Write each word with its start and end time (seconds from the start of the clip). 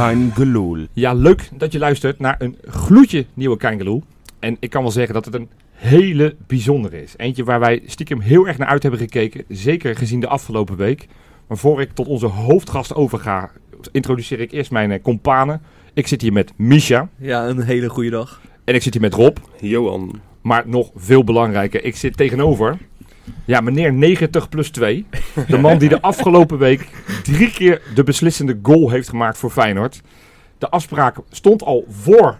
Kein 0.00 0.32
Geloel. 0.34 0.86
Ja, 0.92 1.12
leuk 1.12 1.48
dat 1.54 1.72
je 1.72 1.78
luistert 1.78 2.18
naar 2.18 2.36
een 2.38 2.56
gloedje 2.64 3.26
nieuwe 3.34 3.56
Kangaloo. 3.56 4.02
En 4.38 4.56
ik 4.60 4.70
kan 4.70 4.82
wel 4.82 4.90
zeggen 4.90 5.14
dat 5.14 5.24
het 5.24 5.34
een 5.34 5.48
hele 5.72 6.36
bijzondere 6.46 7.02
is. 7.02 7.14
Eentje 7.16 7.44
waar 7.44 7.60
wij 7.60 7.82
stiekem 7.86 8.20
heel 8.20 8.46
erg 8.46 8.58
naar 8.58 8.68
uit 8.68 8.82
hebben 8.82 9.00
gekeken. 9.00 9.44
Zeker 9.48 9.96
gezien 9.96 10.20
de 10.20 10.26
afgelopen 10.28 10.76
week. 10.76 11.06
Maar 11.46 11.56
voor 11.56 11.80
ik 11.80 11.92
tot 11.92 12.06
onze 12.06 12.26
hoofdgast 12.26 12.94
overga, 12.94 13.50
introduceer 13.92 14.40
ik 14.40 14.52
eerst 14.52 14.70
mijn 14.70 14.90
uh, 14.90 15.02
companen. 15.02 15.62
Ik 15.94 16.06
zit 16.06 16.22
hier 16.22 16.32
met 16.32 16.52
Misha. 16.56 17.08
Ja, 17.16 17.48
een 17.48 17.62
hele 17.62 17.88
goede 17.88 18.10
dag. 18.10 18.40
En 18.64 18.74
ik 18.74 18.82
zit 18.82 18.92
hier 18.92 19.02
met 19.02 19.14
Rob. 19.14 19.36
Johan. 19.60 20.20
Maar 20.42 20.62
nog 20.66 20.90
veel 20.96 21.24
belangrijker, 21.24 21.84
ik 21.84 21.96
zit 21.96 22.16
tegenover 22.16 22.78
ja, 23.44 23.60
meneer 23.60 23.92
90 23.92 24.48
plus 24.48 24.70
2. 24.70 25.06
De 25.48 25.58
man 25.58 25.78
die 25.78 25.88
de 25.88 26.00
afgelopen 26.02 26.58
week 26.58 26.88
drie 27.22 27.50
keer 27.50 27.82
de 27.94 28.04
beslissende 28.04 28.58
goal 28.62 28.90
heeft 28.90 29.08
gemaakt 29.08 29.38
voor 29.38 29.50
Feyenoord. 29.50 30.00
De 30.58 30.68
afspraak 30.70 31.16
stond 31.30 31.62
al 31.62 31.84
voor 31.88 32.38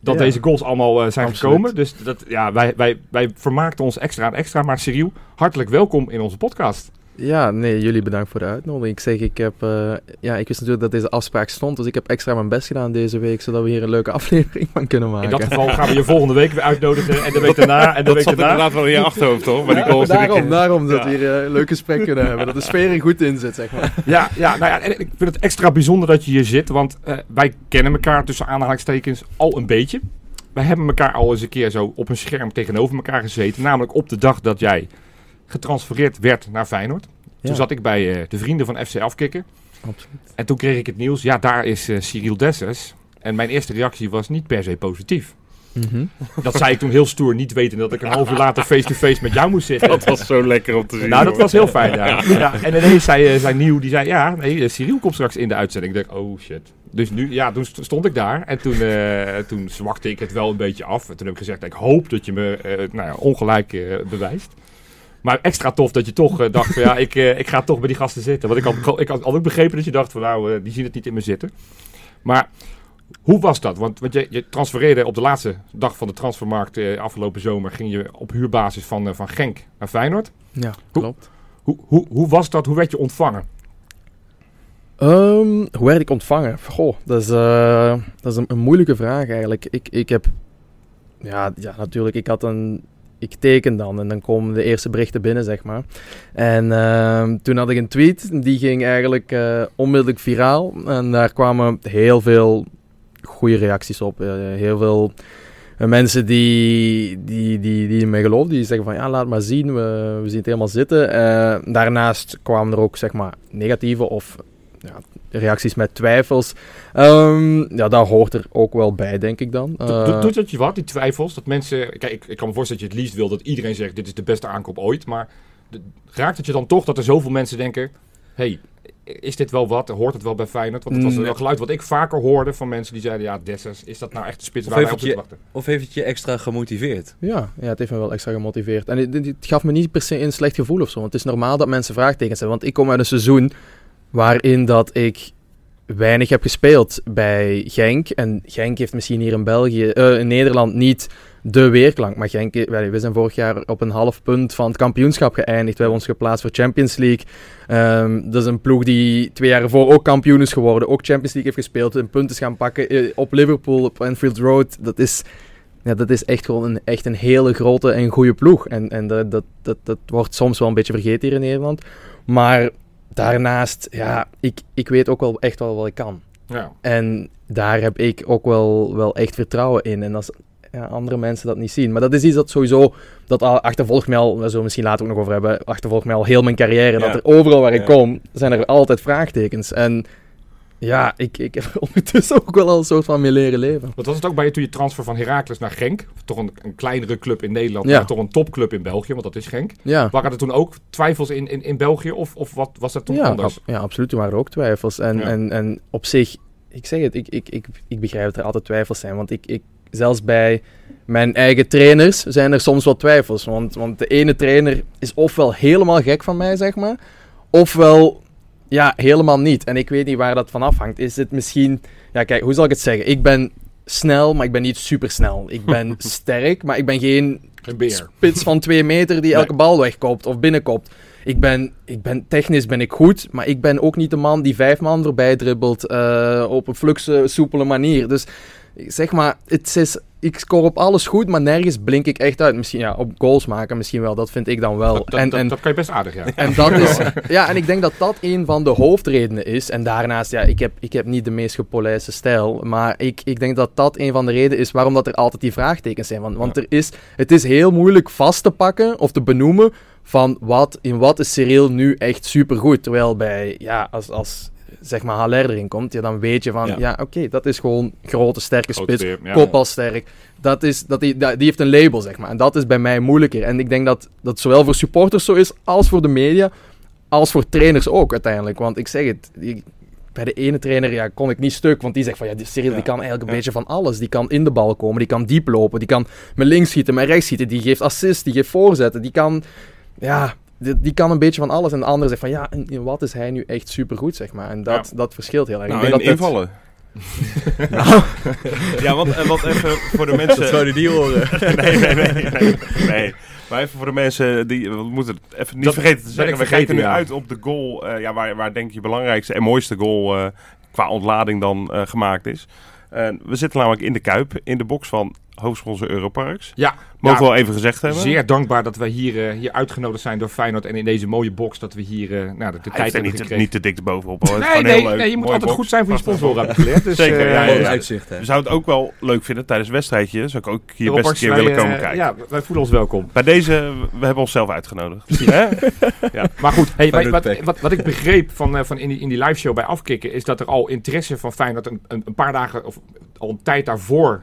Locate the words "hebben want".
142.40-142.68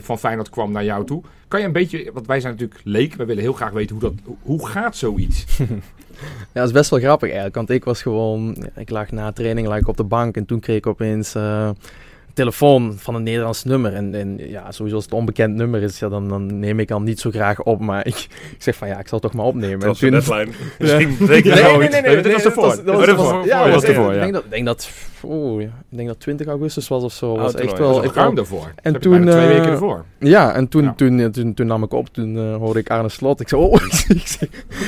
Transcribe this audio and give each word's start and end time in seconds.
van 0.00 0.18
Feyenoord 0.18 0.50
kwam 0.50 0.72
naar 0.72 0.84
jou 0.84 1.06
toe. 1.06 1.22
Kan 1.48 1.60
je 1.60 1.66
een 1.66 1.72
beetje... 1.72 2.10
Want 2.12 2.26
wij 2.26 2.40
zijn 2.40 2.52
natuurlijk 2.52 2.80
leek. 2.84 3.14
We 3.14 3.24
willen 3.24 3.42
heel 3.42 3.52
graag 3.52 3.70
weten 3.70 3.96
hoe, 3.96 4.10
dat, 4.10 4.34
hoe, 4.42 4.68
gaat 4.68 4.96
zoiets? 4.96 5.44
Ja, 6.52 6.60
dat 6.60 6.66
is 6.66 6.72
best 6.72 6.90
wel 6.90 6.98
grappig 6.98 7.28
eigenlijk. 7.28 7.54
Want 7.54 7.70
ik 7.70 7.84
was 7.84 8.02
gewoon... 8.02 8.68
Ik 8.76 8.90
lag 8.90 9.10
na 9.10 9.32
training 9.32 9.66
lag 9.66 9.78
ik 9.78 9.88
op 9.88 9.96
de 9.96 10.04
bank 10.04 10.36
en 10.36 10.46
toen 10.46 10.60
kreeg 10.60 10.76
ik 10.76 10.86
opeens 10.86 11.34
eh, 11.34 11.70
een 11.72 11.76
telefoon 12.40 12.94
van 12.96 13.14
een 13.14 13.22
Nederlands 13.22 13.64
nummer. 13.64 13.94
En, 13.94 14.14
en 14.14 14.38
ja, 14.38 14.72
sowieso 14.72 14.96
als 14.96 15.04
het 15.04 15.14
onbekend 15.14 15.54
nummer 15.54 15.82
is, 15.82 15.98
ja, 15.98 16.08
dan, 16.08 16.28
dan 16.28 16.58
neem 16.58 16.80
ik 16.80 16.90
al 16.90 17.00
niet 17.00 17.20
zo 17.20 17.30
graag 17.30 17.62
op. 17.62 17.80
Maar 17.80 18.06
ik, 18.06 18.16
ik 18.56 18.62
zeg 18.62 18.76
van 18.76 18.88
ja, 18.88 18.98
ik 18.98 19.08
zal 19.08 19.18
het 19.18 19.30
toch 19.30 19.36
maar 19.36 19.46
opnemen. 19.46 19.78
Dat 19.78 19.88
was 19.88 20.02
en 20.02 20.10
de 20.10 20.20
deadline. 20.20 20.52
Misschien 20.78 21.26
denk 21.26 21.44
Nee, 21.44 21.62
nee, 21.62 21.82
iets. 21.82 21.92
nee, 21.92 22.02
nee, 22.02 22.22
dit 22.22 22.32
was 22.32 22.44
ervoor. 22.44 22.62
Dat 22.62 22.84
was, 22.84 22.84
dat 22.84 23.08
ervoor. 23.08 23.24
ervoor, 23.24 23.46
Ja, 23.46 23.66
ervoor, 23.66 24.12
Ik 24.12 24.20
denk 24.20 24.32
dat, 24.32 24.44
ik 24.44 24.50
denk 24.50 24.66
dat, 24.66 24.90
oeh, 25.24 25.62
ja, 25.62 25.68
ik 25.90 25.96
denk 25.96 26.08
dat 26.08 26.20
20 26.20 26.46
augustus 26.46 26.88
was 26.88 27.02
of 27.02 27.12
zo. 27.12 27.32
Oh, 27.32 27.40
was 27.40 27.54
echt 27.54 27.78
wel, 27.78 28.04
ruim 28.04 28.14
wel 28.14 28.34
daarvoor. 28.34 28.72
En 28.82 29.00
toen, 29.00 29.22
twee 29.22 29.46
eh, 29.46 29.46
weken 29.46 29.70
ervoor. 29.70 30.04
Ja, 30.18 30.54
en 30.54 30.68
toen. 30.68 30.94
Toen, 30.94 31.16
toen, 31.16 31.30
toen, 31.30 31.54
toen 31.54 31.66
nam 31.66 31.82
ik 31.82 31.92
op, 31.92 32.08
toen 32.08 32.36
eh, 32.36 32.56
hoorde 32.56 32.78
ik 32.78 32.90
Arne 32.90 33.08
Slot. 33.08 33.40
Ik 33.40 33.48
zei, 33.48 33.62
oh, 33.62 33.74
ik, 34.08 34.38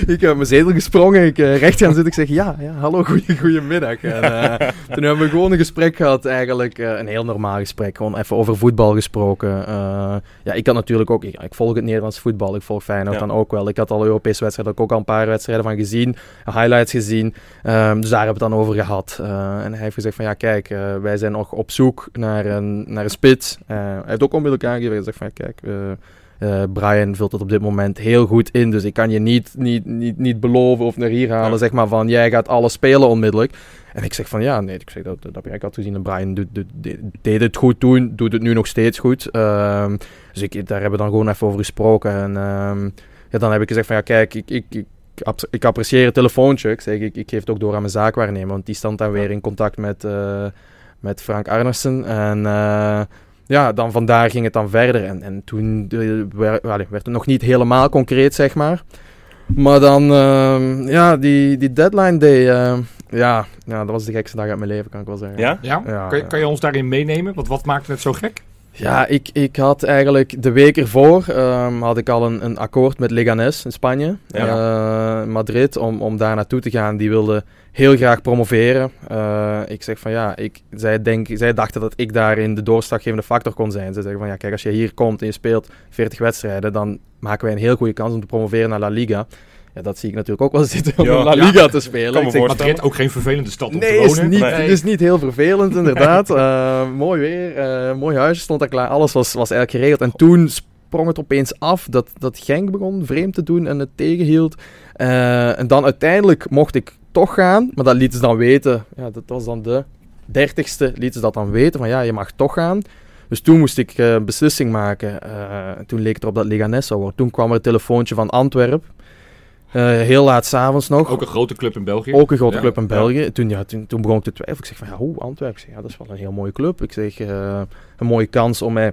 ik 0.07 0.21
heb 0.21 0.35
mijn 0.35 0.47
zetel 0.47 0.73
gesprongen, 0.73 1.27
ik 1.27 1.39
eh, 1.39 1.59
recht 1.59 1.79
gaan 1.79 1.95
zitten. 1.95 2.07
Ik 2.07 2.15
zeg, 2.15 2.29
ja, 2.29 2.57
ja 2.61 2.73
hallo, 2.73 3.03
goeie, 3.05 3.39
goedemiddag. 3.39 4.03
En, 4.03 4.23
eh, 4.23 4.69
toen 4.93 5.05
hebben 5.05 5.25
we 5.25 5.31
gewoon 5.31 5.53
een 5.53 5.59
gesprek 5.59 5.97
gehad, 5.97 6.25
eigenlijk 6.25 6.79
eh, 6.79 6.99
een 6.99 7.07
heel 7.07 7.25
normaal 7.25 7.42
gesprek. 7.51 7.97
Gewoon 7.97 8.17
even 8.17 8.37
over 8.37 8.57
voetbal 8.57 8.95
gesproken. 8.95 9.67
Eh, 9.67 10.17
ja, 10.43 10.53
ik 10.53 10.67
had 10.67 10.75
natuurlijk 10.75 11.11
ook, 11.11 11.25
ik, 11.25 11.43
ik 11.43 11.55
volg 11.55 11.75
het 11.75 11.85
Nederlands 11.85 12.19
voetbal, 12.19 12.55
ik 12.55 12.63
volg 12.63 12.85
Feyenoord 12.85 13.15
Ja. 13.15 13.27
dan 13.27 13.37
ook 13.37 13.51
wel. 13.51 13.69
Ik 13.69 13.77
had 13.77 13.91
al 13.91 14.05
Europese 14.05 14.43
wedstrijden, 14.45 14.79
ook 14.79 14.93
al 14.93 14.99
een 14.99 15.05
paar 15.05 15.27
wedstrijden 15.27 15.65
van 15.65 15.77
gezien, 15.77 16.17
highlights 16.45 16.91
gezien. 16.91 17.35
Ehm, 17.63 18.01
dus 18.01 18.11
daar 18.11 18.25
hebben 18.25 18.39
we 18.39 18.45
het 18.45 18.53
dan 18.53 18.61
over 18.61 18.75
gehad. 18.75 19.19
Eh, 19.21 19.65
en 19.65 19.73
hij 19.73 19.83
heeft 19.83 19.95
gezegd 19.95 20.17
van, 20.17 20.25
ja 20.25 20.35
kijk, 20.35 20.71
eh, 20.71 20.97
wij 20.97 21.17
zijn 21.17 21.33
nog 21.33 21.53
op 21.53 21.71
zoek 21.71 22.09
naar 22.13 22.47
een, 22.47 22.85
naar 22.89 23.05
een 23.05 23.11
spits. 23.11 23.59
Hij 23.67 24.03
heeft 24.07 24.23
ook 24.23 24.35
onmiddellijk 24.35 24.65
aangegeven, 24.65 25.05
zegt 25.05 25.19
van, 25.19 25.31
ja, 25.35 25.45
kijk... 25.45 25.61
eh, 26.43 26.63
Brian 26.73 27.17
vult 27.17 27.33
het 27.33 27.41
op 27.41 27.49
dit 27.49 27.61
moment 27.61 27.99
heel 27.99 28.27
goed 28.27 28.51
in. 28.51 28.71
Dus 28.71 28.85
ik 28.85 28.95
kan 28.95 29.11
je 29.11 29.19
niet, 29.19 29.55
niet, 29.57 29.85
niet, 29.85 30.19
niet 30.19 30.41
beloven 30.41 30.85
of 30.85 30.97
naar 30.97 31.09
hier 31.09 31.31
halen, 31.31 31.51
Ja. 31.51 31.57
zeg 31.57 31.73
maar, 31.73 31.89
van 31.89 32.09
jij 32.09 32.31
gaat 32.31 32.49
alles 32.49 32.73
spelen 32.73 33.09
onmiddellijk. 33.09 33.53
En 33.93 34.05
ik 34.05 34.15
zeg 34.15 34.29
van 34.29 34.43
ja, 34.43 34.61
nee, 34.61 34.79
ik 34.79 34.91
zeg 34.91 35.03
dat, 35.03 35.23
dat 35.23 35.35
heb 35.35 35.47
ik 35.47 35.63
had 35.63 35.75
gezien. 35.75 35.95
En 35.95 36.03
Brian 36.03 36.35
doet, 36.35 36.47
doet, 36.53 36.67
deed- 37.23 37.41
het 37.41 37.57
goed 37.57 37.81
toen, 37.81 38.13
doet 38.17 38.33
het 38.33 38.43
nu 38.43 38.53
nog 38.55 38.67
steeds 38.67 38.99
goed. 38.99 39.31
Ehm, 39.31 39.97
dus 40.33 40.43
ik, 40.43 40.67
daar 40.67 40.81
hebben 40.81 40.99
we 40.99 41.05
dan 41.05 41.13
gewoon 41.13 41.29
even 41.29 41.47
over 41.47 41.59
gesproken. 41.59 42.11
En 42.11 42.37
ehm, 42.37 42.85
ja, 43.31 43.39
dan 43.39 43.53
heb 43.53 43.61
ik 43.63 43.69
gezegd 43.69 43.87
van 43.87 43.97
ja, 43.97 44.03
kijk, 44.03 44.35
ik, 44.35 44.51
ik, 44.51 44.65
ik, 44.71 44.85
ik 45.51 45.65
apprecieer 45.65 46.05
het 46.05 46.15
telefoontje. 46.15 46.71
Ik 46.71 46.81
zeg, 46.81 47.01
ik, 47.01 47.17
ik 47.17 47.31
geef 47.31 47.41
het 47.41 47.51
ook 47.51 47.61
door 47.61 47.73
aan 47.75 47.81
mijn 47.81 47.93
zaakwaarnemer, 47.93 48.49
want 48.49 48.67
die 48.67 48.75
stond 48.75 48.99
dan 48.99 49.11
weer 49.13 49.31
in 49.31 49.41
contact 49.41 49.77
met, 49.77 50.05
eh, 50.05 50.47
met 51.01 51.23
Frank 51.23 51.49
Arnersen. 51.49 52.05
En 52.05 52.47
eh, 52.47 53.01
ja, 53.53 53.73
dan 53.73 53.93
vandaar 53.93 54.31
ging 54.31 54.45
het 54.45 54.53
dan 54.53 54.71
verder. 54.71 55.05
En, 55.05 55.23
en 55.23 55.43
toen 55.45 55.87
eh, 55.89 56.39
werd, 56.39 56.63
werd 56.63 57.05
het 57.05 57.07
nog 57.07 57.27
niet 57.27 57.43
helemaal 57.43 57.89
concreet, 57.89 58.35
zeg 58.35 58.55
maar. 58.55 58.83
Maar 59.47 59.81
dan, 59.81 60.13
ehm, 60.13 60.89
ja, 60.89 61.17
die, 61.17 61.57
die 61.57 61.73
deadline 61.73 62.19
day, 62.19 62.49
ehm, 62.51 62.81
ja, 63.09 63.47
ja, 63.67 63.79
dat 63.79 63.91
was 63.91 64.05
de 64.05 64.13
gekste 64.13 64.37
dag 64.37 64.49
uit 64.49 64.59
mijn 64.59 64.71
leven, 64.71 64.91
kan 64.91 65.01
ik 65.01 65.07
wel 65.07 65.17
zeggen. 65.17 65.39
Ja? 65.39 65.59
Ja? 65.61 65.83
Ja, 65.87 66.07
kan, 66.09 66.17
je, 66.17 66.23
ja. 66.23 66.29
kan 66.29 66.39
je 66.39 66.49
ons 66.49 66.61
daarin 66.61 66.89
meenemen? 66.89 67.35
Want 67.35 67.49
wat 67.49 67.65
maakte 67.65 67.91
het 67.91 68.01
zo 68.01 68.13
gek? 68.13 68.43
Ja, 68.75 69.07
ik, 69.07 69.29
ik 69.33 69.57
had 69.57 69.83
eigenlijk 69.83 70.43
de 70.43 70.51
week 70.51 70.77
ervoor 70.77 71.25
ehm, 71.29 71.81
had 71.81 71.99
ik 71.99 72.09
al 72.09 72.27
een, 72.27 72.45
een 72.45 72.59
akkoord 72.59 72.99
met 72.99 73.11
Leganes 73.11 73.65
in 73.65 73.73
Spanje, 73.73 74.17
Ja. 74.29 74.47
eh, 75.23 75.27
Madrid, 75.29 75.77
om, 75.77 76.03
om 76.03 76.17
daar 76.17 76.35
naartoe 76.37 76.61
te 76.61 76.71
gaan. 76.71 76.97
Die 76.97 77.09
wilde 77.11 77.45
heel 77.73 77.97
graag 77.97 78.23
promoveren. 78.23 78.91
Eh, 79.09 79.61
ik 79.67 79.83
zeg 79.83 79.99
van 79.99 80.11
ja, 80.11 80.37
ik, 80.37 80.61
zij, 80.75 81.03
denk, 81.03 81.27
zij 81.33 81.55
dachten 81.55 81.81
dat 81.81 81.93
ik 81.97 82.13
daarin 82.13 82.55
de 82.55 82.63
doorslaggevende 82.63 83.23
factor 83.23 83.53
kon 83.55 83.71
zijn. 83.73 83.95
Ze 83.95 84.03
zeggen 84.03 84.21
van 84.21 84.29
ja, 84.29 84.37
kijk, 84.37 84.53
als 84.53 84.63
je 84.63 84.71
hier 84.71 84.95
komt 84.95 85.21
en 85.21 85.27
je 85.27 85.33
speelt 85.33 85.69
40 85.91 86.19
wedstrijden, 86.19 86.73
dan 86.73 86.99
maken 87.19 87.45
wij 87.45 87.55
een 87.55 87.61
heel 87.61 87.77
goede 87.77 87.93
kans 87.93 88.15
om 88.15 88.21
te 88.21 88.27
promoveren 88.27 88.69
naar 88.69 88.81
La 88.81 88.89
Liga. 88.89 89.27
Ja, 89.75 89.83
dat 89.83 89.99
zie 89.99 90.09
ik 90.09 90.15
natuurlijk 90.15 90.43
ook 90.43 90.53
wel 90.53 90.65
zitten 90.77 90.93
om 90.97 91.05
Ja. 91.05 91.19
in 91.19 91.25
La 91.25 91.35
Ja. 91.35 91.45
Liga 91.45 91.67
te 91.69 91.81
spelen. 91.81 92.23
Ik 92.23 92.31
zeg. 92.31 92.47
Madrid 92.47 92.83
ook 92.83 92.95
geen 92.95 93.11
vervelende 93.11 93.51
stad 93.51 93.69
om 93.69 93.79
Nee, 93.79 93.99
te 93.99 94.05
is 94.05 94.15
wonen. 94.15 94.31
niet, 94.31 94.41
Nee. 94.41 94.51
het 94.53 94.71
is 94.71 94.83
niet 94.83 95.01
heel 95.01 95.19
vervelend, 95.19 95.77
inderdaad. 95.77 96.31
Eh, 96.43 96.91
mooi 96.97 97.21
weer, 97.21 97.57
eh, 97.57 97.95
mooi 97.95 98.17
huis 98.17 98.41
stond 98.41 98.61
daar 98.61 98.69
klaar. 98.69 98.89
Alles 98.89 99.13
was, 99.13 99.33
was 99.33 99.51
eigenlijk 99.51 99.71
geregeld. 99.85 100.01
En 100.13 100.17
toen 100.19 100.49
sprong 100.49 101.07
het 101.07 101.19
opeens 101.19 101.59
af 101.59 101.87
dat, 101.91 102.11
dat 102.19 102.39
Genk 102.39 102.71
begon 102.71 103.03
vreemd 103.07 103.35
te 103.35 103.43
doen 103.43 103.67
en 103.67 103.79
het 103.79 103.89
tegenhield. 103.95 104.55
Eh, 104.93 105.59
en 105.59 105.67
dan 105.67 105.85
uiteindelijk 105.85 106.51
mocht 106.51 106.75
ik 106.75 106.93
toch 107.13 107.35
gaan, 107.35 107.71
maar 107.75 107.85
dat 107.85 107.95
lieten 107.97 108.19
ze 108.21 108.27
dan 108.27 108.37
weten. 108.37 108.85
Ja, 108.97 109.11
dat 109.11 109.23
was 109.27 109.45
dan 109.45 109.63
de 109.63 109.85
dertigste, 110.27 110.85
lieten 110.95 111.13
ze 111.13 111.21
dat 111.21 111.35
dan 111.35 111.51
weten 111.51 111.81
van 111.81 111.89
ja, 111.89 112.01
je 112.01 112.13
mag 112.13 112.31
toch 112.31 112.53
gaan. 112.53 112.83
Dus 113.29 113.41
toen 113.41 113.59
moest 113.59 113.79
ik 113.79 113.93
eh, 113.93 114.13
een 114.13 114.25
beslissing 114.25 114.73
maken. 114.73 115.21
Eh, 115.23 115.79
en 115.79 115.87
toen 115.87 116.01
leek 116.01 116.15
het 116.15 116.23
erop 116.23 116.35
dat 116.35 116.45
Leganes 116.47 116.87
zou 116.87 117.01
worden. 117.01 117.19
Toen 117.19 117.31
kwam 117.31 117.49
er 117.49 117.55
een 117.57 117.61
telefoontje 117.63 118.15
van 118.15 118.31
Antwerpen. 118.31 118.83
Eh, 119.73 119.83
heel 119.85 120.25
laat 120.25 120.47
s'avonds 120.47 120.89
nog. 120.89 121.11
Ook 121.11 121.21
een 121.21 121.27
grote 121.27 121.55
club 121.55 121.77
in 121.77 121.85
België. 121.85 122.15
Ook 122.15 122.31
een 122.31 122.37
grote 122.37 122.55
Ja. 122.55 122.61
club 122.61 122.77
in 122.77 122.87
België. 122.87 123.33
Toen, 123.33 123.49
ja, 123.49 123.65
toen, 123.65 123.87
toen 123.87 124.01
begon 124.03 124.17
ik 124.17 124.23
te 124.23 124.33
twijfelen. 124.33 124.61
Ik 124.61 124.67
zeg 124.67 124.77
van, 124.77 124.89
ja, 124.89 125.05
hoe 125.05 125.19
Antwerpen? 125.19 125.59
Ik 125.61 125.65
zeg, 125.67 125.75
ja, 125.75 125.81
dat 125.83 125.91
is 125.91 125.97
wel 125.97 126.07
een 126.11 126.17
heel 126.17 126.33
mooie 126.33 126.53
club. 126.53 126.83
Ik 126.83 126.93
zeg, 126.93 127.19
eh, 127.21 127.61
een 127.97 128.07
mooie 128.07 128.27
kans 128.27 128.63
om 128.63 128.73
mij 128.73 128.93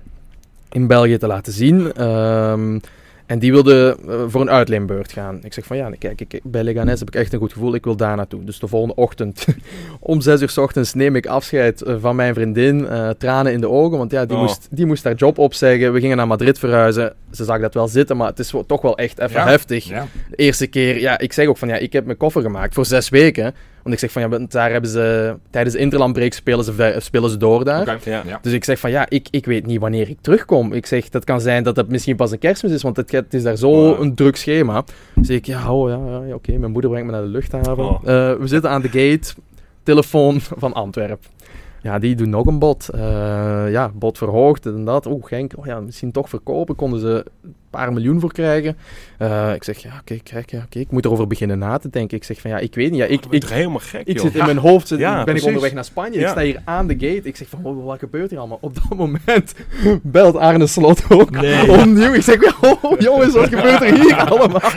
in 0.71 0.88
België 0.88 1.17
te 1.17 1.27
laten 1.27 1.53
zien. 1.53 1.93
Ehm, 1.93 2.79
en 3.29 3.39
die 3.39 3.51
wilde 3.51 3.98
eh, 4.07 4.15
voor 4.27 4.41
een 4.41 4.50
uitleenbeurt 4.50 5.12
gaan. 5.12 5.39
Ik 5.43 5.53
zeg 5.53 5.65
van, 5.65 5.77
ja, 5.77 5.89
kijk, 6.00 6.21
ik, 6.21 6.39
bij 6.43 6.63
Leganes 6.63 7.00
heb 7.00 7.07
ik 7.07 7.15
echt 7.15 7.33
een 7.33 7.39
goed 7.39 7.53
gevoel. 7.53 7.74
Ik 7.75 7.83
wil 7.83 7.95
daar 7.95 8.15
naartoe. 8.15 8.43
Dus 8.43 8.59
de 8.59 8.67
volgende 8.67 8.95
ochtend, 8.95 9.45
om 10.00 10.21
zes 10.21 10.41
uur 10.41 10.50
s 10.50 10.57
ochtends, 10.57 10.93
neem 10.93 11.15
ik 11.15 11.25
afscheid 11.27 11.81
eh, 11.81 11.95
van 12.00 12.15
mijn 12.15 12.33
vriendin. 12.33 12.88
eh, 12.88 13.09
tranen 13.09 13.53
in 13.53 13.62
de 13.62 13.69
ogen, 13.69 13.98
want 13.98 14.12
ja, 14.12 14.25
die, 14.25 14.36
Oh. 14.38 14.41
moest, 14.43 14.67
die 14.71 14.86
moest 14.86 15.03
haar 15.03 15.13
job 15.15 15.38
opzeggen. 15.38 15.93
We 15.93 16.00
gingen 16.00 16.17
naar 16.17 16.27
Madrid 16.27 16.59
verhuizen. 16.59 17.13
Ze 17.31 17.43
zag 17.43 17.59
dat 17.62 17.74
wel 17.74 17.88
zitten, 17.88 18.17
maar 18.17 18.27
het 18.27 18.39
is 18.39 18.53
toch 18.67 18.81
wel 18.81 18.98
echt 18.98 19.19
even 19.19 19.39
Ja. 19.41 19.48
heftig 19.48 19.83
Ja. 19.88 20.07
de 20.29 20.36
eerste 20.36 20.67
keer, 20.67 21.00
ja, 21.00 21.19
ik 21.19 21.33
zeg 21.33 21.48
ook 21.48 21.57
van 21.57 21.67
ja, 21.67 21.75
ik 21.75 21.93
heb 21.93 22.05
mijn 22.05 22.17
koffer 22.17 22.41
gemaakt 22.41 22.74
voor 22.74 22.86
zes 22.86 23.09
weken. 23.09 23.53
Want 23.89 24.01
ik 24.01 24.10
zeg 24.10 24.12
van 24.12 24.22
ja, 24.22 24.38
want 24.38 24.51
daar 24.51 24.72
hebben 24.72 24.89
ze 24.89 25.36
tijdens 25.50 25.75
de 25.75 25.81
interlandbreak 25.81 26.34
spelen 26.34 26.63
ze, 26.63 26.96
spelen 27.00 27.29
ze 27.29 27.38
door 27.38 27.65
daar. 27.65 27.81
Oké, 27.96 28.10
Ja. 28.10 28.24
ja. 28.25 28.39
Dus 28.41 28.53
ik 28.53 28.63
zeg 28.63 28.79
van 28.79 28.91
ja, 28.91 29.05
ik, 29.10 29.27
ik 29.31 29.46
weet 29.46 29.65
niet 29.65 29.79
wanneer 29.79 30.10
ik 30.10 30.17
terugkom. 30.22 30.74
Ik 30.74 30.86
zeg 30.86 31.10
dat 31.10 31.24
kan 31.24 31.41
zijn 31.41 31.63
dat 31.63 31.75
het 31.75 31.89
misschien 31.89 32.15
pas 32.15 32.31
een 32.31 32.39
kerstmis 32.39 32.72
is, 32.72 32.81
want 32.81 32.98
het, 32.98 33.12
het 33.12 33.34
is 33.34 33.43
daar 33.43 33.55
zo 33.55 33.69
Wow. 33.69 34.01
een 34.01 34.15
druk 34.15 34.36
schema. 34.36 34.84
Dus 35.15 35.27
zeg 35.27 35.38
ik 35.38 35.46
ja, 35.46 35.74
oh, 35.74 35.89
ja, 35.89 36.00
ja, 36.08 36.22
ja, 36.27 36.34
oké, 36.34 36.58
mijn 36.58 36.72
moeder 36.72 36.89
brengt 36.89 37.08
me 37.08 37.13
naar 37.13 37.22
de 37.24 37.27
luchthaven. 37.27 37.77
Oh. 37.77 37.93
Eh, 38.03 38.34
we 38.36 38.48
zitten 38.48 38.69
aan 38.69 38.81
de 38.81 38.88
gate, 38.88 39.34
telefoon 39.84 40.41
van 40.63 40.74
Antwerpen. 40.74 41.27
Ja, 41.81 42.00
die 42.00 42.15
doen 42.15 42.29
nog 42.29 42.46
een 42.46 42.60
bod. 42.60 42.89
Eh, 42.89 43.00
ja, 43.72 43.91
bod 43.93 44.17
verhoogd 44.17 44.65
en 44.65 44.86
dat. 44.86 45.05
Oeh, 45.05 45.25
Genk, 45.25 45.53
oh 45.55 45.65
ja, 45.65 45.79
misschien 45.79 46.12
toch 46.12 46.29
verkopen. 46.29 46.75
Konden 46.75 47.00
ze 47.00 47.25
paar 47.70 47.94
miljoen 47.94 48.20
voor 48.20 48.32
krijgen. 48.34 48.78
Eh, 49.18 49.54
ik 49.54 49.64
zeg, 49.64 49.78
ja, 49.78 49.92
oké, 50.02 50.18
kijk, 50.24 50.52
ja, 50.52 50.62
oké, 50.66 50.80
ik 50.80 50.92
moet 50.92 51.06
erover 51.06 51.28
beginnen 51.28 51.60
na 51.60 51.78
te 51.78 51.90
denken. 51.90 52.18
Ik 52.18 52.24
zeg 52.24 52.42
van, 52.42 52.52
ja, 52.52 52.58
ik 52.58 52.76
weet 52.76 52.90
niet. 52.92 53.00
Ja, 53.00 53.06
ik, 53.06 53.26
Ik, 53.26 53.34
ik, 53.44 53.50
helemaal 53.50 53.80
gek, 53.80 54.02
ik 54.08 54.16
joh. 54.16 54.26
zit 54.26 54.36
in 54.36 54.46
mijn 54.46 54.58
hoofd, 54.58 54.88
zit, 54.88 55.00
Ja, 55.00 55.16
ben 55.16 55.24
precies. 55.24 55.42
ik 55.42 55.48
onderweg 55.48 55.74
naar 55.74 55.84
Spanje. 55.86 56.20
Ik 56.20 56.28
sta 56.28 56.42
hier 56.42 56.62
aan 56.66 56.88
de 56.88 56.94
gate. 56.94 57.22
Ik 57.28 57.36
zeg 57.36 57.48
van, 57.48 57.60
oh, 57.64 57.86
wat 57.86 58.00
gebeurt 58.00 58.30
hier 58.30 58.40
allemaal? 58.40 58.58
Op 58.62 58.76
dat 58.76 58.98
moment 58.98 59.54
belt 60.04 60.36
Arne 60.36 60.68
Slot 60.68 61.04
ook 61.10 61.30
Nee. 61.32 61.72
opnieuw. 61.72 62.14
Ik 62.14 62.22
zeg, 62.22 62.62
oh, 62.62 63.00
jongens, 63.00 63.34
wat 63.34 63.50
gebeurt 63.50 63.82
er 63.82 63.94
hier 64.02 64.16
allemaal? 64.30 64.72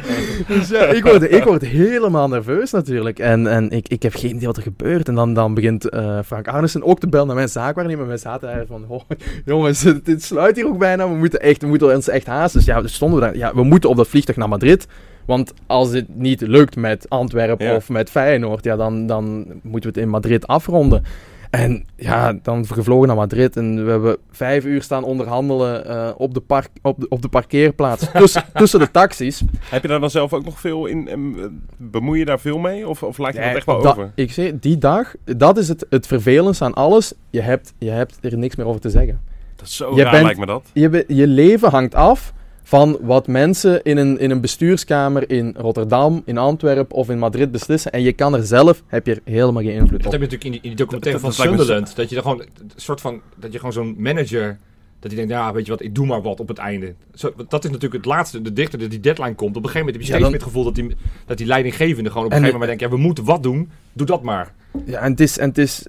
Dus 0.49 0.69
ja, 0.69 0.85
ik 0.85 1.03
word, 1.05 1.33
ik 1.33 1.45
word 1.45 1.63
helemaal 1.67 2.29
nerveus 2.29 2.71
natuurlijk. 2.71 3.19
En, 3.19 3.47
en 3.47 3.71
ik, 3.71 3.89
ik 3.89 4.03
heb 4.03 4.15
geen 4.15 4.35
idee 4.35 4.47
wat 4.47 4.57
er 4.57 4.63
gebeurt. 4.63 5.09
En 5.09 5.15
dan, 5.15 5.35
dan 5.35 5.55
begint 5.55 5.89
eh, 5.89 6.19
Frank 6.27 6.49
Arnissen 6.49 6.83
ook 6.83 7.01
te 7.01 7.09
bellen 7.09 7.27
naar 7.27 7.37
mijn 7.37 7.49
zaakwaarnemer. 7.49 8.07
Wij 8.07 8.17
zaten 8.17 8.49
daar 8.49 8.67
van, 8.67 8.85
oh, 8.89 9.01
jongens, 9.45 9.83
het 10.05 10.23
sluit 10.25 10.57
hier 10.57 10.67
ook 10.67 10.79
bijna. 10.79 11.09
We 11.09 11.15
moeten, 11.15 11.41
echt, 11.41 11.61
we 11.63 11.67
moeten 11.69 11.95
ons 11.95 12.09
echt 12.09 12.27
haasten. 12.27 12.59
Dus 12.61 12.69
ja, 12.69 12.82
stonden 12.91 13.19
we 13.21 13.25
daar. 13.25 13.37
Ja, 13.37 13.55
we 13.55 13.62
moeten 13.62 13.91
op 13.91 13.97
dat 13.97 14.09
vliegtuig 14.09 14.39
naar 14.39 14.49
Madrid. 14.49 14.87
Want 15.27 15.53
als 15.67 15.93
het 15.93 16.15
niet 16.17 16.41
lukt 16.41 16.77
met 16.77 17.07
Antwerpen 17.09 17.67
Ja. 17.67 17.75
of 17.75 17.89
met 17.89 18.11
Feyenoord, 18.11 18.65
ja, 18.65 18.77
dan, 18.77 19.07
dan 19.07 19.35
moeten 19.62 19.91
we 19.93 19.97
het 19.99 20.07
in 20.07 20.09
Madrid 20.09 20.47
afronden. 20.47 21.05
En 21.51 21.85
ja, 21.97 22.33
dan 22.43 22.67
gevlogen 22.67 23.07
naar 23.07 23.17
Madrid 23.17 23.57
en 23.57 23.85
we 23.85 23.91
hebben 23.91 24.17
vijf 24.31 24.65
uur 24.65 24.83
staan 24.83 25.05
onderhandelen 25.05 25.87
eh, 25.87 26.11
op, 26.17 26.35
de 26.35 26.41
park, 26.41 26.69
op, 26.83 27.01
de, 27.01 27.09
op 27.09 27.23
de 27.23 27.29
parkeerplaats 27.29 28.07
tussen, 28.12 28.45
tussen 28.55 28.79
de 28.81 28.91
taxis. 28.91 29.43
Heb 29.61 29.83
je 29.83 29.89
daar 29.89 30.01
dan 30.01 30.11
zelf 30.11 30.33
ook 30.33 30.45
nog 30.45 30.61
veel 30.61 30.87
in? 30.87 31.09
eh, 31.09 31.45
bemoei 31.77 32.19
je 32.19 32.25
daar 32.25 32.41
veel 32.41 32.59
mee? 32.59 32.89
Of, 32.89 33.03
of 33.03 33.19
laat 33.19 33.33
je 33.33 33.39
dat 33.39 33.47
Nee, 33.47 33.57
echt 33.57 33.67
wel 33.67 33.87
over? 33.87 34.12
Ik 34.15 34.33
zeg, 34.33 34.53
die 34.61 34.79
dag, 34.79 35.15
dat 35.25 35.59
is 35.59 35.69
het, 35.69 35.87
het 35.91 36.07
vervelendste 36.07 36.65
aan 36.65 36.75
alles. 36.75 37.12
Je 37.31 37.41
hebt, 37.41 37.73
je 37.79 37.91
hebt 37.91 38.19
er 38.21 38.39
niks 38.39 38.57
meer 38.57 38.67
over 38.67 38.81
te 38.81 38.91
zeggen. 38.91 39.21
Dat 39.57 39.67
is 39.67 39.77
zo 39.77 39.95
je 39.95 40.03
raar, 40.03 40.11
bent- 40.12 40.25
lijkt 40.25 40.39
me 40.39 40.47
dat. 40.47 40.65
Je, 40.73 41.05
je 41.09 41.27
leven 41.27 41.71
hangt 41.71 41.95
af 41.95 42.33
van 42.62 42.99
wat 43.00 43.26
mensen 43.26 43.83
in 43.83 43.97
een, 43.97 44.19
in 44.19 44.31
een 44.31 44.40
bestuurskamer 44.40 45.31
in 45.31 45.54
Rotterdam, 45.59 46.23
in 46.25 46.38
Antwerpen 46.38 46.97
of 46.97 47.11
in 47.11 47.19
Madrid 47.19 47.50
beslissen. 47.50 47.92
En 47.92 48.02
je 48.02 48.12
kan 48.12 48.35
er 48.35 48.47
zelf, 48.47 48.83
heb 48.87 49.07
je 49.07 49.12
er 49.14 49.21
helemaal 49.33 49.62
geen 49.62 49.73
invloed 49.73 50.02
Dat 50.02 50.07
op. 50.07 50.12
heb 50.12 50.21
je 50.21 50.26
natuurlijk 50.28 50.45
in 50.45 50.50
die, 50.50 50.61
in 50.61 50.69
die 50.69 50.76
documentaire 50.76 51.21
Dat- 51.23 51.35
van 51.35 51.45
dat 51.47 51.57
Sunderland. 51.57 51.97
Dat 51.97 52.11
je 52.11 52.16
er 52.16 52.23
gewoon 52.23 52.40
een 52.40 52.49
soort 52.76 53.00
van, 53.00 53.21
dat 53.37 53.52
je 53.52 53.59
gewoon 53.59 53.73
zo'n 53.73 53.95
manager, 53.99 54.59
dat 55.00 55.11
hij 55.11 55.21
denkt, 55.21 55.31
ja, 55.33 55.52
weet 55.52 55.64
je 55.64 55.71
wat, 55.71 55.83
ik 55.83 55.95
doe 55.95 56.07
maar 56.07 56.23
wat 56.23 56.40
op 56.40 56.49
het 56.49 56.59
einde. 56.59 56.95
Zo, 57.14 57.33
dat 57.49 57.64
is 57.64 57.71
natuurlijk 57.71 58.04
het 58.04 58.04
laatste, 58.04 58.42
de 58.42 58.52
dichter 58.52 58.78
dat 58.78 58.90
die 58.90 59.00
deadline 59.00 59.35
komt. 59.35 59.57
Op 59.57 59.62
een 59.64 59.71
gegeven 59.71 59.78
moment 59.87 59.97
heb 59.97 60.02
je 60.07 60.12
Ja, 60.12 60.19
steeds 60.19 60.23
dan- 60.23 60.31
meer 60.31 60.40
het 60.40 60.49
gevoel 60.49 60.64
dat 60.64 60.75
die, 60.75 60.97
dat 61.26 61.37
die 61.38 61.47
leidinggevende 61.47 62.11
gewoon 62.11 62.25
op 62.26 62.31
een 62.31 62.37
En- 62.37 62.42
gegeven 62.45 62.61
moment 62.61 62.78
denkt, 62.81 62.95
ja, 62.95 63.00
we 63.00 63.07
moeten 63.09 63.25
wat 63.25 63.42
doen, 63.42 63.71
doe 63.92 64.07
dat 64.07 64.23
maar. 64.23 64.54
Ja, 64.85 65.00
en 65.00 65.11
het 65.11 65.21
is, 65.21 65.38
en 65.38 65.49
het 65.49 65.59
is, 65.59 65.87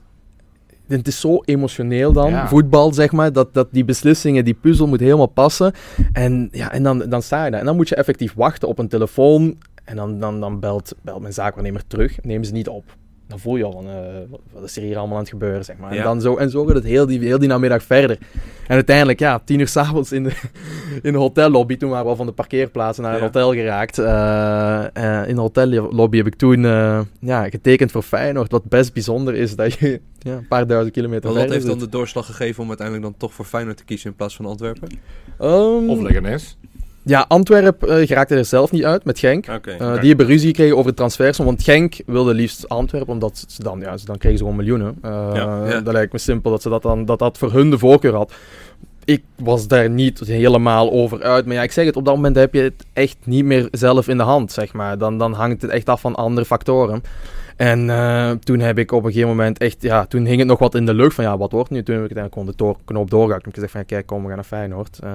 het 0.88 1.08
is 1.08 1.20
zo 1.20 1.40
emotioneel 1.46 2.14
dan, 2.14 2.30
Ja. 2.30 2.48
voetbal 2.48 2.94
zeg 2.94 3.12
maar, 3.12 3.34
dat, 3.34 3.54
dat 3.54 3.68
die 3.72 3.86
beslissingen, 3.86 4.46
die 4.46 4.54
puzzel 4.54 4.88
moet 4.88 5.00
helemaal 5.00 5.26
passen. 5.26 5.74
En, 6.14 6.50
ja, 6.52 6.72
en 6.72 6.84
dan, 6.84 7.00
dan 7.00 7.22
sta 7.22 7.46
je 7.46 7.52
daar. 7.52 7.60
En 7.60 7.66
dan 7.66 7.76
moet 7.76 7.90
je 7.90 7.96
effectief 7.96 8.34
wachten 8.34 8.68
op 8.68 8.80
een 8.80 8.88
telefoon. 8.88 9.58
En 9.84 9.96
dan, 9.96 10.20
dan, 10.20 10.40
dan 10.40 10.60
belt, 10.60 10.96
belt 11.02 11.22
mijn 11.22 11.34
zaakwaarnemer 11.34 11.88
terug. 11.88 12.18
Nemen 12.24 12.46
ze 12.46 12.54
niet 12.54 12.68
op. 12.68 12.84
Dan 13.34 13.42
voel 13.42 13.56
je 13.56 13.64
al 13.64 13.72
van, 13.72 13.88
eh, 13.90 13.96
wat- 14.54 14.64
is 14.64 14.76
er 14.78 14.82
hier 14.84 14.98
allemaal 14.98 15.16
aan 15.16 15.22
het 15.22 15.32
gebeuren, 15.32 15.66
zeg 15.66 15.78
maar. 15.78 15.90
En, 15.92 15.96
Ja. 15.98 16.04
dan 16.04 16.22
zo, 16.22 16.36
en 16.36 16.50
zo 16.50 16.66
gaat 16.66 16.76
het 16.76 16.84
heel 16.84 17.06
die, 17.06 17.20
heel 17.20 17.40
die 17.40 17.48
namiddag 17.48 17.84
verder. 17.84 18.18
En 18.68 18.76
uiteindelijk, 18.76 19.20
ja, 19.20 19.40
tien 19.46 19.60
uur 19.60 19.68
s'avonds 19.78 20.12
in 20.12 20.24
de, 20.24 20.32
in 21.02 21.12
de 21.12 21.18
hotellobby, 21.20 21.78
toen 21.78 21.90
waren 21.90 22.04
we 22.06 22.10
al 22.10 22.16
van 22.16 22.26
de 22.26 22.32
parkeerplaats 22.32 22.98
naar 22.98 23.12
een 23.12 23.18
Ja. 23.18 23.24
hotel 23.24 23.54
geraakt. 23.54 23.98
Eh, 23.98 25.20
eh, 25.22 25.28
in 25.30 25.36
de 25.36 25.42
hotellobby 25.42 26.18
heb 26.18 26.28
ik 26.28 26.36
toen 26.36 26.66
eh, 26.66 27.00
ja, 27.20 27.50
getekend 27.50 27.92
voor 27.92 28.02
Feyenoord. 28.02 28.52
Wat 28.52 28.64
best 28.70 28.94
bijzonder 28.94 29.36
is, 29.36 29.56
dat 29.56 29.74
je 29.74 30.02
ja, 30.20 30.32
een 30.36 30.48
paar 30.48 30.68
duizend 30.68 30.94
kilometer 30.94 31.32
Maar 31.32 31.42
wat 31.42 31.52
heeft 31.52 31.66
dan 31.66 31.80
de 31.80 31.90
doorslag 31.90 32.26
gegeven 32.26 32.62
om 32.64 32.68
uiteindelijk 32.68 33.08
dan 33.08 33.18
toch 33.18 33.34
voor 33.34 33.46
Feyenoord 33.46 33.78
te 33.78 33.84
kiezen 33.84 34.10
in 34.10 34.16
plaats 34.16 34.36
van 34.36 34.46
Antwerpen? 34.46 34.88
Ehm, 35.40 35.90
Of 35.90 36.00
Leganes. 36.02 36.58
Ja, 37.06 37.26
Antwerp 37.28 37.84
eh, 37.84 38.08
geraakte 38.08 38.36
er 38.36 38.46
zelf 38.46 38.72
niet 38.72 38.84
uit 38.84 39.04
met 39.06 39.20
Genk. 39.20 39.46
Eh. 39.48 40.00
Die 40.00 40.08
hebben 40.10 40.26
ruzie 40.26 40.48
gekregen 40.48 40.78
over 40.78 40.92
de 40.92 40.98
transfersom, 40.98 41.46
want 41.46 41.64
Genk 41.64 41.96
wilde 42.06 42.34
liefst 42.34 42.70
Antwerpen, 42.70 43.14
omdat 43.14 43.46
ze 43.48 43.64
dan, 43.64 43.80
ja, 43.80 43.98
ze 43.98 44.06
dan 44.06 44.18
kregen 44.18 44.38
ze 44.38 44.44
gewoon 44.44 44.58
miljoenen. 44.60 44.98
Eh, 45.02 45.30
Ja, 45.34 45.68
ja. 45.68 45.82
Dat 45.82 45.94
lijkt 45.94 46.14
me 46.14 46.20
simpel 46.20 46.52
dat 46.52 46.62
ze 46.62 46.70
dat 46.70 46.82
dan, 46.82 47.06
dat 47.06 47.20
dat 47.20 47.38
voor 47.38 47.52
hun 47.52 47.70
de 47.70 47.78
voorkeur 47.78 48.14
had. 48.16 48.34
Ik 49.06 49.24
was 49.36 49.68
daar 49.68 49.90
niet 49.90 50.20
helemaal 50.20 50.92
over 50.92 51.22
uit, 51.24 51.46
maar 51.46 51.56
ja, 51.56 51.64
ik 51.64 51.72
zeg 51.72 51.86
het, 51.86 51.96
op 51.96 52.06
dat 52.06 52.16
moment 52.16 52.36
heb 52.36 52.54
je 52.54 52.62
het 52.62 52.86
echt 52.94 53.18
niet 53.24 53.46
meer 53.46 53.68
zelf 53.72 54.08
in 54.08 54.18
de 54.18 54.24
hand, 54.24 54.52
zeg 54.52 54.74
maar. 54.74 54.98
Dan, 54.98 55.18
dan 55.18 55.34
hangt 55.34 55.62
het 55.62 55.72
echt 55.72 55.90
af 55.90 56.02
van 56.02 56.16
andere 56.16 56.46
factoren. 56.46 57.02
En 57.56 57.90
eh, 57.90 58.32
toen 58.32 58.60
heb 58.60 58.78
ik 58.78 58.92
op 58.92 59.04
een 59.04 59.12
gegeven 59.12 59.30
moment 59.30 59.58
echt, 59.58 59.82
ja, 59.82 60.06
toen 60.06 60.26
hing 60.26 60.40
het 60.40 60.48
nog 60.48 60.60
wat 60.60 60.76
in 60.76 60.86
de 60.86 60.94
lucht 60.94 61.16
van, 61.16 61.24
ja, 61.24 61.38
wat 61.38 61.52
wordt 61.52 61.70
nu? 61.70 61.84
Toen 61.84 61.96
heb 61.96 62.04
ik 62.06 62.16
uiteindelijk 62.18 62.34
gewoon 62.34 62.50
de 62.74 62.78
door- 62.80 62.86
knoop 62.94 63.10
doorgehakt. 63.10 63.44
Toen 63.44 63.54
heb 63.54 63.64
ik 63.64 63.70
gezegd 63.70 63.72
van, 63.72 63.82
ja, 63.82 63.88
kijk, 63.88 64.06
kom, 64.06 64.22
we 64.22 64.28
gaan 64.28 64.36
naar 64.36 64.46
Feyenoord. 64.46 65.00
Eh, 65.04 65.10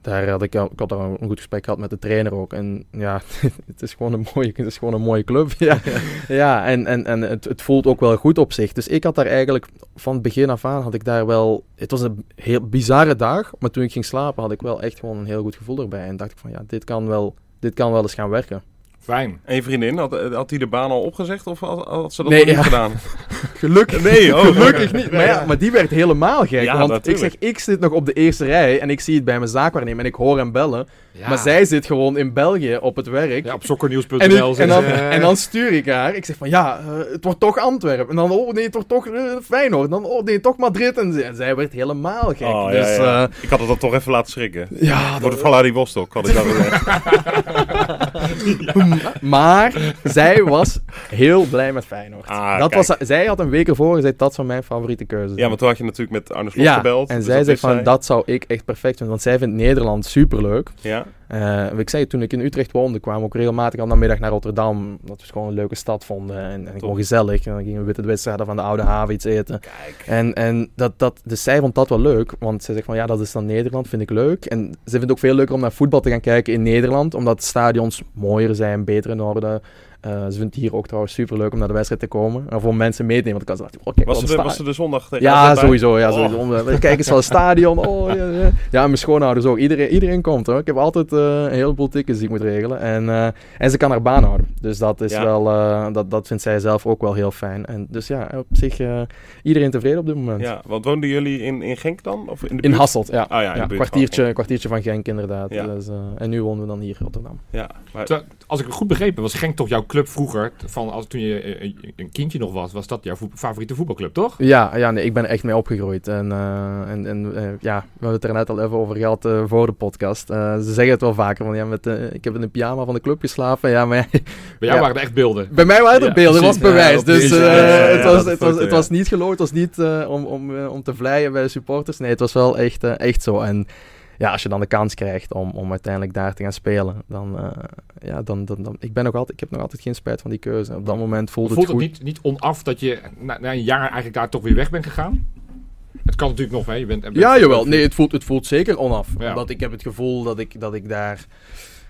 daar 0.00 0.28
had 0.28 0.42
ik, 0.42 0.54
ik 0.54 0.78
had 0.78 0.88
daar 0.88 0.98
een 0.98 1.26
goed 1.26 1.38
gesprek 1.38 1.64
gehad 1.64 1.78
met 1.78 1.90
de 1.90 1.98
trainer 1.98 2.34
ook. 2.34 2.52
En 2.52 2.84
ja, 2.90 3.20
het 3.66 3.82
is 3.82 3.94
gewoon 3.94 4.12
een 4.12 4.26
mooie, 4.34 4.52
het 4.54 4.66
is 4.66 4.78
gewoon 4.78 4.94
een 4.94 5.00
mooie 5.00 5.24
club. 5.24 5.52
Ja, 5.58 5.80
ja 6.28 6.66
en, 6.66 6.86
en, 6.86 7.06
en 7.06 7.20
het, 7.20 7.44
het 7.44 7.62
voelt 7.62 7.86
ook 7.86 8.00
wel 8.00 8.16
goed 8.16 8.38
op 8.38 8.52
zich. 8.52 8.72
Dus 8.72 8.88
ik 8.88 9.04
had 9.04 9.14
daar 9.14 9.26
eigenlijk 9.26 9.66
van 9.94 10.12
het 10.12 10.22
begin 10.22 10.50
af 10.50 10.64
aan 10.64 10.82
had 10.82 10.94
ik 10.94 11.04
daar 11.04 11.26
wel. 11.26 11.64
Het 11.74 11.90
was 11.90 12.00
een 12.00 12.24
heel 12.34 12.60
bizarre 12.60 13.16
dag, 13.16 13.52
maar 13.58 13.70
toen 13.70 13.82
ik 13.82 13.92
ging 13.92 14.04
slapen 14.04 14.42
had 14.42 14.52
ik 14.52 14.62
wel 14.62 14.82
echt 14.82 14.98
gewoon 14.98 15.18
een 15.18 15.26
heel 15.26 15.42
goed 15.42 15.56
gevoel 15.56 15.80
erbij. 15.80 16.06
En 16.06 16.16
dacht 16.16 16.30
ik 16.30 16.38
van 16.38 16.50
ja, 16.50 16.62
dit 16.66 16.84
kan 16.84 17.06
wel, 17.06 17.34
dit 17.58 17.74
kan 17.74 17.92
wel 17.92 18.02
eens 18.02 18.14
gaan 18.14 18.30
werken. 18.30 18.62
Fijn. 19.10 19.40
En 19.44 19.54
je 19.54 19.62
vriendin, 19.62 19.98
had, 19.98 20.16
had 20.32 20.50
hij 20.50 20.58
de 20.58 20.66
baan 20.66 20.90
al 20.90 21.00
opgezegd 21.02 21.46
of 21.46 21.60
had, 21.60 21.86
had 21.86 22.12
ze 22.14 22.22
dat 22.22 22.32
Nee, 22.32 22.44
nog 22.46 22.54
niet 22.54 22.64
gedaan? 22.64 22.92
Gelukkig. 23.58 24.02
Nee, 24.02 24.36
oh, 24.36 24.40
Gelukkig 24.44 24.92
niet. 24.92 25.10
Maar, 25.10 25.24
ja, 25.24 25.44
maar 25.46 25.58
die 25.58 25.70
werd 25.70 25.90
helemaal 25.90 26.46
gek. 26.46 26.62
Ja, 26.62 26.86
want 26.86 27.06
ik 27.08 27.16
zeg, 27.16 27.32
ik 27.38 27.58
zit 27.58 27.80
nog 27.80 27.92
op 27.92 28.06
de 28.06 28.12
eerste 28.12 28.44
rij 28.44 28.80
en 28.80 28.90
ik 28.90 29.00
zie 29.00 29.14
het 29.14 29.24
bij 29.24 29.38
mijn 29.38 29.50
zaakwaarnemer 29.50 30.00
en 30.00 30.06
ik 30.06 30.14
hoor 30.14 30.38
hem 30.38 30.52
bellen. 30.52 30.88
Ja. 31.12 31.28
Maar 31.28 31.38
zij 31.38 31.64
zit 31.64 31.86
gewoon 31.86 32.18
in 32.18 32.32
België 32.32 32.76
op 32.80 32.96
het 32.96 33.06
werk. 33.08 33.44
Ja, 33.44 33.54
op 33.54 33.64
sokkernieuws.nl. 33.64 34.18
En, 34.20 34.30
ik- 34.30 34.58
en, 34.58 34.68
dan, 34.68 34.82
ze, 34.82 34.88
eh, 34.88 35.14
en 35.14 35.20
dan 35.20 35.36
stuur 35.36 35.72
ik 35.72 35.86
haar. 35.86 36.14
Ik 36.14 36.24
zeg 36.24 36.36
van 36.36 36.48
ja, 36.48 36.78
eh, 36.78 37.12
het 37.12 37.24
wordt 37.24 37.40
toch 37.40 37.58
Antwerpen. 37.58 38.08
En 38.08 38.16
dan, 38.16 38.30
oh 38.30 38.52
nee, 38.52 38.64
het 38.64 38.74
wordt 38.74 38.88
toch 38.88 39.06
eh, 39.06 39.22
Feyenoord. 39.44 39.84
En 39.84 39.90
dan, 39.90 40.04
oh 40.04 40.24
nee, 40.24 40.40
toch 40.40 40.56
Madrid. 40.56 40.98
En 40.98 41.12
zij, 41.12 41.22
en 41.22 41.36
zij 41.36 41.56
werd 41.56 41.72
helemaal 41.72 42.28
gek. 42.36 42.40
Oh, 42.46 42.70
dus 42.70 42.96
ja. 42.96 43.02
ja, 43.04 43.28
ik 43.40 43.48
had 43.48 43.58
het 43.58 43.68
dan 43.68 43.78
toch 43.78 43.94
even 43.94 44.12
laten 44.12 44.32
schrikken. 44.32 44.68
ja 44.80 45.18
Door 45.18 45.30
de 45.30 45.36
Valari 45.36 45.72
Vostok 45.72 46.12
had 46.12 46.28
ik 46.28 46.34
dat 46.34 46.44
maar 49.20 49.94
zij 50.04 50.44
was 50.44 50.78
heel 51.08 51.44
blij 51.44 51.72
met 51.72 51.84
Feyenoord. 51.84 52.26
Ah, 52.28 52.58
dat 52.58 52.70
kijk. 52.70 52.86
was, 52.86 52.96
zij 53.08 53.26
had 53.26 53.40
een 53.40 53.50
week 53.50 53.68
ervoor 53.68 53.94
gezegd, 53.94 54.18
dat 54.18 54.34
zou 54.34 54.46
mijn 54.46 54.62
favoriete 54.62 55.04
keuze 55.04 55.28
zijn. 55.28 55.40
Ja, 55.40 55.48
maar 55.48 55.56
toen 55.56 55.68
had 55.68 55.78
je 55.78 55.84
natuurlijk 55.84 56.10
met 56.10 56.32
Arne 56.36 56.50
Slot 56.50 56.64
Ja, 56.64 56.74
gebeld. 56.74 57.08
en 57.10 57.16
dus 57.16 57.24
zij 57.24 57.44
wist 57.44 57.60
van, 57.60 57.82
dat 57.82 58.04
zou 58.04 58.22
ik 58.26 58.44
echt 58.46 58.64
perfect 58.64 58.96
vinden. 58.96 59.08
Want 59.08 59.22
zij 59.22 59.38
vindt 59.38 59.54
Nederland 59.54 60.04
superleuk. 60.06 60.70
Ja, 60.80 61.06
Eh, 61.30 61.78
ik 61.78 61.90
zei, 61.90 62.06
toen 62.06 62.22
ik 62.22 62.32
in 62.32 62.40
Utrecht 62.40 62.72
woonde, 62.72 63.00
kwamen 63.00 63.20
we 63.20 63.26
ook 63.26 63.34
regelmatig 63.34 63.80
al 63.80 63.86
namiddag 63.86 64.18
naar 64.18 64.30
Rotterdam. 64.30 64.98
Dat 65.00 65.16
we 65.16 65.22
het 65.22 65.32
gewoon 65.32 65.48
een 65.48 65.54
leuke 65.54 65.74
stad 65.74 66.04
vonden. 66.04 66.38
En, 66.38 66.66
en 66.66 66.78
gewoon 66.78 66.96
gezellig. 66.96 67.46
En 67.46 67.52
dan 67.52 67.62
gingen 67.62 67.80
we 67.80 67.86
witte 67.86 68.02
wedstrijden 68.02 68.46
van 68.46 68.56
de 68.56 68.62
Oude 68.62 68.82
Haven 68.82 69.14
iets 69.14 69.24
eten. 69.24 69.60
kijk. 69.60 70.02
En, 70.06 70.34
en 70.34 70.70
dat, 70.74 70.98
dat, 70.98 71.20
dus 71.24 71.42
zij 71.42 71.58
vond 71.60 71.74
dat 71.74 71.88
wel 71.88 72.00
leuk. 72.00 72.34
Want 72.38 72.62
zij 72.62 72.74
zegt 72.74 72.86
van, 72.86 72.96
ja, 72.96 73.06
dat 73.06 73.20
is 73.20 73.32
dan 73.32 73.46
Nederland, 73.46 73.88
vind 73.88 74.02
ik 74.02 74.10
leuk. 74.10 74.44
En 74.44 74.58
ze 74.60 74.90
vindt 74.90 75.02
het 75.02 75.10
ook 75.10 75.18
veel 75.18 75.34
leuker 75.34 75.54
om 75.54 75.60
naar 75.60 75.72
voetbal 75.72 76.00
te 76.00 76.10
gaan 76.10 76.20
kijken 76.20 76.52
in 76.52 76.62
Nederland. 76.62 77.14
Omdat 77.14 77.38
de 77.38 77.46
stadions 77.46 78.02
mooier 78.12 78.54
zijn, 78.54 78.84
beter 78.84 79.10
in 79.10 79.20
orde. 79.20 79.60
Eh, 80.00 80.10
ze 80.24 80.38
vindt 80.38 80.54
het 80.54 80.64
hier 80.64 80.74
ook 80.74 80.86
trouwens 80.86 81.14
super 81.14 81.36
leuk 81.36 81.52
om 81.52 81.58
naar 81.58 81.68
de 81.68 81.74
wedstrijd 81.74 82.00
te 82.00 82.06
komen. 82.08 82.44
En 82.48 82.60
voor 82.60 82.74
mensen 82.74 83.06
mee 83.06 83.22
te 83.22 83.28
nemen. 83.28 83.44
Want 83.46 83.50
ik 83.60 83.64
had 83.66 83.70
gedacht, 83.72 83.88
oh, 83.88 83.94
kijk, 83.94 84.06
Was 84.08 84.18
ze, 84.20 84.36
de, 84.36 84.42
was 84.42 84.56
ze 84.56 84.64
de 84.64 84.72
zondag 84.72 85.08
tegen 85.08 85.24
ja, 85.24 85.54
sowieso. 85.54 85.98
Ja, 85.98 86.08
Oh. 86.08 86.14
sowieso. 86.14 86.36
Om, 86.36 86.54
eh, 86.54 86.78
Kijk 86.78 86.98
eens 86.98 87.06
van 87.08 87.16
het 87.16 87.24
stadion. 87.24 87.78
Oh, 87.86 88.14
ja, 88.14 88.26
ja. 88.70 88.86
mijn 88.86 88.98
schoonouders 88.98 89.46
ook. 89.46 89.58
Iedereen, 89.58 89.88
iedereen 89.88 90.22
komt 90.22 90.46
hoor. 90.46 90.58
Ik 90.58 90.66
heb 90.66 90.76
altijd 90.76 91.12
eh, 91.12 91.18
een 91.42 91.50
heleboel 91.52 91.88
tickets 91.88 92.18
die 92.18 92.26
ik 92.28 92.32
moet 92.32 92.42
regelen. 92.42 92.80
En, 92.80 93.08
eh, 93.08 93.26
en 93.58 93.70
ze 93.70 93.76
kan 93.76 93.90
haar 93.90 94.02
baan 94.02 94.24
houden. 94.24 94.46
Dus 94.60 94.78
dat 94.78 95.00
is 95.00 95.12
Ja. 95.12 95.24
wel, 95.24 95.48
eh, 95.50 95.92
dat, 95.92 96.10
dat 96.10 96.26
vindt 96.26 96.42
zij 96.42 96.58
zelf 96.58 96.86
ook 96.86 97.00
wel 97.00 97.14
heel 97.14 97.30
fijn. 97.30 97.66
En 97.66 97.86
dus 97.90 98.06
ja, 98.06 98.28
op 98.36 98.46
zich 98.50 98.78
eh, 98.80 99.00
iedereen 99.42 99.70
tevreden 99.70 99.98
op 99.98 100.06
dit 100.06 100.14
moment. 100.14 100.40
Ja, 100.40 100.60
want 100.66 100.84
woonden 100.84 101.08
jullie 101.08 101.42
in, 101.42 101.62
in 101.62 101.76
Genk 101.76 102.02
dan? 102.02 102.28
Of 102.28 102.44
in 102.44 102.56
de 102.56 102.62
In? 102.62 102.72
Hasselt, 102.72 103.08
ja. 103.10 103.26
Ah 103.28 103.42
ja, 103.42 103.54
in 103.54 103.68
de 103.68 103.74
kwartiertje, 103.74 104.24
van 104.24 104.32
kwartiertje 104.32 104.68
van 104.68 104.82
Genk 104.82 105.08
inderdaad. 105.08 105.54
Ja. 105.54 105.66
Dus, 105.66 105.88
eh, 105.88 105.94
en 106.18 106.30
nu 106.30 106.42
wonen 106.42 106.60
we 106.60 106.66
dan 106.66 106.80
hier 106.80 106.96
in 106.98 107.02
Rotterdam. 107.04 107.40
Ja, 107.50 107.70
maar, 107.92 108.04
Terwijl, 108.04 108.26
Als 108.46 108.60
ik 108.60 108.66
het 108.66 108.74
goed 108.74 108.88
begrepen 108.88 109.14
heb, 109.14 109.22
was 109.22 109.34
Genk 109.34 109.56
toch 109.56 109.68
jouw 109.68 109.82
club 109.90 110.08
vroeger, 110.08 110.52
van 110.66 110.90
als, 110.90 111.06
toen 111.06 111.20
je 111.20 111.40
eh, 111.40 111.72
een 111.96 112.10
kindje 112.12 112.38
nog 112.38 112.52
was, 112.52 112.72
was 112.72 112.86
dat 112.86 113.04
jouw 113.04 113.14
voet- 113.16 113.32
favoriete 113.34 113.74
voetbalclub, 113.74 114.14
toch? 114.14 114.34
Ja, 114.38 114.76
ja 114.76 114.90
nee, 114.90 115.04
ik 115.04 115.12
ben 115.14 115.26
echt 115.26 115.42
mee 115.44 115.56
opgegroeid. 115.56 116.08
En, 116.08 116.32
eh, 116.32 116.90
en, 116.90 117.06
en 117.06 117.32
eh, 117.36 117.42
ja, 117.60 117.78
we 117.78 117.86
hebben 117.92 118.12
het 118.12 118.24
er 118.24 118.32
net 118.32 118.50
al 118.50 118.60
even 118.60 118.76
over 118.76 118.96
gehad 118.96 119.24
eh, 119.24 119.42
voor 119.46 119.66
de 119.66 119.72
podcast. 119.72 120.30
Eh, 120.30 120.54
ze 120.56 120.72
zeggen 120.72 120.90
het 120.92 121.00
wel 121.00 121.14
vaker, 121.14 121.44
van 121.44 121.56
ja, 121.56 121.64
met, 121.64 121.86
eh, 121.86 122.12
ik 122.12 122.24
heb 122.24 122.34
in 122.34 122.42
een 122.42 122.50
pyjama 122.50 122.84
van 122.84 122.94
de 122.94 123.00
club 123.00 123.20
geslapen. 123.20 123.70
Ja, 123.70 123.84
maar 123.86 124.06
Bij 124.10 124.20
jou 124.58 124.74
Ja. 124.74 124.80
waren 124.80 124.94
het 124.94 125.04
echt 125.04 125.14
beelden. 125.14 125.48
Bij 125.52 125.64
mij 125.64 125.82
waren 125.82 126.00
er 126.00 126.06
Ja, 126.06 126.12
beelden, 126.12 126.42
dat 126.42 126.58
was 126.58 126.58
precies. 126.58 126.76
bewijs. 126.76 127.04
Dus 127.04 127.30
eh, 127.38 127.88
het, 127.96 128.04
was, 128.04 128.24
het, 128.24 128.38
was, 128.38 128.58
het 128.58 128.70
was 128.70 128.88
niet 128.88 129.08
gelogen, 129.08 129.30
het 129.30 129.40
was 129.40 129.52
niet 129.52 129.78
eh, 129.78 130.04
om, 130.08 130.24
om, 130.24 130.56
eh, 130.58 130.72
om 130.72 130.82
te 130.82 130.94
vleien 130.94 131.32
bij 131.32 131.42
de 131.42 131.48
supporters. 131.48 131.98
Nee, 131.98 132.10
het 132.10 132.20
was 132.20 132.32
wel 132.32 132.58
echt, 132.58 132.84
eh, 132.84 132.98
echt 132.98 133.22
zo. 133.22 133.40
En 133.40 133.66
ja, 134.20 134.30
als 134.32 134.42
je 134.42 134.48
dan 134.48 134.60
de 134.60 134.66
kans 134.66 134.94
krijgt 134.94 135.34
om, 135.34 135.50
om 135.50 135.70
uiteindelijk 135.70 136.12
daar 136.14 136.34
te 136.34 136.42
gaan 136.42 136.52
spelen, 136.52 137.02
dan, 137.06 137.38
eh, 137.38 137.50
ja, 138.00 138.22
dan, 138.22 138.44
dan, 138.44 138.62
dan... 138.62 138.76
Ik, 138.78 138.92
ben 138.92 139.04
nog 139.04 139.14
altijd, 139.14 139.32
ik 139.32 139.40
heb 139.40 139.50
nog 139.50 139.60
altijd 139.60 139.82
geen 139.82 139.94
spijt 139.94 140.20
van 140.20 140.30
die 140.30 140.38
keuze. 140.38 140.76
Op 140.76 140.86
dat 140.86 140.96
moment 140.96 141.30
voelde 141.30 141.54
Voelt 141.54 141.66
het 141.68 141.76
het 141.76 141.86
goed. 141.86 141.92
niet, 141.92 142.02
niet 142.02 142.18
onaf 142.22 142.62
dat 142.62 142.80
je 142.80 142.98
na, 143.18 143.38
na 143.38 143.52
een 143.52 143.62
jaar 143.62 143.80
eigenlijk 143.80 144.14
daar 144.14 144.28
toch 144.28 144.42
weer 144.42 144.54
weg 144.54 144.70
bent 144.70 144.86
gegaan? 144.86 145.26
Het 146.04 146.14
kan 146.14 146.28
natuurlijk 146.28 146.56
nog, 146.56 146.66
hè. 146.66 146.74
Je 146.74 146.86
bent, 146.86 147.06
Ja, 147.12 147.38
jawel. 147.38 147.64
Nee, 147.64 147.82
het 147.82 147.94
voelt, 147.94 148.12
het 148.12 148.24
voelt 148.24 148.46
zeker 148.46 148.78
onaf. 148.78 149.08
Ja. 149.18 149.28
Omdat 149.28 149.50
ik 149.50 149.60
heb 149.60 149.70
het 149.70 149.82
gevoel 149.82 150.22
dat 150.22 150.38
ik, 150.38 150.60
dat 150.60 150.74
ik 150.74 150.88
daar 150.88 151.26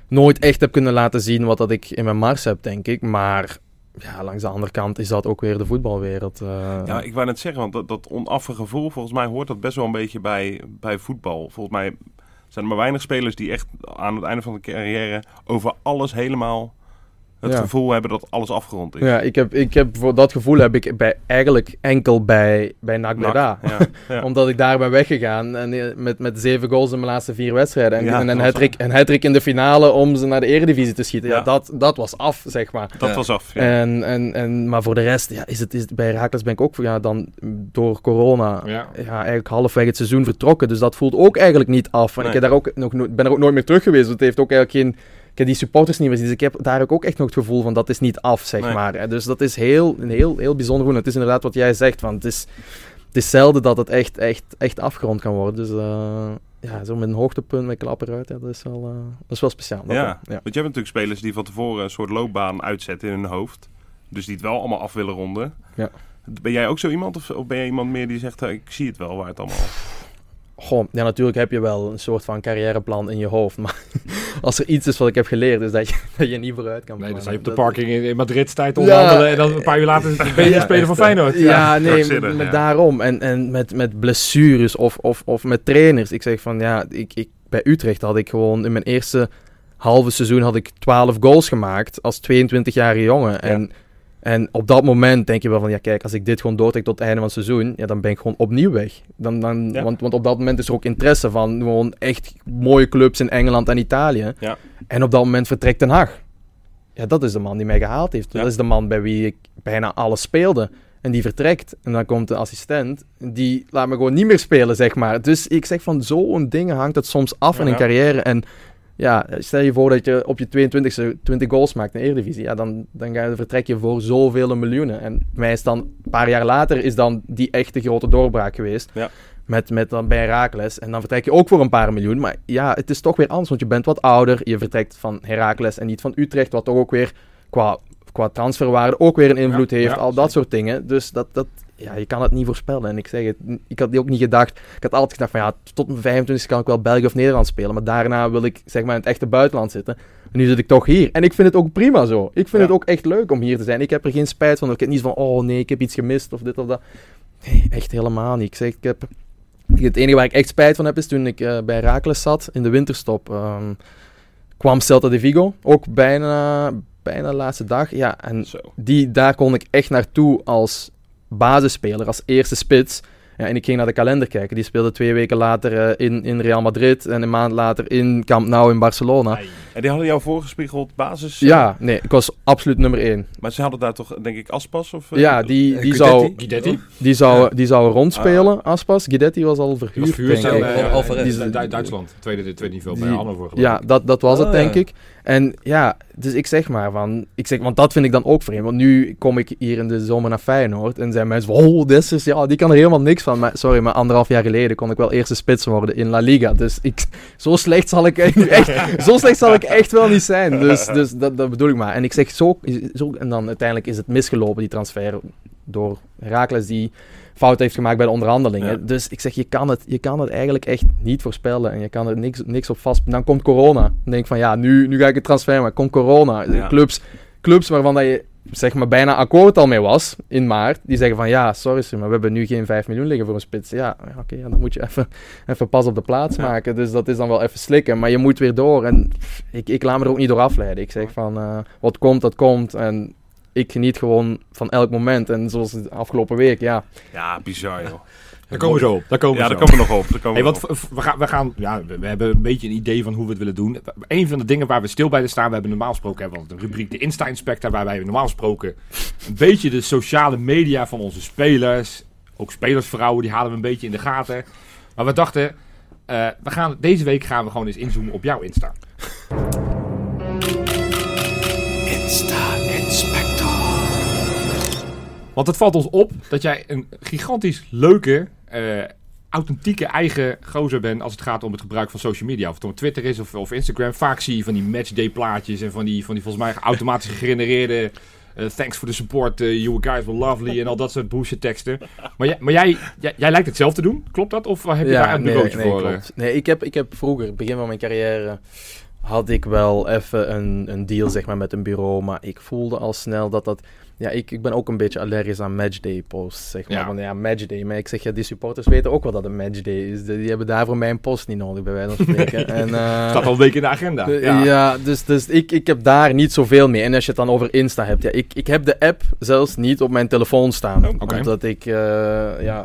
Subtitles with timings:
[0.08, 3.00] nooit echt heb kunnen laten zien wat dat ik in mijn mars heb, denk ik.
[3.02, 3.58] Maar
[3.98, 6.40] ja, langs de andere kant is dat ook weer de voetbalwereld.
[6.40, 6.82] eh.
[6.86, 9.76] Ja, ik wou net zeggen, want dat, dat onaffe gevoel, volgens mij hoort dat best
[9.76, 11.48] wel een beetje bij, bij voetbal.
[11.50, 11.96] Volgens mij
[12.52, 16.12] zijn er maar weinig spelers die echt aan het einde van de carrière over alles
[16.12, 16.74] helemaal
[17.40, 17.58] het Ja.
[17.58, 19.00] gevoel hebben dat alles afgerond is.
[19.02, 22.96] Ja, ik heb, ik heb voor dat gevoel heb ik bij, eigenlijk enkel bij, bij
[22.96, 23.58] NAC Breda.
[23.62, 23.78] Ja,
[24.14, 24.22] ja.
[24.22, 27.52] Omdat ik daar ben weggegaan en, eh, met, met zeven goals in mijn laatste vier
[27.54, 27.98] wedstrijden.
[27.98, 30.94] En, Ja, en, een hat-trick, een hat-trick in de finale om ze naar de eredivisie
[30.94, 31.28] te schieten.
[31.30, 31.42] Ja, Ja.
[31.42, 32.90] dat, dat was af, zeg maar.
[32.98, 33.14] dat Ja.
[33.14, 33.54] was af.
[33.54, 33.60] Ja.
[33.60, 36.52] En, en, en, maar voor de rest, ja, is het, is het, bij Herakles ben
[36.52, 37.28] ik ook ja, dan
[37.72, 38.86] door corona Ja.
[39.04, 40.68] ja, eigenlijk halfweg het seizoen vertrokken.
[40.68, 42.16] Dus dat voelt ook eigenlijk niet af.
[42.16, 42.26] En Nee.
[42.26, 44.08] ik heb daar ook nog, no- ben er ook nooit meer terug geweest.
[44.08, 44.96] Het heeft ook eigenlijk geen...
[45.32, 46.18] Ik heb die supporters niet meer.
[46.18, 48.60] Dus ik heb daar ook echt nog het gevoel van dat is niet af, zeg
[48.60, 48.72] Nee.
[48.74, 49.08] maar.
[49.08, 50.94] Dus dat is heel, een heel, heel bijzonder.
[50.94, 52.00] Het is inderdaad wat jij zegt.
[52.00, 52.46] Want het is,
[53.06, 55.54] het is zelden dat het echt, echt, echt afgerond kan worden.
[55.56, 58.28] Dus eh, ja, zo met een hoogtepunt, met klap eruit.
[58.28, 59.82] Ja, dat, is wel, eh, dat is wel speciaal.
[59.86, 60.02] Dat Ja.
[60.04, 60.18] ja.
[60.22, 63.68] Want je hebt natuurlijk spelers die van tevoren een soort loopbaan uitzetten in hun hoofd.
[64.08, 65.54] Dus die het wel allemaal af willen ronden.
[65.74, 65.90] Ja.
[66.24, 67.16] Ben jij ook zo iemand?
[67.16, 69.38] Of, of ben jij iemand meer die zegt, eh, ik zie het wel waar het
[69.38, 69.56] allemaal...
[70.62, 73.56] Goh, ja, natuurlijk heb je wel een soort van carrièreplan in je hoofd.
[73.56, 73.76] Maar
[74.40, 76.84] als er iets is wat ik heb geleerd, is dat je, dat je niet vooruit
[76.84, 79.52] kan Nee, dan sta je op de parking in, in Madrid tijd onderhandelen en dan
[79.52, 81.38] een paar uur later ben je Ja, speler van Feyenoord.
[81.38, 83.00] Ja, nee, met, daarom.
[83.00, 86.12] En, en met, met blessures of, of, of met trainers.
[86.12, 89.28] Ik zeg van, ja, ik, ik, bij Utrecht had ik gewoon in mijn eerste
[89.76, 93.40] halve seizoen had ik 12 goals gemaakt als 22-jarige jongen.
[93.42, 93.70] En,
[94.20, 96.84] en op dat moment denk je wel van, ja kijk, als ik dit gewoon doortrek
[96.84, 99.00] tot het einde van het seizoen, ja, dan ben ik gewoon opnieuw weg.
[99.16, 99.82] Dan, dan, Ja.
[99.82, 103.30] want, want op dat moment is er ook interesse van gewoon echt mooie clubs in
[103.30, 104.32] Engeland en Italië.
[104.38, 104.56] Ja.
[104.86, 106.22] En op dat moment vertrekt Den Haag.
[106.94, 108.32] Ja, dat is de man die mij gehaald heeft.
[108.32, 108.38] Ja.
[108.40, 110.70] Dat is de man bij wie ik bijna alles speelde.
[111.00, 111.76] En die vertrekt.
[111.82, 113.04] En dan komt de assistent.
[113.18, 115.22] Die laat me gewoon niet meer spelen, zeg maar.
[115.22, 118.20] Dus ik zeg van zo'n dingen hangt het soms af in een carrière.
[118.20, 118.42] En
[119.00, 122.42] ja, stel je voor dat je op je 22e 20 goals maakt in de Eredivisie.
[122.42, 125.00] Ja, dan, dan ga je, vertrek je voor zoveel miljoenen.
[125.00, 128.90] En mij is dan, een paar jaar later, is dan die echte grote doorbraak geweest.
[128.94, 129.10] Ja.
[129.46, 130.78] Met, met dan bij Heracles.
[130.78, 132.18] En dan vertrek je ook voor een paar miljoen.
[132.20, 133.48] Maar ja, het is toch weer anders.
[133.48, 134.40] Want je bent wat ouder.
[134.44, 136.52] Je vertrekt van Heracles en niet van Utrecht.
[136.52, 137.12] Wat toch ook weer
[137.50, 137.78] qua,
[138.12, 139.94] qua transferwaarde ook weer een invloed Ja, heeft.
[139.94, 140.86] ja, al dat soort dingen.
[140.86, 141.46] Dus dat, dat,
[141.80, 142.90] ja, je kan het niet voorspellen.
[142.90, 144.58] En ik zeg het, ik had ook niet gedacht.
[144.76, 147.46] Ik had altijd gedacht van ja, tot mijn 25 kan ik wel België of Nederland
[147.46, 147.74] spelen.
[147.74, 149.96] Maar daarna wil ik zeg maar in het echte buitenland zitten.
[150.32, 151.08] En nu zit ik toch hier.
[151.12, 152.24] En ik vind het ook prima zo.
[152.26, 152.58] Ik vind Ja.
[152.58, 153.80] het ook echt leuk om hier te zijn.
[153.80, 154.70] Ik heb er geen spijt van.
[154.70, 156.80] Ik heb niet van, oh nee, ik heb iets gemist of dit of dat.
[157.46, 158.46] Nee, echt helemaal niet.
[158.46, 159.02] Ik zeg, ik heb...
[159.74, 162.48] Het enige waar ik echt spijt van heb, is toen ik eh, bij Rakles zat
[162.52, 163.30] in de winterstop.
[163.30, 163.72] ehm,
[164.56, 166.70] kwam Celta de Vigo, ook bijna,
[167.02, 167.90] bijna de laatste dag.
[167.90, 168.58] Ja, en Zo.
[168.76, 170.90] die, daar kon ik echt naartoe als
[171.30, 173.00] basisspeler, als eerste spits.
[173.38, 174.54] Ja, en ik ging naar de kalender kijken.
[174.54, 178.22] Die speelde twee weken later eh, in, in Real Madrid en een maand later in
[178.24, 179.38] Camp Nou in Barcelona.
[179.72, 181.38] En die hadden jou voorgespiegeld basis?
[181.38, 183.26] Ja, nee, ik was absoluut nummer één.
[183.38, 184.92] Maar ze hadden daar toch, denk ik, Aspas?
[184.94, 185.96] Of, eh, Ja, die, eh, die, Guidetti?
[186.20, 186.78] zou, Guidetti?
[186.98, 187.48] die, zou, Ja.
[187.48, 189.04] die zou rondspelen, Aspas.
[189.08, 191.38] Guidetti was al Die was verhuurd, verhuurd aan, eh, Alvarez.
[191.38, 192.14] die Duitsland.
[192.18, 193.48] Tweede, tweede niveau bij Hannover.
[193.48, 194.80] geloof Ja, dat, dat was het, Oh, denk ja.
[194.80, 194.92] ik.
[195.30, 197.26] En ja, dus ik zeg maar van...
[197.34, 198.64] Ik zeg, want dat vind ik dan ook vreemd.
[198.64, 200.98] Want nu kom ik hier in de zomer naar Feyenoord.
[200.98, 201.64] En zijn mensen van...
[201.64, 202.24] Oh, dit is...
[202.24, 203.50] Ja, die kan er helemaal niks van.
[203.52, 206.52] Sorry, maar anderhalf jaar geleden kon ik wel eerste spits worden in La Liga.
[206.52, 207.04] Dus ik,
[207.36, 209.02] zo slecht zal ik echt...
[209.06, 210.58] zo slecht zal ik echt wel niet zijn.
[210.60, 211.94] Dus, dus dat, dat bedoel ik maar.
[211.94, 212.58] En ik zeg zo,
[212.94, 213.12] zo...
[213.18, 215.18] En dan uiteindelijk is het misgelopen, die transfer.
[215.64, 216.92] Door Herakles die
[217.40, 218.70] fout heeft gemaakt bij de onderhandelingen.
[218.70, 218.76] Ja.
[218.86, 221.72] Dus ik zeg, je kan, het, je kan het eigenlijk echt niet voorspellen.
[221.72, 223.02] En je kan er niks, niks op vast...
[223.04, 223.80] Dan komt corona.
[223.80, 225.74] Dan denk ik van, ja, nu, nu ga ik het transfer maken.
[225.74, 226.42] Komt corona.
[226.52, 226.68] Ja.
[226.68, 227.00] Clubs,
[227.40, 230.80] clubs waarvan dat je zeg maar bijna akkoord al mee was in maart.
[230.82, 233.40] Die zeggen van, ja, sorry, maar we hebben nu geen 5 miljoen liggen voor een
[233.40, 233.70] spits.
[233.70, 235.08] Ja, oké, ja, dan moet je even,
[235.46, 236.42] even pas op de plaats Ja.
[236.42, 236.74] maken.
[236.76, 237.98] Dus dat is dan wel even slikken.
[237.98, 238.84] Maar je moet weer door.
[238.84, 239.10] En
[239.52, 240.82] ik, ik laat me er ook niet door afleiden.
[240.82, 242.74] Ik zeg van, eh, wat komt, dat komt.
[242.74, 243.14] En
[243.52, 245.30] ik geniet gewoon van elk moment.
[245.30, 246.84] En zoals de afgelopen week, ja.
[247.12, 248.00] Ja, bizar joh.
[248.50, 249.04] Daar komen we zo op.
[249.08, 250.08] Daar komen we Ja, daar komen we nog op.
[250.08, 252.68] Daar komen Hey, we wat, we gaan, we, gaan ja, we, we hebben een beetje
[252.68, 253.78] een idee van hoe we het willen doen.
[254.08, 256.54] Een van de dingen waar we stil bij staan, we hebben normaal gesproken hebben we
[256.54, 258.74] een rubriek de Insta-inspector, waarbij we normaal gesproken
[259.28, 262.04] een beetje de sociale media van onze spelers,
[262.36, 264.44] ook spelersvrouwen, die halen we een beetje in de gaten.
[264.96, 265.56] Maar we dachten,
[266.06, 268.72] eh, we gaan, deze week gaan we gewoon eens inzoomen op jouw Insta.
[275.34, 278.84] Want het valt ons op dat jij een gigantisch leuke, eh,
[279.28, 282.48] authentieke eigen gozer bent als het gaat om het gebruik van social media.
[282.48, 283.94] Of het op Twitter is of, of Instagram.
[283.94, 287.10] Vaak zie je van die matchday plaatjes en van die, van die volgens mij automatisch
[287.10, 287.90] gegenereerde
[288.34, 291.40] eh, thanks for the support, eh, you guys were lovely en al dat soort bullshit
[291.40, 291.78] teksten.
[292.16, 294.46] Maar, jij, maar jij, jij, jij lijkt hetzelfde te doen, klopt dat?
[294.46, 295.82] Of heb je daar een nee, bureautje nee, voor?
[295.82, 295.88] eh?
[295.88, 296.12] klopt.
[296.14, 298.38] Nee, ik heb, ik heb vroeger, begin van mijn carrière,
[299.00, 302.02] had ik wel even een, een deal zeg maar, met een bureau.
[302.02, 303.62] Maar ik voelde al snel dat dat...
[304.00, 306.78] Ja, ik, ik ben ook een beetje allergisch aan matchday posts, zeg maar.
[306.78, 306.86] Ja.
[306.86, 307.62] Van, ja, matchday.
[307.62, 310.04] Maar ik zeg, ja, die supporters weten ook wel dat het matchday is.
[310.04, 312.48] Die hebben daarvoor mijn post niet nodig, bij wijze van spreken.
[312.62, 314.04] en, eh, Staat al een week in de agenda.
[314.04, 314.44] de- ja.
[314.44, 314.78] ja.
[314.78, 316.82] dus, dus ik, ik heb daar niet zoveel mee.
[316.82, 319.56] En als je het dan over Insta hebt, ja, ik, ik heb de app zelfs
[319.56, 320.88] niet op mijn telefoon staan.
[320.88, 320.94] Oh.
[320.98, 321.72] Omdat ik, eh,
[322.42, 322.64] ja,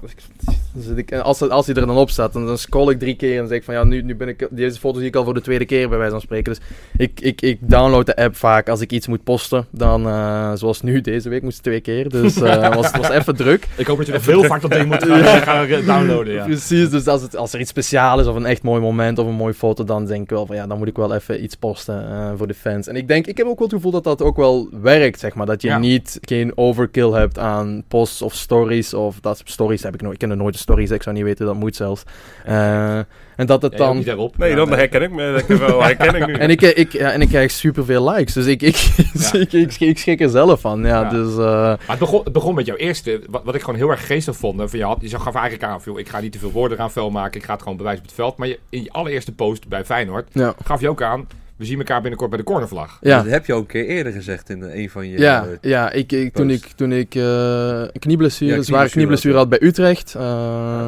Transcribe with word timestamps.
dan 0.73 0.83
zit 0.83 0.97
ik, 0.97 1.13
als, 1.13 1.41
als 1.49 1.65
hij 1.65 1.75
er 1.75 1.87
dan 1.87 1.97
op 1.97 2.09
staat, 2.09 2.33
dan, 2.33 2.45
dan 2.45 2.57
scroll 2.57 2.89
ik 2.91 2.99
drie 2.99 3.15
keer 3.15 3.41
en 3.41 3.47
zeg 3.47 3.57
ik 3.57 3.63
van 3.63 3.73
ja, 3.73 3.83
nu, 3.83 4.01
nu 4.01 4.15
ben 4.15 4.27
ik, 4.27 4.47
deze 4.51 4.79
foto 4.79 4.97
zie 4.99 5.07
ik 5.07 5.15
al 5.15 5.23
voor 5.23 5.33
de 5.33 5.41
tweede 5.41 5.65
keer 5.65 5.89
bij 5.89 5.97
wijze 5.97 6.11
van 6.13 6.21
spreken. 6.21 6.53
Dus 6.53 6.61
ik, 6.97 7.19
ik, 7.19 7.41
ik 7.41 7.57
download 7.61 8.05
de 8.05 8.15
app 8.15 8.35
vaak 8.35 8.69
als 8.69 8.81
ik 8.81 8.91
iets 8.91 9.07
moet 9.07 9.23
posten. 9.23 9.65
Dan, 9.71 10.07
eh, 10.07 10.51
zoals 10.53 10.81
nu, 10.81 11.01
deze 11.01 11.24
week 11.29 11.41
moest 11.41 11.55
het 11.55 11.63
twee 11.65 11.79
keer. 11.81 12.09
Dus 12.09 12.41
eh 12.41 12.75
was, 12.75 12.91
was 12.91 13.09
even 13.09 13.35
druk. 13.35 13.67
Ik 13.77 13.87
hoop 13.87 13.97
dat 13.97 14.05
je 14.05 14.11
nog 14.13 14.25
heel 14.25 14.43
vaak 14.43 14.61
dat 14.61 14.71
ding 14.71 14.85
moet 14.85 15.03
gaan, 15.07 15.41
gaan 15.41 15.65
eh, 15.67 15.85
downloaden. 15.85 16.33
Ja. 16.33 16.43
Precies, 16.45 16.89
dus 16.89 17.07
als, 17.07 17.21
het, 17.21 17.35
als 17.35 17.53
er 17.53 17.59
iets 17.59 17.69
speciaals 17.69 18.21
is 18.21 18.27
of 18.27 18.35
een 18.35 18.45
echt 18.45 18.63
mooi 18.63 18.81
moment 18.81 19.19
of 19.19 19.27
een 19.27 19.33
mooie 19.33 19.53
foto, 19.53 19.83
dan 19.83 20.05
denk 20.05 20.23
ik 20.23 20.29
wel 20.29 20.45
van 20.45 20.55
ja, 20.55 20.67
dan 20.67 20.77
moet 20.77 20.87
ik 20.87 20.95
wel 20.95 21.13
even 21.13 21.43
iets 21.43 21.55
posten 21.55 22.09
eh, 22.09 22.31
voor 22.37 22.47
de 22.47 22.53
fans. 22.53 22.87
En 22.87 22.95
ik 22.95 23.07
denk, 23.07 23.27
ik 23.27 23.37
heb 23.37 23.47
ook 23.47 23.59
wel 23.59 23.67
het 23.67 23.75
gevoel 23.75 23.91
dat 23.91 24.03
dat 24.03 24.21
ook 24.21 24.37
wel 24.37 24.69
werkt, 24.81 25.19
zeg 25.19 25.33
maar. 25.33 25.45
Dat 25.45 25.61
je 25.61 25.67
Ja. 25.67 25.77
niet 25.77 26.17
geen 26.21 26.51
overkill 26.57 27.11
hebt 27.11 27.39
aan 27.39 27.83
posts 27.87 28.21
of 28.21 28.33
stories 28.33 28.93
of 28.93 29.19
dat 29.19 29.41
stories 29.45 29.83
heb 29.83 29.93
ik 29.93 30.01
nooit. 30.01 30.13
Ik 30.13 30.19
ken 30.19 30.29
er 30.29 30.37
nooit 30.37 30.53
de 30.53 30.59
stories, 30.59 30.91
ik 30.91 31.03
zou 31.03 31.15
niet 31.15 31.23
weten 31.25 31.45
dat 31.45 31.53
het 31.53 31.63
moet 31.63 31.75
zelfs. 31.75 32.03
Eh, 32.45 32.99
en 33.35 33.45
dat 33.45 33.61
het 33.61 33.77
dan... 33.77 34.03
daarop. 34.03 34.37
Nee, 34.37 34.49
Ja, 34.49 34.55
dan 34.55 34.69
herken 34.69 35.01
ik 35.01 35.11
me. 35.11 35.43
Dat 35.47 35.57
wel 35.59 35.83
herken 35.83 36.15
ik 36.15 36.25
nu. 36.27 36.33
En 36.33 36.49
ik, 36.49 36.61
eh, 36.61 36.77
ik, 36.77 36.91
ja, 36.91 37.11
en 37.11 37.21
ik 37.21 37.27
krijg 37.27 37.51
superveel 37.51 38.09
likes, 38.09 38.33
dus 38.33 38.45
ik, 38.45 38.61
ik, 38.61 38.75
Ja. 39.13 39.33
ik, 39.39 39.53
ik, 39.53 39.79
ik 39.79 39.97
schrik 39.97 40.21
er 40.21 40.29
zelf 40.29 40.61
van. 40.61 40.79
Ja, 40.81 41.01
Ja. 41.01 41.09
dus... 41.09 41.31
eh, 41.31 41.37
Maar 41.37 41.77
het 41.87 41.99
begon, 41.99 42.21
het 42.23 42.33
begon 42.33 42.55
met 42.55 42.65
jouw 42.65 42.75
eerste, 42.75 43.21
wat, 43.29 43.41
wat 43.43 43.55
ik 43.55 43.61
gewoon 43.61 43.75
heel 43.79 43.89
erg 43.89 44.05
geestig 44.05 44.35
vond. 44.35 44.69
Van 44.69 44.79
je, 44.79 44.85
had, 44.85 44.97
je 45.01 45.19
gaf 45.19 45.35
eigenlijk 45.35 45.63
aan, 45.63 45.81
van, 45.81 45.91
joh, 45.91 46.01
ik 46.01 46.09
ga 46.09 46.19
niet 46.19 46.31
te 46.31 46.39
veel 46.39 46.51
woorden 46.51 46.77
eraan 46.77 46.91
vuil 46.91 47.09
maken, 47.11 47.39
ik 47.39 47.45
ga 47.45 47.53
het 47.53 47.61
gewoon 47.61 47.77
bewijzen 47.77 48.01
op 48.01 48.07
het 48.07 48.15
veld. 48.17 48.37
Maar 48.37 48.47
je, 48.47 48.59
in 48.69 48.83
je 48.83 48.91
allereerste 48.91 49.31
post 49.31 49.67
bij 49.67 49.85
Feyenoord 49.85 50.27
ja. 50.31 50.53
gaf 50.63 50.81
je 50.81 50.89
ook 50.89 51.01
aan, 51.01 51.27
we 51.55 51.65
zien 51.65 51.77
elkaar 51.77 51.99
binnenkort 52.01 52.29
bij 52.29 52.39
de 52.39 52.45
cornervlag. 52.45 52.97
Ja. 53.01 53.17
Dat 53.21 53.31
heb 53.31 53.45
je 53.45 53.53
ook 53.53 53.61
een 53.61 53.67
keer 53.67 53.85
eerder 53.85 54.11
gezegd 54.13 54.49
in 54.49 54.61
een 54.61 54.89
van 54.89 55.09
je... 55.09 55.17
Ja, 55.19 55.43
eh, 55.43 55.49
ja 55.61 55.91
ik, 55.91 56.11
ik, 56.11 56.33
toen 56.33 56.49
ik, 56.49 56.65
toen 56.75 56.91
ik 56.91 57.15
eh, 57.15 57.21
een 57.23 57.99
knieblessure, 57.99 58.51
Ja, 58.51 58.57
een 58.57 58.63
zware 58.63 58.89
knieblessure 58.89 59.33
knieblessure 59.33 59.33
had, 59.37 59.49
had 59.49 59.59
bij 59.59 59.67
Utrecht, 59.67 60.15
eh, 60.15 60.87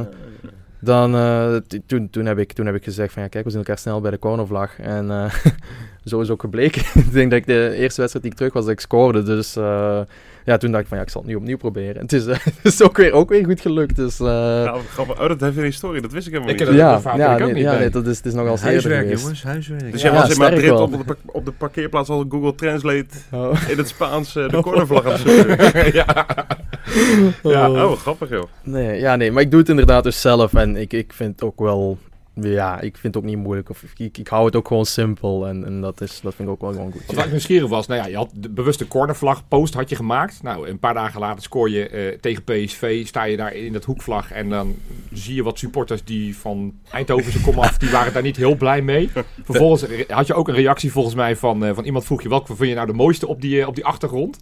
dan, 0.80 1.16
eh, 1.16 1.56
toen, 1.86 2.10
toen, 2.10 2.26
heb 2.26 2.38
ik, 2.38 2.54
toen 2.54 2.66
heb 2.66 2.76
ik 2.76 2.84
gezegd 2.84 3.14
van 3.14 3.24
ja, 3.24 3.28
kijk, 3.28 3.44
we 3.44 3.50
zien 3.50 3.60
elkaar 3.60 3.78
snel 3.78 4.02
bij 4.02 4.12
de 4.12 4.20
cornervlag. 4.20 4.80
En 4.80 5.12
eh, 5.12 5.34
zo 6.06 6.20
is 6.20 6.30
ook 6.30 6.42
gebleken. 6.42 6.82
ik 7.06 7.12
denk 7.12 7.30
dat 7.30 7.40
ik 7.40 7.46
de 7.46 7.74
eerste 7.76 8.02
wedstrijd 8.02 8.22
die 8.22 8.32
ik 8.32 8.38
terug 8.38 8.54
was, 8.54 8.64
dat 8.64 8.74
ik 8.74 8.80
scoorde. 8.80 9.24
Dus 9.24 9.56
eh, 9.56 10.02
ja, 10.48 10.58
toen 10.58 10.72
dacht 10.72 10.84
ik 10.84 10.90
van 10.90 10.98
ja, 10.98 11.04
ik 11.04 11.10
zal 11.10 11.22
het 11.22 11.30
nu 11.30 11.36
opnieuw 11.36 11.58
proberen. 11.58 12.02
Het 12.02 12.14
is, 12.14 12.26
eh, 12.26 12.38
het 12.44 12.54
is 12.74 12.82
ook, 12.82 12.98
weer, 12.98 13.12
ook 13.12 13.30
weer 13.30 13.46
goed 13.46 13.62
gelukt. 13.62 13.96
Dus, 13.96 14.20
eh, 14.20 14.26
Nou, 14.26 14.82
grappig. 14.94 15.22
Oh, 15.22 15.28
dat 15.28 15.42
heeft 15.42 15.58
een 15.58 15.64
historie. 15.64 16.02
Dat 16.02 16.12
wist 16.12 16.28
ik 16.28 16.34
helemaal 16.34 16.54
Ik 16.54 16.60
niet. 16.60 16.68
dat- 16.68 16.78
ja, 16.78 16.96
ik 17.36 17.42
ook 17.42 17.46
nee, 17.46 17.54
niet 17.54 17.64
ja 17.64 17.78
nee, 17.78 17.90
dat 17.90 18.08
is, 18.08 18.18
het 18.18 18.26
is 18.26 18.34
nogal 18.34 18.58
Huiswerk, 18.60 19.02
geweest. 19.04 19.22
jongens, 19.22 19.44
huiswerk. 19.44 19.92
Dus 19.92 20.02
Ja, 20.02 20.12
jij 20.12 20.20
was 20.22 20.30
in 20.30 20.38
Madrid 20.38 20.72
op 20.72 21.08
de, 21.08 21.16
op 21.26 21.46
de 21.46 21.52
parkeerplaats 21.52 22.10
al 22.10 22.26
Google 22.30 22.56
Translate 22.56 23.06
Oh. 23.32 23.62
in 23.70 23.78
het 23.78 23.88
Spaans 23.88 24.36
eh, 24.36 24.50
de 24.50 24.62
cornervlag 24.62 25.06
aan 25.06 25.12
het 25.12 25.22
zoeken. 25.22 25.94
ja. 25.94 26.26
Ja, 27.44 27.70
Oh. 27.72 27.84
oh, 27.92 27.98
grappig 27.98 28.30
joh. 28.30 28.44
Nee, 28.64 29.00
ja, 29.00 29.16
nee, 29.16 29.32
maar 29.32 29.42
ik 29.44 29.52
doe 29.52 29.60
het 29.60 29.70
inderdaad 29.70 30.04
dus 30.04 30.22
zelf. 30.22 30.54
En 30.54 30.76
ik, 30.76 30.94
ik 30.94 31.14
vind 31.14 31.32
het 31.32 31.44
ook 31.44 31.60
wel... 31.60 31.98
Ja, 32.42 32.80
ik 32.80 32.98
vind 32.98 33.16
het 33.16 33.24
ook 33.24 33.30
niet 33.30 33.38
moeilijk. 33.38 33.70
Of, 33.70 33.84
ik, 33.98 34.18
ik 34.18 34.28
hou 34.28 34.46
het 34.46 34.56
ook 34.56 34.68
gewoon 34.68 34.86
simpel. 34.86 35.48
En, 35.48 35.66
en 35.66 35.82
dat, 35.82 36.02
is, 36.02 36.20
dat 36.22 36.36
vind 36.36 36.48
ik 36.48 36.54
ook 36.54 36.62
wel 36.62 36.72
gewoon 36.72 36.92
goed. 36.92 37.16
Wat 37.16 37.26
ik 37.26 37.32
nieuwsgierig 37.32 37.70
was, 37.70 37.88
nou 37.88 38.02
ja, 38.02 38.08
je 38.08 38.16
had 38.16 38.30
de 38.34 38.50
bewuste 38.50 38.88
cornervlag 38.88 39.48
post 39.48 39.74
had 39.74 39.90
je 39.90 39.96
gemaakt. 39.96 40.44
Nou, 40.44 40.68
een 40.68 40.80
paar 40.80 40.94
dagen 40.94 41.20
later 41.20 41.44
scoor 41.44 41.70
je 41.70 41.90
eh, 41.90 42.20
tegen 42.20 42.44
PSV, 42.44 43.08
sta 43.08 43.24
je 43.24 43.38
daar 43.38 43.54
in 43.54 43.74
dat 43.74 43.84
hoekvlag 43.84 44.32
en 44.32 44.50
dan 44.50 44.76
zie 45.12 45.36
je 45.36 45.44
wat 45.44 45.60
supporters 45.60 46.04
die 46.04 46.38
van 46.38 46.74
Eindhoven 46.92 47.42
komen 47.42 47.64
af, 47.64 47.78
die 47.78 47.90
waren 47.90 48.14
daar 48.14 48.22
niet 48.22 48.38
heel 48.38 48.56
blij 48.56 48.82
mee. 48.82 49.10
Vervolgens 49.44 49.86
had 50.08 50.28
je 50.28 50.34
ook 50.34 50.48
een 50.48 50.56
reactie 50.56 50.92
volgens 50.92 51.16
mij 51.16 51.36
van, 51.36 51.66
eh, 51.66 51.74
van 51.76 51.84
iemand 51.84 52.06
vroeg 52.06 52.22
je 52.22 52.30
welke 52.30 52.56
vind 52.56 52.70
je 52.70 52.76
nou 52.76 52.88
de 52.88 52.94
mooiste 52.94 53.28
op 53.28 53.42
die, 53.42 53.62
eh, 53.62 53.68
op 53.68 53.76
die 53.76 53.86
achtergrond. 53.86 54.40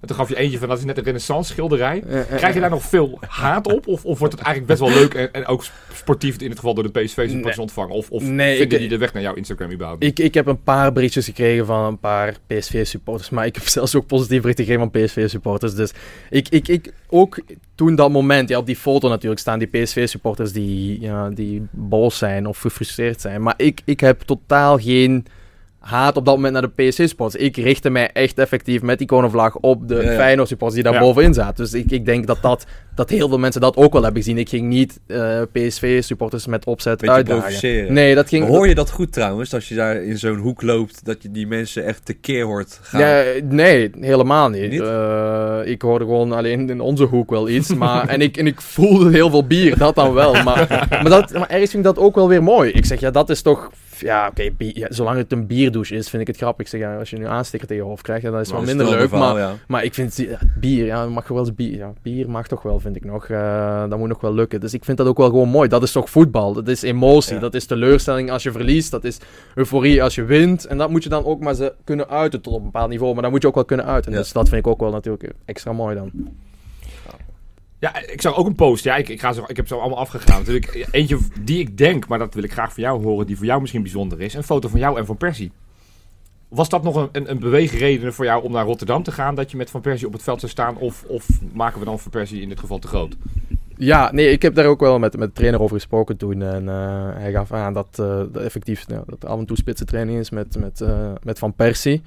En 0.00 0.06
toen 0.10 0.16
gaf 0.16 0.28
je 0.28 0.36
eentje 0.36 0.58
van 0.58 0.68
dat 0.68 0.78
is 0.78 0.84
net 0.84 0.96
een 0.98 1.04
renaissance 1.04 1.52
schilderij. 1.52 2.02
Krijg 2.36 2.54
je 2.54 2.60
daar 2.60 2.70
nog 2.70 2.82
veel 2.82 3.18
haat 3.28 3.72
op? 3.72 3.86
Of, 3.86 4.04
of 4.04 4.18
wordt 4.18 4.34
het 4.34 4.42
eigenlijk 4.42 4.78
best 4.78 4.90
wel 4.92 5.00
leuk 5.00 5.14
en, 5.14 5.32
en 5.32 5.46
ook 5.46 5.64
sportief 5.92 6.36
in 6.40 6.48
het 6.48 6.58
geval 6.58 6.74
door 6.74 6.92
de 6.92 7.00
PSV-supporters 7.00 7.56
Nee. 7.56 7.64
ontvangen? 7.64 7.94
Of, 7.94 8.10
of 8.10 8.22
Nee, 8.22 8.56
vinden 8.58 8.72
ik- 8.74 8.78
die 8.78 8.88
de 8.88 8.98
weg 8.98 9.12
naar 9.12 9.22
jouw 9.22 9.34
Instagram 9.34 9.70
überhaupt? 9.72 10.04
Ik, 10.04 10.18
ik 10.18 10.34
heb 10.34 10.46
een 10.46 10.62
paar 10.62 10.92
berichtjes 10.92 11.24
gekregen 11.24 11.66
van 11.66 11.84
een 11.84 11.98
paar 11.98 12.34
PSV-supporters. 12.46 13.30
Maar 13.30 13.46
ik 13.46 13.54
heb 13.54 13.66
zelfs 13.78 13.94
ook 13.94 14.06
positief 14.06 14.40
berichten 14.40 14.64
gekregen 14.64 14.90
van 14.92 15.02
PSV-supporters. 15.02 15.74
Dus 15.74 15.92
ik, 16.30 16.48
ik, 16.48 16.68
ik, 16.68 16.92
ook 17.08 17.38
toen 17.74 17.94
dat 17.94 18.10
moment, 18.10 18.48
ja, 18.48 18.58
op 18.58 18.66
die 18.66 18.76
foto 18.76 19.08
natuurlijk 19.08 19.40
staan 19.40 19.58
die 19.58 19.68
PSV-supporters 19.68 20.52
die, 20.52 21.00
ja, 21.00 21.30
die 21.30 21.62
boos 21.70 22.18
zijn 22.18 22.46
of 22.46 22.58
gefrustreerd 22.58 23.20
zijn. 23.20 23.42
Maar 23.42 23.54
ik, 23.56 23.80
ik 23.84 24.00
heb 24.00 24.20
totaal 24.20 24.78
geen 24.78 25.26
haat 25.84 26.16
op 26.16 26.24
dat 26.24 26.34
moment 26.34 26.52
naar 26.52 26.62
de 26.62 26.82
PSV-supporters. 26.82 27.42
Ik 27.42 27.56
richtte 27.56 27.90
mij 27.90 28.10
echt 28.12 28.38
effectief 28.38 28.82
met 28.82 28.98
die 28.98 29.06
cornervlag 29.06 29.56
op 29.56 29.88
de 29.88 29.94
Ja. 29.94 30.14
Feyenoord-supporters 30.14 30.82
die 30.82 30.92
daar 30.92 31.00
bovenin 31.00 31.34
zaten. 31.34 31.64
Dus 31.64 31.74
ik, 31.74 31.90
ik 31.90 32.04
denk 32.04 32.26
dat, 32.26 32.42
dat, 32.42 32.66
dat 32.94 33.10
heel 33.10 33.28
veel 33.28 33.38
mensen 33.38 33.60
dat 33.60 33.76
ook 33.76 33.92
wel 33.92 34.02
hebben 34.02 34.22
gezien. 34.22 34.38
Ik 34.38 34.48
ging 34.48 34.68
niet 34.68 35.00
eh, 35.06 35.40
PSV-supporters 35.52 36.46
met 36.46 36.66
opzet 36.66 37.00
Beetje 37.00 37.14
uitdagen. 37.14 37.92
Nee, 37.92 38.14
dat 38.14 38.28
ging... 38.28 38.46
Hoor 38.46 38.68
je 38.68 38.74
dat 38.74 38.90
goed 38.90 39.12
trouwens, 39.12 39.54
als 39.54 39.68
je 39.68 39.74
daar 39.74 40.02
in 40.02 40.18
zo'n 40.18 40.36
hoek 40.36 40.62
loopt, 40.62 41.04
dat 41.04 41.22
je 41.22 41.30
die 41.30 41.46
mensen 41.46 41.84
echt 41.84 42.04
tekeer 42.04 42.44
hoort 42.44 42.78
gaan? 42.82 43.00
Nee, 43.00 43.42
nee, 43.42 43.90
helemaal 44.00 44.48
niet. 44.48 44.70
Niet? 44.70 44.80
Eh, 44.80 45.60
ik 45.64 45.82
hoorde 45.82 46.04
gewoon 46.04 46.32
alleen 46.32 46.70
in 46.70 46.80
onze 46.80 47.04
hoek 47.04 47.30
wel 47.30 47.48
iets. 47.48 47.74
Maar, 47.74 48.08
en, 48.14 48.20
ik, 48.20 48.36
en 48.36 48.46
ik 48.46 48.60
voelde 48.60 49.10
heel 49.10 49.30
veel 49.30 49.46
bier, 49.46 49.78
dat 49.78 49.94
dan 49.94 50.12
wel. 50.12 50.32
Maar, 50.32 50.68
maar, 51.02 51.08
dat, 51.08 51.32
maar 51.32 51.48
ergens 51.48 51.70
vind 51.70 51.86
ik 51.86 51.94
dat 51.94 51.98
ook 51.98 52.14
wel 52.14 52.28
weer 52.28 52.42
mooi. 52.42 52.70
Ik 52.70 52.84
zeg, 52.84 53.00
ja, 53.00 53.10
dat 53.10 53.30
is 53.30 53.42
toch... 53.42 53.70
Ja, 53.98 54.28
oké, 54.28 54.50
ja, 54.58 54.86
zolang 54.90 55.16
het 55.16 55.32
een 55.32 55.46
bierdouche 55.46 55.94
is, 55.94 56.08
vind 56.08 56.22
ik 56.22 56.28
het 56.28 56.36
grappig. 56.36 56.64
Ik 56.64 56.70
zeg, 56.70 56.80
ja, 56.80 56.98
als 56.98 57.10
je 57.10 57.18
nu 57.18 57.26
aansticker 57.26 57.68
tegen 57.68 57.82
je 57.82 57.88
hoofd 57.88 58.02
krijgt, 58.02 58.22
ja, 58.22 58.30
dat 58.30 58.40
is 58.40 58.50
wel 58.50 58.62
Nou, 58.62 58.76
minder 58.76 58.96
leuk. 58.96 59.08
verhaal, 59.08 59.34
Maar, 59.34 59.52
maar 59.66 59.84
ik 59.84 59.94
vind, 59.94 60.16
ja, 60.16 60.38
bier, 60.60 60.86
ja, 60.86 61.06
mag 61.06 61.28
wel 61.28 61.38
eens 61.38 61.54
bier. 61.54 61.76
Ja, 61.76 61.92
bier 62.02 62.30
mag 62.30 62.46
toch 62.46 62.62
wel, 62.62 62.80
vind 62.84 62.96
ik 62.96 63.04
nog. 63.04 63.28
Eh, 63.28 63.88
dat 63.88 63.98
moet 63.98 64.08
nog 64.08 64.20
wel 64.20 64.34
lukken. 64.34 64.60
Dus 64.60 64.74
ik 64.74 64.84
vind 64.84 64.96
dat 64.96 65.06
ook 65.06 65.16
wel 65.16 65.28
gewoon 65.28 65.48
mooi. 65.48 65.68
Dat 65.68 65.82
is 65.82 65.92
toch 65.92 66.10
voetbal? 66.10 66.52
Dat 66.52 66.68
is 66.68 66.82
emotie. 66.82 67.34
Ja. 67.34 67.40
Dat 67.40 67.54
is 67.54 67.66
teleurstelling 67.66 68.30
als 68.30 68.42
je 68.42 68.52
verliest. 68.52 68.90
Dat 68.90 69.04
is 69.04 69.18
euforie 69.54 70.02
als 70.02 70.14
je 70.14 70.24
wint. 70.24 70.66
En 70.66 70.78
dat 70.78 70.90
moet 70.90 71.02
je 71.02 71.08
dan 71.08 71.24
ook 71.24 71.40
maar 71.40 71.54
ze 71.54 71.74
kunnen 71.84 72.08
uiten 72.08 72.40
tot 72.40 72.52
op 72.52 72.58
een 72.58 72.64
bepaald 72.64 72.90
niveau. 72.90 73.12
Maar 73.12 73.22
dat 73.22 73.30
moet 73.30 73.42
je 73.42 73.48
ook 73.48 73.54
wel 73.54 73.64
kunnen 73.64 73.86
uiten. 73.86 74.12
Ja. 74.12 74.18
Dus 74.18 74.32
dat 74.32 74.48
vind 74.48 74.60
ik 74.60 74.72
ook 74.72 74.80
wel 74.80 74.90
natuurlijk 74.90 75.32
extra 75.44 75.72
mooi 75.72 75.94
dan. 75.94 76.10
Ja, 77.78 78.06
ik 78.06 78.20
zag 78.20 78.36
ook 78.36 78.46
een 78.46 78.54
post. 78.54 78.84
Ja, 78.84 78.96
ik, 78.96 79.08
ik, 79.08 79.20
ga 79.20 79.32
zo, 79.32 79.44
ik 79.46 79.56
heb 79.56 79.66
ze 79.66 79.74
allemaal 79.74 79.98
afgegaan. 79.98 80.38
Natuurlijk, 80.38 80.88
eentje 80.90 81.18
die 81.40 81.58
ik 81.58 81.78
denk, 81.78 82.08
maar 82.08 82.18
dat 82.18 82.34
wil 82.34 82.42
ik 82.42 82.52
graag 82.52 82.72
van 82.74 82.82
jou 82.82 83.02
horen, 83.02 83.26
die 83.26 83.36
voor 83.36 83.46
jou 83.46 83.60
misschien 83.60 83.82
bijzonder 83.82 84.20
is. 84.20 84.34
Een 84.34 84.42
foto 84.42 84.68
van 84.68 84.80
jou 84.80 84.98
en 84.98 85.06
van 85.06 85.16
Persie. 85.16 85.52
Was 86.54 86.68
dat 86.68 86.82
nog 86.82 86.96
een, 86.96 87.08
een, 87.12 87.30
een 87.30 87.38
beweegreden 87.38 88.14
voor 88.14 88.24
jou 88.24 88.44
om 88.44 88.52
naar 88.52 88.64
Rotterdam 88.64 89.02
te 89.02 89.12
gaan? 89.12 89.34
Dat 89.34 89.50
je 89.50 89.56
met 89.56 89.70
Van 89.70 89.80
Persie 89.80 90.06
op 90.06 90.12
het 90.12 90.22
veld 90.22 90.40
zou 90.40 90.52
staan? 90.52 90.76
Of, 90.76 91.04
of 91.06 91.28
maken 91.52 91.78
we 91.78 91.84
dan 91.84 91.98
Van 91.98 92.10
Persie 92.10 92.40
in 92.42 92.48
dit 92.48 92.60
geval 92.60 92.78
te 92.78 92.88
groot? 92.88 93.16
Ja, 93.76 94.12
nee, 94.12 94.30
ik 94.30 94.42
heb 94.42 94.54
daar 94.54 94.66
ook 94.66 94.80
wel 94.80 94.98
met, 94.98 95.16
met 95.16 95.28
de 95.28 95.34
trainer 95.34 95.60
over 95.60 95.76
gesproken 95.76 96.16
toen. 96.16 96.42
En 96.42 96.68
eh, 96.68 97.08
hij 97.14 97.32
gaf 97.32 97.52
aan 97.52 97.72
dat, 97.72 97.88
eh, 97.90 98.22
dat 98.32 98.42
effectief 98.42 98.88
nou, 98.88 99.02
dat 99.06 99.24
af 99.24 99.38
en 99.38 99.46
toe 99.46 99.56
spitse 99.56 99.84
training 99.84 100.18
is 100.18 100.30
met, 100.30 100.56
met, 100.58 100.80
eh, 100.80 101.12
met 101.22 101.38
Van 101.38 101.54
Persie. 101.54 102.02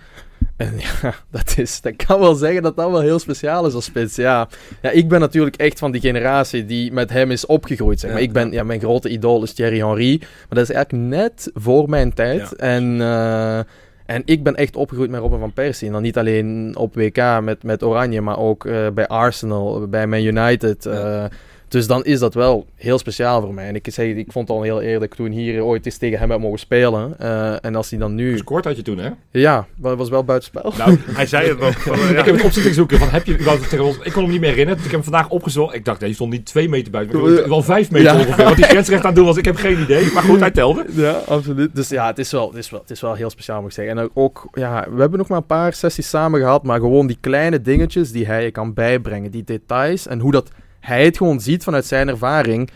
En 0.55 0.73
ja, 1.01 1.13
dat, 1.31 1.53
is, 1.57 1.81
dat 1.81 1.95
kan 1.95 2.19
wel 2.19 2.35
zeggen 2.35 2.61
dat 2.61 2.75
dat 2.75 2.91
wel 2.91 3.01
heel 3.01 3.19
speciaal 3.19 3.67
is 3.67 3.73
als 3.73 3.85
spits. 3.85 4.15
Ja, 4.15 4.47
ja 4.81 4.89
ik 4.89 5.07
ben 5.07 5.19
natuurlijk 5.19 5.55
echt 5.55 5.79
van 5.79 5.91
die 5.91 6.01
generatie 6.01 6.65
die 6.65 6.91
met 6.91 7.09
hem 7.09 7.31
is 7.31 7.45
opgegroeid. 7.45 7.99
Zeg 7.99 8.11
maar. 8.11 8.21
Ik 8.21 8.31
ben, 8.31 8.51
ja, 8.51 8.63
mijn 8.63 8.79
grote 8.79 9.09
idool 9.09 9.43
is 9.43 9.53
Thierry 9.53 9.77
Henry. 9.77 10.17
Maar 10.19 10.57
dat 10.57 10.69
is 10.69 10.75
eigenlijk 10.75 11.05
net 11.05 11.51
voor 11.53 11.89
mijn 11.89 12.13
tijd. 12.13 12.53
Ja. 12.57 12.65
En... 12.65 13.65
eh, 14.07 14.15
en 14.15 14.21
ik 14.25 14.43
ben 14.43 14.55
echt 14.55 14.75
opgegroeid 14.75 15.09
met 15.09 15.19
Robin 15.19 15.39
van 15.39 15.53
Persie. 15.53 15.87
En 15.87 15.93
dan 15.93 16.01
niet 16.01 16.17
alleen 16.17 16.75
op 16.77 16.95
WK 16.95 17.39
met, 17.41 17.63
met 17.63 17.83
Oranje, 17.83 18.21
maar 18.21 18.37
ook 18.37 18.65
eh, 18.65 18.87
bij 18.89 19.07
Arsenal, 19.07 19.87
bij 19.87 20.07
Man 20.07 20.23
United. 20.23 20.83
Ja. 20.83 21.29
Dus 21.67 21.87
dan 21.87 22.03
is 22.03 22.19
dat 22.19 22.33
wel 22.33 22.65
heel 22.75 22.97
speciaal 22.97 23.41
voor 23.41 23.53
mij. 23.53 23.67
En 23.67 23.75
ik, 23.75 23.87
zei, 23.89 24.13
ik 24.13 24.31
vond 24.31 24.47
het 24.47 24.57
al 24.57 24.63
heel 24.63 24.81
eerlijk 24.81 25.15
toen 25.15 25.31
hier 25.31 25.63
ooit 25.63 25.85
eens 25.85 25.97
tegen 25.97 26.19
hem 26.19 26.31
heb 26.31 26.39
mogen 26.39 26.59
spelen. 26.59 27.15
Eh, 27.19 27.65
en 27.65 27.75
als 27.75 27.89
hij 27.89 27.99
dan 27.99 28.15
nu... 28.15 28.31
Gescoord 28.31 28.65
had 28.65 28.75
je 28.75 28.81
toen, 28.81 28.97
hè? 28.97 29.09
Ja, 29.31 29.65
maar 29.77 29.89
het 29.89 29.99
was 29.99 30.09
wel 30.09 30.23
buitenspel. 30.23 30.73
Nou, 30.77 30.97
Hij 31.05 31.25
zei 31.25 31.49
het 31.49 31.59
nog. 31.59 31.81
van, 31.81 31.93
eh, 31.93 32.11
ja. 32.11 32.19
ik 32.19 32.25
heb 32.25 32.35
het 32.35 32.43
op 32.43 32.51
zitten 32.51 32.73
zoeken 32.73 32.97
van, 32.99 33.09
heb 33.09 33.25
je, 33.25 33.33
ik, 33.33 33.41
wou 33.41 33.59
het 33.59 33.69
tegen 33.69 33.85
ons- 33.85 33.99
ik 34.03 34.11
kon 34.11 34.21
hem 34.23 34.31
niet 34.31 34.39
meer 34.39 34.49
herinneren. 34.49 34.77
Dus 34.77 34.85
ik 34.85 34.91
heb 34.95 35.01
hem 35.03 35.11
vandaag 35.11 35.29
opgezocht. 35.31 35.75
Ik 35.75 35.85
dacht, 35.85 35.99
nee, 35.99 36.09
je 36.09 36.15
stond 36.15 36.31
niet 36.31 36.45
twee 36.45 36.69
meter 36.69 36.91
buiten. 36.91 37.21
Maar 37.21 37.49
wel 37.49 37.61
vijf 37.63 37.91
meter 37.91 38.13
Ja. 38.13 38.19
ongeveer. 38.19 38.45
Wat 38.45 38.55
die 38.55 38.65
grensrecht 38.65 39.01
aan 39.01 39.07
het 39.07 39.15
doen 39.15 39.25
was, 39.25 39.37
ik 39.37 39.45
heb 39.45 39.55
geen 39.55 39.81
idee. 39.81 40.11
Maar 40.13 40.23
goed, 40.23 40.39
hij 40.39 40.51
telde. 40.51 40.85
Ja, 40.91 41.11
absoluut. 41.27 41.75
Dus 41.75 41.89
ja, 41.89 42.07
het 42.07 42.17
is 42.17 42.31
wel, 42.31 42.47
het 42.49 42.57
is 42.57 42.69
wel, 42.69 42.79
het 42.81 42.89
is 42.91 43.01
wel 43.01 43.13
heel 43.13 43.29
speciaal, 43.29 43.59
moet 43.61 43.69
ik 43.69 43.75
zeggen. 43.75 43.97
En 43.97 44.09
ook, 44.13 44.47
ja, 44.53 44.87
we 44.91 44.99
hebben 44.99 45.19
nog 45.19 45.27
maar 45.27 45.37
een 45.37 45.45
paar 45.45 45.73
sessies 45.73 46.09
samen 46.09 46.39
gehad, 46.39 46.63
maar 46.63 46.79
gewoon 46.79 47.07
die 47.07 47.17
kleine 47.21 47.61
dingetjes 47.61 48.11
die 48.11 48.25
hij 48.25 48.43
je 48.43 48.51
kan 48.51 48.73
bijbrengen, 48.73 49.31
die 49.31 49.43
details 49.43 50.07
en 50.07 50.19
hoe 50.19 50.31
dat 50.31 50.49
hij 50.79 51.05
het 51.05 51.17
gewoon 51.17 51.39
ziet 51.39 51.63
vanuit 51.63 51.85
zijn 51.85 52.07
ervaring, 52.07 52.69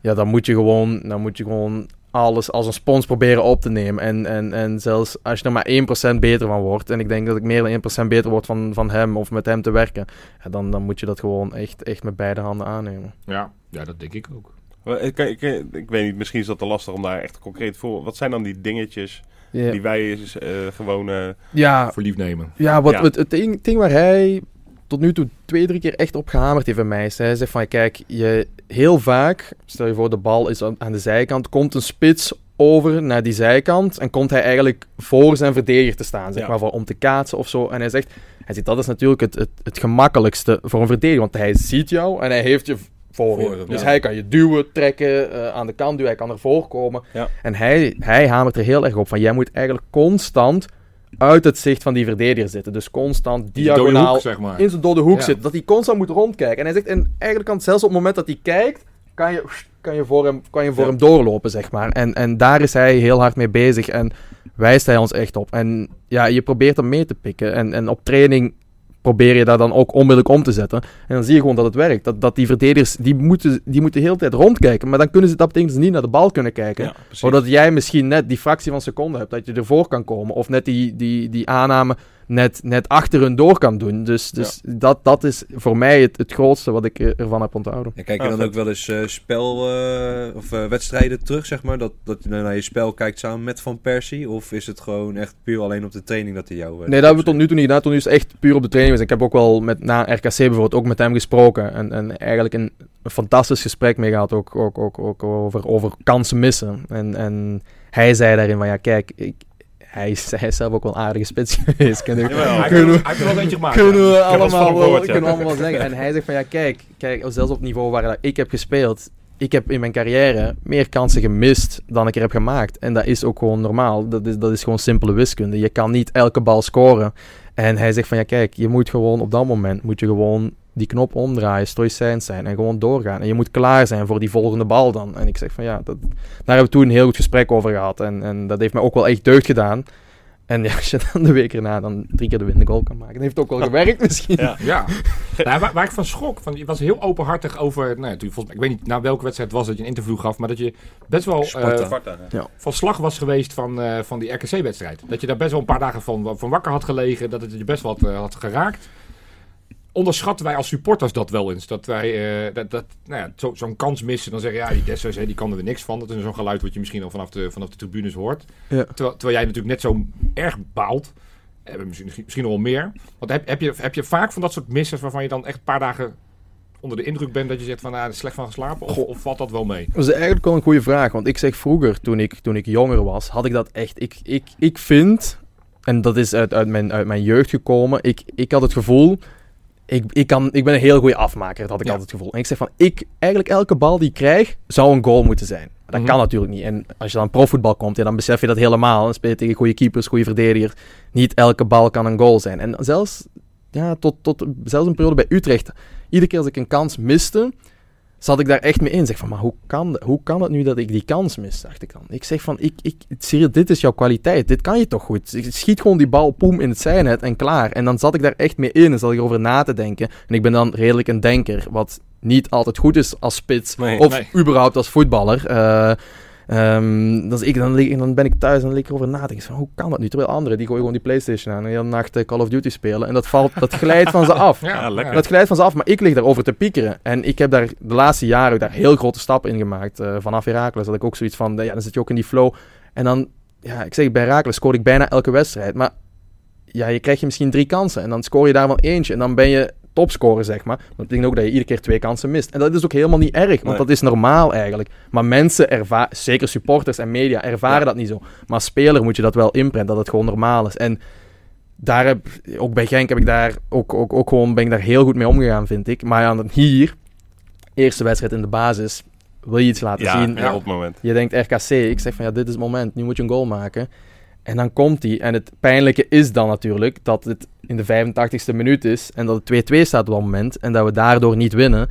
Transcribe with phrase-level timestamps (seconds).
[0.00, 3.60] ja, dan moet je gewoon, dan moet je gewoon alles als een spons proberen op
[3.60, 4.02] te nemen.
[4.02, 5.68] En, en, en zelfs als je er maar
[6.14, 8.70] 1% beter van wordt, en ik denk dat ik meer dan 1% beter word van,
[8.74, 10.04] van hem of met hem te werken,
[10.44, 13.14] ja, dan, dan moet je dat gewoon echt, echt met beide handen aannemen.
[13.24, 14.54] Ja, ja, dat denk ik ook.
[15.00, 15.42] Ik, ik,
[15.72, 18.02] ik weet niet, misschien is dat te lastig om daar echt concreet voor...
[18.04, 21.08] Wat zijn dan die dingetjes die wij eh, gewoon...
[21.10, 22.52] eh, ja Voor lief nemen.
[22.56, 23.02] Ja, wat, Ja.
[23.02, 24.42] Het, het ding, ding waar hij
[24.86, 27.68] tot nu toe twee, drie keer echt op gehamerd heeft bij mij hij zegt van,
[27.68, 31.82] kijk, je, heel vaak, stel je voor de bal is aan de zijkant, komt een
[31.82, 36.42] spits over naar die zijkant en komt hij eigenlijk voor zijn verdediger te staan, zeg
[36.42, 36.48] Ja.
[36.48, 37.68] maar, voor, om te kaatsen of zo.
[37.68, 38.12] En hij zegt,
[38.44, 41.90] hij zegt, dat is natuurlijk het, het, het gemakkelijkste voor een verdediger, want hij ziet
[41.90, 42.76] jou en hij heeft je
[43.10, 43.46] voor je.
[43.46, 43.86] Voor hem, Dus ja.
[43.86, 47.02] hij kan je duwen, trekken, eh, aan de kant duwen, hij kan ervoor komen.
[47.12, 47.28] Ja.
[47.42, 50.66] En hij, hij hamert er heel erg op van, jij moet eigenlijk constant
[51.18, 52.72] uit het zicht van die verdediger zitten.
[52.72, 54.60] Dus constant diagonaal hoek, zeg maar.
[54.60, 55.24] in zijn dode hoek Ja.
[55.24, 55.42] zit.
[55.42, 56.58] Dat hij constant moet rondkijken.
[56.58, 59.32] En hij zegt, en eigenlijk kan het zelfs op het moment dat hij kijkt, kan
[59.32, 59.42] je,
[59.80, 60.88] kan je voor, hem, kan je voor Ja.
[60.88, 61.88] hem doorlopen, zeg maar.
[61.88, 64.10] En, en daar is hij heel hard mee bezig en
[64.54, 65.52] wijst hij ons echt op.
[65.52, 67.52] En ja, je probeert hem mee te pikken.
[67.54, 68.54] En, en op training
[69.06, 70.80] probeer je dat dan ook onmiddellijk om te zetten.
[70.82, 72.04] En dan zie je gewoon dat het werkt.
[72.04, 74.88] Dat, dat die verdedigers, die moeten, die moeten de hele tijd rondkijken.
[74.88, 76.84] Maar dan kunnen ze, dat betekent ze niet naar de bal kunnen kijken.
[76.84, 76.94] ja.
[77.10, 80.34] Zodat jij misschien net die fractie van seconde hebt dat je ervoor kan komen.
[80.34, 84.04] Of net die, die, die aanname net, net achter hun door kan doen.
[84.04, 87.54] Dus, dus dat, dat is voor mij het, het grootste wat ik er- ervan heb
[87.54, 87.92] onthouden.
[87.94, 88.48] En kijk je Ah, dan vet.
[88.48, 91.78] ook wel eens eh, spel eh, of eh, wedstrijden terug, zeg maar?
[91.78, 94.30] Dat, dat je naar je spel kijkt samen met Van Persie?
[94.30, 96.78] Of is het gewoon echt puur alleen op de training dat hij jou...
[96.78, 97.80] Nee, dat hebben we tot nu toe niet gedaan.
[97.80, 98.96] Tot nu is het echt puur op de training.
[98.96, 101.72] Dus ik heb ook wel met, na RKC bijvoorbeeld ook met hem gesproken.
[101.72, 104.32] En, en eigenlijk een, een fantastisch gesprek mee gehad.
[104.32, 106.84] Ook, ook, ook, ook over, over kansen missen.
[106.88, 109.34] En, en hij zei daarin van ja, kijk, ik,
[109.96, 112.02] hij, is, hij is zelf ook wel een aardige spits geweest.
[112.02, 112.34] Kunnen we-
[113.72, 115.80] kunnen we van allemaal, gehoord, kunnen we allemaal zeggen.
[115.80, 119.10] En hij zegt van ja, kijk, kijk, zelfs op het niveau waar ik heb gespeeld,
[119.38, 122.78] ik heb in mijn carrière meer kansen gemist dan ik er heb gemaakt.
[122.78, 124.08] En dat is ook gewoon normaal.
[124.08, 125.58] Dat is, dat is gewoon simpele wiskunde.
[125.58, 127.12] Je kan niet elke bal scoren.
[127.54, 130.50] En hij zegt van ja, kijk, je moet gewoon op dat moment moet je gewoon
[130.76, 133.20] die knop omdraaien, stoïcijns zijn en gewoon doorgaan.
[133.20, 135.16] En je moet klaar zijn voor die volgende bal dan.
[135.16, 137.70] En ik zeg van ja, dat, daar hebben we toen een heel goed gesprek over
[137.70, 138.00] gehad.
[138.00, 139.84] En, en dat heeft mij ook wel echt deugd gedaan.
[140.46, 142.96] En ja, als je dan de week erna dan drie keer de winnende goal kan
[142.96, 143.14] maken.
[143.14, 144.36] Dat heeft ook wel gewerkt misschien.
[144.40, 144.56] Ja.
[144.58, 144.84] Ja,
[145.44, 148.44] nou, waar, waar ik van schrok, van, je was heel openhartig over, nou, ja, volgens
[148.44, 150.48] mij, ik weet niet naar welke wedstrijd het was dat je een interview gaf, maar
[150.48, 150.74] dat je
[151.06, 151.46] best wel eh,
[151.84, 152.18] Sparta,
[152.56, 155.02] van slag was geweest van, eh, van die RKC-wedstrijd.
[155.06, 157.52] Dat je daar best wel een paar dagen van, van wakker had gelegen, dat het
[157.52, 158.88] je best wat eh, had geraakt.
[159.96, 161.66] Onderschatten wij als supporters dat wel eens?
[161.66, 164.84] Dat wij eh, dat, dat, nou ja, zo- zo'n kans missen, dan zeggen ja, die
[164.84, 165.98] Dessers, die kan er weer niks van.
[165.98, 168.44] Dat is zo'n geluid wat je misschien al vanaf de, vanaf de tribunes hoort.
[168.68, 168.84] Ja.
[168.84, 170.04] Terwijl, terwijl jij natuurlijk net zo
[170.34, 171.12] erg baalt.
[171.62, 172.92] Eh, misschien, misschien nog wel meer.
[173.18, 175.56] Want heb, heb, je, heb je vaak van dat soort missers waarvan je dan echt
[175.56, 176.14] een paar dagen
[176.80, 178.86] onder de indruk bent dat je zegt van nou, er is slecht van geslapen?
[178.86, 179.86] Of, of valt dat wel mee?
[179.92, 181.12] Dat is eigenlijk wel een goede vraag.
[181.12, 184.02] Want ik zeg vroeger, toen ik, toen ik jonger was, had ik dat echt.
[184.02, 185.38] Ik, ik, ik vind,
[185.82, 189.18] en dat is uit, uit, mijn, uit mijn jeugd gekomen, ik, ik had het gevoel.
[189.86, 191.92] Ik, ik, kan, ik ben een heel goede afmaker, dat had ik Ja.
[191.92, 192.32] altijd het gevoel.
[192.34, 195.46] En ik zeg van, ik, eigenlijk elke bal die ik krijg, zou een goal moeten
[195.46, 195.68] zijn.
[195.86, 196.08] Dat Mhm.
[196.08, 196.62] kan natuurlijk niet.
[196.62, 199.04] En als je dan profvoetbal komt, ja, dan besef je dat helemaal.
[199.04, 200.72] Dan speel je tegen goede keepers, goede verdedigers.
[201.12, 202.60] Niet elke bal kan een goal zijn.
[202.60, 203.26] En zelfs,
[203.70, 205.72] ja, tot, tot zelfs een periode bij Utrecht,
[206.08, 207.52] iedere keer als ik een kans miste,
[208.18, 209.06] zat ik daar echt mee in.
[209.06, 211.82] Zeg van, maar hoe kan, hoe kan het nu dat ik die kans mis, dacht
[211.82, 212.02] ik dan.
[212.08, 214.48] Ik zeg van, ik, ik, serieus, dit is jouw kwaliteit.
[214.48, 215.34] Dit kan je toch goed.
[215.34, 217.70] Ik schiet gewoon die bal, poem, in het zijnet en klaar.
[217.72, 220.08] En dan zat ik daar echt mee in en zat ik erover na te denken.
[220.26, 223.76] En ik ben dan redelijk een denker, wat niet altijd goed is als spits.
[223.76, 223.98] Nee.
[223.98, 224.28] of Nee.
[224.36, 225.46] überhaupt als voetballer.
[225.46, 225.92] Eh,
[226.46, 229.20] ehm, dan, ik, dan, lig- dan ben ik thuis en dan lig ik erover na
[229.20, 229.46] te denken.
[229.46, 230.08] Van, hoe kan dat nu?
[230.08, 232.48] Terwijl anderen, die gooien gewoon die Playstation aan en de hele nacht eh, Call of
[232.48, 233.08] Duty spelen.
[233.08, 234.60] En dat, valt, dat glijdt van ze af.
[234.60, 235.14] Ja, lekker.
[235.14, 236.98] Dat glijdt van ze af, maar ik lig daarover te piekeren.
[237.02, 240.00] En ik heb daar de laatste jaren ook daar heel grote stappen in gemaakt.
[240.00, 242.24] Eh, vanaf Herakles had ik ook zoiets van, ja, dan zit je ook in die
[242.24, 242.52] flow.
[242.92, 243.28] En dan,
[243.60, 245.74] ja, ik zeg, bij Herakles scoorde ik bijna elke wedstrijd.
[245.74, 245.90] Maar
[246.64, 249.12] ja, je krijgt je misschien drie kansen en dan scoor je daarvan eentje.
[249.12, 250.76] En dan ben je topscorer, zeg maar.
[250.76, 252.50] Dat betekent ook dat je iedere keer twee kansen mist.
[252.50, 253.76] En dat is ook helemaal niet erg, want Nee.
[253.76, 254.88] dat is normaal eigenlijk.
[255.10, 257.84] Maar mensen, erva- zeker supporters en media, ervaren Ja.
[257.84, 258.18] dat niet zo.
[258.18, 260.76] Maar als speler moet je dat wel inprenten, dat het gewoon normaal is.
[260.76, 261.00] En
[261.76, 262.26] daar heb,
[262.58, 265.16] ook bij Genk heb ik daar ook, ook, ook gewoon, ben ik daar heel goed
[265.16, 266.02] mee omgegaan, vind ik.
[266.02, 266.94] Maar ja, hier,
[267.74, 269.02] Eerste wedstrijd in de basis.
[269.40, 270.36] Wil je iets laten Ja, zien?
[270.36, 270.98] ja, op het moment.
[271.02, 271.70] Je denkt RKC.
[271.70, 272.94] Ik zeg van ja, dit is het moment.
[272.94, 273.88] Nu moet je een goal maken.
[274.42, 275.20] En dan komt hij.
[275.20, 279.10] En het pijnlijke is dan natuurlijk dat het in de 85ste minuut is.
[279.14, 280.58] En dat het 2-2 staat op dat moment.
[280.58, 281.88] En dat we daardoor niet winnen.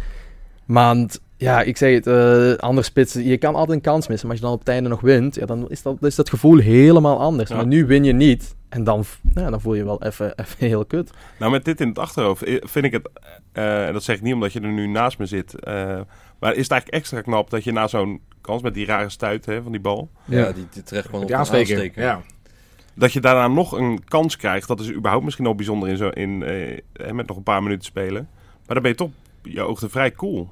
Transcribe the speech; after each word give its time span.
Want 0.66 1.20
ja, 1.38 1.62
ik 1.62 1.78
zeg 1.78 1.94
het, 1.94 2.08
eh 2.08 2.54
andere 2.56 2.86
spitsen. 2.88 3.24
Je 3.24 3.38
kan 3.38 3.56
altijd 3.56 3.78
een 3.78 3.84
kans 3.84 4.08
missen. 4.08 4.28
Maar 4.28 4.36
als 4.36 4.40
je 4.40 4.46
dan 4.46 4.54
op 4.54 4.60
het 4.66 4.70
einde 4.70 4.90
nog 4.90 5.02
wint. 5.02 5.36
Ja, 5.36 5.46
dan 5.46 5.70
is 5.70 5.82
dat, 5.82 6.04
is 6.04 6.16
dat 6.16 6.30
gevoel 6.30 6.58
helemaal 6.58 7.20
anders. 7.20 7.50
Ja. 7.50 7.56
Maar 7.56 7.68
nu 7.68 7.86
win 7.86 8.04
je 8.04 8.14
niet. 8.14 8.56
En 8.70 8.84
dan, 8.84 9.04
nou, 9.34 9.50
dan 9.50 9.62
voel 9.62 9.74
je 9.74 9.86
wel 9.86 10.04
even 10.04 10.34
even 10.42 10.68
heel 10.68 10.86
kut. 10.86 11.12
Nou, 11.40 11.52
met 11.52 11.66
dit 11.66 11.82
in 11.82 11.88
het 11.88 12.00
achterhoofd 12.00 12.44
eh, 12.44 12.56
vind 12.60 12.86
ik 12.86 12.92
het, 12.92 13.10
eh, 13.52 13.88
en 13.88 13.94
dat 13.94 14.04
zeg 14.04 14.16
ik 14.16 14.22
niet 14.22 14.34
omdat 14.34 14.54
je 14.54 14.62
er 14.62 14.68
nu 14.72 14.88
naast 14.88 15.18
me 15.18 15.26
zit, 15.26 15.60
eh, 15.60 15.74
maar 16.40 16.54
is 16.54 16.64
het 16.64 16.72
eigenlijk 16.72 16.88
extra 16.90 17.22
knap 17.22 17.50
dat 17.50 17.64
je 17.64 17.72
na 17.72 17.88
zo'n 17.88 18.22
kans 18.42 18.62
met 18.62 18.74
die 18.74 18.86
rare 18.86 19.10
stuit 19.10 19.46
hè, 19.46 19.62
van 19.62 19.72
die 19.72 19.82
bal, 19.82 20.10
Ja, 20.26 20.52
die, 20.52 20.68
die 20.72 20.84
terecht 20.84 21.06
gewoon 21.06 21.24
op 21.24 21.32
aansteker. 21.32 21.76
aansteker. 21.76 22.02
Ja. 22.04 22.22
Dat 22.96 23.14
je 23.14 23.20
daarna 23.20 23.48
nog 23.48 23.72
een 23.72 24.04
kans 24.08 24.38
krijgt. 24.38 24.68
Dat 24.68 24.80
is 24.80 24.92
überhaupt 24.92 25.24
misschien 25.24 25.46
al 25.46 25.56
bijzonder 25.56 25.90
in 25.90 25.98
zo, 25.98 26.10
in, 26.10 26.44
eh, 26.44 27.12
met 27.12 27.28
nog 27.28 27.38
een 27.38 27.44
paar 27.44 27.64
minuten 27.64 27.86
spelen. 27.86 28.28
Maar 28.66 28.76
dan 28.76 28.82
ben 28.82 28.92
je 28.92 28.98
toch, 28.98 29.10
je 29.44 29.62
oogde 29.62 29.90
vrij 29.90 30.12
cool. 30.12 30.50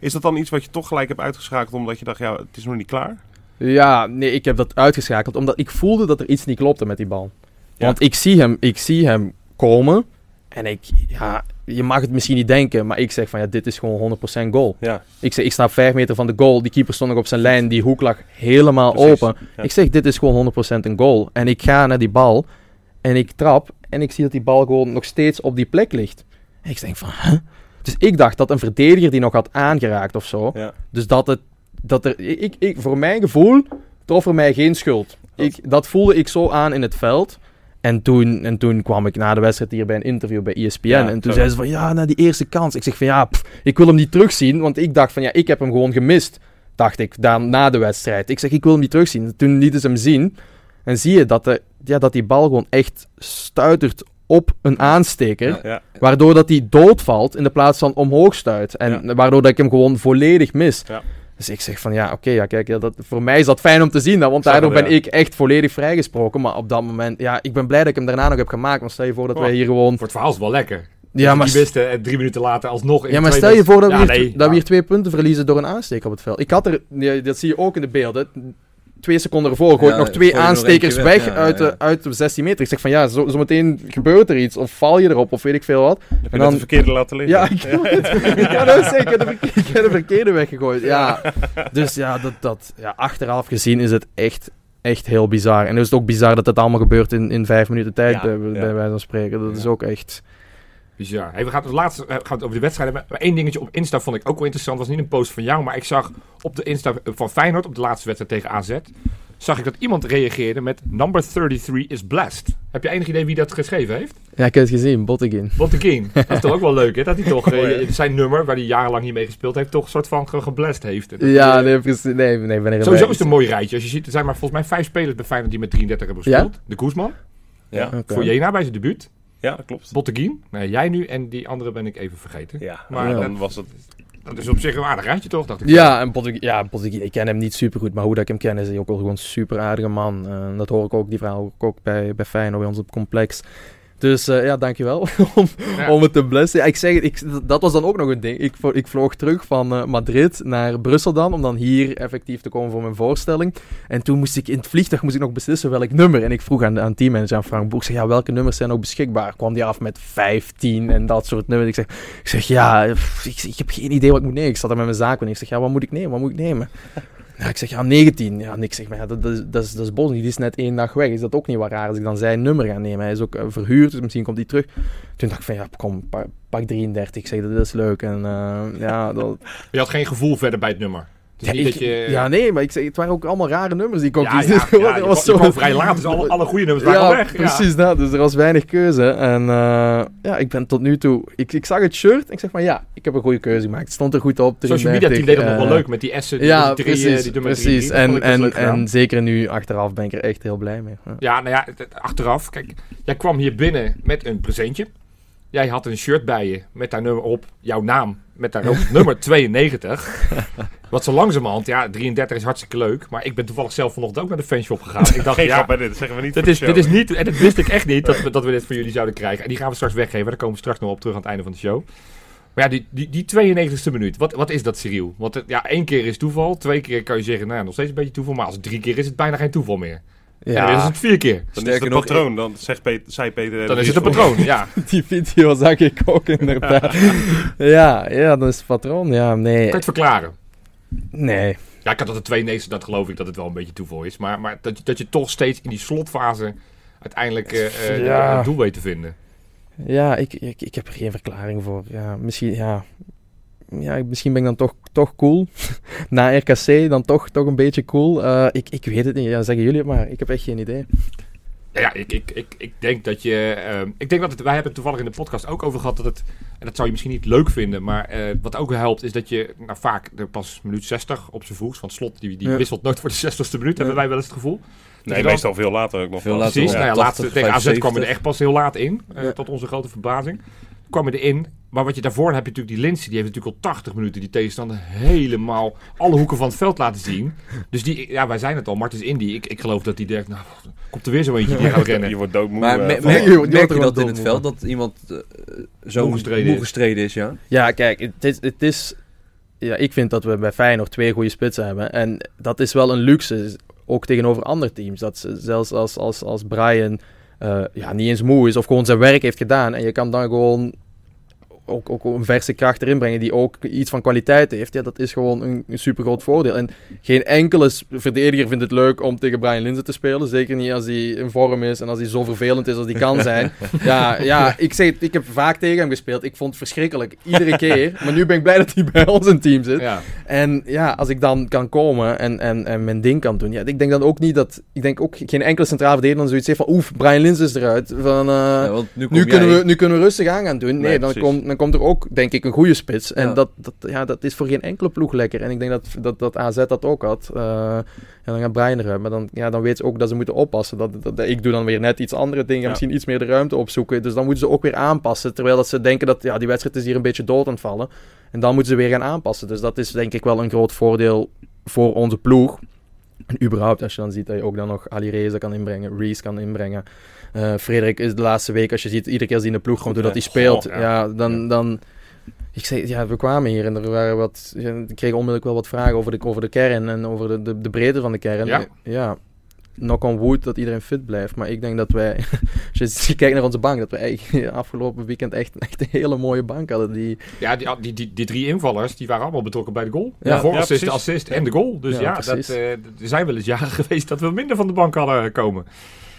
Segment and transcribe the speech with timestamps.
[0.00, 2.56] Is dat dan iets wat je toch gelijk hebt uitgeschakeld omdat je dacht, ja, het
[2.56, 3.16] is nog niet klaar?
[3.56, 5.36] Ja, nee, ik heb dat uitgeschakeld.
[5.36, 7.30] Omdat ik voelde dat er iets niet klopte met die bal.
[7.76, 7.86] Ja.
[7.86, 10.04] Want ik zie, hem, ik zie hem komen.
[10.56, 12.86] En ik, ja, je mag het misschien niet denken.
[12.86, 14.76] Maar ik zeg van ja, dit is gewoon 100% goal.
[14.80, 16.62] Ja, Ik zeg, ik sta 5 meter van de goal.
[16.62, 17.68] Die keeper stond nog op zijn lijn.
[17.68, 19.36] Die hoek lag helemaal Precies, open.
[19.56, 19.62] ja.
[19.62, 21.28] Ik zeg, dit is gewoon 100% een goal.
[21.32, 22.46] En ik ga naar die bal.
[23.00, 23.70] En ik trap.
[23.88, 26.24] En ik zie dat die bal gewoon nog steeds op die plek ligt.
[26.62, 27.32] En ik denk van, huh?
[27.82, 30.50] Dus ik dacht dat een verdediger die nog had aangeraakt of zo.
[30.54, 30.72] ja.
[30.90, 31.40] Dus dat het,
[31.82, 33.62] dat er, ik, ik, voor mijn gevoel
[34.04, 35.16] trof er mij geen schuld.
[35.34, 37.38] Ik, dat voelde ik zo aan in het veld.
[37.86, 40.88] En toen, en toen kwam ik na de wedstrijd hier bij een interview bij ESPN.
[40.88, 41.38] Ja, en toen zo.
[41.38, 42.74] zei ze van, ja, na die eerste kans.
[42.74, 44.60] Ik zeg van, ja, pff, ik wil hem niet terugzien.
[44.60, 46.40] Want ik dacht van, ja, ik heb hem gewoon gemist.
[46.74, 48.30] Dacht ik, dan, na de wedstrijd.
[48.30, 49.36] Ik zeg, ik wil hem niet terugzien.
[49.36, 50.36] Toen lieten ze hem zien.
[50.84, 55.48] En zie je dat, de, ja, dat die bal gewoon echt stuitert op een aansteker.
[55.48, 55.60] Ja.
[55.62, 55.82] ja.
[55.98, 58.76] Waardoor dat hij doodvalt in de plaats van omhoog stuit.
[58.76, 60.84] En waardoor dat ik hem gewoon volledig mis.
[61.36, 63.82] Dus ik zeg van ja, oké, ja, kijk, ja, dat, voor mij is dat fijn
[63.82, 64.20] om te zien.
[64.20, 66.40] Dan, want daardoor ben ik echt volledig vrijgesproken.
[66.40, 68.80] Maar op dat moment, ja, ik ben blij dat ik hem daarna nog heb gemaakt.
[68.80, 69.42] Maar stel je voor dat Oh.
[69.42, 69.92] wij hier gewoon...
[69.92, 70.88] Voor het verhaal is wel lekker.
[71.12, 73.80] Ja, maar, die wisten en drie minuten later alsnog in ja, maar stel je voor
[73.80, 76.12] dat, Ja, we, hier, nee, dat we hier twee punten verliezen door een aansteker op
[76.12, 76.40] het veld.
[76.40, 76.82] Ik had er,
[77.22, 78.28] dat zie je ook in de beelden,
[79.06, 81.58] twee seconden ervoor gooit Ja, nog twee gooi je nog aanstekers weg, weg, ja, uit,
[81.58, 81.64] ja.
[81.70, 82.60] De, uit de 16 meter.
[82.60, 84.56] Ik zeg van ja, zo, zometeen gebeurt er iets.
[84.56, 85.98] Of val je erop, of weet ik veel wat.
[86.08, 87.36] Heb je En dan- de verkeerde laten liggen?
[87.38, 88.38] Ja, ik heb het.
[88.38, 89.12] Ik had het zeker.
[89.12, 90.82] Ik heb de, ik heb de verkeerde weggegooid.
[90.82, 91.20] Ja.
[91.72, 95.66] Dus ja, dat, dat, ja, achteraf gezien is het echt, echt heel bizar.
[95.66, 98.22] En het is ook bizar dat het allemaal gebeurt in, in vijf minuten tijd, Ja,
[98.22, 98.60] bij, ja.
[98.60, 99.40] bij wijze van spreken.
[99.40, 99.68] Dat is Ja.
[99.68, 100.22] ook echt...
[100.96, 101.32] Bizar.
[101.32, 103.10] Hey, we gaan het laatste eh, gaan het over de wedstrijd hebben.
[103.10, 104.78] Maar één dingetje op Insta vond ik ook wel interessant.
[104.78, 106.10] was niet een post van jou, maar ik zag
[106.42, 108.78] op de Insta van Feyenoord, op de laatste wedstrijd tegen AZ,
[109.36, 112.56] zag ik dat iemand reageerde met number 33 is blessed.
[112.70, 114.14] Heb je enig idee wie dat geschreven heeft?
[114.34, 115.50] Ja, ik heb het gezien, Bottegin.
[115.56, 116.10] Botteguin.
[116.14, 117.02] Dat is toch ook wel leuk, hè?
[117.02, 119.90] Dat hij toch eh, zijn nummer, waar hij jarenlang niet mee gespeeld heeft, toch een
[119.90, 121.14] soort van ge- geblest heeft.
[121.18, 122.02] Ja, eh, nee, precies.
[122.02, 123.74] Nee, nee, ben ik Sowieso is het een mooi rijtje.
[123.76, 126.06] Als je ziet, er zijn maar volgens mij vijf spelers bij Feyenoord die met 33
[126.06, 126.38] hebben Ja?
[126.38, 126.60] gespeeld.
[126.66, 127.12] De Koesman,
[127.68, 129.10] Ja, voor Jena bij zijn debuut.
[129.40, 129.92] Ja, dat klopt.
[129.92, 132.60] Botteguin, nee, jij nu en die andere ben ik even vergeten.
[132.60, 133.20] Ja, Maar Ja.
[133.20, 133.66] dan was het...
[134.22, 135.68] Dat is op zich een aardig rijtje toch, dacht ik.
[135.68, 138.28] Ja, en Bottegin, ja, Bottegin, ik ken hem niet super goed, maar hoe dat ik
[138.28, 140.26] hem ken is hij ook wel gewoon een super aardige man.
[140.56, 142.94] Dat hoor ik ook, die verhaal ik ook bij, bij Feyenoord, bij ons op het
[142.94, 143.42] complex.
[143.98, 144.98] Dus eh, ja, dankjewel
[145.34, 145.92] om, Ja.
[145.92, 146.60] om het te blessen.
[146.60, 148.38] Ja, ik zeg ik, dat was dan ook nog een ding.
[148.38, 152.48] Ik, ik vloog terug van eh, Madrid naar Brussel dan, om dan hier effectief te
[152.48, 153.54] komen voor mijn voorstelling.
[153.88, 156.22] En toen moest ik in het vliegtuig moest ik nog beslissen welk nummer.
[156.24, 158.80] En ik vroeg aan, aan teammanager, aan Frank Boek, zeg, ja, welke nummers zijn ook
[158.80, 159.36] beschikbaar?
[159.36, 161.68] Kwam die af met 15 en dat soort nummers.
[161.68, 161.84] Ik zeg,
[162.20, 164.50] ik zeg ja, pff, ik, ik heb geen idee wat ik moet nemen.
[164.50, 166.10] Ik zat er met mijn zaak en ik zeg, ja, wat moet ik nemen?
[166.10, 166.68] Wat moet ik nemen?
[167.38, 168.38] Ja, ik zeg, ja, 19.
[168.38, 170.10] Ja, en ik zeg, maar ja, dat, dat, is- dat, is, bos.
[170.10, 171.08] Die is net één dag weg.
[171.08, 173.00] Is dat ook niet wat raar als ik dan zijn nummer ga nemen?
[173.04, 174.64] Hij is ook eh, verhuurd, dus misschien komt hij terug.
[175.16, 177.22] Toen dacht ik van, ja, kom, pa- pak 33.
[177.22, 178.02] Ik zeg, dat is leuk.
[178.02, 179.36] En eh, ja, dat...
[179.72, 181.06] Je had geen gevoel verder bij het nummer.
[181.38, 182.06] Ja, niet ik- dat je...
[182.08, 184.32] ja, nee, maar ik zeg, het waren ook allemaal rare nummers die ik ook Ja,
[185.06, 187.32] was je zo- vrij laat, dus alle, alle goede nummers waren weg.
[187.32, 187.38] Ja.
[187.38, 187.98] precies dat.
[187.98, 189.08] Dus er was weinig keuze.
[189.10, 191.24] En eh, ja, ik ben tot nu toe...
[191.34, 193.64] Ik, ik zag het shirt en ik zeg van ja, ik heb een goede keuze
[193.64, 193.84] gemaakt.
[193.84, 194.56] Het stond er goed op.
[194.60, 196.74] Social media team 33, deed dat nog wel eh, leuk met die S'en, die, Ja,
[196.74, 197.22] die precies.
[197.22, 197.88] die precies.
[197.88, 197.90] 33.
[197.90, 200.94] Dat vond En, en, en zeker nu achteraf ben ik er echt heel blij mee.
[201.18, 201.40] Ja.
[201.40, 202.50] Nou ja, achteraf.
[202.50, 202.72] Kijk,
[203.04, 204.86] jij kwam hier binnen met een presentje.
[205.50, 209.18] Jij had een shirt bij je met daar nummer op, jouw naam, met daarop nummer
[209.60, 210.28] 92.
[210.90, 213.06] Wat zo langzamerhand, ja, 33 is hartstikke leuk.
[213.10, 215.04] Maar ik ben toevallig zelf vanochtend ook naar de fanshop gegaan.
[215.14, 216.86] Ik dacht, Geen ja, grap, hè, dit zeggen we niet dit voor is, dit is
[216.86, 219.14] niet, en dat wist ik echt niet, dat we, dat we dit van jullie zouden
[219.14, 219.42] krijgen.
[219.42, 221.28] En die gaan we straks weggeven, daar komen we straks nog op terug aan het
[221.30, 221.82] einde van de show.
[222.54, 223.24] Maar ja, die, die, die
[223.68, 225.14] 92e minuut, wat, wat is dat, Cyril?
[225.18, 227.72] Want het- ja, één keer is toeval, twee keer kan je zeggen, nou ja, nog
[227.72, 228.34] steeds een beetje toeval.
[228.34, 230.02] Maar als het drie keer is, het bijna geen toeval meer.
[230.42, 230.60] Ja.
[230.60, 231.44] En dan is het vier keer.
[231.52, 233.66] Dan is het nog, patroon, dan zegt Peter, zei Peter...
[233.66, 234.68] Dan is het een patroon, ja.
[234.90, 236.94] Die video zag ik ook inderdaad.
[237.58, 239.12] ja, ja, dat is het patroon.
[239.12, 239.66] Ja, Kan nee.
[239.66, 240.30] je het verklaren?
[241.10, 241.56] Nee.
[241.82, 243.72] Ja, ik had dat de twee neesten, dat geloof ik dat het wel een beetje
[243.72, 244.16] toeval is.
[244.16, 246.54] Maar, maar dat, je- dat je toch steeds in die slotfase
[247.00, 248.36] uiteindelijk eh, eh, Ja.
[248.36, 249.14] het doel weet te vinden.
[249.86, 251.82] Ja, ik, ik, ik heb er geen verklaring voor.
[251.88, 252.84] Ja, misschien, ja.
[253.70, 255.48] Ja, misschien ben ik dan toch, toch cool.
[256.10, 258.24] Na RKC dan toch, toch een beetje cool.
[258.24, 260.08] Eh, ik, ik weet het niet, ja, zeggen jullie het maar.
[260.08, 260.86] Ik heb echt geen idee.
[261.72, 263.52] Ja, ik, ik, ik, ik denk dat je.
[263.52, 264.40] ehm, ik denk dat het.
[264.42, 266.22] Wij hebben het toevallig in de podcast ook over gehad dat het.
[266.58, 269.28] En dat zou je misschien niet leuk vinden, maar eh, wat ook helpt is dat
[269.28, 269.54] je.
[269.66, 271.80] Nou, vaak er pas minuut 60 op zijn vroegst.
[271.80, 272.56] Van slot, die, die Ja.
[272.56, 274.60] wisselt nooit voor de 60ste minuut, hebben wij wel eens het gevoel.
[275.04, 276.22] Nee, dan- meestal veel later ook nog.
[276.22, 276.72] Veel later Precies.
[276.72, 278.02] Ja, nou ja, 80, laatste, tegen AZ kwam 75.
[278.04, 279.02] er echt pas heel laat in.
[279.14, 279.32] eh, Ja.
[279.32, 280.40] Tot onze grote verbazing.
[280.90, 281.46] Kwam er erin.
[281.70, 283.08] Maar wat je daarvoor heb je natuurlijk die Linse.
[283.10, 287.00] Die heeft natuurlijk al 80 minuten die tegenstander helemaal alle hoeken van het veld laten
[287.00, 287.32] zien.
[287.70, 288.74] Dus die, ja, wij zijn het al.
[288.74, 289.24] Martens Indy.
[289.24, 290.40] Ik, ik geloof dat die denkt, nou,
[290.90, 292.08] komt er weer zo eentje die gaat rennen.
[292.08, 292.60] Je wordt doodmoe.
[292.60, 295.16] Maar eh, me- merk, je merk dat in het veld, dat iemand eh,
[295.86, 296.60] zo Moe gestreden moe is?
[296.60, 297.36] gestreden is, ja?
[297.48, 298.94] Ja, kijk, het is, het is...
[299.58, 301.92] Ja, ik vind dat we bij Feyenoord twee goede spitsen hebben.
[301.92, 303.56] En dat is wel een luxe,
[303.86, 305.00] ook tegenover andere teams.
[305.00, 306.98] Dat ze, zelfs als, als, als Brian
[307.72, 309.74] ja, niet eens moe is of gewoon zijn werk heeft gedaan.
[309.74, 310.74] En je kan dan gewoon
[311.66, 314.72] ook, ook een verse kracht erin brengen die ook iets van kwaliteit heeft.
[314.72, 316.56] Ja, dat is gewoon een, een super groot voordeel.
[316.56, 316.68] En
[317.00, 320.28] geen enkele verdediger vindt het leuk om tegen Brian Linzen te spelen.
[320.28, 322.94] Zeker niet als hij in vorm is en als hij zo vervelend is als hij
[322.94, 323.52] kan zijn.
[323.82, 326.24] ja, ja ik, zeg, ik heb vaak tegen hem gespeeld.
[326.24, 327.16] Ik vond het verschrikkelijk.
[327.22, 328.00] Iedere keer.
[328.04, 329.80] Maar nu ben ik blij dat hij bij ons in team zit.
[329.80, 330.02] Ja.
[330.24, 333.52] En ja, als ik dan kan komen en, en, en mijn ding kan doen.
[333.52, 334.62] Ja, ik denk dan ook niet dat...
[334.72, 336.68] Ik denk ook geen enkele centraal verdediger dan zoiets heeft van...
[336.68, 337.94] Oef, Brian Lins is eruit.
[338.00, 340.80] Van, eh, Ja, nu kunnen we, nu kunnen we rustig aan gaan doen.
[340.80, 343.12] Nee, Nee, dan, komt, dan komt er ook, denk ik, een goede spits.
[343.12, 343.34] En Ja.
[343.34, 345.42] dat, dat, ja, dat is voor geen enkele ploeg lekker.
[345.42, 347.30] En ik denk dat, dat, dat AZ dat ook had.
[347.34, 347.84] Eh, ja,
[348.24, 349.00] dan gaat Brian.
[349.00, 350.78] Maar dan, ja, dan weet ze ook dat ze moeten oppassen.
[350.78, 352.62] Dat, dat, dat- ik doe dan weer net iets andere dingen.
[352.62, 352.68] Ja.
[352.68, 354.02] Misschien iets meer de ruimte opzoeken.
[354.02, 355.34] Dus dan moeten ze ook weer aanpassen.
[355.34, 357.60] Terwijl dat ze denken dat ja, die wedstrijd is hier een beetje dood aan het
[357.62, 357.88] vallen.
[358.30, 359.48] En dan moeten ze weer gaan aanpassen.
[359.48, 361.30] Dus dat is denk ik wel een groot voordeel
[361.64, 362.58] voor onze ploeg.
[363.26, 365.98] En überhaupt, als je dan ziet dat je ook dan nog Ali Reza kan inbrengen,
[365.98, 366.84] Reese kan inbrengen.
[367.32, 369.64] Eh Frederik is de laatste week, als je ziet, iedere keer als hij in de
[369.64, 370.80] ploeg komt, doordat hij speelt, Goh, ja.
[370.80, 371.08] ja.
[371.08, 371.80] dan, dan...
[372.52, 374.54] Ik zei, ja, we kwamen hier en er waren wat...
[374.56, 377.60] ik kreeg onmiddellijk wel wat vragen over de, over de kern en over de, de,
[377.60, 378.46] de breedte van de kern.
[378.46, 378.66] Ja.
[378.82, 379.16] ja.
[379.78, 381.36] Knock on wood dat iedereen fit blijft.
[381.36, 382.16] Maar ik denk dat wij,
[382.80, 386.16] als je kijkt naar onze bank, dat we eigenlijk afgelopen weekend echt, echt een hele
[386.16, 386.92] mooie bank hadden.
[386.92, 390.14] Die, Ja, die, die, die, die drie invallers, die waren allemaal betrokken bij de goal.
[390.22, 391.08] Ja, Ja, voor ja, assist, de precies.
[391.08, 391.80] assist en de goal.
[391.80, 394.66] Dus Ja, ja, dat, eh, er zijn wel eens jaren geweest dat we minder van
[394.66, 395.66] de bank hadden komen.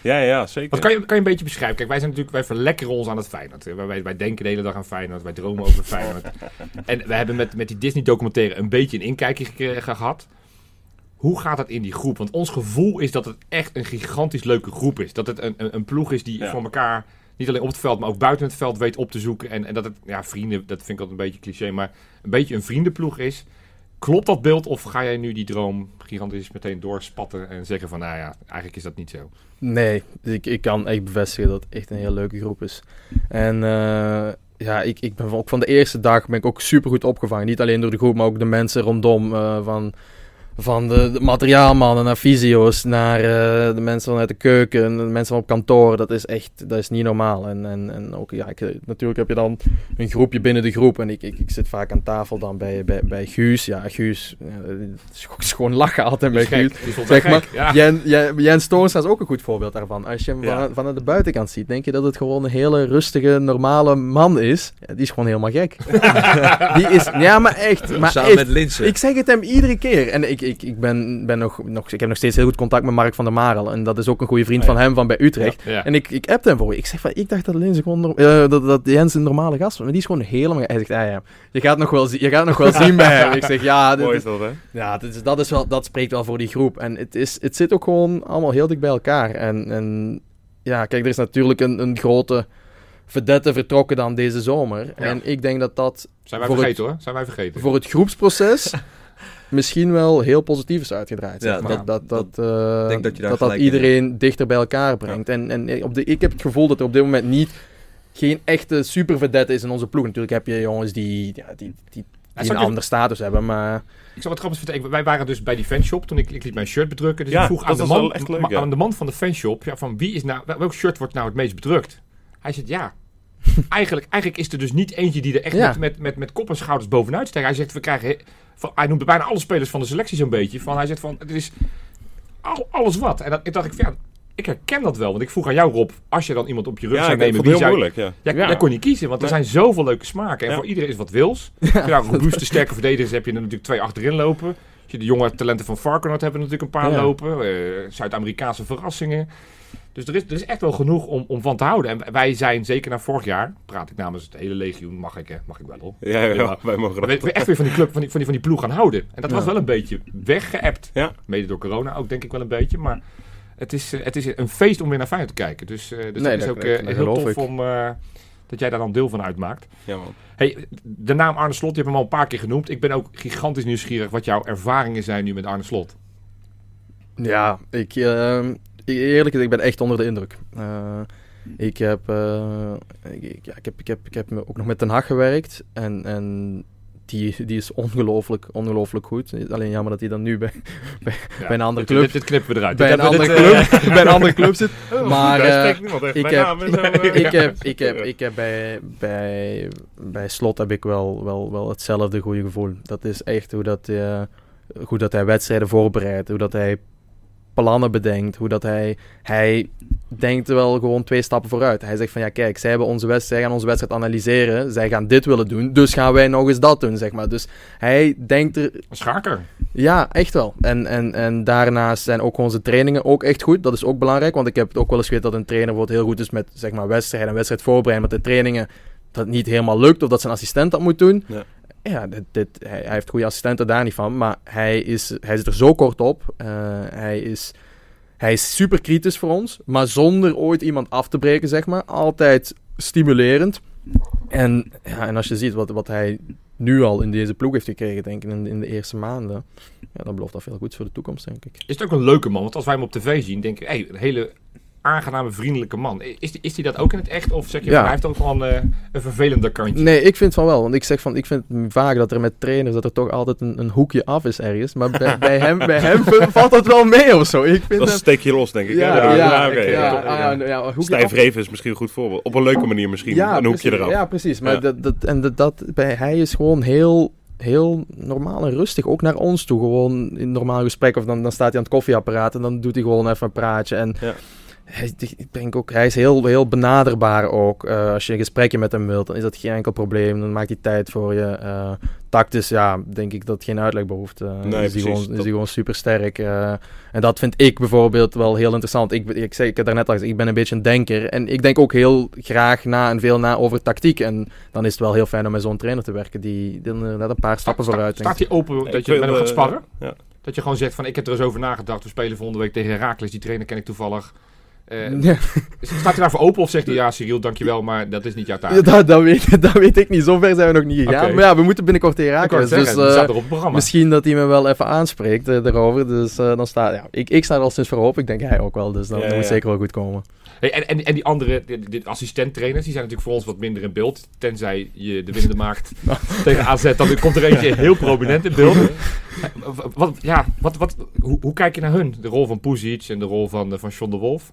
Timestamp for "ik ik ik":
51.10-51.52, 70.30-70.80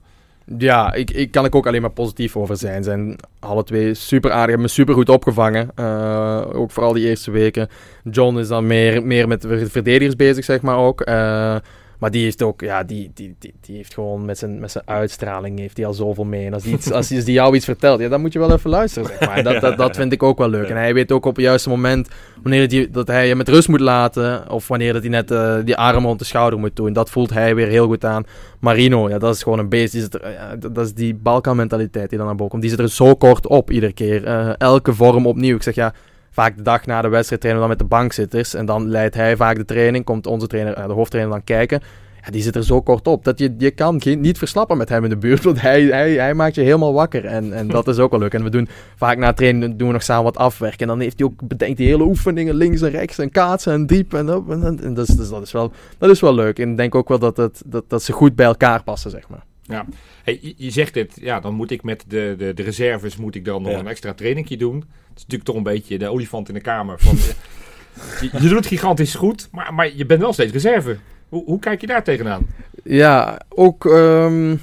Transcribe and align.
Ja, 0.59 0.93
ik, 0.93 1.11
ik 1.11 1.31
kan 1.31 1.45
ik 1.45 1.55
ook 1.55 1.67
alleen 1.67 1.81
maar 1.81 1.91
positief 1.91 2.37
over 2.37 2.57
zijn. 2.57 2.83
Zijn 2.83 3.17
alle 3.39 3.65
twee 3.65 3.95
super 3.95 4.31
aardig, 4.31 4.47
hebben 4.47 4.67
me 4.67 4.69
super 4.69 4.95
goed 4.95 5.09
opgevangen. 5.09 5.71
Eh, 5.75 6.43
ook 6.53 6.71
vooral 6.71 6.93
die 6.93 7.09
eerste 7.09 7.31
weken. 7.31 7.69
John 8.11 8.39
is 8.39 8.49
dan 8.49 8.67
meer, 8.67 9.07
meer 9.07 9.29
met 9.29 9.43
de 9.43 9.71
verdedigers 9.71 10.17
bezig, 10.17 10.45
zeg 10.45 10.63
maar 10.63 10.77
ook. 10.77 11.01
Eh, 11.01 11.57
maar 12.05 12.13
die 12.13 12.23
heeft 12.23 12.43
ook, 12.43 12.61
ja, 12.61 12.83
die, 12.83 13.11
die, 13.15 13.35
die, 13.39 13.55
die 13.61 13.77
heeft 13.77 13.95
gewoon 13.95 14.25
met 14.25 14.39
zijn, 14.39 14.59
met 14.59 14.71
zijn 14.71 14.85
uitstraling 14.87 15.59
heeft 15.59 15.77
hij 15.77 15.87
al 15.87 15.93
zoveel 15.93 16.25
mee. 16.25 16.47
En 16.47 16.55
als, 16.55 16.63
die 16.63 16.75
iets, 16.75 16.93
als 16.93 17.09
die 17.09 17.33
jou 17.33 17.55
iets 17.55 17.65
vertelt, 17.65 18.01
ja, 18.01 18.09
dan 18.09 18.21
moet 18.21 18.33
je 18.33 18.39
wel 18.39 18.53
even 18.53 18.71
luisteren, 18.71 19.09
zeg 19.09 19.21
maar. 19.29 19.43
Dat, 19.53 19.61
dat, 19.61 19.77
dat 19.77 19.97
vind 19.97 20.13
ik 20.13 20.23
ook 20.23 20.39
wel 20.39 20.49
leuk. 20.49 20.69
En 20.69 20.77
hij 20.77 20.95
weet 20.95 21.13
ook 21.13 21.25
op 21.25 21.37
het 21.37 21.45
juiste 21.45 21.69
moment 21.69 22.09
wanneer 22.43 22.69
die, 22.69 22.91
dat 22.91 23.07
hij 23.07 23.29
je 23.29 23.35
met 23.35 23.49
rust 23.49 23.69
moet 23.69 23.81
laten. 23.81 24.51
Of 24.51 24.69
wanneer 24.69 24.93
dat 24.93 25.03
hij 25.03 25.11
net 25.11 25.31
eh, 25.31 25.57
die 25.65 25.77
arm 25.77 26.05
rond 26.05 26.19
de 26.19 26.25
schouder 26.25 26.59
moet 26.59 26.77
doen. 26.77 26.93
Dat 26.93 27.11
voelt 27.11 27.31
hij 27.31 27.55
weer 27.55 27.69
heel 27.69 27.87
goed 27.87 28.05
aan. 28.05 28.25
Marino, 28.59 29.09
ja, 29.09 29.19
dat 29.19 29.35
is 29.35 29.43
gewoon 29.43 29.59
een 29.59 29.69
beest. 29.69 29.93
Die 29.93 30.01
zit 30.01 30.15
er, 30.15 30.33
ja, 30.33 30.57
dat, 30.57 30.75
dat 30.75 30.87
is 30.87 30.95
die 30.95 31.15
Balkan-mentaliteit 31.15 32.09
die 32.09 32.19
dan 32.19 32.27
naar 32.27 32.37
boven 32.37 32.51
komt. 32.51 32.63
Die 32.63 32.71
zit 32.71 32.81
er 32.81 32.89
zo 32.89 33.15
kort 33.15 33.47
op 33.47 33.71
iedere 33.71 33.93
keer. 33.93 34.25
Eh, 34.25 34.53
elke 34.59 34.95
vorm 34.95 35.27
opnieuw. 35.27 35.57
Ik 35.57 35.63
zeg 35.63 35.75
ja, 35.75 35.95
vaak 36.35 36.57
de 36.57 36.63
dag 36.63 36.87
na 36.87 37.03
de 37.03 37.09
wedstrijd 37.09 37.41
trainen 37.41 37.63
we 37.63 37.69
dan 37.69 37.79
met 37.79 37.89
de 37.89 37.97
bankzitters. 37.97 38.55
En 38.55 38.67
dan 38.67 38.89
leidt 38.89 39.15
hij 39.15 39.37
vaak 39.37 39.57
de 39.57 39.65
training. 39.65 40.05
Komt 40.05 40.27
onze 40.27 40.47
trainer, 40.47 40.75
eh, 40.75 40.87
de 40.87 40.93
hoofdtrainer 40.93 41.35
dan 41.35 41.45
kijken. 41.45 41.81
Ja, 42.25 42.31
die 42.31 42.43
zit 42.43 42.57
er 42.57 42.65
zo 42.65 42.83
kort 42.83 43.07
op. 43.07 43.25
Dat 43.25 43.39
je, 43.39 43.55
je 43.59 43.71
kan 43.71 44.01
niet 44.05 44.39
verslappen 44.39 44.77
met 44.77 44.89
hem 44.89 45.05
in 45.05 45.11
de 45.11 45.17
buurt. 45.17 45.45
Want 45.45 45.61
hij, 45.61 45.83
hij, 45.83 46.13
hij 46.13 46.35
maakt 46.35 46.55
je 46.55 46.61
helemaal 46.61 46.93
wakker. 46.93 47.25
En, 47.25 47.53
en 47.53 47.69
dat 47.69 47.89
is 47.89 47.99
ook 47.99 48.11
wel 48.11 48.21
leuk. 48.21 48.35
En 48.35 48.43
we 48.43 48.51
doen 48.51 48.69
vaak 48.97 49.19
na 49.19 49.27
het 49.27 49.37
trainen 49.37 49.77
doen 49.77 49.87
we 49.87 49.93
nog 49.93 50.03
samen 50.03 50.25
wat 50.25 50.37
afwerken. 50.37 50.81
En 50.81 50.87
dan 50.87 51.01
heeft 51.01 51.19
hij 51.19 51.29
ook 51.29 51.49
bedenkt 51.49 51.77
die 51.77 51.87
hele 51.87 52.05
oefeningen 52.05 52.55
links 52.55 52.83
en 52.83 52.91
rechts. 52.91 53.19
En 53.19 53.31
kaatsen 53.31 53.73
en 53.73 53.87
diep. 53.87 54.15
En, 54.15 54.35
op, 54.35 54.51
en, 54.51 54.81
en, 54.83 54.95
dus, 54.95 55.09
dat, 55.09 55.43
is 55.43 55.53
wel, 55.53 55.73
dat 55.99 56.11
is 56.11 56.21
wel 56.21 56.35
leuk. 56.35 56.59
En 56.59 56.71
ik 56.71 56.77
denk 56.77 56.95
ook 56.95 57.09
wel 57.09 57.19
dat, 57.19 57.37
dat, 57.37 57.85
dat 57.89 58.03
ze 58.03 58.13
goed 58.13 58.35
bij 58.35 58.47
elkaar 58.47 58.83
passen, 58.83 59.11
zeg 59.11 59.29
maar. 59.29 59.45
Ja. 59.67 59.87
Hey, 60.25 60.55
je, 60.57 60.71
zegt 60.71 60.95
dit, 60.95 61.19
ja, 61.21 61.41
dan 61.41 61.55
moet 61.55 61.71
ik 61.71 61.83
met 61.83 62.05
de, 62.09 62.35
de, 62.39 62.55
de 62.55 62.63
reserves 62.63 63.17
moet 63.17 63.35
ik 63.35 63.45
dan 63.45 63.63
nog 63.63 63.73
Ja. 63.73 63.79
een 63.79 63.87
extra 63.87 64.15
trainingje 64.15 64.57
doen. 64.57 64.75
Het 64.77 65.17
is 65.17 65.23
natuurlijk 65.23 65.45
toch 65.45 65.57
een 65.57 65.63
beetje 65.63 65.99
de 65.99 66.09
olifant 66.09 66.49
in 66.49 66.55
de 66.55 66.61
kamer. 66.61 66.99
Van, 66.99 67.17
je, 68.21 68.29
je 68.33 68.49
doet 68.49 68.57
het 68.57 68.67
gigantisch 68.67 69.15
goed, 69.15 69.49
maar, 69.53 69.75
maar 69.75 69.97
je 69.97 70.07
bent 70.07 70.21
wel 70.21 70.33
steeds 70.33 70.53
reserve. 70.53 70.97
Hoe, 71.29 71.45
hoe 71.45 71.59
kijk 71.59 71.81
je 71.81 71.87
daar 71.87 72.05
tegenaan? 72.05 72.47
Ja, 72.85 73.41
ook, 73.49 73.87
ehm, 73.87 74.57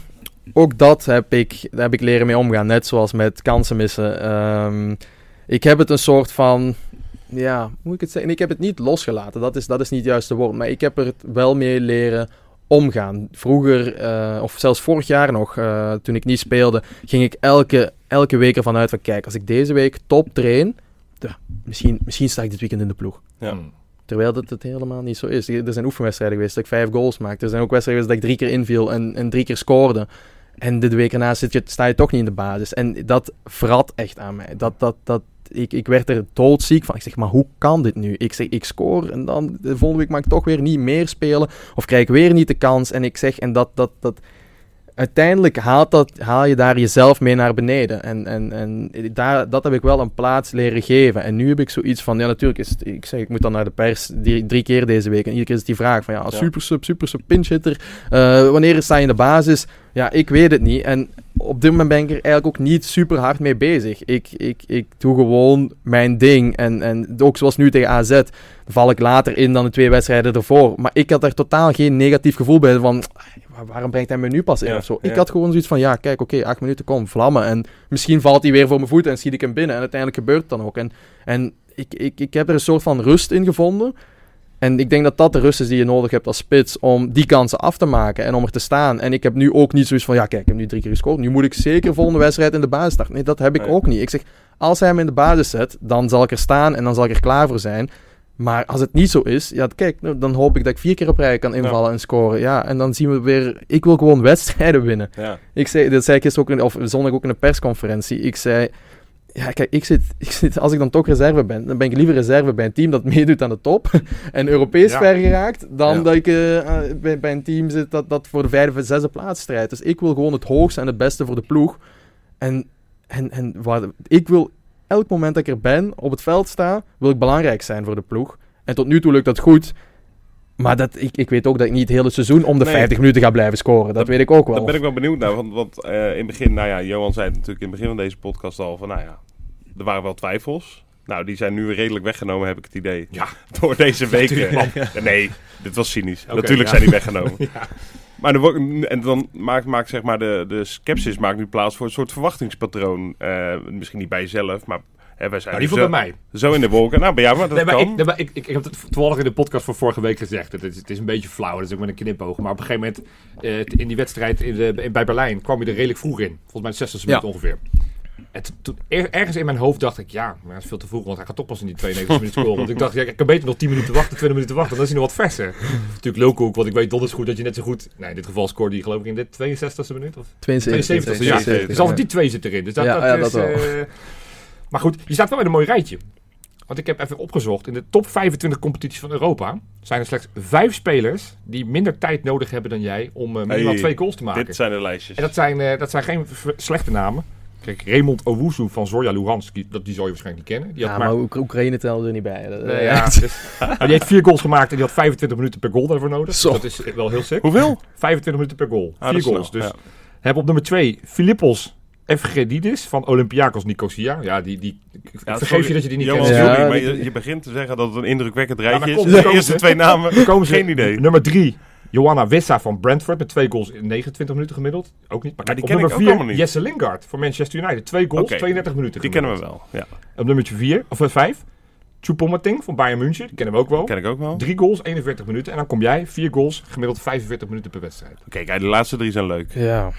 ook 0.53 0.77
dat 0.77 1.05
heb 1.05 1.33
ik, 1.33 1.67
daar 1.71 1.81
heb 1.81 1.93
ik 1.93 2.01
leren 2.01 2.25
mee 2.27 2.37
omgaan. 2.37 2.65
Net 2.65 2.87
zoals 2.87 3.11
met 3.13 3.41
kansen 3.41 3.75
missen. 3.75 4.21
Ehm, 4.21 4.95
ik 5.47 5.63
heb 5.63 5.77
het 5.77 5.89
een 5.89 5.97
soort 5.99 6.31
van... 6.31 6.75
Ja, 7.25 7.63
hoe 7.63 7.71
moet 7.81 7.93
ik 7.93 8.01
het 8.01 8.11
zeggen? 8.11 8.31
Ik 8.31 8.39
heb 8.39 8.49
het 8.49 8.59
niet 8.59 8.79
losgelaten. 8.79 9.41
Dat 9.41 9.55
is, 9.55 9.67
dat 9.67 9.79
is 9.79 9.89
niet 9.89 9.99
het 9.99 10.09
juiste 10.09 10.35
woord. 10.35 10.55
Maar 10.55 10.69
ik 10.69 10.81
heb 10.81 10.97
er 10.97 11.13
wel 11.33 11.55
mee 11.55 11.79
leren 11.79 12.29
omgaan. 12.71 13.27
Vroeger, 13.31 13.95
eh, 13.95 14.39
of 14.43 14.55
zelfs 14.57 14.81
vorig 14.81 15.07
jaar 15.07 15.31
nog, 15.31 15.57
eh, 15.57 15.93
toen 16.01 16.15
ik 16.15 16.25
niet 16.25 16.39
speelde, 16.39 16.83
ging 17.05 17.23
ik 17.23 17.35
elke, 17.39 17.93
elke 18.07 18.37
week 18.37 18.57
ervan 18.57 18.75
uit 18.75 18.89
van... 18.89 19.01
Kijk, 19.01 19.25
als 19.25 19.35
ik 19.35 19.47
deze 19.47 19.73
week 19.73 19.97
top 20.07 20.29
train... 20.33 20.75
ja, 21.19 21.37
misschien, 21.63 21.99
misschien 22.03 22.29
sta 22.29 22.43
ik 22.43 22.49
dit 22.49 22.59
weekend 22.59 22.81
in 22.81 22.87
de 22.87 22.93
ploeg. 22.93 23.21
Ja. 23.37 23.49
Hmm. 23.49 23.71
Terwijl 24.05 24.33
dat 24.33 24.49
het 24.49 24.63
helemaal 24.63 25.01
niet 25.01 25.17
zo 25.17 25.25
is. 25.25 25.49
Er 25.49 25.73
zijn 25.73 25.85
oefenwedstrijden 25.85 26.37
geweest 26.37 26.55
dat 26.55 26.63
ik 26.63 26.69
vijf 26.69 26.89
goals 26.89 27.17
maakte. 27.17 27.43
Er 27.43 27.49
zijn 27.49 27.61
ook 27.61 27.71
wedstrijden 27.71 28.03
geweest 28.03 28.21
dat 28.21 28.31
ik 28.31 28.37
drie 28.37 28.49
keer 28.49 28.59
inviel 28.59 28.93
en, 28.93 29.15
en 29.15 29.29
drie 29.29 29.43
keer 29.43 29.57
scoorde. 29.57 30.07
En 30.57 30.79
de 30.79 30.89
week 30.89 31.13
erna 31.13 31.33
zit 31.33 31.53
je, 31.53 31.61
sta 31.65 31.85
je 31.85 31.95
toch 31.95 32.11
niet 32.11 32.19
in 32.19 32.25
de 32.25 32.31
basis. 32.31 32.73
En 32.73 33.05
dat 33.05 33.33
vrat 33.45 33.91
echt 33.95 34.19
aan 34.19 34.35
mij. 34.35 34.53
Dat, 34.57 34.73
dat, 34.77 34.95
dat, 35.03 35.21
ik, 35.51 35.73
ik 35.73 35.87
werd 35.87 36.09
er 36.09 36.25
doodziek 36.33 36.83
van. 36.83 36.95
Ik 36.95 37.01
zeg, 37.01 37.15
maar 37.15 37.27
hoe 37.29 37.45
kan 37.57 37.83
dit 37.83 37.95
nu? 37.95 38.15
Ik 38.17 38.33
zeg, 38.33 38.47
ik 38.49 38.63
score 38.63 39.11
en 39.11 39.25
dan 39.25 39.57
de 39.61 39.77
volgende 39.77 39.97
week 39.97 40.09
mag 40.09 40.19
ik 40.19 40.29
toch 40.29 40.45
weer 40.45 40.61
niet 40.61 40.79
meer 40.79 41.07
spelen. 41.07 41.49
Of 41.75 41.85
krijg 41.85 42.01
ik 42.01 42.09
weer 42.09 42.33
niet 42.33 42.47
de 42.47 42.53
kans. 42.53 42.91
En 42.91 43.03
ik 43.03 43.17
zeg, 43.17 43.39
en 43.39 43.53
dat, 43.53 43.69
dat, 43.73 43.91
dat, 43.99 44.19
uiteindelijk 44.95 45.57
haalt 45.57 45.91
dat, 45.91 46.11
haal 46.19 46.45
je 46.45 46.55
daar 46.55 46.79
jezelf 46.79 47.19
mee 47.19 47.35
naar 47.35 47.53
beneden. 47.53 48.03
En, 48.03 48.27
en, 48.27 48.51
en 48.51 48.91
daar, 49.13 49.49
dat 49.49 49.63
heb 49.63 49.73
ik 49.73 49.81
wel 49.81 49.99
een 49.99 50.13
plaats 50.13 50.51
leren 50.51 50.81
geven. 50.81 51.23
En 51.23 51.35
nu 51.35 51.47
heb 51.47 51.59
ik 51.59 51.69
zoiets 51.69 52.03
van, 52.03 52.19
ja 52.19 52.27
natuurlijk 52.27 52.59
is 52.59 52.69
het, 52.69 52.87
ik 52.87 53.05
zeg, 53.05 53.19
ik 53.19 53.29
moet 53.29 53.41
dan 53.41 53.51
naar 53.51 53.63
de 53.63 53.69
pers 53.69 54.09
die, 54.13 54.45
drie 54.45 54.63
keer 54.63 54.85
deze 54.85 55.09
week. 55.09 55.23
En 55.25 55.29
iedere 55.29 55.45
keer 55.45 55.55
is 55.55 55.63
die 55.63 55.75
vraag 55.75 56.03
van, 56.03 56.13
ja, 56.13 56.19
als 56.19 56.33
Ja. 56.33 56.39
super 56.39 56.61
sub, 56.61 56.83
super 56.83 57.07
sub, 57.07 57.21
pinch 57.27 57.47
hitter, 57.47 57.81
eh, 58.09 58.49
wanneer 58.49 58.83
sta 58.83 58.95
je 58.95 59.01
in 59.01 59.07
de 59.07 59.13
basis? 59.13 59.65
Ja, 59.93 60.11
ik 60.11 60.29
weet 60.29 60.51
het 60.51 60.61
niet. 60.61 60.83
En 60.83 61.09
op 61.37 61.61
dit 61.61 61.71
moment 61.71 61.89
ben 61.89 61.97
ik 61.99 62.05
er 62.09 62.11
eigenlijk 62.11 62.45
ook 62.47 62.59
niet 62.59 62.85
super 62.85 63.17
hard 63.17 63.39
mee 63.39 63.55
bezig. 63.55 64.03
Ik, 64.05 64.27
ik, 64.37 64.63
ik 64.67 64.85
doe 64.97 65.15
gewoon 65.15 65.71
mijn 65.81 66.17
ding. 66.17 66.55
En, 66.55 66.81
en 66.81 67.15
ook 67.17 67.37
zoals 67.37 67.57
nu 67.57 67.71
tegen 67.71 67.89
AZ, 67.89 68.21
val 68.67 68.89
ik 68.89 68.99
later 68.99 69.37
in 69.37 69.53
dan 69.53 69.65
de 69.65 69.71
twee 69.71 69.89
wedstrijden 69.89 70.33
ervoor. 70.33 70.73
Maar 70.77 70.91
ik 70.93 71.09
had 71.09 71.23
er 71.23 71.33
totaal 71.33 71.71
geen 71.71 71.97
negatief 71.97 72.35
gevoel 72.35 72.59
bij 72.59 72.77
van, 72.79 73.03
"Waar- 73.55 73.65
waarom 73.65 73.91
brengt 73.91 74.09
hij 74.09 74.17
me 74.17 74.27
nu 74.27 74.43
pas 74.43 74.61
in 74.61 74.71
Ja, 74.71 74.77
of 74.77 74.83
zo? 74.85 74.99
ja. 75.01 75.09
Ik 75.09 75.15
had 75.15 75.29
gewoon 75.29 75.47
zoiets 75.49 75.67
van, 75.67 75.79
ja, 75.79 75.95
kijk, 75.95 76.21
oké, 76.21 76.45
acht 76.45 76.61
minuten, 76.61 76.85
kom, 76.85 77.07
vlammen. 77.07 77.45
En 77.45 77.65
misschien 77.89 78.21
valt 78.21 78.43
hij 78.43 78.51
weer 78.51 78.67
voor 78.67 78.77
mijn 78.77 78.89
voeten 78.89 79.11
en 79.11 79.17
schiet 79.17 79.33
ik 79.33 79.41
hem 79.41 79.53
binnen. 79.53 79.75
En 79.75 79.81
uiteindelijk 79.81 80.19
gebeurt 80.19 80.41
het 80.41 80.49
dan 80.49 80.61
ook. 80.61 80.77
En, 80.77 80.91
en 81.25 81.53
ik, 81.75 81.93
ik, 81.93 82.19
ik 82.19 82.33
heb 82.33 82.47
er 82.47 82.53
een 82.53 82.59
soort 82.59 82.83
van 82.83 83.01
rust 83.01 83.31
in 83.31 83.45
gevonden. 83.45 83.93
En 84.61 84.79
ik 84.79 84.89
denk 84.89 85.03
dat 85.03 85.17
dat 85.17 85.33
de 85.33 85.39
rust 85.39 85.59
is 85.59 85.67
die 85.67 85.77
je 85.77 85.83
nodig 85.83 86.11
hebt 86.11 86.27
als 86.27 86.37
spits 86.37 86.79
om 86.79 87.11
die 87.11 87.25
kansen 87.25 87.57
af 87.59 87.77
te 87.77 87.85
maken 87.85 88.25
en 88.25 88.33
om 88.33 88.43
er 88.43 88.51
te 88.51 88.59
staan. 88.59 88.99
En 88.99 89.13
ik 89.13 89.23
heb 89.23 89.33
nu 89.33 89.53
ook 89.53 89.73
niet 89.73 89.87
zoiets 89.87 90.05
van, 90.05 90.15
ja 90.15 90.25
kijk, 90.25 90.41
ik 90.41 90.47
heb 90.47 90.57
nu 90.57 90.65
drie 90.67 90.81
keer 90.81 90.91
gescoord. 90.91 91.19
Nu 91.19 91.29
moet 91.29 91.43
ik 91.43 91.53
zeker 91.53 91.93
volgende 91.93 92.19
wedstrijd 92.19 92.53
in 92.53 92.61
de 92.61 92.67
basis 92.67 92.93
starten. 92.93 93.13
Nee, 93.13 93.23
dat 93.23 93.39
heb 93.39 93.55
ik 93.55 93.61
Nee. 93.61 93.69
ook 93.69 93.85
niet. 93.85 94.01
Ik 94.01 94.09
zeg, 94.09 94.21
als 94.57 94.79
hij 94.79 94.89
hem 94.89 94.99
in 94.99 95.05
de 95.05 95.11
basis 95.11 95.49
zet, 95.49 95.77
dan 95.79 96.09
zal 96.09 96.23
ik 96.23 96.31
er 96.31 96.37
staan 96.37 96.75
en 96.75 96.83
dan 96.83 96.95
zal 96.95 97.03
ik 97.03 97.11
er 97.11 97.19
klaar 97.19 97.47
voor 97.47 97.59
zijn. 97.59 97.89
Maar 98.35 98.65
als 98.65 98.79
het 98.81 98.93
niet 98.93 99.09
zo 99.11 99.19
is, 99.19 99.49
ja 99.49 99.67
kijk, 99.75 100.01
nou, 100.01 100.17
dan 100.17 100.33
hoop 100.33 100.57
ik 100.57 100.63
dat 100.63 100.73
ik 100.73 100.79
vier 100.79 100.95
keer 100.95 101.07
op 101.09 101.17
rij 101.17 101.39
kan 101.39 101.55
invallen 101.55 101.91
en 101.91 101.99
scoren. 101.99 102.39
Ja, 102.39 102.65
en 102.65 102.77
dan 102.77 102.93
zien 102.93 103.09
we 103.11 103.19
weer, 103.21 103.61
ik 103.67 103.85
wil 103.85 103.97
gewoon 103.97 104.21
wedstrijden 104.31 104.81
winnen. 104.81 105.09
Ja. 105.15 105.39
Ik 105.53 105.67
zei, 105.67 105.89
dat 105.89 106.03
zei 106.03 106.17
ik 106.17 106.23
gisteren 106.23 106.49
ook, 106.49 106.57
in, 106.57 106.63
of 106.63 106.77
zondag 106.89 107.11
ook 107.13 107.23
in 107.23 107.29
een 107.29 107.37
persconferentie. 107.39 108.19
Ik 108.19 108.35
zei, 108.35 108.67
ja, 109.33 109.51
kijk, 109.51 109.71
ik 109.71 109.85
zit, 109.85 110.01
ik 110.17 110.31
zit, 110.31 110.59
als 110.59 110.71
ik 110.73 110.79
dan 110.79 110.89
toch 110.89 111.07
reserve 111.07 111.43
ben, 111.43 111.65
dan 111.65 111.77
ben 111.77 111.89
ik 111.91 111.97
liever 111.97 112.13
reserve 112.15 112.53
bij 112.53 112.65
een 112.65 112.71
team 112.73 112.91
dat 112.91 113.03
meedoet 113.03 113.41
aan 113.41 113.49
de 113.49 113.61
top 113.61 113.89
en 114.31 114.47
Europees 114.47 114.91
Ja. 114.91 114.97
ver 114.97 115.15
geraakt, 115.15 115.65
dan 115.69 115.95
Ja. 115.97 116.03
dat 116.03 116.13
ik 116.13 116.27
eh, 116.27 116.33
bij, 117.01 117.19
bij 117.19 117.31
een 117.31 117.43
team 117.43 117.69
zit 117.69 117.91
dat, 117.91 118.09
dat 118.09 118.27
voor 118.27 118.41
de 118.41 118.49
vijfde 118.49 118.79
of 118.79 118.85
zesde 118.85 119.07
plaats 119.07 119.41
strijdt. 119.41 119.69
Dus 119.69 119.81
ik 119.81 119.99
wil 119.99 120.13
gewoon 120.13 120.33
het 120.33 120.43
hoogste 120.43 120.81
en 120.81 120.87
het 120.87 120.97
beste 120.97 121.25
voor 121.25 121.35
de 121.35 121.41
ploeg. 121.41 121.77
En, 122.37 122.65
en, 123.07 123.31
en 123.31 123.53
waar, 123.61 123.81
ik 124.07 124.27
wil 124.27 124.51
elk 124.87 125.09
moment 125.09 125.35
dat 125.35 125.47
ik 125.47 125.53
er 125.53 125.59
ben, 125.59 125.91
op 125.95 126.11
het 126.11 126.21
veld 126.21 126.47
sta, 126.47 126.83
wil 126.97 127.09
ik 127.09 127.19
belangrijk 127.19 127.61
zijn 127.61 127.85
voor 127.85 127.95
de 127.95 128.01
ploeg. 128.01 128.37
En 128.63 128.75
tot 128.75 128.87
nu 128.87 129.01
toe 129.01 129.11
lukt 129.11 129.25
dat 129.25 129.39
goed. 129.39 129.73
Maar 130.61 130.75
dat, 130.75 131.01
ik, 131.01 131.17
ik 131.17 131.29
weet 131.29 131.47
ook 131.47 131.57
dat 131.57 131.67
ik 131.67 131.73
niet 131.73 131.87
het 131.87 131.97
hele 131.97 132.09
seizoen 132.09 132.43
om 132.43 132.59
de 132.59 132.65
Nee. 132.65 132.73
50 132.73 132.97
minuten 132.97 133.21
ga 133.21 133.31
blijven 133.31 133.57
scoren. 133.57 133.85
Dat, 133.85 133.95
Dat- 133.95 134.07
weet 134.07 134.19
ik 134.19 134.31
ook 134.31 134.47
wel. 134.47 134.55
Daar 134.55 134.65
ben 134.65 134.75
ik 134.75 134.81
wel 134.81 134.93
benieuwd 134.93 135.17
naar. 135.17 135.35
Want, 135.35 135.53
want 135.53 135.83
eh, 135.83 136.11
in 136.11 136.17
het 136.17 136.27
begin, 136.27 136.53
nou 136.53 136.67
ja, 136.67 136.81
Johan 136.81 137.13
zei 137.13 137.25
het 137.25 137.35
natuurlijk 137.35 137.61
in 137.61 137.67
het 137.71 137.79
begin 137.79 137.95
van 137.95 138.03
deze 138.03 138.17
podcast 138.17 138.59
al 138.59 138.77
van, 138.77 138.87
nou 138.87 138.99
ja, 139.01 139.19
er 139.77 139.83
waren 139.83 140.03
wel 140.03 140.13
twijfels. 140.13 140.85
Nou, 141.05 141.25
die 141.25 141.35
zijn 141.35 141.53
nu 141.53 141.73
redelijk 141.73 142.05
weggenomen, 142.05 142.47
heb 142.47 142.57
ik 142.57 142.63
het 142.65 142.73
idee. 142.75 143.07
Ja. 143.11 143.27
Door 143.59 143.75
deze 143.75 144.07
weken. 144.07 144.51
Ja, 144.73 144.89
nee, 145.03 145.29
dit 145.63 145.75
was 145.75 145.91
cynisch. 145.91 146.25
Natuurlijk 146.27 146.61
ja. 146.61 146.67
zijn 146.69 146.81
die 146.81 146.91
weggenomen. 146.91 147.33
Ja. 147.53 147.67
Maar 148.15 148.33
er 148.33 148.39
wordt- 148.39 148.85
en 148.87 149.01
dan 149.01 149.27
maakt, 149.31 149.65
maakt 149.65 149.89
zeg 149.89 150.01
maar 150.01 150.19
de, 150.19 150.45
de 150.47 150.63
sceptisch 150.65 151.17
maakt 151.17 151.37
nu 151.37 151.45
plaats 151.47 151.75
voor 151.75 151.85
een 151.85 151.91
soort 151.91 152.11
verwachtingspatroon. 152.11 153.15
Eh, 153.17 153.55
misschien 153.69 153.99
niet 153.99 154.09
bij 154.09 154.21
jezelf, 154.21 154.65
maar 154.65 154.79
wij 155.29 155.39
zijn 155.39 155.55
Nou, 155.55 155.67
die 155.67 155.77
zo, 155.77 155.81
bij 155.89 155.89
mij. 155.89 156.13
zo 156.33 156.53
in 156.53 156.61
de 156.61 156.69
wolken. 156.69 156.99
Nou, 156.99 157.13
bij 157.13 157.23
jou, 157.23 157.37
maar 157.37 157.47
dat 157.47 157.55
Nee, 157.57 157.65
maar 157.65 157.75
kan. 157.75 157.89
ik, 157.89 157.95
nee, 157.95 158.05
maar 158.05 158.19
ik, 158.19 158.29
ik, 158.33 158.47
ik 158.47 158.53
heb 158.53 158.63
het 158.63 158.77
toevallig 158.89 159.17
in 159.17 159.23
de 159.23 159.31
podcast 159.31 159.65
van 159.65 159.75
vorige 159.75 160.01
week 160.01 160.17
gezegd. 160.17 160.51
Het 160.51 160.63
is, 160.63 160.75
het 160.75 160.89
is 160.89 160.97
een 160.99 161.05
beetje 161.05 161.29
flauw, 161.29 161.57
dat 161.57 161.65
is 161.67 161.73
ook 161.73 161.79
met 161.79 161.89
een 161.89 161.95
knipoog. 161.95 162.37
Maar 162.37 162.51
op 162.51 162.59
een 162.59 162.65
gegeven 162.65 162.93
moment, 163.41 163.67
eh, 163.69 163.79
in 163.79 163.87
die 163.87 163.97
wedstrijd 163.97 164.41
in 164.41 164.55
de, 164.55 164.73
in- 164.75 164.91
bij 164.91 165.03
Berlijn, 165.05 165.41
kwam 165.41 165.59
je 165.59 165.65
er 165.65 165.73
redelijk 165.75 165.99
vroeg 165.99 166.19
in. 166.19 166.37
Volgens 166.41 166.61
mij 166.61 166.71
de 166.71 166.77
60 166.77 167.05
minuut 167.05 167.21
Ja. 167.21 167.27
ongeveer. 167.27 167.57
En 168.31 168.41
toen- 168.61 168.77
er- 168.87 169.09
ergens 169.09 169.35
in 169.35 169.45
mijn 169.45 169.57
hoofd 169.57 169.79
dacht 169.79 169.97
ik, 169.97 170.09
ja, 170.09 170.37
maar 170.43 170.53
dat 170.53 170.63
is 170.63 170.69
veel 170.69 170.77
te 170.77 170.87
vroeg, 170.87 171.03
want 171.03 171.17
hij 171.17 171.25
gaat 171.25 171.35
toch 171.35 171.45
pas 171.45 171.59
in 171.59 171.65
die 171.65 171.75
92 171.75 172.19
minuten 172.19 172.41
scoren. 172.41 172.57
Want 172.57 172.69
ik 172.69 172.77
dacht, 172.77 172.93
ja, 172.93 173.01
ik 173.03 173.15
kan 173.15 173.25
beter 173.27 173.45
nog 173.45 173.55
10 173.55 173.69
minuten 173.69 173.93
wachten, 173.93 174.17
20 174.17 174.33
minuten 174.33 174.55
wachten, 174.55 174.75
dan 174.75 174.85
is 174.85 174.91
hij 174.91 174.99
nog 174.99 175.07
wat 175.15 175.25
verser. 175.25 175.55
Natuurlijk 175.87 176.17
Lulkoek, 176.23 176.55
want 176.55 176.67
ik 176.67 176.73
weet 176.73 176.89
donders 176.89 177.11
goed 177.13 177.25
dat 177.25 177.37
je 177.37 177.43
net 177.43 177.55
zo 177.55 177.61
goed... 177.63 177.87
Nee, 177.97 178.09
in 178.09 178.15
dit 178.15 178.25
geval 178.25 178.47
scoorde 178.47 178.75
hij 178.75 178.83
geloof 178.83 178.99
ik 178.99 179.05
in 179.05 179.15
de 179.15 179.25
62e 179.25 179.93
minuut. 179.93 180.17
Of 180.17 180.25
72. 180.39 180.85
72, 180.85 181.17
dus 181.17 181.27
ja. 181.27 181.33
72, 181.33 181.67
Dus 181.67 181.79
altijd 181.79 181.97
die 181.97 182.05
twee 182.05 182.29
zit 182.29 182.45
erin. 182.45 182.63
Dus 182.63 182.73
dat, 182.73 182.85
Ja, 182.85 182.93
dat 182.93 183.03
ja, 183.03 183.15
is, 183.15 183.21
dat 183.21 183.31
wel. 183.31 183.85
Maar 184.71 184.81
goed, 184.81 184.95
je 185.05 185.13
staat 185.13 185.29
wel 185.29 185.39
in 185.39 185.45
een 185.45 185.51
mooi 185.51 185.65
rijtje. 185.65 185.97
Want 186.67 186.79
ik 186.79 186.87
heb 186.87 186.99
even 186.99 187.17
opgezocht. 187.17 187.67
In 187.67 187.73
de 187.73 187.83
top 187.89 188.07
25 188.07 188.59
competities 188.59 188.99
van 188.99 189.11
Europa 189.11 189.59
zijn 189.81 189.99
er 189.99 190.05
slechts 190.05 190.27
vijf 190.35 190.73
spelers 190.73 191.33
die 191.43 191.65
minder 191.65 191.97
tijd 191.97 192.23
nodig 192.23 192.49
hebben 192.51 192.69
dan 192.69 192.81
jij 192.81 193.09
om 193.13 193.37
eh, 193.39 193.45
minimaal 193.45 193.71
Hey, 193.71 193.81
twee 193.81 193.97
goals 193.97 194.15
te 194.15 194.23
maken. 194.23 194.45
Dit 194.45 194.55
zijn 194.55 194.71
de 194.71 194.81
lijstjes. 194.81 195.17
En 195.17 195.23
dat 195.23 195.33
zijn, 195.33 195.59
eh, 195.61 195.79
dat 195.79 195.89
zijn 195.89 196.03
geen 196.03 196.25
slechte 196.57 196.91
namen. 196.91 197.23
Kijk, 197.61 197.83
Raymond 197.85 198.23
Owusu 198.23 198.69
van 198.69 198.87
Zorya 198.87 199.11
Luhansk, 199.11 199.53
die, 199.53 199.67
dat, 199.69 199.85
die 199.85 199.93
zou 199.93 200.05
je 200.07 200.11
waarschijnlijk 200.13 200.49
niet 200.49 200.57
kennen. 200.57 200.75
Die 200.75 200.85
had 200.85 200.93
Ja, 200.93 200.99
maar, 200.99 201.13
maar 201.13 201.23
Oek- 201.23 201.35
Oekraïne 201.35 201.77
tellen 201.77 202.05
er 202.05 202.11
niet 202.11 202.23
bij. 202.23 202.47
Dat- 202.49 202.63
Nee, 202.63 202.75
eh, 202.75 202.83
ja, 202.85 203.05
dus- 203.19 203.55
maar 203.59 203.77
die 203.79 203.87
heeft 203.87 204.05
vier 204.05 204.23
goals 204.23 204.41
gemaakt 204.41 204.69
en 204.69 204.75
die 204.75 204.85
had 204.85 204.93
25 204.93 205.37
minuten 205.37 205.59
per 205.59 205.71
goal 205.71 205.87
daarvoor 205.87 206.09
nodig. 206.09 206.35
Zo. 206.35 206.51
Dat 206.51 206.63
is 206.63 206.79
wel 206.95 207.09
heel 207.09 207.21
sick. 207.23 207.41
Hoeveel? 207.41 207.79
25 207.95 208.33
minuten 208.33 208.57
per 208.57 208.67
goal. 208.67 208.95
Ah, 208.99 209.09
vier 209.09 209.21
snel, 209.21 209.33
goals. 209.33 209.51
Dus 209.51 209.63
ja. 209.63 209.71
hebben 210.19 210.39
op 210.41 210.45
nummer 210.45 210.63
2 210.63 210.99
Filippos 211.03 211.75
Evgedidis 212.05 212.81
van 212.85 213.05
Olympiakos 213.07 213.65
Nicosia. 213.65 214.19
Ja, 214.21 214.41
die, 214.41 214.59
die, 214.59 214.79
ik 214.91 215.01
Ja, 215.25 215.37
vergeef 215.37 215.47
sorry, 215.47 215.67
je 215.67 215.73
dat 215.73 215.83
je 215.83 215.89
die 215.89 215.97
niet 215.97 216.07
kent. 216.11 216.27
Ja, 216.27 216.57
maar 216.67 216.71
die- 216.79 216.81
je, 216.97 217.03
je 217.03 217.11
begint 217.11 217.43
te 217.43 217.51
zeggen 217.51 217.77
dat 217.77 217.87
het 217.87 217.97
een 217.97 218.09
indrukwekkend 218.09 218.59
rijtje 218.59 218.91
is. 218.91 219.03
De 219.03 219.29
eerste 219.33 219.55
twee 219.55 219.75
namen, 219.75 220.23
komen 220.25 220.47
ze- 220.47 220.53
geen 220.53 220.69
idee. 220.69 220.99
Nummer 220.99 221.21
3, 221.21 221.57
Johanna 221.89 222.27
Wissa 222.27 222.59
van 222.59 222.79
Brentford 222.79 223.17
met 223.17 223.27
twee 223.29 223.51
goals 223.51 223.69
in 223.69 223.87
29 223.87 224.35
minuten 224.35 224.55
gemiddeld. 224.55 224.93
Ook 225.07 225.23
niet. 225.23 225.35
Maar 225.35 225.45
kijk, 225.45 225.57
die 225.57 225.65
op 225.65 225.71
ken 225.71 225.79
nummer 225.79 225.85
ik 225.85 225.91
ook 225.93 225.99
4, 226.01 226.07
allemaal 226.07 226.27
niet. 226.27 226.37
Jesse 226.37 226.61
Lingard 226.61 227.05
voor 227.05 227.19
Manchester 227.19 227.59
United. 227.63 227.85
Twee 227.85 228.05
goals, 228.07 228.23
Oké. 228.25 228.37
32 228.37 228.75
minuten 228.75 229.01
Die 229.01 229.09
kennen 229.09 229.33
we 229.33 229.39
wel. 229.39 229.61
Ja, 229.69 229.87
Op 230.15 230.25
nummertje 230.25 230.55
4, 230.55 230.85
of 230.87 230.99
5, 231.03 231.37
Choupo-Moting 232.01 232.63
van 232.63 232.75
Bayern 232.75 232.99
München. 232.99 233.27
Die 233.27 233.35
kennen 233.35 233.55
we 233.55 233.61
ook 233.61 233.69
wel. 233.69 233.83
ken 233.83 233.97
ik 233.97 234.05
ook 234.05 234.19
wel. 234.19 234.29
Oké, 234.31 234.43
Drie 234.43 234.57
goals, 234.57 234.83
41 234.83 235.25
minuten. 235.25 235.51
En 235.51 235.57
dan 235.57 235.67
kom 235.67 235.81
jij, 235.81 236.07
vier 236.07 236.29
goals, 236.33 236.63
gemiddeld 236.67 237.01
45 237.01 237.47
minuten 237.47 237.71
per 237.71 237.81
wedstrijd. 237.81 238.19
kijk, 238.29 238.59
de 238.59 238.65
laatste 238.65 238.97
drie 238.97 239.11
zijn 239.11 239.25
leuk. 239.25 239.53
Ja. 239.53 239.91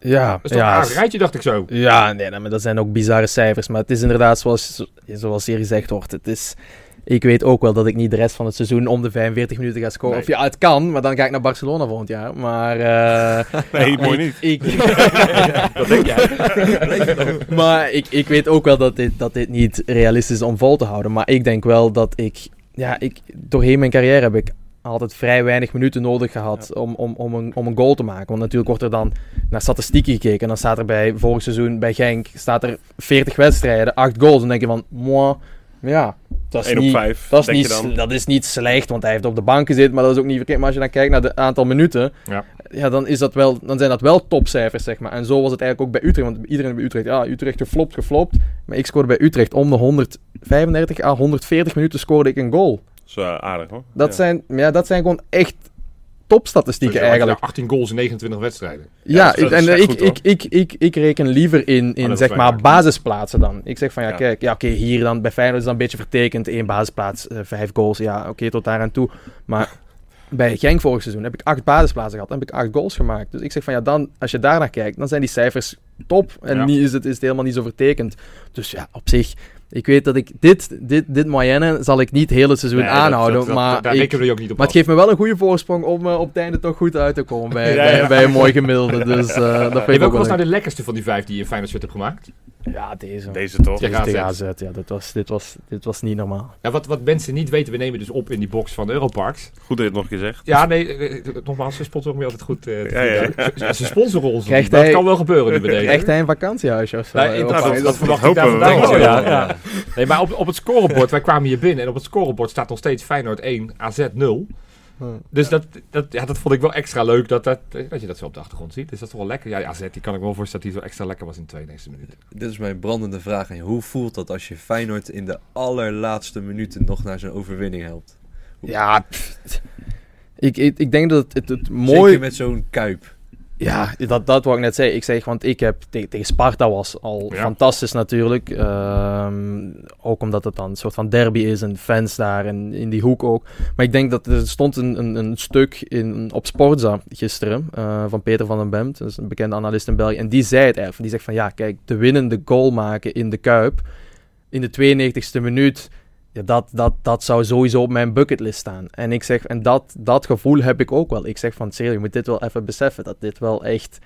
Ja, 0.00 0.30
Dat 0.32 0.40
is 0.44 0.50
toch 0.50 0.60
ja, 0.60 0.68
een 0.70 0.74
aardig 0.80 0.94
rijtje, 0.94 1.18
dacht 1.18 1.34
ik 1.34 1.42
zo. 1.42 1.64
Ja, 1.68 2.12
nee, 2.12 2.30
maar 2.30 2.50
dat 2.50 2.62
zijn 2.62 2.78
ook 2.78 2.92
bizarre 2.92 3.26
cijfers. 3.26 3.68
Maar 3.68 3.80
het 3.80 3.90
is 3.90 4.02
inderdaad, 4.02 4.38
zoals, 4.38 4.84
zoals 5.06 5.46
hier 5.46 5.56
gezegd 5.58 5.90
wordt, 5.90 6.12
het 6.12 6.26
is... 6.28 6.54
Ik 7.04 7.22
weet 7.22 7.44
ook 7.44 7.62
wel 7.62 7.72
dat 7.72 7.86
ik 7.86 7.94
niet 7.96 8.10
de 8.10 8.16
rest 8.16 8.36
van 8.36 8.46
het 8.46 8.54
seizoen 8.54 8.86
om 8.86 9.02
de 9.02 9.10
45 9.10 9.58
minuten 9.58 9.80
ga 9.80 9.90
scoren. 9.90 10.14
Nee. 10.14 10.22
Of 10.22 10.28
ja, 10.28 10.42
het 10.42 10.58
kan, 10.58 10.90
maar 10.92 11.02
dan 11.02 11.16
ga 11.16 11.24
ik 11.24 11.30
naar 11.30 11.40
Barcelona 11.40 11.86
volgend 11.86 12.08
jaar. 12.08 12.36
Maar... 12.36 12.76
eh, 12.80 13.60
Nee, 13.72 13.90
ja, 13.90 13.96
mooi 14.02 14.18
ik- 14.18 14.24
niet. 14.40 14.62
Ik, 14.62 14.76
Dat 15.74 15.88
denk 15.88 16.06
jij. 16.06 16.28
maar 17.56 17.90
ik, 17.90 18.06
ik 18.10 18.28
weet 18.28 18.48
ook 18.48 18.64
wel 18.64 18.76
dat 18.76 18.96
dit, 18.96 19.12
dat 19.16 19.34
dit 19.34 19.48
niet 19.48 19.82
realistisch 19.86 20.36
is 20.36 20.42
om 20.42 20.58
vol 20.58 20.76
te 20.76 20.84
houden. 20.84 21.12
Maar 21.12 21.28
ik 21.28 21.44
denk 21.44 21.64
wel 21.64 21.92
dat 21.92 22.12
ik... 22.16 22.38
Ja, 22.74 23.00
ik, 23.00 23.18
doorheen 23.34 23.78
mijn 23.78 23.90
carrière 23.90 24.20
heb 24.20 24.34
ik 24.34 24.50
altijd 24.82 25.14
vrij 25.14 25.44
weinig 25.44 25.72
minuten 25.72 26.02
nodig 26.02 26.32
gehad 26.32 26.74
om, 26.74 26.94
om, 26.94 27.14
om, 27.16 27.34
een, 27.34 27.52
om 27.54 27.66
een 27.66 27.76
goal 27.76 27.94
te 27.94 28.02
maken. 28.02 28.26
Want 28.26 28.38
natuurlijk 28.38 28.68
wordt 28.68 28.82
er 28.82 28.90
dan 28.90 29.12
naar 29.50 29.60
statistieken 29.60 30.12
gekeken. 30.12 30.40
En 30.40 30.48
dan 30.48 30.56
staat 30.56 30.78
er 30.78 30.84
bij 30.84 31.12
vorig 31.16 31.42
seizoen 31.42 31.78
bij 31.78 31.92
Genk 31.92 32.26
staat 32.34 32.62
er 32.62 32.78
40 32.96 33.36
wedstrijden, 33.36 33.94
8 33.94 34.14
goals. 34.18 34.42
En 34.42 34.48
dan 34.48 34.48
denk 34.48 34.60
je 34.60 34.66
van, 34.66 34.84
moi, 34.88 35.34
ja, 35.80 36.16
dat 36.48 36.64
is 36.64 36.68
1 36.68 36.76
op 36.76 36.82
niet... 36.82 36.92
5, 36.92 37.28
Dat 37.28 37.48
is, 37.48 37.54
niet, 37.82 37.96
dat 37.96 38.12
is 38.12 38.26
niet 38.26 38.44
slecht, 38.44 38.88
want 38.88 39.02
hij 39.02 39.12
heeft 39.12 39.24
op 39.24 39.34
de 39.34 39.42
bank 39.42 39.66
gezeten, 39.66 39.94
maar 39.94 40.02
dat 40.02 40.12
is 40.12 40.18
ook 40.18 40.24
niet 40.24 40.36
verkeerd. 40.36 40.58
Maar 40.58 40.66
als 40.66 40.76
je 40.76 40.80
dan 40.80 40.90
kijkt 40.90 41.12
naar 41.12 41.22
het 41.22 41.36
aantal 41.36 41.64
minuten, 41.64 42.12
Ja. 42.26 42.44
ja, 42.70 42.88
dan, 42.88 43.06
is 43.06 43.18
dat 43.18 43.34
wel, 43.34 43.58
dan 43.62 43.78
zijn 43.78 43.90
dat 43.90 44.00
wel 44.00 44.26
topcijfers, 44.28 44.84
zeg 44.84 44.98
maar. 44.98 45.12
En 45.12 45.24
zo 45.24 45.42
was 45.42 45.50
het 45.50 45.60
eigenlijk 45.60 45.80
ook 45.94 46.00
bij 46.00 46.10
Utrecht, 46.10 46.28
want 46.32 46.46
iedereen 46.46 46.74
bij 46.74 46.84
Utrecht, 46.84 47.04
ja, 47.04 47.26
Utrecht 47.26 47.58
geflopt, 47.58 47.94
geflopt. 47.94 48.36
Maar 48.64 48.76
ik 48.76 48.86
scoorde 48.86 49.08
bij 49.08 49.20
Utrecht 49.20 49.54
om 49.54 49.70
de 49.70 49.76
135 49.76 51.00
à 51.00 51.14
140 51.16 51.74
minuten 51.74 51.98
scoorde 51.98 52.30
ik 52.30 52.36
een 52.36 52.52
goal. 52.52 52.80
Is 53.08 53.16
eh, 53.16 53.34
aardig 53.34 53.70
hoor. 53.70 53.82
Dat, 53.92 54.08
Ja. 54.08 54.14
zijn, 54.14 54.42
ja, 54.48 54.70
dat 54.70 54.86
zijn 54.86 55.02
gewoon 55.02 55.20
echt 55.28 55.54
topstatistieken 56.26 56.98
Dus 57.00 57.08
eigenlijk. 57.08 57.40
18 57.40 57.68
goals 57.68 57.90
in 57.90 57.96
29 57.96 58.40
wedstrijden. 58.40 58.86
Ja, 59.02 59.34
en 59.34 59.68
ik, 59.80 59.84
goed, 59.90 60.02
ik, 60.02 60.18
ik, 60.22 60.44
ik, 60.44 60.74
ik 60.78 60.94
reken 60.96 61.26
liever 61.28 61.68
in, 61.68 61.94
in 61.94 62.16
zeg 62.16 62.34
maar 62.34 62.56
basisplaatsen 62.56 63.40
dan. 63.40 63.60
Ik 63.64 63.78
zeg 63.78 63.92
van 63.92 64.02
ja, 64.02 64.08
Ja. 64.08 64.14
kijk, 64.16 64.40
ja, 64.42 64.52
oké, 64.52 64.66
hier 64.66 65.00
dan 65.00 65.20
bij 65.20 65.30
Feyenoord 65.30 65.58
is 65.58 65.64
dan 65.64 65.72
een 65.72 65.78
beetje 65.78 65.96
vertekend. 65.96 66.48
één 66.48 66.66
basisplaats, 66.66 67.26
eh, 67.28 67.38
vijf 67.42 67.70
goals, 67.72 67.98
ja, 67.98 68.28
oké, 68.28 68.50
tot 68.50 68.64
daar 68.64 68.80
aan 68.80 68.90
toe. 68.90 69.10
Maar 69.44 69.72
bij 70.28 70.56
Genk 70.56 70.80
vorig 70.80 71.02
seizoen 71.02 71.24
heb 71.24 71.34
ik 71.34 71.40
acht 71.42 71.64
basisplaatsen 71.64 72.12
gehad 72.12 72.30
en 72.30 72.38
heb 72.38 72.48
ik 72.48 72.54
acht 72.54 72.68
goals 72.72 72.96
gemaakt. 72.96 73.32
Dus 73.32 73.40
ik 73.40 73.52
zeg 73.52 73.64
van 73.64 73.72
ja, 73.74 73.80
dan, 73.80 74.10
als 74.18 74.30
je 74.30 74.38
daar 74.38 74.58
naar 74.58 74.70
kijkt, 74.70 74.98
dan 74.98 75.08
zijn 75.08 75.20
die 75.20 75.30
cijfers 75.30 75.76
top. 76.06 76.32
En 76.42 76.56
Ja. 76.56 76.64
niet 76.64 76.78
is 76.80 76.92
het, 76.92 77.04
is 77.04 77.12
het 77.12 77.20
helemaal 77.22 77.44
niet 77.44 77.54
zo 77.54 77.62
vertekend. 77.62 78.14
Dus 78.52 78.70
ja, 78.70 78.88
op 78.92 79.02
zich, 79.08 79.32
Ik 79.70 79.86
weet 79.86 80.04
dat 80.04 80.16
ik 80.16 80.30
dit, 80.40 80.68
dit, 80.80 81.04
dit 81.06 81.26
moyenne 81.26 81.78
zal 81.80 82.00
ik 82.00 82.10
niet 82.12 82.30
het 82.30 82.58
seizoen 82.58 82.80
Nee, 82.80 82.88
dat- 82.88 82.98
aanhouden, 82.98 83.38
dat- 83.38 83.46
dat- 83.46 83.54
maar, 83.56 83.82
daar 83.82 83.92
ik- 83.94 83.98
rekenen 84.00 84.20
we 84.20 84.26
je 84.26 84.32
ook 84.32 84.38
niet 84.38 84.50
op 84.50 84.56
maar 84.56 84.66
het 84.66 84.76
geeft 84.76 84.88
me 84.88 84.94
wel 84.94 85.10
een 85.10 85.16
goede 85.16 85.36
voorsprong 85.36 85.84
om 85.84 86.06
eh, 86.06 86.18
op 86.20 86.28
het 86.28 86.36
einde 86.36 86.58
toch 86.58 86.76
goed 86.76 86.96
uit 86.96 87.14
te 87.14 87.22
komen 87.22 87.50
bij, 87.50 87.68
Ja, 87.74 87.82
bij, 87.82 87.96
ja. 87.96 88.06
bij 88.06 88.24
een 88.24 88.30
mooi 88.30 88.52
gemiddelde. 88.52 89.04
Dus 89.04 89.30
eh, 89.30 89.42
dat 89.42 89.72
vind 89.72 89.74
ik 89.74 89.78
ook 89.78 89.86
welke 89.86 89.98
wel 90.10 90.10
was 90.18 90.26
nou 90.26 90.40
de 90.40 90.46
lekkerste 90.46 90.84
van 90.84 90.94
die 90.94 91.02
vijf 91.02 91.24
die 91.24 91.34
je 91.34 91.40
een 91.40 91.46
Feyenoord 91.46 91.70
shirt 91.70 91.82
hebt 91.82 91.94
gemaakt? 91.94 92.30
Ja, 92.72 92.94
deze. 92.98 93.30
Deze 93.30 93.62
toch? 93.62 93.78
Tegen 93.78 93.98
AZ. 94.00 94.14
AZ, 94.14 94.40
ja, 94.40 94.70
dit 94.72 94.88
was, 94.88 95.12
dit, 95.12 95.28
was, 95.28 95.56
dit 95.68 95.84
was 95.84 96.02
niet 96.02 96.16
normaal. 96.16 96.54
Ja, 96.62 96.70
wat, 96.70 96.86
wat 96.86 97.00
mensen 97.04 97.34
niet 97.34 97.48
weten, 97.50 97.72
we 97.72 97.78
nemen 97.78 97.98
dus 97.98 98.10
op 98.10 98.30
in 98.30 98.38
die 98.38 98.48
box 98.48 98.72
van 98.72 98.90
Europarks. 98.90 99.50
Goed 99.60 99.76
dat 99.76 99.78
je 99.78 99.84
het 99.84 99.92
nog 99.92 100.02
een 100.02 100.08
keer 100.08 100.18
zegt. 100.18 100.40
Ja, 100.44 100.66
nee, 100.66 100.96
eh, 100.96 101.24
nogmaals, 101.44 101.76
ze 101.76 101.84
sponsoren 101.84 102.18
me 102.18 102.24
altijd 102.24 102.42
goed. 102.42 102.62
te 102.62 102.88
Ja, 102.92 103.02
ja. 103.02 103.72
Ze- 103.72 103.84
sponsoren 103.84 104.30
ons. 104.32 104.44
Krijgt 104.44 104.70
dat 104.70 104.80
hij- 104.82 104.90
kan 104.92 105.04
wel 105.04 105.16
gebeuren 105.16 105.52
nu 105.52 105.60
bij 105.60 105.70
deze. 105.70 105.90
Echt 105.90 106.08
een 106.08 106.26
vakantiehuisje 106.26 106.98
of 106.98 107.06
zo? 107.06 107.18
Nee, 107.18 107.44
dat, 107.44 107.82
dat 107.82 107.96
verwacht 107.96 108.24
ik 108.24 108.36
hopen 108.36 108.58
daar 108.58 108.98
Ja. 109.00 109.20
ja. 109.20 109.56
Nee, 109.96 110.06
maar 110.06 110.20
op, 110.20 110.32
op 110.32 110.46
het 110.46 110.56
scorebord, 110.56 111.10
wij 111.10 111.20
kwamen 111.20 111.48
hier 111.48 111.58
binnen 111.58 111.82
en 111.82 111.88
op 111.88 111.94
het 111.94 112.04
scorebord 112.04 112.50
staat 112.50 112.68
nog 112.68 112.78
steeds 112.78 113.02
Feyenoord 113.02 113.40
1, 113.40 113.70
AZ 113.76 114.08
0. 114.12 114.46
Dus 115.30 115.48
dat, 115.48 115.66
dat, 115.90 116.12
ja, 116.12 116.24
dat 116.24 116.38
vond 116.38 116.54
ik 116.54 116.60
wel 116.60 116.72
extra 116.72 117.02
leuk 117.02 117.28
dat, 117.28 117.44
dat, 117.44 117.60
dat 117.88 118.00
je 118.00 118.06
dat 118.06 118.18
zo 118.18 118.24
op 118.24 118.34
de 118.34 118.40
achtergrond 118.40 118.72
ziet. 118.72 118.88
Dus 118.88 118.98
dat 118.98 119.08
is 119.08 119.14
toch 119.14 119.20
wel 119.20 119.30
lekker. 119.30 119.50
Ja, 119.50 119.64
AZ, 119.64 119.78
die 119.90 120.00
kan 120.00 120.14
ik 120.14 120.20
me 120.20 120.26
wel 120.26 120.34
voorstellen 120.34 120.64
dat 120.64 120.72
die 120.72 120.82
zo 120.82 120.86
extra 120.86 121.04
lekker 121.04 121.26
was 121.26 121.36
in 121.36 121.46
de 121.46 121.56
92e 121.56 121.90
minuut. 121.90 122.16
Dit 122.28 122.50
is 122.50 122.58
mijn 122.58 122.78
brandende 122.78 123.20
vraag 123.20 123.50
aan 123.50 123.56
je. 123.56 123.62
Hoe 123.62 123.82
voelt 123.82 124.14
dat 124.14 124.30
als 124.30 124.48
je 124.48 124.56
Feyenoord 124.56 125.08
in 125.08 125.24
de 125.24 125.38
allerlaatste 125.52 126.40
minuten 126.40 126.84
nog 126.84 127.04
naar 127.04 127.18
zijn 127.18 127.32
overwinning 127.32 127.82
helpt? 127.82 128.18
Ja, 128.60 129.00
pff, 129.00 129.40
ik, 130.38 130.56
ik, 130.56 130.78
ik 130.78 130.90
denk 130.90 131.10
dat 131.10 131.24
het, 131.24 131.34
het, 131.34 131.48
het 131.48 131.70
Mooi. 131.70 131.98
mooi... 131.98 132.18
met 132.18 132.34
zo'n 132.34 132.66
kuip. 132.70 133.16
Ja, 133.58 133.94
dat, 133.98 134.26
dat 134.26 134.44
wat 134.44 134.54
ik 134.54 134.60
net 134.60 134.74
zei. 134.74 134.90
Ik 134.90 135.04
zeg, 135.04 135.24
want 135.24 135.44
ik 135.44 135.60
heb 135.60 135.82
tegen, 135.90 136.08
tegen 136.08 136.26
Sparta 136.26 136.70
was 136.70 137.00
al 137.00 137.32
Ja. 137.34 137.40
fantastisch 137.42 137.92
natuurlijk. 137.92 138.50
Ehm, 138.50 139.70
ook 140.00 140.22
omdat 140.22 140.44
het 140.44 140.56
dan 140.56 140.70
een 140.70 140.76
soort 140.76 140.94
van 140.94 141.08
derby 141.08 141.38
is 141.38 141.62
en 141.62 141.76
fans 141.76 142.16
daar 142.16 142.46
en 142.46 142.74
in 142.74 142.90
die 142.90 143.00
hoek 143.00 143.22
ook. 143.22 143.44
Maar 143.76 143.86
ik 143.86 143.92
denk 143.92 144.10
dat 144.10 144.26
er 144.26 144.48
stond 144.48 144.76
een, 144.76 144.98
een, 144.98 145.14
een 145.14 145.36
stuk 145.36 145.80
in, 145.80 146.30
op 146.32 146.46
Sportza 146.46 147.00
gisteren 147.08 147.68
eh, 147.74 148.04
van 148.08 148.22
Peter 148.22 148.46
van 148.46 148.58
den 148.58 148.70
Bemt, 148.70 149.00
een 149.00 149.28
bekende 149.28 149.56
analist 149.56 149.88
in 149.88 149.96
België. 149.96 150.16
En 150.16 150.28
die 150.28 150.42
zei 150.42 150.66
het 150.66 150.76
even. 150.76 151.02
Die 151.02 151.10
zegt 151.10 151.24
van 151.24 151.34
ja, 151.34 151.48
kijk, 151.48 151.76
de 151.84 151.96
winnende 151.96 152.40
goal 152.44 152.70
maken 152.70 153.12
in 153.12 153.30
de 153.30 153.36
Kuip 153.36 153.80
in 154.50 154.60
de 154.60 155.12
92e 155.12 155.40
minuut. 155.42 155.88
Ja, 156.38 156.44
dat, 156.44 156.68
dat, 156.72 156.94
dat 157.02 157.24
zou 157.24 157.44
sowieso 157.44 157.82
op 157.82 157.90
mijn 157.90 158.12
bucketlist 158.12 158.58
staan. 158.58 158.86
En 158.90 159.12
ik 159.12 159.22
zeg, 159.22 159.46
en 159.46 159.62
dat, 159.62 159.94
dat 159.98 160.26
gevoel 160.26 160.62
heb 160.62 160.80
ik 160.80 160.92
ook 160.92 161.10
wel. 161.10 161.26
Ik 161.26 161.38
zeg 161.38 161.54
van, 161.54 161.72
serieus, 161.72 161.92
je 161.92 161.98
moet 161.98 162.12
dit 162.12 162.26
wel 162.26 162.42
even 162.42 162.64
beseffen. 162.64 163.04
Dat 163.04 163.16
dit 163.20 163.38
wel 163.38 163.64
echt... 163.64 163.98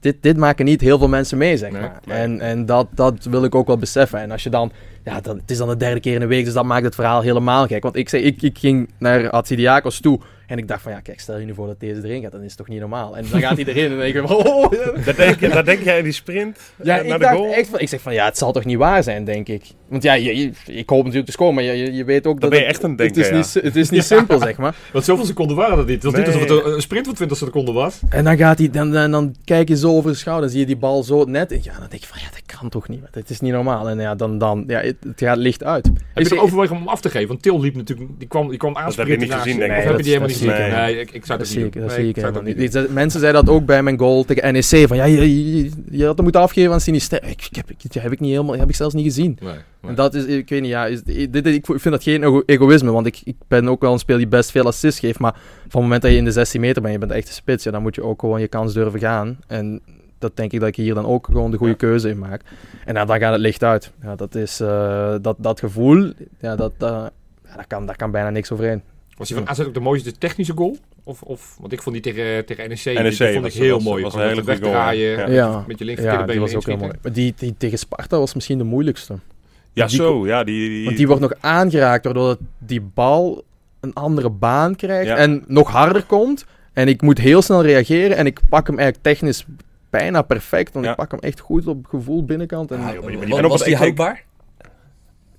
Dit, 0.00 0.22
dit 0.22 0.36
maken 0.36 0.64
niet 0.64 0.80
heel 0.80 0.98
veel 0.98 1.08
mensen 1.08 1.38
mee, 1.38 1.56
zeg 1.56 1.70
maar. 1.70 2.00
nee. 2.04 2.18
En, 2.18 2.40
en 2.40 2.66
dat, 2.66 2.86
dat 2.94 3.24
wil 3.24 3.44
ik 3.44 3.54
ook 3.54 3.66
wel 3.66 3.78
beseffen. 3.78 4.20
En 4.20 4.30
als 4.30 4.42
je 4.42 4.50
dan... 4.50 4.72
Ja, 5.04 5.20
dan, 5.20 5.36
het 5.36 5.50
is 5.50 5.58
dan 5.58 5.68
de 5.68 5.76
derde 5.76 6.00
keer 6.00 6.14
in 6.14 6.22
een 6.22 6.28
week, 6.28 6.44
dus 6.44 6.54
dat 6.54 6.64
maakt 6.64 6.84
het 6.84 6.94
verhaal 6.94 7.20
helemaal 7.20 7.66
gek. 7.66 7.82
Want 7.82 7.96
ik 7.96 8.08
zei, 8.08 8.22
ik, 8.22 8.42
ik 8.42 8.58
ging 8.58 8.90
naar 8.98 9.30
Atsidiakos 9.30 10.00
toe. 10.00 10.20
En 10.46 10.58
ik 10.58 10.68
dacht 10.68 10.82
van, 10.82 10.92
ja, 10.92 11.00
kijk, 11.00 11.20
stel 11.20 11.38
je 11.38 11.46
nu 11.46 11.54
voor 11.54 11.66
dat 11.66 11.80
deze 11.80 12.00
erin 12.04 12.22
gaat. 12.22 12.32
Dan 12.32 12.40
is 12.40 12.48
het 12.48 12.56
toch 12.56 12.68
niet 12.68 12.80
normaal. 12.80 13.16
En 13.16 13.24
dan 13.30 13.40
gaat 13.40 13.56
hij 13.56 13.64
erin 13.66 13.82
en 13.84 13.90
dan 13.90 13.98
denk 13.98 14.14
ik 14.14 14.26
van, 14.26 14.36
oh, 14.36 14.70
Daar 15.04 15.16
denk, 15.16 15.40
je, 15.40 15.48
daar 15.48 15.64
denk 15.64 15.82
jij 15.82 15.98
in 15.98 16.04
die 16.04 16.12
sprint 16.12 16.58
ja, 16.82 16.98
eh, 16.98 17.04
naar 17.04 17.04
ik 17.04 17.12
de 17.12 17.18
dacht 17.18 17.36
goal? 17.36 17.52
echt 17.54 17.68
van, 17.68 17.80
ik 17.80 17.88
zeg 17.88 18.00
van, 18.00 18.14
ja, 18.14 18.24
het 18.24 18.38
zal 18.38 18.52
toch 18.52 18.64
niet 18.64 18.76
waar 18.76 19.02
zijn, 19.02 19.24
denk 19.24 19.48
ik. 19.48 19.62
Want 19.88 20.02
ja, 20.02 20.12
je, 20.14 20.36
je- 20.36 20.52
ik 20.66 20.88
hoop 20.88 20.98
natuurlijk 21.00 21.26
te 21.26 21.32
scoren, 21.32 21.54
maar 21.54 21.62
je, 21.64 21.92
je, 21.94 22.04
weet 22.04 22.26
ook 22.26 22.40
Dan 22.40 22.50
dat 22.50 22.50
ben 22.50 22.58
je 22.58 22.64
het- 22.64 22.74
echt 22.74 22.82
een 22.84 22.88
het 22.90 22.98
denker, 22.98 23.20
is 23.20 23.28
ja. 23.28 23.36
niet, 23.36 23.64
het 23.64 23.76
is 23.76 23.90
niet 23.90 24.04
simpel, 24.14 24.38
zeg 24.38 24.56
maar. 24.56 24.74
Want 24.92 25.04
zoveel 25.04 25.24
seconden 25.24 25.56
waren 25.56 25.76
dat 25.76 25.86
niet. 25.86 26.02
Het 26.02 26.12
was 26.12 26.14
niet 26.14 26.26
alsof 26.26 26.40
het 26.64 26.74
een, 26.74 26.80
sprint 26.82 27.06
van 27.06 27.14
20 27.14 27.36
seconden 27.36 27.74
was. 27.74 28.00
En 28.08 28.24
dan 28.24 28.36
gaat 28.36 28.58
hij, 28.58 28.70
dan, 28.70 28.92
dan, 28.92 29.10
dan 29.10 29.34
kijk 29.44 29.68
je 29.68 29.76
zo 29.76 29.90
over 29.96 30.10
de 30.10 30.16
schouder, 30.16 30.42
dan 30.44 30.50
zie 30.52 30.60
je 30.60 30.66
die 30.66 30.76
bal 30.76 31.02
zo 31.02 31.24
net. 31.24 31.52
En 31.52 31.60
ja, 31.62 31.72
dan 31.78 31.86
denk 31.88 32.02
je 32.02 32.08
van, 32.08 32.18
ja, 32.20 32.28
dat 32.30 32.58
kan 32.58 32.68
toch 32.68 32.88
niet. 32.88 33.00
Het 33.10 33.30
is 33.30 33.40
niet 33.40 33.52
normaal. 33.52 33.88
En 33.88 34.00
ja, 34.00 34.14
dan, 34.14 34.38
dan 34.38 34.64
ja, 34.66 34.80
het, 34.80 34.96
het 35.00 35.20
gaat 35.20 35.36
licht 35.36 35.64
uit. 35.64 35.84
Heb 35.86 35.94
Ik 36.14 36.28
je 36.28 36.34
er 36.34 36.40
overwogen 36.42 36.70
om 36.70 36.76
hem 36.78 36.88
af 36.88 37.00
te 37.00 37.10
geven? 37.10 37.28
Want 37.28 37.42
Til 37.42 37.60
liep 37.60 37.76
natuurlijk, 37.76 38.10
die 38.18 38.28
kwam, 38.28 38.48
die 38.48 38.58
kwam 38.58 38.76
heb 38.76 39.06
je 39.06 39.16
niet 39.16 39.32
gezien, 39.34 39.58
denk 39.58 39.72
ik. 39.72 39.78
Of 39.78 39.84
heb 39.84 39.96
je 39.96 40.02
die 40.02 40.04
Nee, 40.04 40.04
helemaal 40.04 40.28
niet 40.28 40.35
Nee, 40.40 41.00
ik, 41.00 41.10
ik 41.10 41.26
zou 41.26 41.38
Dat 41.38 41.38
dat 41.38 41.46
zie 41.48 41.56
niet 41.56 41.66
ik, 41.66 41.72
doen. 41.72 41.82
dat 41.82 41.90
Nee, 41.90 42.00
zie 42.00 42.08
ik 42.08 42.16
helemaal 42.16 42.42
niet. 42.42 42.72
Die- 42.72 42.88
Mensen 42.90 43.20
zeiden 43.20 43.44
dat 43.44 43.54
ook 43.54 43.64
bij 43.66 43.82
mijn 43.82 43.98
goal 43.98 44.24
tegen 44.24 44.52
NEC. 44.52 44.64
Van 44.88 44.96
ja, 44.96 45.04
je, 45.04 45.56
je, 45.62 45.70
je 45.90 46.04
had 46.04 46.14
hem 46.14 46.22
moeten 46.22 46.40
afgeven 46.42 46.72
aan 46.72 46.80
Sinister. 46.80 47.22
Ik, 47.24 47.46
ik 47.50 47.56
heb, 47.56 47.70
ik, 47.70 47.92
heb 47.92 48.12
ik 48.12 48.20
niet 48.20 48.30
helemaal, 48.30 48.56
heb 48.58 48.68
ik 48.68 48.74
zelfs 48.74 48.94
niet 48.94 49.04
gezien. 49.04 49.36
Nee, 49.40 49.50
nee. 49.52 49.60
En 49.90 49.94
dat 49.94 50.14
is, 50.14 50.24
ik 50.24 50.48
weet 50.48 50.60
niet, 50.60 50.70
ja, 50.70 50.86
is, 50.86 51.02
dit, 51.02 51.46
ik 51.46 51.66
vind 51.66 51.84
dat 51.84 52.02
geen 52.02 52.22
ego- 52.22 52.42
egoïsme, 52.46 52.90
want 52.90 53.06
ik, 53.06 53.20
ik 53.24 53.36
ben 53.48 53.68
ook 53.68 53.80
wel 53.80 53.92
een 53.92 53.98
speler 53.98 54.20
die 54.20 54.28
best 54.28 54.50
veel 54.50 54.64
assists 54.66 55.00
geeft, 55.00 55.18
maar 55.18 55.32
van 55.32 55.42
het 55.62 55.74
moment 55.74 56.02
dat 56.02 56.10
je 56.10 56.16
in 56.16 56.24
de 56.24 56.32
16 56.32 56.60
meter 56.60 56.82
bent, 56.82 56.92
je 56.94 57.00
bent 57.00 57.12
echt 57.12 57.28
een 57.28 57.34
spits, 57.34 57.64
ja, 57.64 57.70
dan 57.70 57.82
moet 57.82 57.94
je 57.94 58.02
ook 58.02 58.20
gewoon 58.20 58.40
je 58.40 58.48
kans 58.48 58.72
durven 58.74 59.00
gaan. 59.00 59.38
En 59.46 59.80
dat 60.18 60.36
denk 60.36 60.52
ik 60.52 60.60
dat 60.60 60.68
ik 60.68 60.76
hier 60.76 60.94
dan 60.94 61.06
ook 61.06 61.26
gewoon 61.26 61.50
de 61.50 61.56
goede 61.56 61.72
Ja. 61.72 61.78
keuze 61.78 62.08
in 62.08 62.18
maak. 62.18 62.40
En 62.84 62.94
nou, 62.94 63.06
dan 63.06 63.18
gaat 63.18 63.32
het 63.32 63.40
licht 63.40 63.62
uit. 63.64 63.92
Ja, 64.02 64.16
dat 64.16 64.34
is, 64.34 64.60
eh, 64.60 65.14
dat, 65.22 65.36
dat 65.38 65.58
gevoel, 65.60 66.12
ja, 66.40 66.56
dat, 66.56 66.72
ja, 66.78 67.10
daar, 67.56 67.66
kan, 67.66 67.86
daar 67.86 67.96
kan 67.96 68.10
bijna 68.10 68.30
niks 68.30 68.52
overheen. 68.52 68.82
Was 69.16 69.28
die 69.28 69.36
van 69.36 69.48
AZ 69.48 69.60
ook 69.60 69.74
de 69.74 69.80
mooiste 69.80 70.18
technische 70.18 70.52
goal? 70.52 70.76
Of, 71.04 71.22
of, 71.22 71.56
want 71.60 71.72
ik 71.72 71.82
vond 71.82 71.94
die 72.02 72.12
tegen, 72.14 72.44
tegen 72.46 72.68
NEC, 72.68 72.82
die, 72.82 72.92
NEC 72.98 73.16
die 73.18 73.32
vond 73.32 73.42
was- 73.44 73.54
ik 73.54 73.60
heel 73.62 73.74
was- 73.74 73.84
mooi. 73.84 74.02
was 74.02 74.14
een 74.14 74.20
hele 74.20 74.34
goede 74.34 74.56
goal, 74.56 74.62
wegdraaien, 74.72 75.18
ja. 75.18 75.26
Ja, 75.28 75.64
met 75.66 75.78
je 75.78 75.84
linker 75.84 76.04
ja 76.04 76.38
was 76.38 76.54
ook 76.54 76.66
heel 76.66 76.76
mooi. 76.76 76.92
Maar 77.02 77.12
die, 77.12 77.34
die 77.36 77.54
tegen 77.58 77.78
Sparta 77.78 78.18
was 78.18 78.34
misschien 78.34 78.58
de 78.58 78.64
moeilijkste. 78.64 79.18
Ja, 79.72 79.86
Die 79.86 79.96
zo. 79.96 80.26
Ja, 80.26 80.44
die, 80.44 80.68
die, 80.68 80.84
Want 80.84 80.96
die 80.96 81.06
wordt 81.06 81.22
nog 81.22 81.32
aangeraakt 81.40 82.04
doordat 82.04 82.38
die 82.58 82.80
bal 82.80 83.44
een 83.80 83.94
andere 83.94 84.30
baan 84.30 84.76
krijgt 84.76 85.08
Ja. 85.08 85.16
en 85.16 85.44
nog 85.46 85.70
harder 85.70 86.02
komt. 86.04 86.44
En 86.72 86.88
ik 86.88 87.02
moet 87.02 87.18
heel 87.18 87.42
snel 87.42 87.62
reageren 87.62 88.16
en 88.16 88.26
ik 88.26 88.40
pak 88.48 88.66
hem 88.66 88.78
eigenlijk 88.78 89.08
technisch 89.08 89.44
bijna 89.90 90.22
perfect. 90.22 90.72
Want 90.72 90.84
Ja. 90.84 90.90
ik 90.90 90.96
pak 90.96 91.10
hem 91.10 91.20
echt 91.20 91.40
goed 91.40 91.66
op 91.66 91.86
gevoel 91.86 92.24
binnenkant. 92.24 92.70
En, 92.70 92.80
Ja, 92.80 92.92
joh, 92.92 92.92
maar 92.92 93.00
die- 93.02 93.10
maar 93.10 93.20
die- 93.20 93.28
Wat 93.28 93.38
en 93.38 93.44
op 93.44 93.50
was 93.50 93.64
die 93.64 93.76
houdbaar? 93.76 94.24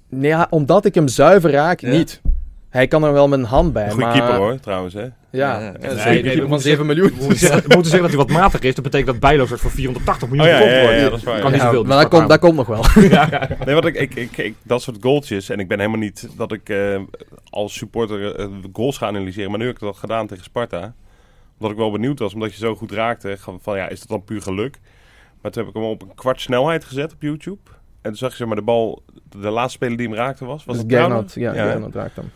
nee, 0.10 0.30
ja, 0.30 0.48
omdat 0.50 0.86
ik 0.86 0.96
hem 0.96 1.08
zuiver 1.08 1.52
raak, 1.52 1.80
Ja. 1.80 1.90
niet. 1.90 2.22
Hij 2.70 2.88
kan 2.88 3.04
er 3.04 3.14
wel 3.14 3.28
met 3.28 3.40
een 3.40 3.46
hand 3.46 3.74
bij. 3.74 3.84
Een 3.86 3.90
goede 3.92 4.06
maar, 4.06 4.16
keeper 4.18 4.36
hoor, 4.36 4.60
trouwens. 4.60 4.94
Hè? 4.94 5.02
Ja, 5.02 5.10
Ja, 5.32 5.60
ja, 5.60 5.60
ja. 5.60 5.74
een 5.74 5.80
Nee, 5.82 5.90
zeker 5.90 6.12
nee, 6.12 6.22
keeper 6.22 6.42
we 6.44 6.48
van 6.50 6.60
7 6.60 6.86
miljoen. 6.86 7.08
We 7.18 7.22
moeten 7.24 7.38
zeggen, 7.86 8.02
dat 8.02 8.08
hij 8.08 8.16
wat 8.18 8.30
matig 8.30 8.60
is. 8.62 8.76
Dat 8.76 8.84
betekent 8.84 9.08
dat 9.10 9.20
Bijlo 9.20 9.46
voor 9.46 9.72
480 9.72 10.30
miljoen 10.30 10.46
Oh 10.48 10.52
ja, 10.52 10.58
gekocht 10.58 10.74
ja, 10.76 10.82
ja, 10.82 10.86
wordt. 10.88 11.02
ja, 11.02 11.10
dat 11.10 11.18
is 11.20 11.24
waar, 11.24 11.40
Kan 11.40 11.46
ja. 11.52 11.56
niet 11.56 11.62
zoveel. 11.66 11.84
maar 11.84 12.02
dat 12.02 12.08
komt, 12.10 12.30
dat 12.30 12.40
komt 12.40 12.56
nog 12.56 12.68
wel. 12.68 12.84
Ja, 13.10 13.28
ja. 13.32 13.48
Nee, 13.66 13.74
want 13.74 13.86
ik, 13.86 13.96
ik, 13.96 14.16
ik, 14.16 14.38
ik- 14.38 14.56
dat 14.64 14.82
soort 14.82 14.98
goaltjes. 15.02 15.50
En 15.50 15.60
ik 15.60 15.68
ben 15.68 15.78
helemaal 15.80 16.00
niet 16.00 16.30
dat 16.38 16.52
ik 16.52 16.70
eh, 16.70 17.00
als 17.50 17.74
supporter 17.74 18.20
de 18.38 18.70
goals 18.74 18.98
ga 18.98 19.08
analyseren. 19.08 19.50
Maar 19.50 19.60
nu 19.60 19.66
heb 19.66 19.76
ik 19.76 19.82
dat 19.82 19.98
gedaan 19.98 20.28
tegen 20.28 20.44
Sparta. 20.44 20.94
Omdat 21.58 21.72
ik 21.72 21.78
wel 21.78 21.92
benieuwd 21.92 22.20
was, 22.20 22.34
omdat 22.34 22.52
je 22.52 22.58
zo 22.58 22.76
goed 22.76 22.92
raakte. 22.92 23.36
Van, 23.40 23.60
van 23.62 23.78
ja, 23.78 23.88
is 23.90 24.00
dat 24.00 24.10
dan 24.10 24.24
puur 24.24 24.42
geluk? 24.42 24.80
Maar 25.42 25.52
toen 25.52 25.64
heb 25.66 25.76
ik 25.76 25.82
hem 25.82 25.90
op 25.90 26.02
een 26.02 26.16
kwart 26.16 26.42
snelheid 26.42 26.86
gezet 26.86 27.14
op 27.14 27.22
YouTube. 27.22 27.60
En 28.02 28.10
toen 28.10 28.16
zag 28.16 28.30
je 28.32 28.36
zeg 28.38 28.48
maar 28.48 28.56
de 28.56 28.62
bal, 28.62 29.04
de 29.30 29.50
laatste 29.50 29.72
speler 29.78 29.98
die 29.98 30.08
hem 30.08 30.16
raakte 30.16 30.46
was. 30.46 30.66
Was 30.66 30.76
Dus 30.76 30.84
het? 30.84 30.94
Gernot, 30.94 31.34
ja, 31.34 31.54
Ja. 31.54 31.70
Gernot 31.72 31.96
raakt 31.96 32.16
hem. 32.16 32.32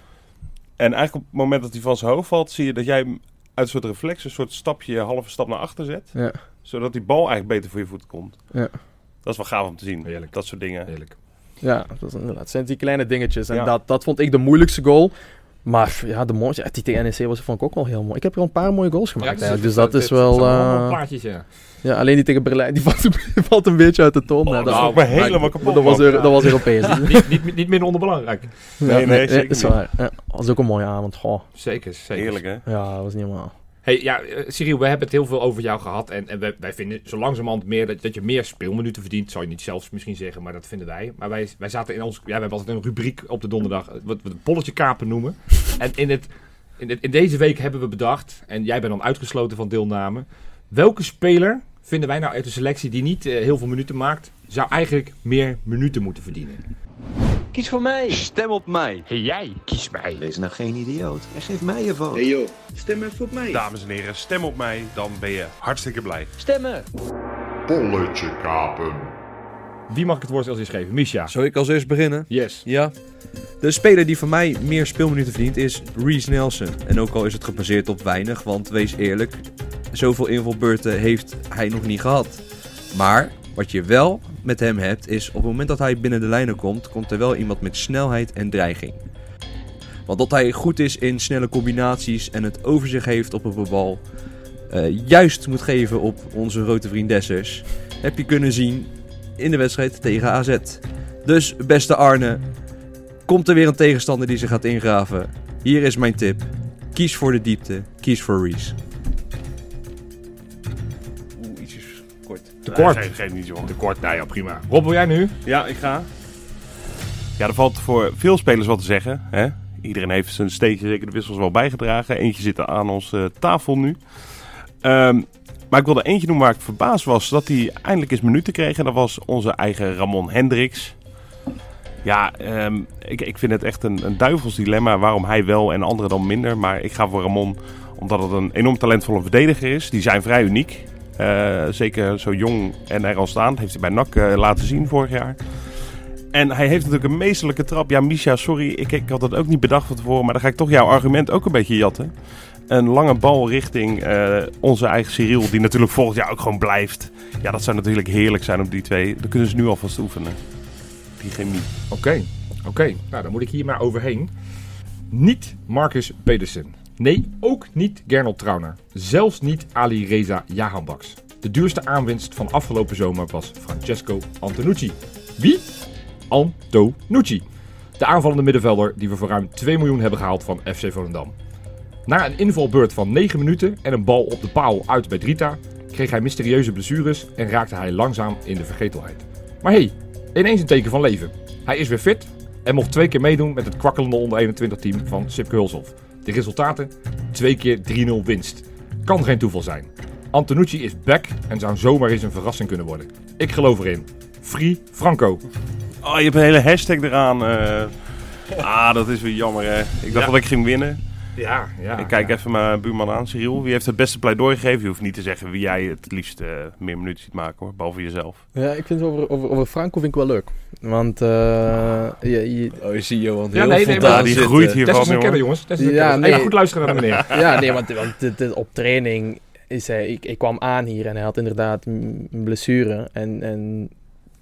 En 0.81 0.93
eigenlijk 0.93 1.15
op 1.15 1.31
het 1.31 1.39
moment 1.39 1.61
dat 1.61 1.73
hij 1.73 1.81
van 1.81 1.97
zijn 1.97 2.11
hoofd 2.11 2.27
valt, 2.27 2.51
zie 2.51 2.65
je 2.65 2.73
dat 2.73 2.85
jij 2.85 2.97
hem 2.97 3.09
uit 3.53 3.65
een 3.65 3.67
soort 3.67 3.85
reflex, 3.85 4.23
een 4.23 4.29
soort 4.31 4.53
stapje, 4.53 4.97
een 4.97 5.05
halve 5.05 5.29
stap 5.29 5.47
naar 5.47 5.57
achter 5.57 5.85
zet. 5.85 6.09
Ja. 6.13 6.31
Zodat 6.61 6.91
die 6.91 7.01
bal 7.01 7.17
eigenlijk 7.17 7.47
beter 7.47 7.69
voor 7.69 7.79
je 7.79 7.85
voet 7.85 8.05
komt. 8.07 8.35
Ja. 8.51 8.67
Dat 9.21 9.31
is 9.33 9.37
wel 9.37 9.45
gaaf 9.45 9.67
om 9.67 9.75
te 9.75 9.85
zien. 9.85 10.05
Heerlijk. 10.05 10.33
Dat 10.33 10.45
soort 10.45 10.61
dingen. 10.61 10.85
Heerlijk. 10.85 11.15
Ja, 11.53 11.85
dat, 11.99 12.07
is 12.07 12.13
inderdaad, 12.13 12.39
het 12.39 12.49
zijn 12.49 12.65
die 12.65 12.75
kleine 12.75 13.05
dingetjes. 13.05 13.49
En 13.49 13.55
Ja. 13.55 13.63
dat, 13.63 13.87
dat 13.87 14.03
vond 14.03 14.19
ik 14.19 14.31
de 14.31 14.37
moeilijkste 14.37 14.83
goal. 14.83 15.11
Maar 15.61 16.01
ja, 16.05 16.25
de 16.25 16.33
mooiste, 16.33 16.65
die 16.71 16.83
tegen 16.83 17.03
NEC 17.03 17.17
was, 17.27 17.41
vond 17.41 17.57
ik 17.57 17.63
ook 17.63 17.75
wel 17.75 17.85
heel 17.85 18.03
mooi. 18.03 18.15
Ik 18.15 18.23
heb 18.23 18.35
er 18.35 18.41
een 18.41 18.51
paar 18.51 18.73
mooie 18.73 18.91
goals 18.91 19.11
gemaakt 19.11 19.31
Ja, 19.31 19.37
eigenlijk. 19.37 19.63
Dus 19.63 19.75
dat 19.75 19.93
is 19.93 20.09
wel... 20.09 20.33
eh, 20.45 20.87
plaatjes, 20.87 21.21
ja. 21.21 21.45
ja, 21.81 21.95
alleen 21.95 22.15
die 22.15 22.23
tegen 22.23 22.43
Berlijn, 22.43 22.73
die 22.73 22.83
valt, 22.89 23.03
een- 23.05 23.43
valt 23.43 23.67
een 23.67 23.75
beetje 23.75 24.03
uit 24.03 24.13
de 24.13 24.25
toon. 24.25 24.47
Oh, 24.47 24.53
dat 24.53 24.65
nou, 24.65 24.89
is 24.89 24.95
maar- 24.95 25.07
helemaal 25.07 25.49
kapot. 25.49 25.73
dat, 25.73 25.83
was. 25.83 25.99
Euro- 25.99 26.21
dat 26.21 26.31
was 26.31 26.43
Europees. 26.43 26.85
ja, 26.87 26.97
niet, 26.97 27.29
niet, 27.29 27.55
niet 27.55 27.67
minder 27.67 27.83
onderbelangrijk. 27.83 28.43
nee, 28.77 29.27
zeker 29.27 29.49
is 29.49 29.63
niet. 29.63 29.71
waar. 29.71 29.89
Ja, 29.97 30.03
dat 30.03 30.11
was 30.27 30.49
ook 30.49 30.59
een 30.59 30.65
mooie 30.65 30.85
avond. 30.85 31.15
Goh. 31.15 31.41
Zeker, 31.53 31.93
zeker. 31.93 32.23
Heerlijk 32.23 32.45
hè? 32.45 32.71
Ja, 32.71 32.93
dat 32.95 33.03
was 33.03 33.13
niet 33.13 33.25
normaal. 33.25 33.51
Hey, 33.81 34.01
ja, 34.01 34.21
eh, 34.21 34.43
Cyril, 34.47 34.79
we 34.79 34.83
hebben 34.87 35.03
het 35.07 35.11
heel 35.15 35.25
veel 35.25 35.41
over 35.41 35.61
jou 35.61 35.79
gehad. 35.79 36.09
En, 36.09 36.27
en 36.27 36.39
wij, 36.39 36.55
wij 36.59 36.73
vinden 36.73 36.99
zo 37.03 37.17
langzamerhand 37.17 37.65
meer 37.65 37.87
dat, 37.87 38.01
dat 38.01 38.13
je 38.13 38.21
meer 38.21 38.45
speelminuten 38.45 39.01
verdient. 39.01 39.31
Zou 39.31 39.43
je 39.43 39.49
niet 39.49 39.61
zelfs 39.61 39.89
misschien 39.89 40.15
zeggen, 40.15 40.41
maar 40.43 40.53
dat 40.53 40.67
vinden 40.67 40.87
wij. 40.87 41.11
Maar 41.15 41.29
wij, 41.29 41.49
wij 41.57 41.69
zaten 41.69 41.95
in 41.95 42.01
ons. 42.01 42.15
Ja, 42.15 42.21
we 42.25 42.31
hebben 42.31 42.51
altijd 42.51 42.77
een 42.77 42.83
rubriek 42.83 43.21
op 43.27 43.41
de 43.41 43.47
donderdag. 43.47 43.87
eh, 43.89 43.95
Wat 44.03 44.21
we 44.21 44.29
het 44.29 44.43
bolletje 44.43 44.71
kapen 44.71 45.07
noemen. 45.07 45.35
en 45.79 45.91
in, 45.95 46.09
het, 46.09 46.27
in, 46.77 46.89
het, 46.89 46.97
in 47.01 47.11
deze 47.11 47.37
week 47.37 47.57
hebben 47.57 47.79
we 47.79 47.87
bedacht. 47.87 48.43
En 48.47 48.63
jij 48.63 48.79
bent 48.79 48.91
dan 48.91 49.03
uitgesloten 49.03 49.57
van 49.57 49.67
deelname. 49.69 50.23
Welke 50.67 51.03
speler 51.03 51.61
vinden 51.81 52.09
wij 52.09 52.19
nou 52.19 52.33
uit 52.33 52.43
de 52.43 52.49
selectie 52.49 52.89
die 52.89 53.03
niet 53.03 53.25
eh, 53.25 53.33
heel 53.43 53.57
veel 53.57 53.67
minuten 53.67 53.97
maakt. 53.97 54.31
zou 54.47 54.67
eigenlijk 54.69 55.13
meer 55.21 55.57
minuten 55.63 56.01
moeten 56.03 56.23
verdienen? 56.23 56.55
Kies 57.51 57.69
voor 57.69 57.81
mij. 57.81 58.09
Stem 58.09 58.51
op 58.51 58.65
mij. 58.65 59.03
Hey, 59.05 59.19
jij, 59.19 59.53
kies 59.65 59.89
mij. 59.89 60.15
Wees 60.19 60.37
nou 60.37 60.51
geen 60.51 60.75
idioot 60.75 61.21
en 61.35 61.41
geef 61.41 61.61
mij 61.61 61.83
je 61.83 61.95
vote. 61.95 62.19
Hey 62.19 62.27
joh, 62.27 62.47
stem 62.73 63.03
even 63.03 63.25
op 63.25 63.31
mij. 63.31 63.51
Dames 63.51 63.83
en 63.83 63.89
heren, 63.89 64.15
stem 64.15 64.43
op 64.43 64.57
mij, 64.57 64.83
dan 64.93 65.11
ben 65.19 65.29
je 65.29 65.45
hartstikke 65.57 66.01
blij. 66.01 66.27
Stemmen. 66.35 66.83
Bolletje 67.67 68.37
kapen. 68.41 68.95
Wie 69.93 70.05
mag 70.05 70.15
ik 70.15 70.21
het 70.21 70.31
woord 70.31 70.47
als 70.47 70.57
eerst 70.57 70.71
geven? 70.71 70.93
Misha. 70.93 71.27
Zal 71.27 71.43
ik 71.43 71.55
als 71.55 71.67
eerst 71.67 71.87
beginnen? 71.87 72.25
Yes. 72.27 72.61
Ja. 72.65 72.91
De 73.59 73.71
speler 73.71 74.05
die 74.05 74.17
van 74.17 74.29
mij 74.29 74.55
meer 74.61 74.85
speelminuten 74.85 75.33
verdient 75.33 75.57
is 75.57 75.81
Reese 75.95 76.29
Nelson. 76.29 76.67
En 76.87 76.99
ook 76.99 77.13
al 77.13 77.25
is 77.25 77.33
het 77.33 77.43
gebaseerd 77.43 77.89
op 77.89 78.01
weinig, 78.01 78.43
want 78.43 78.69
wees 78.69 78.95
eerlijk, 78.95 79.35
zoveel 79.91 80.27
invalbeurten 80.27 80.99
heeft 80.99 81.35
hij 81.49 81.69
nog 81.69 81.85
niet 81.85 82.01
gehad. 82.01 82.41
Maar 82.97 83.31
wat 83.55 83.71
je 83.71 83.81
wel 83.81 84.21
met 84.43 84.59
hem 84.59 84.77
hebt, 84.77 85.07
is 85.07 85.27
op 85.27 85.33
het 85.33 85.43
moment 85.43 85.67
dat 85.67 85.79
hij 85.79 85.99
binnen 85.99 86.19
de 86.19 86.27
lijnen 86.27 86.55
komt, 86.55 86.89
komt 86.89 87.11
er 87.11 87.17
wel 87.17 87.35
iemand 87.35 87.61
met 87.61 87.77
snelheid 87.77 88.33
en 88.33 88.49
dreiging. 88.49 88.93
Want 90.05 90.19
dat 90.19 90.31
hij 90.31 90.51
goed 90.51 90.79
is 90.79 90.97
in 90.97 91.19
snelle 91.19 91.49
combinaties 91.49 92.29
en 92.29 92.43
het 92.43 92.63
overzicht 92.63 93.05
heeft 93.05 93.33
op 93.33 93.45
een 93.45 93.67
bal, 93.69 93.99
eh, 94.69 95.07
juist 95.07 95.47
moet 95.47 95.61
geven 95.61 96.01
op 96.01 96.19
onze 96.33 96.63
grote 96.63 96.87
vriendessers, 96.87 97.63
heb 98.01 98.17
je 98.17 98.25
kunnen 98.25 98.53
zien 98.53 98.85
in 99.35 99.51
de 99.51 99.57
wedstrijd 99.57 100.01
tegen 100.01 100.31
AZ. 100.31 100.57
Dus 101.25 101.55
beste 101.65 101.95
Arne, 101.95 102.39
komt 103.25 103.47
er 103.47 103.55
weer 103.55 103.67
een 103.67 103.75
tegenstander 103.75 104.27
die 104.27 104.37
zich 104.37 104.49
gaat 104.49 104.65
ingraven. 104.65 105.29
Hier 105.63 105.83
is 105.83 105.97
mijn 105.97 106.15
tip. 106.15 106.41
Kies 106.93 107.15
voor 107.15 107.31
de 107.31 107.41
diepte, 107.41 107.81
kies 107.99 108.21
voor 108.21 108.47
Reese. 108.47 108.73
Kort. 112.73 112.77
Te 112.77 112.81
kort. 112.83 112.95
Nee, 112.95 113.03
geef, 113.03 113.15
geef 113.15 113.33
niet, 113.33 113.47
jongen. 113.47 113.65
Te 113.65 113.73
kort, 113.73 114.01
nou 114.01 114.15
ja, 114.15 114.25
prima. 114.25 114.59
Rob, 114.69 114.83
wil 114.83 114.93
jij 114.93 115.05
nu? 115.05 115.29
Ja, 115.45 115.65
ik 115.65 115.77
ga. 115.77 116.03
Ja, 117.37 117.47
er 117.47 117.53
valt 117.53 117.79
voor 117.79 118.11
veel 118.15 118.37
spelers 118.37 118.67
wat 118.67 118.79
te 118.79 118.85
zeggen. 118.85 119.27
Hè? 119.31 119.47
Iedereen 119.81 120.09
heeft 120.09 120.33
zijn 120.33 120.49
steekje 120.49 120.87
zeker 120.87 121.05
de 121.05 121.11
wissels 121.11 121.37
wel 121.37 121.51
bijgedragen. 121.51 122.17
Eentje 122.17 122.41
zit 122.41 122.59
aan 122.59 122.89
onze 122.89 123.31
tafel 123.39 123.77
nu. 123.77 123.97
Ehm, 124.81 125.21
maar 125.69 125.79
ik 125.79 125.85
wilde 125.85 126.03
eentje 126.03 126.27
noemen 126.27 126.45
waar 126.45 126.55
ik 126.55 126.61
verbaasd 126.61 127.05
was 127.05 127.29
dat 127.29 127.47
hij 127.47 127.71
eindelijk 127.81 128.11
eens 128.11 128.21
minuten 128.21 128.53
kreeg. 128.53 128.77
En 128.77 128.85
dat 128.85 128.93
was 128.93 129.19
onze 129.25 129.51
eigen 129.51 129.95
Ramon 129.95 130.31
Hendricks. 130.31 130.95
Ja, 132.03 132.33
ehm, 132.33 132.79
ik, 133.07 133.21
ik 133.21 133.37
vind 133.37 133.51
het 133.51 133.63
echt 133.63 133.83
een, 133.83 134.05
een 134.05 134.17
duivels 134.17 134.55
dilemma 134.55 134.97
waarom 134.97 135.25
hij 135.25 135.45
wel 135.45 135.73
en 135.73 135.83
anderen 135.83 136.09
dan 136.09 136.27
minder. 136.27 136.57
Maar 136.57 136.81
ik 136.81 136.91
ga 136.91 137.07
voor 137.07 137.21
Ramon 137.21 137.57
omdat 137.95 138.21
het 138.21 138.31
een 138.31 138.51
enorm 138.53 138.77
talentvolle 138.77 139.21
verdediger 139.21 139.71
is. 139.71 139.89
Die 139.89 140.01
zijn 140.01 140.21
vrij 140.21 140.43
uniek. 140.43 140.83
Eh, 141.17 141.63
zeker 141.69 142.19
zo 142.19 142.33
jong 142.33 142.73
en 142.87 143.05
er 143.05 143.15
al 143.15 143.27
staan. 143.27 143.57
Heeft 143.59 143.71
hij 143.71 143.81
bij 143.81 143.89
NAC 143.89 144.15
eh, 144.15 144.33
laten 144.35 144.65
zien 144.65 144.87
vorig 144.87 145.09
jaar. 145.09 145.35
En 146.31 146.51
hij 146.51 146.67
heeft 146.67 146.85
natuurlijk 146.85 147.11
een 147.11 147.17
meesterlijke 147.17 147.63
trap. 147.63 147.89
Ja, 147.89 148.01
Misha, 148.01 148.35
sorry, 148.35 148.69
ik, 148.69 148.91
ik 148.91 149.09
had 149.09 149.21
het 149.21 149.35
ook 149.35 149.47
niet 149.47 149.59
bedacht 149.59 149.87
van 149.87 149.95
tevoren. 149.95 150.23
Maar 150.23 150.33
dan 150.33 150.41
ga 150.41 150.47
ik 150.47 150.55
toch 150.55 150.69
jouw 150.69 150.85
argument 150.85 151.31
ook 151.31 151.45
een 151.45 151.51
beetje 151.51 151.75
jatten. 151.77 152.13
Een 152.67 152.87
lange 152.87 153.13
bal 153.13 153.49
richting 153.49 154.03
eh, 154.03 154.37
onze 154.59 154.85
eigen 154.85 155.11
Cyril, 155.11 155.49
die 155.51 155.59
natuurlijk 155.59 155.91
volgend 155.91 156.17
jaar 156.17 156.31
ook 156.31 156.39
gewoon 156.39 156.57
blijft. 156.57 157.11
Ja, 157.41 157.51
dat 157.51 157.63
zou 157.63 157.75
natuurlijk 157.75 158.07
heerlijk 158.07 158.43
zijn 158.43 158.61
op 158.61 158.71
die 158.71 158.81
twee. 158.81 159.15
Dan 159.15 159.29
kunnen 159.29 159.49
ze 159.49 159.55
nu 159.55 159.67
alvast 159.67 159.97
oefenen. 159.97 160.33
Die 161.21 161.31
chemie. 161.31 161.59
Oké, 161.89 162.21
oké. 162.67 162.93
Nou, 163.09 163.23
dan 163.23 163.31
moet 163.31 163.41
ik 163.41 163.49
hier 163.49 163.65
maar 163.65 163.79
overheen. 163.79 164.29
Niet 165.09 165.55
Marcus 165.65 166.11
Pedersen. 166.23 166.80
Nee, 167.01 167.31
ook 167.39 167.67
niet 167.73 168.03
Gernot 168.07 168.37
Trauner. 168.37 168.75
Zelfs 168.93 169.41
niet 169.41 169.65
Ali 169.71 170.05
Reza 170.05 170.43
Jahanbaks. 170.53 171.13
De 171.39 171.51
duurste 171.51 171.85
aanwinst 171.85 172.35
van 172.35 172.51
afgelopen 172.51 172.95
zomer 172.95 173.27
was 173.27 173.51
Francesco 173.59 174.19
Antonucci. 174.39 174.91
Wie? 175.37 175.59
Antonucci. 176.27 177.41
De 177.97 178.05
aanvallende 178.05 178.43
middenvelder 178.43 178.93
die 178.95 179.09
we 179.09 179.15
voor 179.15 179.27
ruim 179.27 179.49
2 179.49 179.77
miljoen 179.77 179.99
hebben 179.99 180.19
gehaald 180.19 180.43
van 180.43 180.59
FC 180.63 180.91
Volendam. 180.91 181.33
Na 182.05 182.25
een 182.25 182.37
invalbeurt 182.37 182.93
van 182.93 183.11
9 183.11 183.39
minuten 183.39 183.77
en 183.81 183.93
een 183.93 184.03
bal 184.03 184.23
op 184.23 184.41
de 184.41 184.49
paal 184.49 184.83
uit 184.85 185.07
bij 185.07 185.17
Drita, 185.17 185.57
kreeg 185.91 186.09
hij 186.09 186.21
mysterieuze 186.21 186.71
blessures 186.71 187.27
en 187.35 187.49
raakte 187.49 187.75
hij 187.75 187.91
langzaam 187.91 188.37
in 188.43 188.55
de 188.55 188.65
vergetelheid. 188.65 189.25
Maar 189.61 189.71
hey, 189.71 189.91
ineens 190.33 190.61
een 190.61 190.67
teken 190.67 190.91
van 190.91 191.01
leven. 191.01 191.31
Hij 191.65 191.77
is 191.77 191.87
weer 191.87 191.97
fit 191.97 192.27
en 192.63 192.75
mocht 192.75 192.91
twee 192.91 193.07
keer 193.07 193.21
meedoen 193.21 193.53
met 193.53 193.65
het 193.65 193.77
kwakkelende 193.77 194.15
onder 194.15 194.37
21 194.37 194.77
team 194.77 195.07
van 195.07 195.29
Sipke 195.29 195.55
Hulshoff. 195.55 195.93
De 196.23 196.31
resultaten? 196.31 196.91
Twee 197.31 197.55
keer 197.55 197.79
3-0 198.21 198.25
winst. 198.25 198.63
Kan 199.03 199.23
geen 199.23 199.37
toeval 199.37 199.61
zijn. 199.61 199.85
Antonucci 200.31 200.83
is 200.83 200.91
back 201.03 201.25
en 201.47 201.59
zou 201.59 201.77
zomaar 201.77 202.09
eens 202.09 202.23
een 202.23 202.31
verrassing 202.31 202.67
kunnen 202.67 202.85
worden. 202.85 203.09
Ik 203.37 203.51
geloof 203.51 203.79
erin. 203.79 204.05
Free 204.41 204.81
Franco. 204.91 205.39
Oh, 206.03 206.17
je 206.17 206.23
hebt 206.23 206.35
een 206.35 206.41
hele 206.41 206.61
hashtag 206.61 207.01
eraan. 207.01 207.45
eh. 207.45 207.83
ah, 208.57 208.93
dat 208.93 209.07
is 209.07 209.21
weer 209.21 209.33
jammer, 209.33 209.63
hè. 209.65 209.79
Ik 209.81 209.85
dacht 210.13 210.13
Ja. 210.13 210.25
dat 210.25 210.35
ik 210.35 210.45
ging 210.45 210.63
winnen. 210.65 210.99
Ja, 211.41 211.67
ja. 211.81 211.97
ik 211.97 212.07
kijk 212.07 212.29
even 212.29 212.51
mijn 212.51 212.81
buurman 212.81 213.09
aan, 213.09 213.27
Cyril. 213.27 213.63
Wie 213.63 213.71
heeft 213.71 213.85
het 213.85 213.95
beste 213.95 214.19
pleidooi 214.19 214.55
gegeven? 214.55 214.81
Je 214.81 214.87
hoeft 214.87 215.01
niet 215.01 215.13
te 215.13 215.21
zeggen 215.21 215.51
wie 215.51 215.61
jij 215.61 215.83
het 215.83 216.11
liefst 216.11 216.39
eh, 216.39 216.47
meer 216.77 216.97
minuten 216.97 217.23
ziet 217.23 217.33
maken, 217.33 217.55
hoor. 217.59 217.73
Behalve 217.75 218.01
jezelf. 218.03 218.45
Ja, 218.51 218.71
ik 218.71 218.85
vind 218.85 218.99
het 218.99 219.09
over, 219.09 219.29
over, 219.29 219.49
over 219.49 219.65
Franco 219.65 219.99
vind 219.99 220.15
ik 220.15 220.19
wel 220.21 220.25
leuk. 220.29 220.49
Want 220.81 221.21
eh, 221.21 222.07
je, 222.21 222.55
je- 222.55 222.71
Oh, 222.83 222.93
je 222.93 223.01
ziet 223.01 223.21
Johan 223.21 223.49
Ja, 223.51 223.59
heel 223.59 223.67
nee, 223.67 223.85
nee, 223.85 223.85
voldaan 223.85 224.11
maar 224.11 224.23
die 224.23 224.35
groeit 224.35 224.71
hier 224.71 224.85
Test 224.85 225.07
van, 225.07 225.37
jongens. 225.37 225.63
Test 225.63 225.81
is 225.81 225.87
een 225.87 225.93
Ja, 225.93 226.15
nee. 226.15 226.33
Goed 226.33 226.53
luisteren 226.53 226.85
naar 226.85 226.95
de 226.95 227.01
meneer. 227.01 227.25
ja, 227.43 227.59
nee, 227.59 227.71
want, 227.77 227.93
want 227.93 228.13
dit, 228.19 228.37
dit- 228.37 228.53
op 228.53 228.67
training 228.71 229.39
is 229.67 229.87
hij... 229.87 230.07
Ik, 230.07 230.25
ik 230.25 230.37
kwam 230.37 230.59
aan 230.59 230.85
hier 230.85 231.05
en 231.05 231.15
hij 231.15 231.23
had 231.23 231.37
inderdaad 231.37 231.85
een 231.85 232.27
een 232.31 232.43
blessure. 232.43 233.09
En, 233.13 233.41
en 233.43 233.89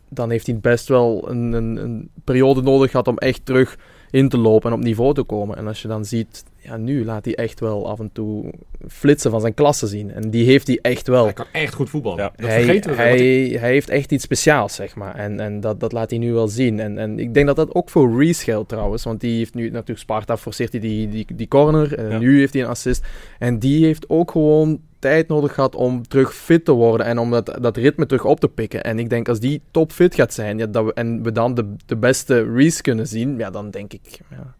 dan 0.09 0.29
heeft 0.29 0.45
hij 0.47 0.57
best 0.59 0.87
wel 0.87 1.29
een, 1.29 1.53
een, 1.53 1.75
een 1.77 2.09
periode 2.23 2.61
nodig 2.61 2.91
gehad 2.91 3.07
om 3.07 3.17
echt 3.17 3.45
terug 3.45 3.77
in 4.11 4.29
te 4.29 4.37
lopen 4.37 4.71
en 4.71 4.77
op 4.77 4.83
niveau 4.83 5.13
te 5.13 5.23
komen. 5.23 5.57
En 5.57 5.67
als 5.67 5.81
je 5.81 5.87
dan 5.87 6.05
ziet, 6.05 6.43
ja, 6.57 6.77
nu 6.77 7.05
laat 7.05 7.25
hij 7.25 7.35
echt 7.35 7.59
wel 7.59 7.89
af 7.89 7.99
en 7.99 8.09
toe 8.13 8.53
flitsen 8.87 9.31
van 9.31 9.41
zijn 9.41 9.53
klasse 9.53 9.87
zien. 9.87 10.11
En 10.11 10.29
die 10.29 10.45
heeft 10.45 10.67
hij 10.67 10.79
echt 10.81 11.07
wel. 11.07 11.23
Hij 11.23 11.33
kan 11.33 11.45
echt 11.51 11.73
goed 11.73 11.89
voetballen. 11.89 12.17
Ja. 12.23 12.31
Dat 12.35 12.49
hij, 12.49 12.63
vergeten 12.63 12.89
we. 12.91 12.95
hij, 12.97 13.43
ik- 13.45 13.59
hij 13.59 13.71
heeft 13.71 13.89
echt 13.89 14.11
iets 14.11 14.23
speciaals, 14.23 14.75
zeg 14.75 14.95
maar. 14.95 15.15
En, 15.15 15.39
en 15.39 15.59
dat, 15.59 15.79
dat 15.79 15.91
laat 15.91 16.09
hij 16.09 16.19
nu 16.19 16.33
wel 16.33 16.47
zien. 16.47 16.79
En, 16.79 16.97
en 16.97 17.19
ik 17.19 17.33
denk 17.33 17.47
dat 17.47 17.55
dat 17.55 17.75
ook 17.75 17.89
voor 17.89 18.17
Reese 18.23 18.43
geldt 18.43 18.69
trouwens. 18.69 19.03
Want 19.03 19.19
die 19.21 19.37
heeft 19.37 19.53
nu 19.53 19.69
natuurlijk 19.69 19.99
Sparta 19.99 20.37
forceert 20.37 20.71
hij 20.71 20.81
die, 20.81 21.09
die, 21.09 21.25
die 21.35 21.47
corner. 21.47 21.97
En 21.97 22.09
Ja. 22.09 22.17
nu 22.17 22.39
heeft 22.39 22.53
hij 22.53 22.61
een 22.63 22.69
assist. 22.69 23.05
En 23.39 23.59
die 23.59 23.85
heeft 23.85 24.09
ook 24.09 24.31
gewoon 24.31 24.79
tijd 24.99 25.27
nodig 25.27 25.53
gehad 25.53 25.75
om 25.75 26.07
terug 26.07 26.35
fit 26.35 26.65
te 26.65 26.71
worden. 26.71 27.05
En 27.05 27.17
om 27.19 27.31
dat, 27.31 27.57
dat 27.61 27.77
ritme 27.77 28.05
terug 28.05 28.25
op 28.25 28.39
te 28.39 28.47
pikken. 28.47 28.83
En 28.83 28.99
ik 28.99 29.09
denk 29.09 29.29
als 29.29 29.39
die 29.39 29.61
topfit 29.71 30.15
gaat 30.15 30.33
zijn. 30.33 30.57
Ja, 30.57 30.65
dat 30.65 30.85
we, 30.85 30.93
en 30.93 31.23
we 31.23 31.31
dan 31.31 31.53
de, 31.53 31.73
de 31.85 31.95
beste 31.95 32.51
Reese 32.53 32.81
kunnen 32.81 33.07
zien. 33.07 33.37
Ja, 33.37 33.49
dan 33.49 33.69
denk 33.69 33.93
ik... 33.93 34.19
Ja, 34.29 34.53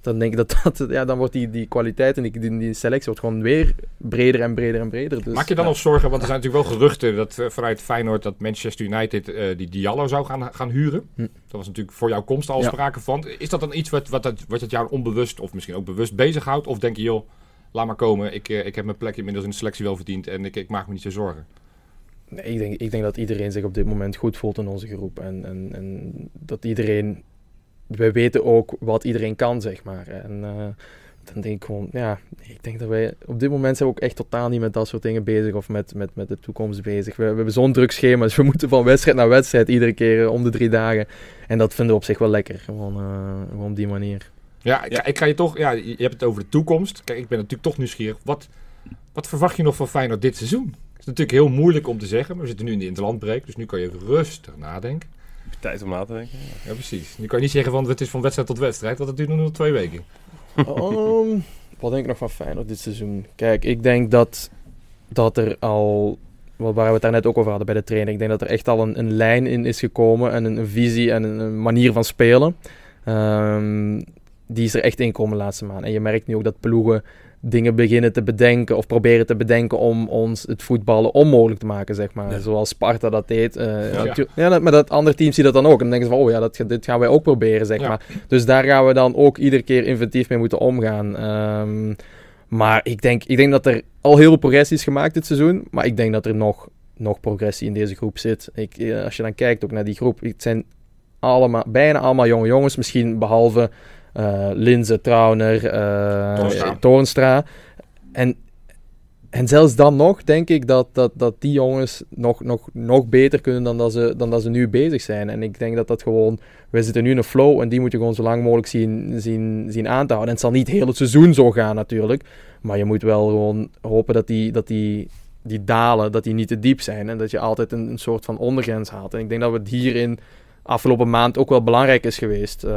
dan 0.00 0.18
denk 0.18 0.30
ik 0.32 0.36
dat, 0.36 0.56
dat 0.62 0.86
ja, 0.90 1.04
dan 1.04 1.18
wordt 1.18 1.32
die, 1.32 1.50
die 1.50 1.66
kwaliteit 1.66 2.16
en 2.16 2.22
die, 2.22 2.58
die, 2.58 2.74
selectie 2.74 3.04
wordt 3.04 3.20
gewoon 3.20 3.42
weer 3.42 3.74
breder 3.96 4.40
en 4.40 4.54
breder 4.54 4.80
en 4.80 4.88
breder. 4.90 5.24
Dus, 5.24 5.34
Maak 5.34 5.48
je 5.48 5.54
dan 5.54 5.64
nog 5.64 5.76
zorgen, 5.76 6.10
want 6.10 6.22
er 6.22 6.28
zijn 6.28 6.40
natuurlijk 6.40 6.68
wel 6.68 6.76
geruchten 6.78 7.16
dat 7.16 7.38
eh, 7.38 7.48
vanuit 7.48 7.80
Feyenoord 7.82 8.22
dat 8.22 8.40
Manchester 8.40 8.86
United 8.86 9.28
eh, 9.28 9.56
die 9.56 9.68
Diallo 9.68 10.06
zou 10.06 10.24
gaan, 10.26 10.48
gaan 10.54 10.70
huren. 10.70 11.08
Hm. 11.14 11.20
Dat 11.20 11.30
was 11.50 11.66
natuurlijk 11.66 11.96
voor 11.96 12.08
jouw 12.08 12.22
komst 12.22 12.50
al 12.50 12.60
Ja. 12.62 12.68
sprake 12.68 13.00
van. 13.00 13.24
Is 13.38 13.48
dat 13.48 13.60
dan 13.60 13.74
iets 13.74 13.90
wat, 13.90 14.08
wat, 14.08 14.22
dat- 14.22 14.44
wat 14.48 14.60
het 14.60 14.70
jou 14.70 14.90
onbewust 14.90 15.40
of 15.40 15.52
misschien 15.52 15.74
ook 15.74 15.84
bewust 15.84 16.14
bezighoudt? 16.14 16.66
Of 16.66 16.78
denk 16.78 16.96
je, 16.96 17.02
joh, 17.02 17.28
laat 17.70 17.86
maar 17.86 17.96
komen, 17.96 18.34
ik, 18.34 18.48
eh, 18.48 18.66
ik 18.66 18.74
heb 18.74 18.84
mijn 18.84 18.96
plekje 18.96 19.18
inmiddels 19.18 19.44
in 19.44 19.50
de 19.50 19.56
selectie 19.56 19.84
wel 19.84 19.96
verdiend 19.96 20.26
en 20.26 20.44
ik, 20.44 20.56
ik 20.56 20.68
maak 20.68 20.86
me 20.86 20.92
niet 20.92 21.02
zo 21.02 21.10
zorgen. 21.10 21.46
Nee, 22.30 22.44
ik, 22.44 22.58
denk, 22.58 22.80
ik 22.80 22.90
denk 22.90 23.02
dat 23.02 23.16
iedereen 23.16 23.52
zich 23.52 23.64
op 23.64 23.74
dit 23.74 23.86
moment 23.86 24.16
goed 24.16 24.36
voelt 24.36 24.58
in 24.58 24.66
onze 24.66 24.86
groep. 24.86 25.18
En, 25.18 25.44
en, 25.44 25.68
en 25.72 26.12
dat 26.32 26.64
iedereen... 26.64 27.22
Wij 27.86 28.12
weten 28.12 28.44
ook 28.44 28.76
wat 28.78 29.04
iedereen 29.04 29.36
kan, 29.36 29.60
zeg 29.60 29.84
maar. 29.84 30.06
En 30.06 30.44
eh, 30.44 30.66
dan 31.32 31.42
denk 31.42 31.54
ik 31.54 31.64
gewoon... 31.64 31.88
Ja, 31.92 32.18
ik 32.40 32.62
denk 32.62 32.78
dat 32.78 32.88
wij... 32.88 33.14
Op 33.26 33.40
dit 33.40 33.50
moment 33.50 33.76
zijn 33.76 33.88
we 33.88 33.94
ook 33.94 34.02
echt 34.02 34.16
totaal 34.16 34.48
niet 34.48 34.60
met 34.60 34.72
dat 34.72 34.88
soort 34.88 35.02
dingen 35.02 35.24
bezig. 35.24 35.54
Of 35.54 35.68
met, 35.68 35.94
met, 35.94 36.10
met 36.14 36.28
de 36.28 36.38
toekomst 36.38 36.82
bezig. 36.82 37.16
We, 37.16 37.22
we 37.22 37.34
hebben 37.34 37.52
zo'n 37.52 37.72
druk 37.72 37.90
schema. 37.90 38.24
Dus 38.24 38.36
we 38.36 38.42
moeten 38.42 38.68
van 38.68 38.84
wedstrijd 38.84 39.16
naar 39.16 39.28
wedstrijd 39.28 39.68
iedere 39.68 39.92
keer 39.92 40.30
om 40.30 40.42
de 40.42 40.50
drie 40.50 40.68
dagen. 40.68 41.06
En 41.46 41.58
dat 41.58 41.74
vinden 41.74 41.94
we 41.94 42.00
op 42.00 42.06
zich 42.06 42.18
wel 42.18 42.28
lekker. 42.28 42.58
Gewoon, 42.58 42.96
eh, 42.96 43.50
gewoon 43.50 43.70
op 43.70 43.76
die 43.76 43.88
manier. 43.88 44.30
Ja, 44.62 44.84
ik, 44.84 45.06
ik 45.06 45.18
ga 45.18 45.24
je 45.24 45.34
toch, 45.34 45.58
ja, 45.58 45.70
je 45.70 45.94
hebt 45.98 46.12
het 46.12 46.22
over 46.22 46.42
de 46.42 46.48
toekomst. 46.48 47.02
Kijk, 47.04 47.18
ik 47.18 47.28
ben 47.28 47.38
natuurlijk 47.38 47.62
toch 47.62 47.78
nieuwsgierig. 47.78 48.16
Wat, 48.24 48.48
wat 49.12 49.28
verwacht 49.28 49.56
je 49.56 49.62
nog 49.62 49.76
van 49.76 49.88
Feyenoord 49.88 50.22
dit 50.22 50.36
seizoen? 50.36 50.74
Het 50.92 51.00
is 51.00 51.06
natuurlijk 51.06 51.30
heel 51.30 51.48
moeilijk 51.48 51.88
om 51.88 51.98
te 51.98 52.06
zeggen, 52.06 52.34
maar 52.34 52.42
we 52.42 52.48
zitten 52.48 52.66
nu 52.66 52.72
in 52.72 52.78
de 52.78 52.86
interlandbreek, 52.86 53.46
dus 53.46 53.56
nu 53.56 53.66
kan 53.66 53.80
je 53.80 53.90
rustig 54.06 54.56
nadenken. 54.56 55.08
Heb 55.42 55.52
je 55.52 55.58
tijd 55.60 55.82
om 55.82 55.88
na 55.88 56.04
te 56.04 56.12
denken? 56.12 56.38
Ja, 56.66 56.72
precies. 56.72 57.18
Nu 57.18 57.26
kan 57.26 57.38
je 57.38 57.44
niet 57.44 57.52
zeggen 57.52 57.72
van 57.72 57.88
het 57.88 58.00
is 58.00 58.08
van 58.08 58.20
wedstrijd 58.20 58.48
tot 58.48 58.58
wedstrijd, 58.58 58.98
want 58.98 59.08
het 59.08 59.18
duurt 59.18 59.38
nog 59.38 59.50
twee 59.50 59.72
weken. 59.72 60.04
Ehm, 60.56 61.38
wat 61.78 61.90
denk 61.90 62.02
ik 62.02 62.06
nog 62.06 62.18
van 62.18 62.30
Feyenoord 62.30 62.68
dit 62.68 62.78
seizoen? 62.78 63.26
Kijk, 63.34 63.64
ik 63.64 63.82
denk 63.82 64.10
dat, 64.10 64.50
dat 65.08 65.36
er 65.36 65.56
al, 65.58 66.18
wat 66.56 66.74
waar 66.74 66.86
we 66.86 66.92
het 66.92 67.02
daar 67.02 67.10
net 67.10 67.26
ook 67.26 67.38
over 67.38 67.50
hadden 67.50 67.66
bij 67.66 67.76
de 67.76 67.84
training, 67.84 68.12
ik 68.12 68.18
denk 68.18 68.38
dat 68.38 68.48
er 68.48 68.54
echt 68.54 68.68
al 68.68 68.82
een, 68.82 68.98
een 68.98 69.12
lijn 69.12 69.46
in 69.46 69.66
is 69.66 69.78
gekomen 69.78 70.32
en 70.32 70.44
een, 70.44 70.56
een 70.56 70.68
visie 70.68 71.12
en 71.12 71.22
een, 71.22 71.38
een 71.38 71.62
manier 71.62 71.92
van 71.92 72.04
spelen. 72.04 72.56
Ehm, 73.04 74.00
die 74.50 74.64
is 74.64 74.74
er 74.74 74.82
echt 74.82 75.00
in 75.00 75.12
komen 75.12 75.38
de 75.38 75.44
laatste 75.44 75.64
maand. 75.64 75.84
En 75.84 75.92
je 75.92 76.00
merkt 76.00 76.26
nu 76.26 76.36
ook 76.36 76.44
dat 76.44 76.60
ploegen 76.60 77.02
dingen 77.42 77.74
beginnen 77.74 78.12
te 78.12 78.22
bedenken 78.22 78.76
of 78.76 78.86
proberen 78.86 79.26
te 79.26 79.36
bedenken 79.36 79.78
om 79.78 80.08
ons 80.08 80.42
het 80.42 80.62
voetballen 80.62 81.14
onmogelijk 81.14 81.60
te 81.60 81.66
maken, 81.66 81.94
zeg 81.94 82.14
maar. 82.14 82.30
Ja. 82.30 82.38
Zoals 82.38 82.68
Sparta 82.68 83.10
dat 83.10 83.28
deed. 83.28 83.56
Eh, 83.56 84.14
Ja. 84.36 84.58
maar 84.58 84.72
dat 84.72 84.90
andere 84.90 85.16
teams 85.16 85.34
zien 85.34 85.44
dat 85.44 85.54
dan 85.54 85.66
ook. 85.66 85.72
En 85.72 85.78
dan 85.78 85.90
denken 85.90 86.08
ze 86.08 86.14
van, 86.14 86.24
oh 86.24 86.30
ja, 86.30 86.40
dat, 86.40 86.64
dit 86.66 86.84
gaan 86.84 86.98
wij 86.98 87.08
ook 87.08 87.22
proberen, 87.22 87.66
zeg 87.66 87.80
Ja. 87.80 87.88
maar. 87.88 88.06
Dus 88.28 88.44
daar 88.44 88.64
gaan 88.64 88.86
we 88.86 88.92
dan 88.92 89.14
ook 89.16 89.38
iedere 89.38 89.62
keer 89.62 89.86
inventief 89.86 90.28
mee 90.28 90.38
moeten 90.38 90.58
omgaan. 90.58 91.16
Ehm, 91.16 91.94
maar 92.48 92.80
ik 92.82 93.02
denk, 93.02 93.24
ik 93.24 93.36
denk 93.36 93.50
dat 93.50 93.66
er 93.66 93.82
al 94.00 94.16
heel 94.16 94.28
veel 94.28 94.36
progressie 94.38 94.76
is 94.76 94.84
gemaakt 94.84 95.14
dit 95.14 95.26
seizoen. 95.26 95.64
Maar 95.70 95.86
ik 95.86 95.96
denk 95.96 96.12
dat 96.12 96.26
er 96.26 96.34
nog, 96.34 96.68
nog 96.96 97.20
progressie 97.20 97.66
in 97.66 97.74
deze 97.74 97.94
groep 97.94 98.18
zit. 98.18 98.48
Ik, 98.54 98.78
eh, 98.78 99.04
als 99.04 99.16
je 99.16 99.22
dan 99.22 99.34
kijkt 99.34 99.64
ook 99.64 99.72
naar 99.72 99.84
die 99.84 99.94
groep. 99.94 100.20
Het 100.20 100.42
zijn 100.42 100.64
allemaal, 101.18 101.64
bijna 101.66 101.98
allemaal 101.98 102.26
jonge 102.26 102.46
jongens. 102.46 102.76
Misschien 102.76 103.18
behalve 103.18 103.60
eh 103.62 103.68
Linze, 104.52 105.00
Trauner, 105.00 105.66
eh, 105.66 106.34
Toornstra. 106.34 106.76
Toornstra. 106.80 107.44
En 108.12 108.36
en 109.30 109.48
zelfs 109.48 109.76
dan 109.76 109.96
nog 109.96 110.24
denk 110.24 110.48
ik 110.48 110.66
dat, 110.66 110.88
dat, 110.92 111.12
dat 111.14 111.34
die 111.38 111.52
jongens 111.52 112.02
nog, 112.08 112.44
nog, 112.44 112.68
nog 112.72 113.06
beter 113.06 113.40
kunnen 113.40 113.62
dan 113.62 113.78
dat, 113.78 113.92
ze, 113.92 114.14
dan 114.16 114.30
dat 114.30 114.42
ze 114.42 114.50
nu 114.50 114.68
bezig 114.68 115.02
zijn. 115.02 115.30
En 115.30 115.42
ik 115.42 115.58
denk 115.58 115.76
dat 115.76 115.88
dat 115.88 116.02
gewoon... 116.02 116.38
We 116.70 116.82
zitten 116.82 117.02
nu 117.02 117.10
in 117.10 117.16
een 117.16 117.24
flow 117.24 117.60
en 117.60 117.68
die 117.68 117.80
moet 117.80 117.92
je 117.92 117.98
gewoon 117.98 118.14
zo 118.14 118.22
lang 118.22 118.42
mogelijk 118.42 118.66
zien, 118.66 119.20
zien, 119.20 119.66
zien 119.68 119.88
aan 119.88 120.06
te 120.06 120.12
houden. 120.12 120.26
En 120.26 120.30
het 120.30 120.40
zal 120.40 120.50
niet 120.50 120.68
heel 120.68 120.86
het 120.86 120.96
seizoen 120.96 121.34
zo 121.34 121.50
gaan 121.50 121.74
natuurlijk. 121.74 122.24
Maar 122.60 122.78
je 122.78 122.84
moet 122.84 123.02
wel 123.02 123.26
gewoon 123.26 123.70
hopen 123.80 124.14
dat 124.14 124.26
die, 124.26 124.52
dat 124.52 124.66
die, 124.66 125.08
die 125.42 125.64
dalen, 125.64 126.12
dat 126.12 126.24
die 126.24 126.34
niet 126.34 126.48
te 126.48 126.58
diep 126.58 126.80
zijn. 126.80 127.08
En 127.08 127.18
dat 127.18 127.30
je 127.30 127.38
altijd 127.38 127.72
een, 127.72 127.88
een 127.88 127.98
soort 127.98 128.24
van 128.24 128.38
ondergrens 128.38 128.90
haalt. 128.90 129.14
En 129.14 129.20
ik 129.20 129.28
denk 129.28 129.40
dat 129.40 129.52
we 129.52 129.58
het 129.58 129.68
hierin 129.68 130.18
afgelopen 130.70 131.10
maand 131.10 131.38
ook 131.38 131.48
wel 131.48 131.62
belangrijk 131.62 132.04
is 132.04 132.18
geweest. 132.18 132.64
Uh, 132.64 132.70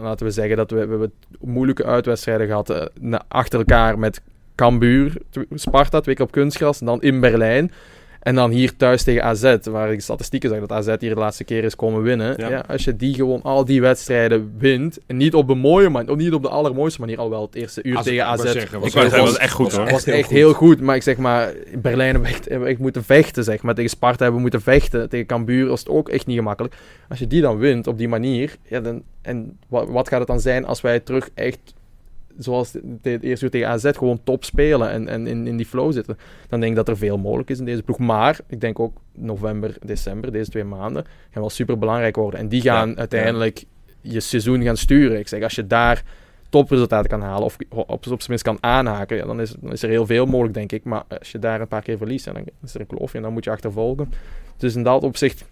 Laten 0.00 0.26
we 0.26 0.32
zeggen 0.32 0.56
dat 0.56 0.70
we, 0.70 0.86
we 0.86 1.10
moeilijke 1.40 1.84
uitwedstrijden 1.84 2.46
gehad 2.46 2.70
uh, 2.70 3.18
achter 3.28 3.58
elkaar 3.58 3.98
met 3.98 4.22
Cambuur, 4.54 5.16
Sparta, 5.54 6.00
twee 6.00 6.14
keer 6.14 6.24
op 6.24 6.32
kunstgras. 6.32 6.80
En 6.80 6.86
dan 6.86 7.02
in 7.02 7.20
Berlijn. 7.20 7.72
En 8.22 8.34
dan 8.34 8.50
hier 8.50 8.76
thuis 8.76 9.02
tegen 9.02 9.22
AZ, 9.22 9.56
waar 9.62 9.92
ik 9.92 10.00
statistieken 10.00 10.50
zeg 10.50 10.60
dat 10.60 10.72
AZ 10.72 10.86
hier 10.98 11.14
de 11.14 11.20
laatste 11.20 11.44
keer 11.44 11.64
is 11.64 11.76
komen 11.76 12.02
winnen. 12.02 12.34
Ja. 12.36 12.48
ja. 12.48 12.64
als 12.68 12.84
je 12.84 12.96
die 12.96 13.14
gewoon 13.14 13.42
al 13.42 13.64
die 13.64 13.80
wedstrijden 13.80 14.54
wint, 14.58 14.98
en 15.06 15.16
niet 15.16 15.34
op 15.34 15.48
de 15.48 15.54
mooie 15.54 15.88
manier, 15.88 16.10
of 16.10 16.16
niet 16.16 16.32
op 16.32 16.42
de 16.42 16.48
allermooiste 16.48 17.00
manier, 17.00 17.18
al 17.18 17.30
wel 17.30 17.42
het 17.42 17.54
eerste 17.54 17.82
uur 17.82 18.00
tegen 18.00 18.26
AZ. 18.26 18.42
Zeggen, 18.42 18.80
was, 18.80 18.88
ik 18.88 19.02
was, 19.02 19.16
was, 19.16 19.36
echt 19.36 19.52
goed 19.52 19.72
hoor. 19.72 19.90
Was 19.90 20.04
echt 20.04 20.30
heel 20.30 20.52
goed, 20.52 20.80
maar 20.80 20.96
ik 20.96 21.02
zeg 21.02 21.16
maar, 21.16 21.52
Berlijn 21.78 22.24
hebben 22.24 22.60
we 22.60 22.66
echt 22.66 22.78
moeten 22.78 23.04
vechten, 23.04 23.44
zeg 23.44 23.62
maar. 23.62 23.74
Tegen 23.74 23.90
Sparta 23.90 24.18
hebben 24.22 24.34
we 24.34 24.40
moeten 24.40 24.62
vechten, 24.62 25.08
tegen 25.08 25.26
Cambuur 25.26 25.68
was 25.68 25.80
het 25.80 25.88
ook 25.88 26.08
echt 26.08 26.26
niet 26.26 26.36
gemakkelijk. 26.36 26.74
Als 27.08 27.18
je 27.18 27.26
die 27.26 27.40
dan 27.40 27.58
wint 27.58 27.86
op 27.86 27.98
die 27.98 28.08
manier, 28.08 28.56
ja, 28.68 28.80
dan, 28.80 29.02
en 29.22 29.58
wat, 29.68 29.88
wat 29.88 30.08
gaat 30.08 30.18
het 30.18 30.28
dan 30.28 30.40
zijn 30.40 30.66
als 30.66 30.80
wij 30.80 31.00
terug 31.00 31.28
echt 31.34 31.74
zoals 32.38 32.72
het 33.02 33.22
eerste 33.22 33.44
uur 33.44 33.50
tegen 33.50 33.68
AZ, 33.68 33.90
gewoon 33.92 34.20
top 34.24 34.44
spelen 34.44 34.90
en, 34.90 35.08
en 35.08 35.26
in, 35.26 35.46
in 35.46 35.56
die 35.56 35.66
flow 35.66 35.92
zitten. 35.92 36.18
Dan 36.48 36.60
denk 36.60 36.72
ik 36.72 36.76
dat 36.76 36.88
er 36.88 36.96
veel 36.96 37.18
mogelijk 37.18 37.50
is 37.50 37.58
in 37.58 37.64
deze 37.64 37.82
ploeg. 37.82 37.98
Maar 37.98 38.38
ik 38.48 38.60
denk 38.60 38.78
ook 38.78 38.96
november, 39.12 39.76
december, 39.84 40.32
deze 40.32 40.50
twee 40.50 40.64
maanden, 40.64 41.04
gaan 41.30 41.42
wel 41.42 41.50
super 41.50 41.78
belangrijk 41.78 42.16
worden. 42.16 42.40
En 42.40 42.48
die 42.48 42.60
gaan 42.60 42.98
uiteindelijk 42.98 43.64
je 44.00 44.20
seizoen 44.20 44.62
gaan 44.62 44.76
sturen. 44.76 45.18
Ik 45.18 45.28
zeg, 45.28 45.42
als 45.42 45.54
je 45.54 45.66
daar 45.66 46.02
topresultaten 46.48 47.10
kan 47.10 47.20
halen 47.20 47.44
of 47.44 47.56
op, 47.68 47.88
op 47.88 48.04
zijn 48.04 48.20
minst 48.26 48.44
kan 48.44 48.58
aanhaken, 48.60 49.16
ja, 49.16 49.24
dan, 49.24 49.40
is, 49.40 49.54
dan 49.60 49.72
is 49.72 49.82
er 49.82 49.88
heel 49.88 50.06
veel 50.06 50.26
mogelijk, 50.26 50.54
denk 50.54 50.72
ik. 50.72 50.84
Maar 50.84 51.02
als 51.18 51.32
je 51.32 51.38
daar 51.38 51.60
een 51.60 51.68
paar 51.68 51.82
keer 51.82 51.96
verliest, 51.96 52.24
dan 52.24 52.36
is 52.64 52.74
er 52.74 52.80
een 52.80 52.86
kloofje 52.86 53.16
en 53.16 53.22
dan 53.22 53.32
moet 53.32 53.44
je 53.44 53.50
achtervolgen. 53.50 54.12
Dus 54.56 54.74
in 54.74 54.82
dat 54.82 55.02
opzicht 55.02 55.44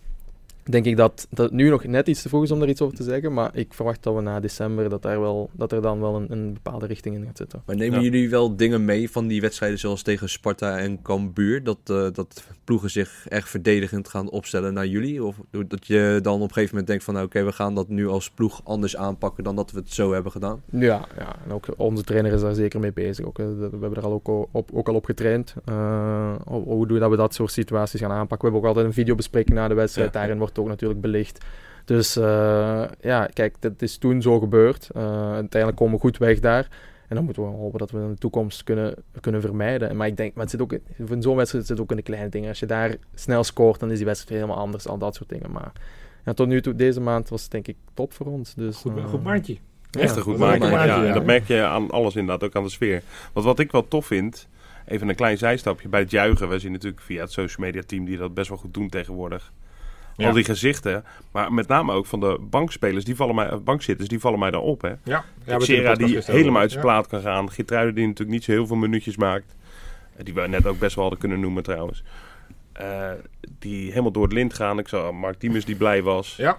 denk 0.65 0.85
ik 0.85 0.97
dat, 0.97 1.27
dat 1.31 1.45
het 1.45 1.55
nu 1.55 1.69
nog 1.69 1.85
net 1.85 2.09
iets 2.09 2.23
te 2.23 2.29
vroeg 2.29 2.43
is 2.43 2.51
om 2.51 2.59
daar 2.59 2.69
iets 2.69 2.81
over 2.81 2.97
te 2.97 3.03
zeggen. 3.03 3.33
Maar 3.33 3.57
ik 3.57 3.75
verwacht 3.75 4.03
dat 4.03 4.15
we 4.15 4.21
na 4.21 4.41
december 4.41 4.89
dat, 4.89 5.03
daar 5.03 5.21
wel, 5.21 5.51
dat 5.53 5.73
er 5.73 5.83
dan 5.83 6.01
wel 6.01 6.17
een, 6.17 6.33
een 6.33 6.53
bepaalde 6.53 6.87
richting 6.87 7.15
in 7.17 7.25
gaat 7.25 7.37
zitten. 7.37 7.63
Maar 7.67 7.77
nemen 7.77 8.03
jullie 8.03 8.31
wel 8.31 8.57
dingen 8.57 8.85
mee 8.85 9.11
van 9.11 9.27
die 9.27 9.41
wedstrijden 9.41 9.79
zoals 9.79 10.03
tegen 10.03 10.29
Sparta 10.29 10.79
en 10.79 11.03
Cambuur? 11.03 11.65
Dat, 11.65 11.79
uh, 11.91 12.07
dat 12.13 12.45
ploegen 12.71 12.91
zich 12.91 13.27
echt 13.29 13.49
verdedigend 13.49 14.09
gaan 14.09 14.31
opstellen 14.31 14.75
naar 14.75 14.87
jullie? 14.87 15.25
Of 15.25 15.37
dat 15.51 15.87
je 15.87 16.19
dan 16.23 16.35
op 16.35 16.41
een 16.41 16.53
gegeven 16.53 16.69
moment 16.71 16.87
denkt 16.87 17.05
van 17.05 17.15
nou, 17.15 17.27
oké, 17.27 17.45
we 17.45 17.53
gaan 17.53 17.75
dat 17.75 17.89
nu 17.89 18.09
als 18.09 18.31
ploeg 18.31 18.61
anders 18.65 18.97
aanpakken 18.97 19.45
dan 19.45 19.57
dat 19.57 19.71
we 19.71 19.79
het 19.79 19.93
zo 19.93 20.13
hebben 20.13 20.33
gedaan? 20.33 20.63
Ja, 20.71 21.07
ja. 21.19 21.37
en 21.45 21.53
ook 21.53 21.67
onze 21.77 22.03
trainer 22.03 22.33
is 22.33 22.41
daar 22.41 22.55
zeker 22.55 22.81
mee 22.81 22.93
bezig. 22.93 23.25
Ook, 23.25 23.37
we 23.37 23.69
hebben 23.71 23.95
er 23.95 24.05
al 24.05 24.13
ook, 24.13 24.29
op, 24.53 24.71
ook 24.73 24.89
al 24.89 24.95
op 24.95 25.05
getraind. 25.05 25.55
Uh, 25.69 26.35
hoe 26.45 26.87
doen 26.87 26.97
we 26.97 26.99
dat 26.99 27.11
we 27.11 27.17
dat 27.17 27.35
soort 27.35 27.53
situaties 27.53 28.01
gaan 28.01 28.11
aanpakken? 28.11 28.39
We 28.39 28.45
hebben 28.45 28.61
ook 28.61 28.77
altijd 28.77 28.87
een 28.87 29.01
videobespreking 29.01 29.57
na 29.57 29.69
de 29.69 29.75
wedstrijd. 29.75 30.13
Daarin 30.13 30.39
wordt 30.39 30.59
ook 30.59 30.69
natuurlijk 30.69 31.01
belicht. 31.01 31.45
Dus 31.85 32.17
uh, 32.17 32.85
ja, 33.01 33.29
kijk, 33.33 33.55
dat 33.61 33.83
is 33.83 33.97
toen 33.97 34.23
zo 34.23 34.39
gebeurd. 34.39 34.89
Uh, 34.97 35.03
uiteindelijk 35.33 35.77
komen 35.77 35.95
we 35.95 36.01
goed 36.01 36.19
weg 36.19 36.41
daar. 36.41 36.69
En 37.11 37.17
dan 37.17 37.25
moeten 37.25 37.43
we 37.43 37.49
hopen 37.49 37.79
dat 37.79 37.91
we 37.91 37.99
in 37.99 38.09
de 38.09 38.19
toekomst 38.19 38.65
kunnen, 38.65 38.95
kunnen 39.21 39.41
vermijden. 39.41 39.97
Maar 39.97 40.07
ik 40.07 40.17
denk, 40.17 40.35
maar 40.35 40.43
het 40.43 40.51
zit 40.51 40.61
ook 40.61 40.73
in 40.97 41.23
zo'n 41.23 41.37
wedstrijd 41.37 41.67
zit 41.67 41.77
het 41.77 41.81
ook 41.81 41.91
in 41.91 41.97
de 41.97 42.03
kleine 42.03 42.29
dingen. 42.29 42.49
Als 42.49 42.59
je 42.59 42.67
daar 42.67 42.97
snel 43.15 43.45
scoort, 43.45 43.81
dan 43.81 43.91
is 43.91 43.97
die 43.97 44.07
wedstrijd 44.07 44.41
helemaal 44.41 44.63
anders. 44.63 44.87
Al 44.87 44.99
dat 44.99 45.15
soort 45.15 45.29
dingen. 45.29 45.51
Maar 45.51 45.73
ja, 46.25 46.33
tot 46.33 46.47
nu 46.49 46.61
toe, 46.61 46.75
deze 46.75 47.01
maand 47.01 47.29
was 47.29 47.43
het 47.43 47.51
denk 47.51 47.69
ik 47.69 47.77
top 47.95 48.13
voor 48.13 48.27
ons. 48.27 48.55
Dus, 48.55 48.77
goed, 48.77 48.97
uh, 48.97 49.05
goed 49.05 49.23
maandje. 49.23 49.57
Echt 49.91 50.17
een 50.17 50.23
goed 50.23 50.39
maandje. 50.39 50.69
Ja, 50.69 51.05
ja, 51.05 51.13
dat 51.13 51.25
merk 51.25 51.47
je 51.47 51.63
aan 51.63 51.91
alles 51.91 52.17
inderdaad, 52.17 52.49
ook 52.49 52.55
aan 52.55 52.63
de 52.63 52.71
sfeer. 52.71 53.03
Want 53.33 53.47
wat 53.47 53.59
ik 53.59 53.73
wel 53.73 53.89
tof 53.89 54.07
vind, 54.07 54.49
even 54.87 55.09
een 55.09 55.15
klein 55.15 55.39
zijstapje 55.39 55.89
bij 55.89 56.01
het 56.01 56.11
juichen. 56.11 56.49
We 56.49 56.59
zien 56.59 56.73
natuurlijk 56.73 57.03
via 57.03 57.21
het 57.21 57.33
social 57.33 57.67
media 57.67 57.83
team 57.87 58.05
die 58.05 58.17
dat 58.17 58.35
best 58.35 58.49
wel 58.49 58.59
goed 58.59 58.75
doen 58.75 58.89
tegenwoordig. 58.89 59.53
Al 60.27 60.33
die 60.33 60.45
gezichten. 60.45 61.05
Maar 61.31 61.53
met 61.53 61.69
name 61.69 61.93
ook 61.93 62.07
van 62.07 62.21
de 62.21 62.39
bankspelers, 62.41 63.05
die 63.05 63.17
vallen 63.17 63.35
mij, 63.35 63.61
bankzitters, 63.63 64.09
die 64.09 64.21
vallen 64.21 64.39
mij 64.39 64.51
dan 64.51 64.61
op. 64.61 64.83
Hè. 64.83 64.93
Ja. 65.05 65.25
ja 65.47 65.61
Sera 65.61 65.95
die 65.95 66.19
helemaal 66.25 66.61
uit 66.61 66.71
zijn 66.71 66.83
plaat 66.83 67.07
kan 67.07 67.21
gaan. 67.21 67.51
Gitruiden 67.51 67.95
die 67.95 68.07
natuurlijk 68.07 68.31
niet 68.31 68.45
zo 68.45 68.53
heel 68.53 68.67
veel 68.67 68.77
minuutjes 68.77 69.17
maakt. 69.17 69.57
Eh, 70.17 70.25
die 70.25 70.35
we 70.35 70.49
net 70.49 70.67
ook 70.67 70.79
best 70.79 70.95
wel 70.95 71.05
hadden 71.05 71.21
kunnen 71.21 71.41
noemen 71.41 71.63
trouwens. 71.63 72.03
Uh, 72.81 73.11
die 73.59 73.89
helemaal 73.89 74.13
door 74.13 74.23
het 74.23 74.33
lint 74.33 74.55
gaan. 74.55 74.79
Ik 74.79 74.89
zag 74.89 75.13
Mark 75.13 75.41
Diemers 75.41 75.65
die 75.65 75.77
blij 75.77 76.03
was. 76.03 76.37
Ja. 76.37 76.59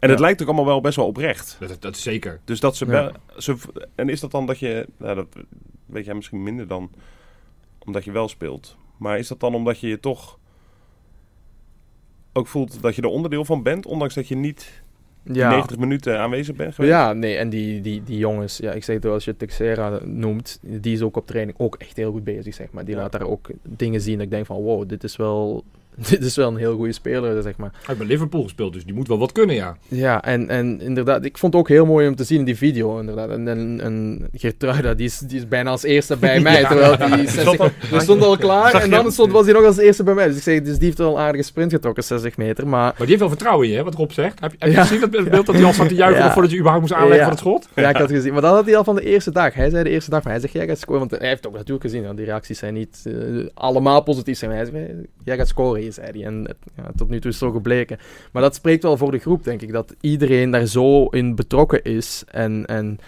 En 0.00 0.10
het 0.10 0.18
lijkt 0.18 0.42
ook 0.42 0.48
allemaal 0.48 0.66
wel 0.66 0.80
best 0.80 0.96
wel 0.96 1.06
oprecht. 1.06 1.56
Dat, 1.60 1.82
dat 1.82 1.96
is 1.96 2.02
zeker. 2.02 2.40
Dus 2.44 2.60
dat 2.60 2.76
ze, 2.76 3.12
ze... 3.36 3.56
En 3.94 4.08
is 4.08 4.20
dat 4.20 4.30
dan 4.30 4.46
dat 4.46 4.58
je... 4.58 4.86
Nou, 4.96 5.14
dat 5.14 5.26
weet 5.86 6.04
jij 6.04 6.14
misschien 6.14 6.42
minder 6.42 6.66
dan 6.66 6.90
omdat 7.78 8.04
je 8.04 8.12
wel 8.12 8.28
speelt. 8.28 8.76
Maar 8.96 9.18
is 9.18 9.28
dat 9.28 9.40
dan 9.40 9.54
omdat 9.54 9.80
je 9.80 9.88
je 9.88 10.00
toch 10.00 10.38
ook 12.36 12.46
voelt 12.46 12.82
dat 12.82 12.94
je 12.94 13.02
er 13.02 13.08
onderdeel 13.08 13.44
van 13.44 13.62
bent, 13.62 13.86
ondanks 13.86 14.14
dat 14.14 14.28
je 14.28 14.36
niet 14.36 14.82
ja. 15.22 15.50
90 15.50 15.78
minuten 15.78 16.20
aanwezig 16.20 16.56
bent 16.56 16.74
geweest? 16.74 16.92
Ja, 16.92 17.12
nee, 17.12 17.36
en 17.36 17.48
die, 17.48 17.80
die, 17.80 18.02
die 18.04 18.18
jongens, 18.18 18.56
ja, 18.56 18.72
ik 18.72 18.84
zeg 18.84 18.96
het 18.96 19.04
als 19.04 19.24
je 19.24 19.36
Texera 19.36 20.00
noemt, 20.04 20.58
die 20.62 20.94
is 20.94 21.02
ook 21.02 21.16
op 21.16 21.26
training 21.26 21.58
ook 21.58 21.74
echt 21.74 21.96
heel 21.96 22.12
goed 22.12 22.24
bezig, 22.24 22.54
zeg 22.54 22.70
maar. 22.70 22.84
Die 22.84 22.94
laat 22.94 23.12
daar 23.12 23.26
ook 23.26 23.50
dingen 23.62 24.00
zien 24.00 24.14
dat 24.14 24.24
ik 24.24 24.30
denk 24.30 24.46
van, 24.46 24.62
wow, 24.62 24.88
dit 24.88 25.04
is 25.04 25.16
wel 25.16 25.64
dit 26.10 26.24
is 26.24 26.36
wel 26.36 26.48
een 26.48 26.56
heel 26.56 26.76
goede 26.76 26.92
speler, 26.92 27.42
zeg 27.42 27.56
maar. 27.56 27.70
Hij 27.72 27.80
heeft 27.86 27.98
bij 27.98 28.06
Liverpool 28.06 28.42
gespeeld, 28.42 28.72
dus 28.72 28.84
die 28.84 28.94
moet 28.94 29.08
wel 29.08 29.18
wat 29.18 29.32
kunnen, 29.32 29.54
ja. 29.54 29.76
Ja, 29.88 30.24
en, 30.24 30.48
en 30.48 30.80
inderdaad, 30.80 31.24
ik 31.24 31.38
vond 31.38 31.52
het 31.52 31.62
ook 31.62 31.68
heel 31.68 31.86
mooi 31.86 32.08
om 32.08 32.16
te 32.16 32.24
zien 32.24 32.38
in 32.38 32.44
die 32.44 32.56
video, 32.56 32.98
inderdaad. 32.98 33.30
En, 33.30 33.48
en, 33.48 33.80
en 33.82 34.28
Gertruida, 34.32 34.94
die 34.94 35.06
is, 35.06 35.18
die 35.18 35.38
is 35.38 35.48
bijna 35.48 35.70
als 35.70 35.82
eerste 35.82 36.16
bij 36.26 36.40
mij, 36.40 36.64
terwijl 36.64 37.16
die 37.16 37.28
60... 37.44 37.72
Die 37.90 38.00
stond 38.00 38.22
al 38.22 38.36
klaar 38.36 38.74
en 38.74 38.90
dan 38.90 39.12
stond, 39.12 39.32
was 39.32 39.44
hij 39.44 39.54
nog 39.54 39.64
als 39.64 39.76
eerste 39.76 40.02
bij 40.02 40.14
mij. 40.14 40.26
Dus 40.26 40.36
ik 40.36 40.42
zeg, 40.42 40.62
dus 40.62 40.74
die 40.76 40.84
heeft 40.84 40.98
wel 40.98 41.16
een 41.16 41.22
aardige 41.22 41.44
sprint 41.44 41.72
getrokken, 41.72 42.04
60 42.04 42.36
meter, 42.36 42.66
maar... 42.66 42.84
Maar 42.86 42.94
die 42.96 43.06
heeft 43.06 43.20
wel 43.20 43.28
vertrouwen 43.28 43.66
in 43.66 43.72
je, 43.72 43.78
hè, 43.78 43.84
wat 43.84 43.94
Rob 43.94 44.10
zegt. 44.10 44.40
Heb, 44.40 44.52
heb 44.58 44.70
je 44.70 44.76
gezien 44.76 45.00
dat 45.00 45.10
beeld 45.10 45.46
dat 45.46 45.54
hij 45.54 45.64
al 45.64 45.72
zat 45.72 45.88
te 45.88 45.94
juichen 45.94 46.24
ja. 46.24 46.32
voordat 46.32 46.50
je 46.50 46.56
überhaupt 46.56 46.88
moest 46.88 47.00
aanleggen 47.00 47.22
voor 47.22 47.30
het 47.30 47.40
schot? 47.40 47.68
Ja, 47.74 47.88
ik 47.88 47.96
had 47.96 48.10
gezien. 48.10 48.32
Maar 48.32 48.42
dat 48.42 48.54
had 48.54 48.64
hij 48.64 48.76
al 48.76 48.84
van 48.84 48.94
de 48.94 49.02
eerste 49.02 49.30
dag. 49.30 49.54
Hij 49.54 49.70
zei 49.70 49.84
de 49.84 49.90
eerste 49.90 50.10
dag, 50.10 50.22
maar 50.22 50.32
hij 50.32 50.40
zegt, 50.40 50.52
jij 50.52 50.66
gaat 50.66 50.78
scoren. 50.78 50.98
Want 50.98 51.10
hij 51.10 51.28
heeft 51.28 51.46
ook 51.46 51.52
natuurlijk 51.52 51.82
gezien, 51.82 52.04
want 52.04 52.16
die 52.16 52.26
reacties 52.26 52.58
zijn 52.58 52.74
niet 52.74 53.02
uh, 53.04 53.46
allemaal 53.54 54.02
positief. 54.02 54.38
Zijn. 54.38 54.50
Hij 54.50 54.64
zei, 54.64 55.06
jij 55.24 55.36
gaat 55.36 55.48
scoren, 55.48 55.85
zei 55.92 56.10
hij. 56.10 56.24
En 56.24 56.56
ja, 56.76 56.90
tot 56.96 57.08
nu 57.08 57.20
toe 57.20 57.30
is 57.30 57.40
het 57.40 57.48
zo 57.48 57.54
gebleken. 57.54 57.98
Maar 58.32 58.42
dat 58.42 58.54
spreekt 58.54 58.82
wel 58.82 58.96
voor 58.96 59.10
de 59.10 59.18
groep, 59.18 59.44
denk 59.44 59.62
ik. 59.62 59.72
Dat 59.72 59.94
iedereen 60.00 60.50
daar 60.50 60.66
zo 60.66 61.06
in 61.06 61.34
betrokken 61.34 61.84
is. 61.84 62.24
En, 62.26 62.66
en 62.66 62.98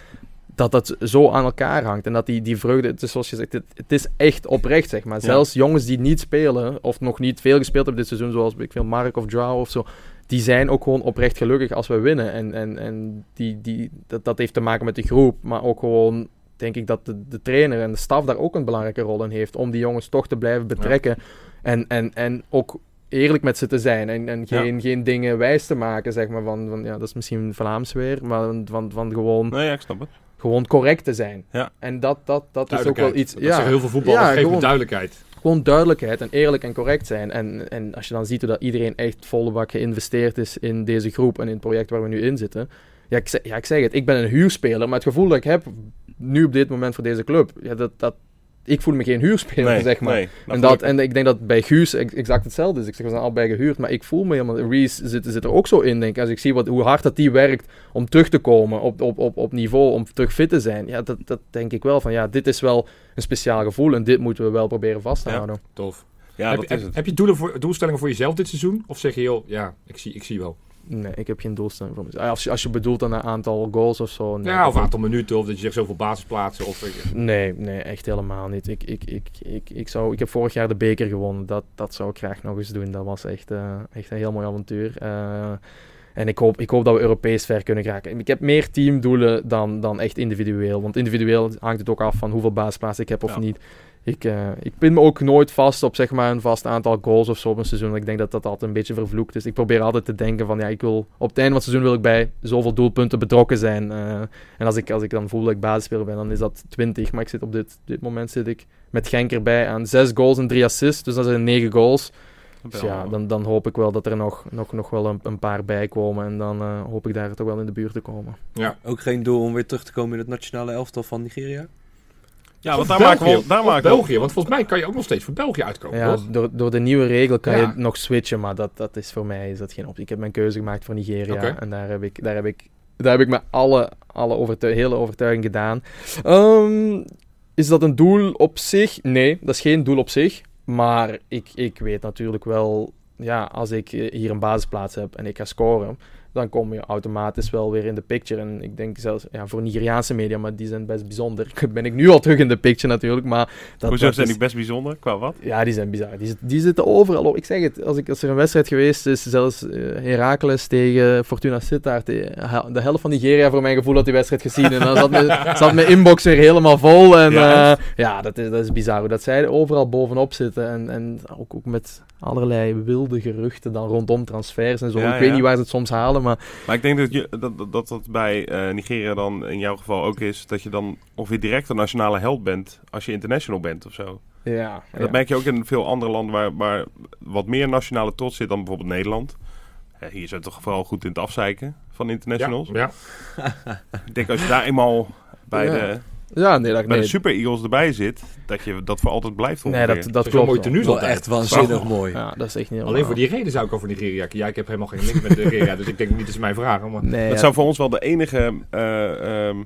dat 0.59 0.71
dat 0.71 0.97
zo 1.01 1.31
aan 1.31 1.45
elkaar 1.45 1.85
hangt. 1.85 2.07
En 2.07 2.13
dat 2.13 2.27
die, 2.27 2.43
die 2.43 2.57
vreugde, 2.57 2.89
het 2.89 3.03
is 3.03 3.11
zoals 3.11 3.31
je 3.31 3.37
zegt, 3.37 3.53
het, 3.53 3.65
het 3.75 3.93
is 3.93 4.07
echt 4.17 4.47
oprecht, 4.47 4.89
zeg 4.89 5.05
maar. 5.05 5.21
Zelfs 5.21 5.53
jongens 5.53 5.85
die 5.85 5.99
niet 5.99 6.21
spelen, 6.21 6.85
of 6.85 7.01
nog 7.01 7.19
niet 7.19 7.41
veel 7.41 7.59
gespeeld 7.59 7.87
hebben 7.87 8.05
dit 8.05 8.19
seizoen, 8.19 8.33
zoals 8.33 8.55
ik 8.59 8.73
veel 8.73 8.85
Mark 8.85 9.17
of 9.17 9.27
Drow 9.27 9.59
of 9.59 9.71
zo, 9.71 9.85
die 10.27 10.41
zijn 10.41 10.71
ook 10.71 10.83
gewoon 10.83 11.03
oprecht 11.03 11.37
gelukkig 11.37 11.73
als 11.73 11.87
we 11.87 11.99
winnen. 11.99 12.33
En, 12.33 12.55
en, 12.55 12.79
en 12.79 13.25
die, 13.33 13.61
die, 13.61 13.91
dat, 14.07 14.25
dat 14.25 14.39
heeft 14.39 14.55
te 14.55 14.61
maken 14.61 14.85
met 14.85 14.95
de 14.95 15.03
groep, 15.03 15.37
maar 15.43 15.65
ook 15.65 15.81
gewoon 15.81 16.29
denk 16.57 16.77
ik 16.77 16.87
dat 16.87 17.07
de, 17.07 17.29
de 17.29 17.43
trainer 17.43 17.81
en 17.81 17.91
de 17.91 17.99
staf 17.99 18.25
daar 18.25 18.39
ook 18.39 18.55
een 18.55 18.65
belangrijke 18.65 19.01
rol 19.01 19.25
in 19.25 19.31
heeft. 19.31 19.57
Om 19.57 19.71
die 19.71 19.81
jongens 19.81 20.09
toch 20.09 20.27
te 20.27 20.37
blijven 20.37 20.67
betrekken. 20.67 21.17
En, 21.69 21.85
en, 21.89 22.15
en 22.15 22.43
ook 22.49 22.79
eerlijk 23.09 23.43
met 23.43 23.59
ze 23.59 23.67
te 23.67 23.79
zijn 23.79 24.09
en, 24.09 24.29
en 24.29 24.47
geen, 24.47 24.81
geen 24.81 25.05
dingen 25.05 25.39
wijs 25.39 25.67
te 25.67 25.75
maken, 25.75 26.13
zeg 26.13 26.29
maar, 26.29 26.43
van, 26.43 26.69
van 26.69 26.85
ja, 26.85 26.93
dat 26.93 27.09
is 27.09 27.15
misschien 27.15 27.55
Vlaams 27.55 27.93
weer, 27.93 28.19
maar 28.23 28.45
van, 28.45 28.67
van, 28.71 28.91
van 28.91 29.13
gewoon... 29.13 29.49
Nee, 29.49 29.67
ja, 29.67 29.73
ik 29.73 29.81
snap 29.81 30.01
het. 30.01 30.09
Gewoon 30.37 30.67
correct 30.67 31.05
te 31.05 31.15
zijn. 31.15 31.45
Ja. 31.53 31.71
En 31.79 32.01
dat, 32.01 32.19
dat, 32.25 32.45
dat 32.53 32.73
is 32.73 32.87
ook 32.87 32.97
wel 32.97 33.15
iets... 33.15 33.35
Dat 33.35 33.43
ja, 33.43 33.63
heel 33.63 33.81
veel 33.81 33.89
voetbal 33.89 34.15
ja, 34.15 34.33
geeft 34.33 34.61
duidelijkheid. 34.61 35.25
Gewoon 35.41 35.63
duidelijkheid 35.63 36.21
en 36.21 36.29
eerlijk 36.31 36.65
en 36.65 36.73
correct 36.73 37.07
zijn. 37.07 37.31
En, 37.31 37.69
en 37.69 37.95
als 37.95 38.09
je 38.09 38.15
dan 38.15 38.27
ziet 38.27 38.41
dat 38.41 38.63
iedereen 38.63 38.97
echt 38.97 39.27
volle 39.27 39.51
bak 39.51 39.71
geïnvesteerd 39.71 40.39
is 40.39 40.59
in 40.59 40.85
deze 40.85 41.11
groep 41.11 41.39
en 41.39 41.47
in 41.47 41.53
het 41.53 41.61
project 41.61 41.91
waar 41.91 42.03
we 42.03 42.09
nu 42.09 42.21
in 42.21 42.37
zitten. 42.37 42.69
Ja 43.09 43.17
ik, 43.17 43.29
zeg, 43.29 43.41
ja, 43.43 43.57
ik 43.57 43.67
zeg 43.67 43.83
het, 43.83 43.95
ik 43.95 44.07
ben 44.07 44.17
een 44.17 44.29
huurspeler, 44.29 44.89
maar 44.89 44.99
het 44.99 45.09
gevoel 45.09 45.29
dat 45.29 45.37
ik 45.37 45.45
heb 45.45 45.65
nu 46.17 46.45
op 46.45 46.53
dit 46.53 46.69
moment 46.69 46.95
voor 46.95 47.05
deze 47.05 47.25
club, 47.25 47.53
ja, 47.63 47.75
dat, 47.75 47.91
dat, 47.97 48.15
ik 48.69 48.83
voel 48.83 48.95
me 48.95 49.05
geen 49.05 49.21
huurspeler, 49.21 49.81
zeg 49.81 50.01
maar. 50.01 50.29
en, 50.47 50.61
dat, 50.61 50.83
en 50.83 50.99
ik 50.99 51.15
denk 51.15 51.27
dat 51.27 51.47
bij 51.47 51.63
Guus 51.63 51.95
exact 51.95 52.45
hetzelfde 52.45 52.81
is. 52.81 52.87
Ik 52.87 52.95
zeg, 52.95 53.05
we 53.05 53.11
zijn 53.11 53.23
allebei 53.23 53.49
gehuurd, 53.49 53.79
maar 53.79 53.91
ik 53.91 54.05
voel 54.05 54.25
me 54.25 54.33
helemaal... 54.33 54.71
Reese 54.71 55.09
zit, 55.09 55.27
zit 55.29 55.45
er 55.45 55.53
ook 55.53 55.67
zo 55.67 55.81
in, 55.81 56.01
denk 56.01 56.17
ik. 56.17 56.23
Als 56.23 56.31
ik 56.31 56.39
zie 56.39 56.55
wat, 56.55 56.67
hoe 56.67 56.83
hard 56.83 57.03
dat 57.03 57.17
die 57.17 57.31
werkt 57.31 57.73
om 57.93 58.09
terug 58.09 58.29
te 58.29 58.39
komen 58.39 58.81
op, 58.81 59.01
op, 59.01 59.19
op, 59.19 59.37
op 59.37 59.53
niveau, 59.53 59.93
om 59.93 60.05
terug 60.13 60.33
fit 60.33 60.49
te 60.49 60.61
zijn. 60.61 60.87
Ja, 60.87 61.03
dat, 61.03 61.17
dat 61.25 61.41
denk 61.51 61.73
ik 61.73 61.83
wel 61.83 62.01
van, 62.01 62.13
ja, 62.13 62.27
dit 62.27 62.47
is 62.47 62.61
wel 62.61 62.89
een 63.15 63.23
speciaal 63.23 63.65
gevoel 63.65 63.95
en 63.95 64.05
dit 64.05 64.19
moeten 64.19 64.45
we 64.45 64.51
wel 64.51 64.67
proberen 64.67 65.03
vast 65.03 65.23
te 65.23 65.31
houden. 65.31 65.61
Tof. 65.73 66.07
Ja, 66.35 66.51
heb, 66.51 66.69
heb, 66.69 66.95
heb, 66.95 67.07
je 67.07 67.15
doelen 67.15 67.37
voor, 67.37 67.61
doelstellingen 67.61 68.01
voor 68.01 68.09
jezelf 68.09 68.35
dit 68.35 68.49
seizoen? 68.49 68.85
Of 68.87 68.99
zeg 68.99 69.15
je, 69.15 69.23
joh, 69.23 69.49
ja, 69.49 69.75
ik 69.87 69.99
zie, 69.99 70.13
ik 70.13 70.25
zie 70.25 70.39
wel? 70.39 70.57
Nee, 70.89 71.13
ik 71.15 71.27
heb 71.27 71.41
geen 71.41 71.55
doelstelling 71.55 71.95
voor 71.95 72.05
mezelf. 72.05 72.29
Als 72.29 72.45
je, 72.45 72.51
als 72.51 72.63
je 72.63 72.69
bedoelt 72.71 73.03
aan 73.03 73.13
een 73.13 73.23
aantal 73.23 73.69
goals 73.71 74.01
of 74.01 74.11
zo. 74.11 74.37
Nee, 74.37 74.53
Ja, 74.53 74.69
of 74.69 74.75
een 74.75 74.81
aantal 74.83 74.99
minuten, 75.01 75.39
of 75.39 75.47
dat 75.47 75.55
je 75.55 75.61
zegt 75.61 75.75
zoveel 75.75 75.97
basisplaatsen. 75.97 76.67
Of, 76.67 76.85
Nee, 77.15 77.55
nee, 77.55 77.83
echt 77.83 78.07
helemaal 78.07 78.49
niet. 78.49 78.69
Ik, 78.69 78.85
ik, 78.85 79.05
ik, 79.05 79.29
ik, 79.43 79.71
ik, 79.71 79.89
zou, 79.89 80.13
ik 80.13 80.19
heb 80.19 80.29
vorig 80.29 80.53
jaar 80.53 80.69
de 80.69 80.77
beker 80.77 81.07
gewonnen. 81.09 81.47
Dat, 81.47 81.65
dat 81.75 81.95
zou 81.95 82.11
ik 82.11 82.19
graag 82.19 82.43
nog 82.43 82.57
eens 82.57 82.69
doen. 82.69 82.91
Dat 82.91 83.05
was 83.05 83.25
echt, 83.25 83.51
eh, 83.51 83.75
echt 83.93 84.11
een 84.11 84.17
heel 84.17 84.33
mooi 84.33 84.47
avontuur. 84.47 84.93
Eh, 84.99 85.51
en 86.15 86.29
ik 86.29 86.39
hoop, 86.39 86.61
ik 86.61 86.71
hoop 86.71 86.85
dat 86.85 86.95
we 86.95 87.01
Europees 87.01 87.45
ver 87.47 87.63
kunnen 87.63 87.85
geraken. 87.85 88.19
Ik 88.19 88.27
heb 88.27 88.41
meer 88.41 88.71
teamdoelen 88.71 89.49
dan, 89.49 89.81
dan 89.81 90.01
echt 90.01 90.19
individueel. 90.19 90.83
Want 90.83 90.97
individueel 90.97 91.51
hangt 91.59 91.79
het 91.79 91.89
ook 91.89 92.01
af 92.01 92.15
van 92.15 92.31
hoeveel 92.31 92.53
basisplaatsen 92.53 93.03
ik 93.03 93.09
heb 93.09 93.23
of 93.25 93.35
Ja. 93.35 93.39
niet. 93.39 93.59
Ik, 94.09 94.25
eh, 94.25 94.49
ik 94.61 94.73
pin 94.79 94.93
me 94.93 95.01
ook 95.01 95.21
nooit 95.21 95.51
vast 95.51 95.83
op 95.83 95.97
zeg 95.97 96.11
maar, 96.11 96.31
een 96.31 96.41
vast 96.41 96.67
aantal 96.67 96.99
goals 97.03 97.29
of 97.29 97.39
zo 97.39 97.49
op 97.49 97.59
een 97.59 97.65
seizoen. 97.65 97.97
Ik 97.97 98.07
denk 98.07 98.19
dat 98.19 98.31
dat 98.31 98.45
altijd 98.45 98.63
een 98.63 98.73
beetje 98.73 98.95
vervloekt 98.95 99.37
is. 99.37 99.47
Ik 99.47 99.55
probeer 99.55 99.81
altijd 99.81 100.05
te 100.05 100.15
denken 100.15 100.47
van 100.47 100.59
ja, 100.59 100.67
ik 100.67 100.81
wil, 100.81 101.07
op 101.19 101.29
het 101.29 101.39
einde 101.39 101.53
van 101.53 101.53
het 101.53 101.63
seizoen 101.63 101.83
wil 101.83 101.95
ik 101.95 102.03
bij 102.03 102.31
zoveel 102.41 102.75
doelpunten 102.75 103.19
betrokken 103.19 103.59
zijn. 103.59 103.93
Eh, 103.93 104.21
en 104.59 104.67
als 104.67 104.77
ik, 104.77 104.91
als 104.91 105.03
ik 105.03 105.11
dan 105.11 105.29
voel 105.29 105.43
dat 105.43 105.53
ik 105.53 105.61
basisspeler 105.61 106.05
ben, 106.05 106.17
dan 106.17 106.31
is 106.31 106.39
dat 106.39 106.65
20. 106.69 107.13
Maar 107.13 107.23
ik 107.23 107.29
zit 107.29 107.43
op 107.43 107.53
dit, 107.53 107.79
dit 107.85 108.01
moment 108.01 108.31
zit 108.31 108.47
ik 108.47 108.67
met 108.91 109.09
Genk 109.09 109.33
erbij 109.33 109.69
aan 109.69 109.87
6 109.87 110.11
goals 110.15 110.39
en 110.39 110.47
3 110.47 110.65
assists. 110.65 111.03
Dus 111.03 111.15
dat 111.15 111.25
zijn 111.25 111.45
9 111.45 111.73
goals. 111.73 112.13
Dus 112.69 112.81
ja, 112.81 113.07
dan, 113.07 113.27
dan 113.27 113.45
hoop 113.45 113.67
ik 113.67 113.77
wel 113.77 113.93
dat 113.93 114.07
er 114.07 114.17
nog, 114.17 114.45
nog, 114.51 114.73
nog 114.73 114.91
wel 114.91 115.07
een, 115.07 115.21
een 115.23 115.39
paar 115.39 115.65
bij 115.65 115.89
komen. 115.89 116.27
En 116.27 116.39
dan 116.39 116.61
eh, 116.61 116.83
hoop 116.83 117.07
ik 117.07 117.15
daar 117.15 117.35
toch 117.35 117.47
wel 117.47 117.61
in 117.61 117.67
de 117.67 117.73
buurt 117.73 117.93
te 117.93 118.01
komen. 118.01 118.37
Ook 118.85 119.01
geen 119.01 119.23
doel 119.23 119.43
om 119.43 119.53
weer 119.53 119.67
terug 119.67 119.85
te 119.85 119.93
komen 119.93 120.13
in 120.13 120.19
het 120.19 120.29
nationale 120.29 120.73
elftal 120.73 121.03
van 121.03 121.23
Nigeria? 121.23 121.67
Ja, 122.61 122.77
want 122.77 122.89
daar 122.89 123.01
maken 123.01 123.19
we, 123.25 123.31
België. 123.31 123.49
daar 123.49 123.65
maken 123.65 123.83
we 123.91 123.97
België, 123.97 124.19
want 124.19 124.33
volgens 124.33 124.55
mij 124.55 124.65
kan 124.65 124.79
je 124.79 124.87
ook 124.87 124.95
nog 124.95 125.05
steeds 125.05 125.25
voor 125.25 125.35
België 125.35 125.63
uitkomen, 125.63 125.99
Ja, 125.99 126.15
toch? 126.15 126.27
door, 126.31 126.49
door 126.53 126.71
de 126.71 126.81
nieuwe 126.81 127.07
regel 127.07 127.39
kan 127.39 127.53
Ja. 127.53 127.59
je 127.61 127.73
nog 127.81 127.97
switchen, 127.97 128.41
maar 128.41 128.55
dat, 128.55 128.71
dat 128.75 128.97
is 128.97 129.13
voor 129.13 129.27
mij 129.27 129.51
is 129.51 129.59
dat 129.59 129.73
geen 129.73 129.87
optie. 129.87 130.03
Ik 130.03 130.09
heb 130.09 130.19
mijn 130.19 130.33
keuze 130.33 130.59
gemaakt 130.59 130.85
voor 130.85 130.95
Nigeria 130.95 131.59
en 131.59 131.71
daar 131.71 131.89
heb 131.89 132.03
ik, 132.03 132.23
daar 132.23 132.35
heb 132.35 132.45
ik, 132.47 132.69
daar 132.97 133.13
heb 133.13 133.21
ik 133.21 133.29
met 133.29 133.43
alle, 133.51 133.91
alle 134.07 134.35
overtu- 134.35 134.73
hele 134.73 134.95
overtuiging 134.95 135.45
gedaan. 135.45 135.83
Ehm, 136.23 137.03
is 137.55 137.67
dat 137.69 137.83
een 137.83 137.95
doel 137.97 138.33
op 138.33 138.59
zich? 138.59 139.03
Nee, 139.03 139.39
dat 139.41 139.55
is 139.55 139.61
geen 139.61 139.85
doel 139.85 139.99
op 139.99 140.09
zich. 140.11 140.41
Maar 140.65 141.19
ik, 141.29 141.49
ik 141.55 141.79
weet 141.79 142.03
natuurlijk 142.03 142.45
wel, 142.45 142.93
ja, 143.17 143.43
als 143.45 143.71
ik 143.71 143.93
eh, 143.93 144.11
hier 144.13 144.31
een 144.31 144.39
basisplaats 144.39 144.95
heb 144.95 145.15
en 145.15 145.27
ik 145.27 145.37
ga 145.37 145.45
scoren, 145.45 145.99
dan 146.39 146.49
kom 146.49 146.73
je 146.75 146.81
automatisch 146.81 147.51
wel 147.51 147.71
weer 147.71 147.85
in 147.85 147.95
de 147.95 148.01
picture. 148.01 148.41
En 148.41 148.63
ik 148.63 148.77
denk 148.77 148.99
zelfs 148.99 149.27
ja, 149.33 149.47
voor 149.47 149.63
Nigeriaanse 149.63 150.15
media, 150.15 150.39
maar 150.39 150.55
die 150.57 150.67
zijn 150.67 150.87
best 150.87 151.07
bijzonder. 151.07 151.47
Ben 151.73 151.85
ik 151.85 151.95
nu 151.95 152.09
al 152.09 152.19
terug 152.21 152.39
in 152.39 152.49
de 152.49 152.57
picture 152.57 152.93
natuurlijk, 152.93 153.27
maar... 153.27 153.49
Dat, 153.79 153.89
Hoezo 153.91 154.05
dat 154.05 154.15
zijn 154.15 154.27
is- 154.27 154.33
die 154.33 154.41
best 154.43 154.55
bijzonder? 154.55 154.97
Qua 154.97 155.19
wat? 155.19 155.35
ja, 155.41 155.65
die 155.65 155.73
zijn 155.73 155.91
bizar. 155.91 156.19
Die, 156.19 156.35
die 156.41 156.61
zitten 156.61 156.87
overal 156.87 157.25
op. 157.25 157.37
Ik 157.37 157.45
zeg 157.45 157.63
het, 157.63 157.85
als, 157.85 157.97
ik, 157.97 158.09
als 158.09 158.23
er 158.23 158.29
een 158.31 158.35
wedstrijd 158.35 158.69
geweest 158.69 159.07
is, 159.07 159.23
zelfs 159.23 159.69
eh, 159.69 159.81
Heracles 160.03 160.67
tegen 160.67 161.25
Fortuna 161.25 161.61
Sittard, 161.61 162.09
eh, 162.09 162.65
de 162.73 162.81
helft 162.81 163.01
van 163.01 163.11
Nigeria 163.11 163.51
voor 163.51 163.63
mijn 163.63 163.77
gevoel 163.77 163.95
had 163.95 164.05
die 164.05 164.15
wedstrijd 164.15 164.43
gezien. 164.43 164.73
En 164.73 164.81
dan 164.81 164.97
zat 164.97 165.11
mijn, 165.11 165.27
zat 165.57 165.73
mijn 165.73 165.89
inbox 165.89 166.25
weer 166.25 166.37
helemaal 166.37 166.79
vol. 166.79 167.19
En 167.19 167.33
Ja, 167.33 167.51
ja, 167.71 167.79
ja 167.97 168.23
dat, 168.23 168.39
is, 168.39 168.51
dat 168.51 168.61
is 168.65 168.73
bizar 168.73 168.99
hoe 168.99 169.09
dat 169.09 169.23
zij 169.23 169.43
er 169.43 169.51
overal 169.51 169.89
bovenop 169.89 170.33
zitten. 170.33 170.69
En, 170.69 170.91
en 170.91 171.19
ook, 171.37 171.55
ook 171.55 171.65
met 171.65 172.03
allerlei 172.21 172.75
wilde 172.75 173.21
geruchten 173.21 173.73
dan 173.73 173.89
rondom 173.89 174.25
transfers 174.25 174.81
en 174.83 174.91
zo. 174.91 174.99
Ja, 174.99 175.15
ik 175.15 175.21
weet 175.21 175.33
niet 175.33 175.41
waar 175.43 175.55
ze 175.55 175.61
het 175.61 175.69
soms 175.69 175.91
halen, 175.91 176.23
maar 176.29 176.39
Maar 176.67 176.77
ik 176.77 176.83
denk 176.83 176.99
dat 176.99 177.13
je, 177.13 177.29
dat, 177.41 177.73
dat, 177.73 177.89
dat 177.89 178.07
bij 178.11 178.47
eh, 178.49 178.75
Nigeria 178.75 179.15
dan 179.15 179.47
in 179.47 179.59
jouw 179.59 179.77
geval 179.77 180.05
ook 180.05 180.21
is. 180.21 180.47
Dat 180.47 180.63
je 180.63 180.71
dan 180.71 180.99
ongeveer 181.15 181.41
direct 181.41 181.69
een 181.69 181.77
nationale 181.77 182.19
held 182.19 182.43
bent 182.45 182.81
als 182.91 183.05
je 183.05 183.13
international 183.13 183.61
bent 183.61 183.87
of 183.87 183.93
zo. 183.93 184.21
ja. 184.43 184.75
En 184.75 184.99
dat 184.99 185.07
ja. 185.07 185.11
merk 185.11 185.29
je 185.29 185.35
ook 185.37 185.43
in 185.45 185.65
veel 185.65 185.87
andere 185.87 186.11
landen 186.13 186.35
waar, 186.35 186.57
waar 186.57 186.85
wat 187.19 187.47
meer 187.47 187.69
nationale 187.69 188.15
trots 188.15 188.37
zit 188.37 188.49
dan 188.49 188.59
bijvoorbeeld 188.59 188.89
Nederland. 188.89 189.37
Hier 190.11 190.29
zijn 190.29 190.41
we 190.41 190.47
toch 190.51 190.63
vooral 190.63 190.85
goed 190.85 191.03
in 191.03 191.09
het 191.09 191.19
afzeiken 191.19 191.77
van 191.91 192.11
internationals. 192.11 192.69
Ja, 192.73 192.91
Ik 194.07 194.15
denk 194.15 194.31
als 194.31 194.43
je 194.43 194.49
daar 194.49 194.65
eenmaal 194.65 195.09
bij, 195.45 195.65
Ja. 195.65 195.73
de, 195.73 195.99
Ja, 196.35 196.59
nee, 196.59 196.73
dat, 196.73 196.87
bij 196.87 196.97
nee, 196.97 197.01
de 197.01 197.11
Super 197.11 197.33
Eagles 197.33 197.63
erbij 197.63 197.93
zit, 197.93 198.23
dat 198.47 198.63
je 198.63 198.83
dat 198.85 199.01
voor 199.01 199.11
altijd 199.11 199.37
blijft 199.37 199.65
nee, 199.65 199.73
ongeveer. 199.73 199.95
dat, 199.95 200.05
dat 200.05 200.13
Dat 200.13 200.27
is 200.27 200.33
klopt. 200.33 200.47
wel 200.47 200.73
mooi 200.73 200.85
wel. 200.87 201.01
echt 201.01 201.27
waanzinnig 201.27 201.85
mooi. 201.85 202.13
Ja, 202.13 202.35
dat 202.37 202.47
is 202.47 202.57
echt 202.57 202.71
niet 202.71 202.83
Alleen 202.83 203.05
voor 203.05 203.15
die 203.15 203.29
reden 203.29 203.53
zou 203.53 203.67
ik 203.67 203.73
over 203.73 203.89
Nigeria... 203.89 204.27
Ja, 204.29 204.47
ik 204.47 204.57
heb 204.57 204.67
helemaal 204.67 204.87
geen 204.87 205.05
link 205.05 205.23
met 205.23 205.37
Nigeria, 205.37 205.77
dus 205.77 205.87
ik 205.87 205.99
denk 205.99 206.11
niet 206.11 206.25
dat 206.25 206.35
ze 206.35 206.41
mij 206.41 206.55
vragen. 206.55 206.91
Maar... 206.91 207.05
Nee, 207.05 207.23
Dat 207.25 207.33
ja. 207.33 207.39
zou 207.39 207.53
voor 207.53 207.65
ons 207.65 207.79
wel 207.79 207.89
de 207.89 207.99
enige 207.99 208.55
eh, 208.71 209.49
ehm, 209.49 209.57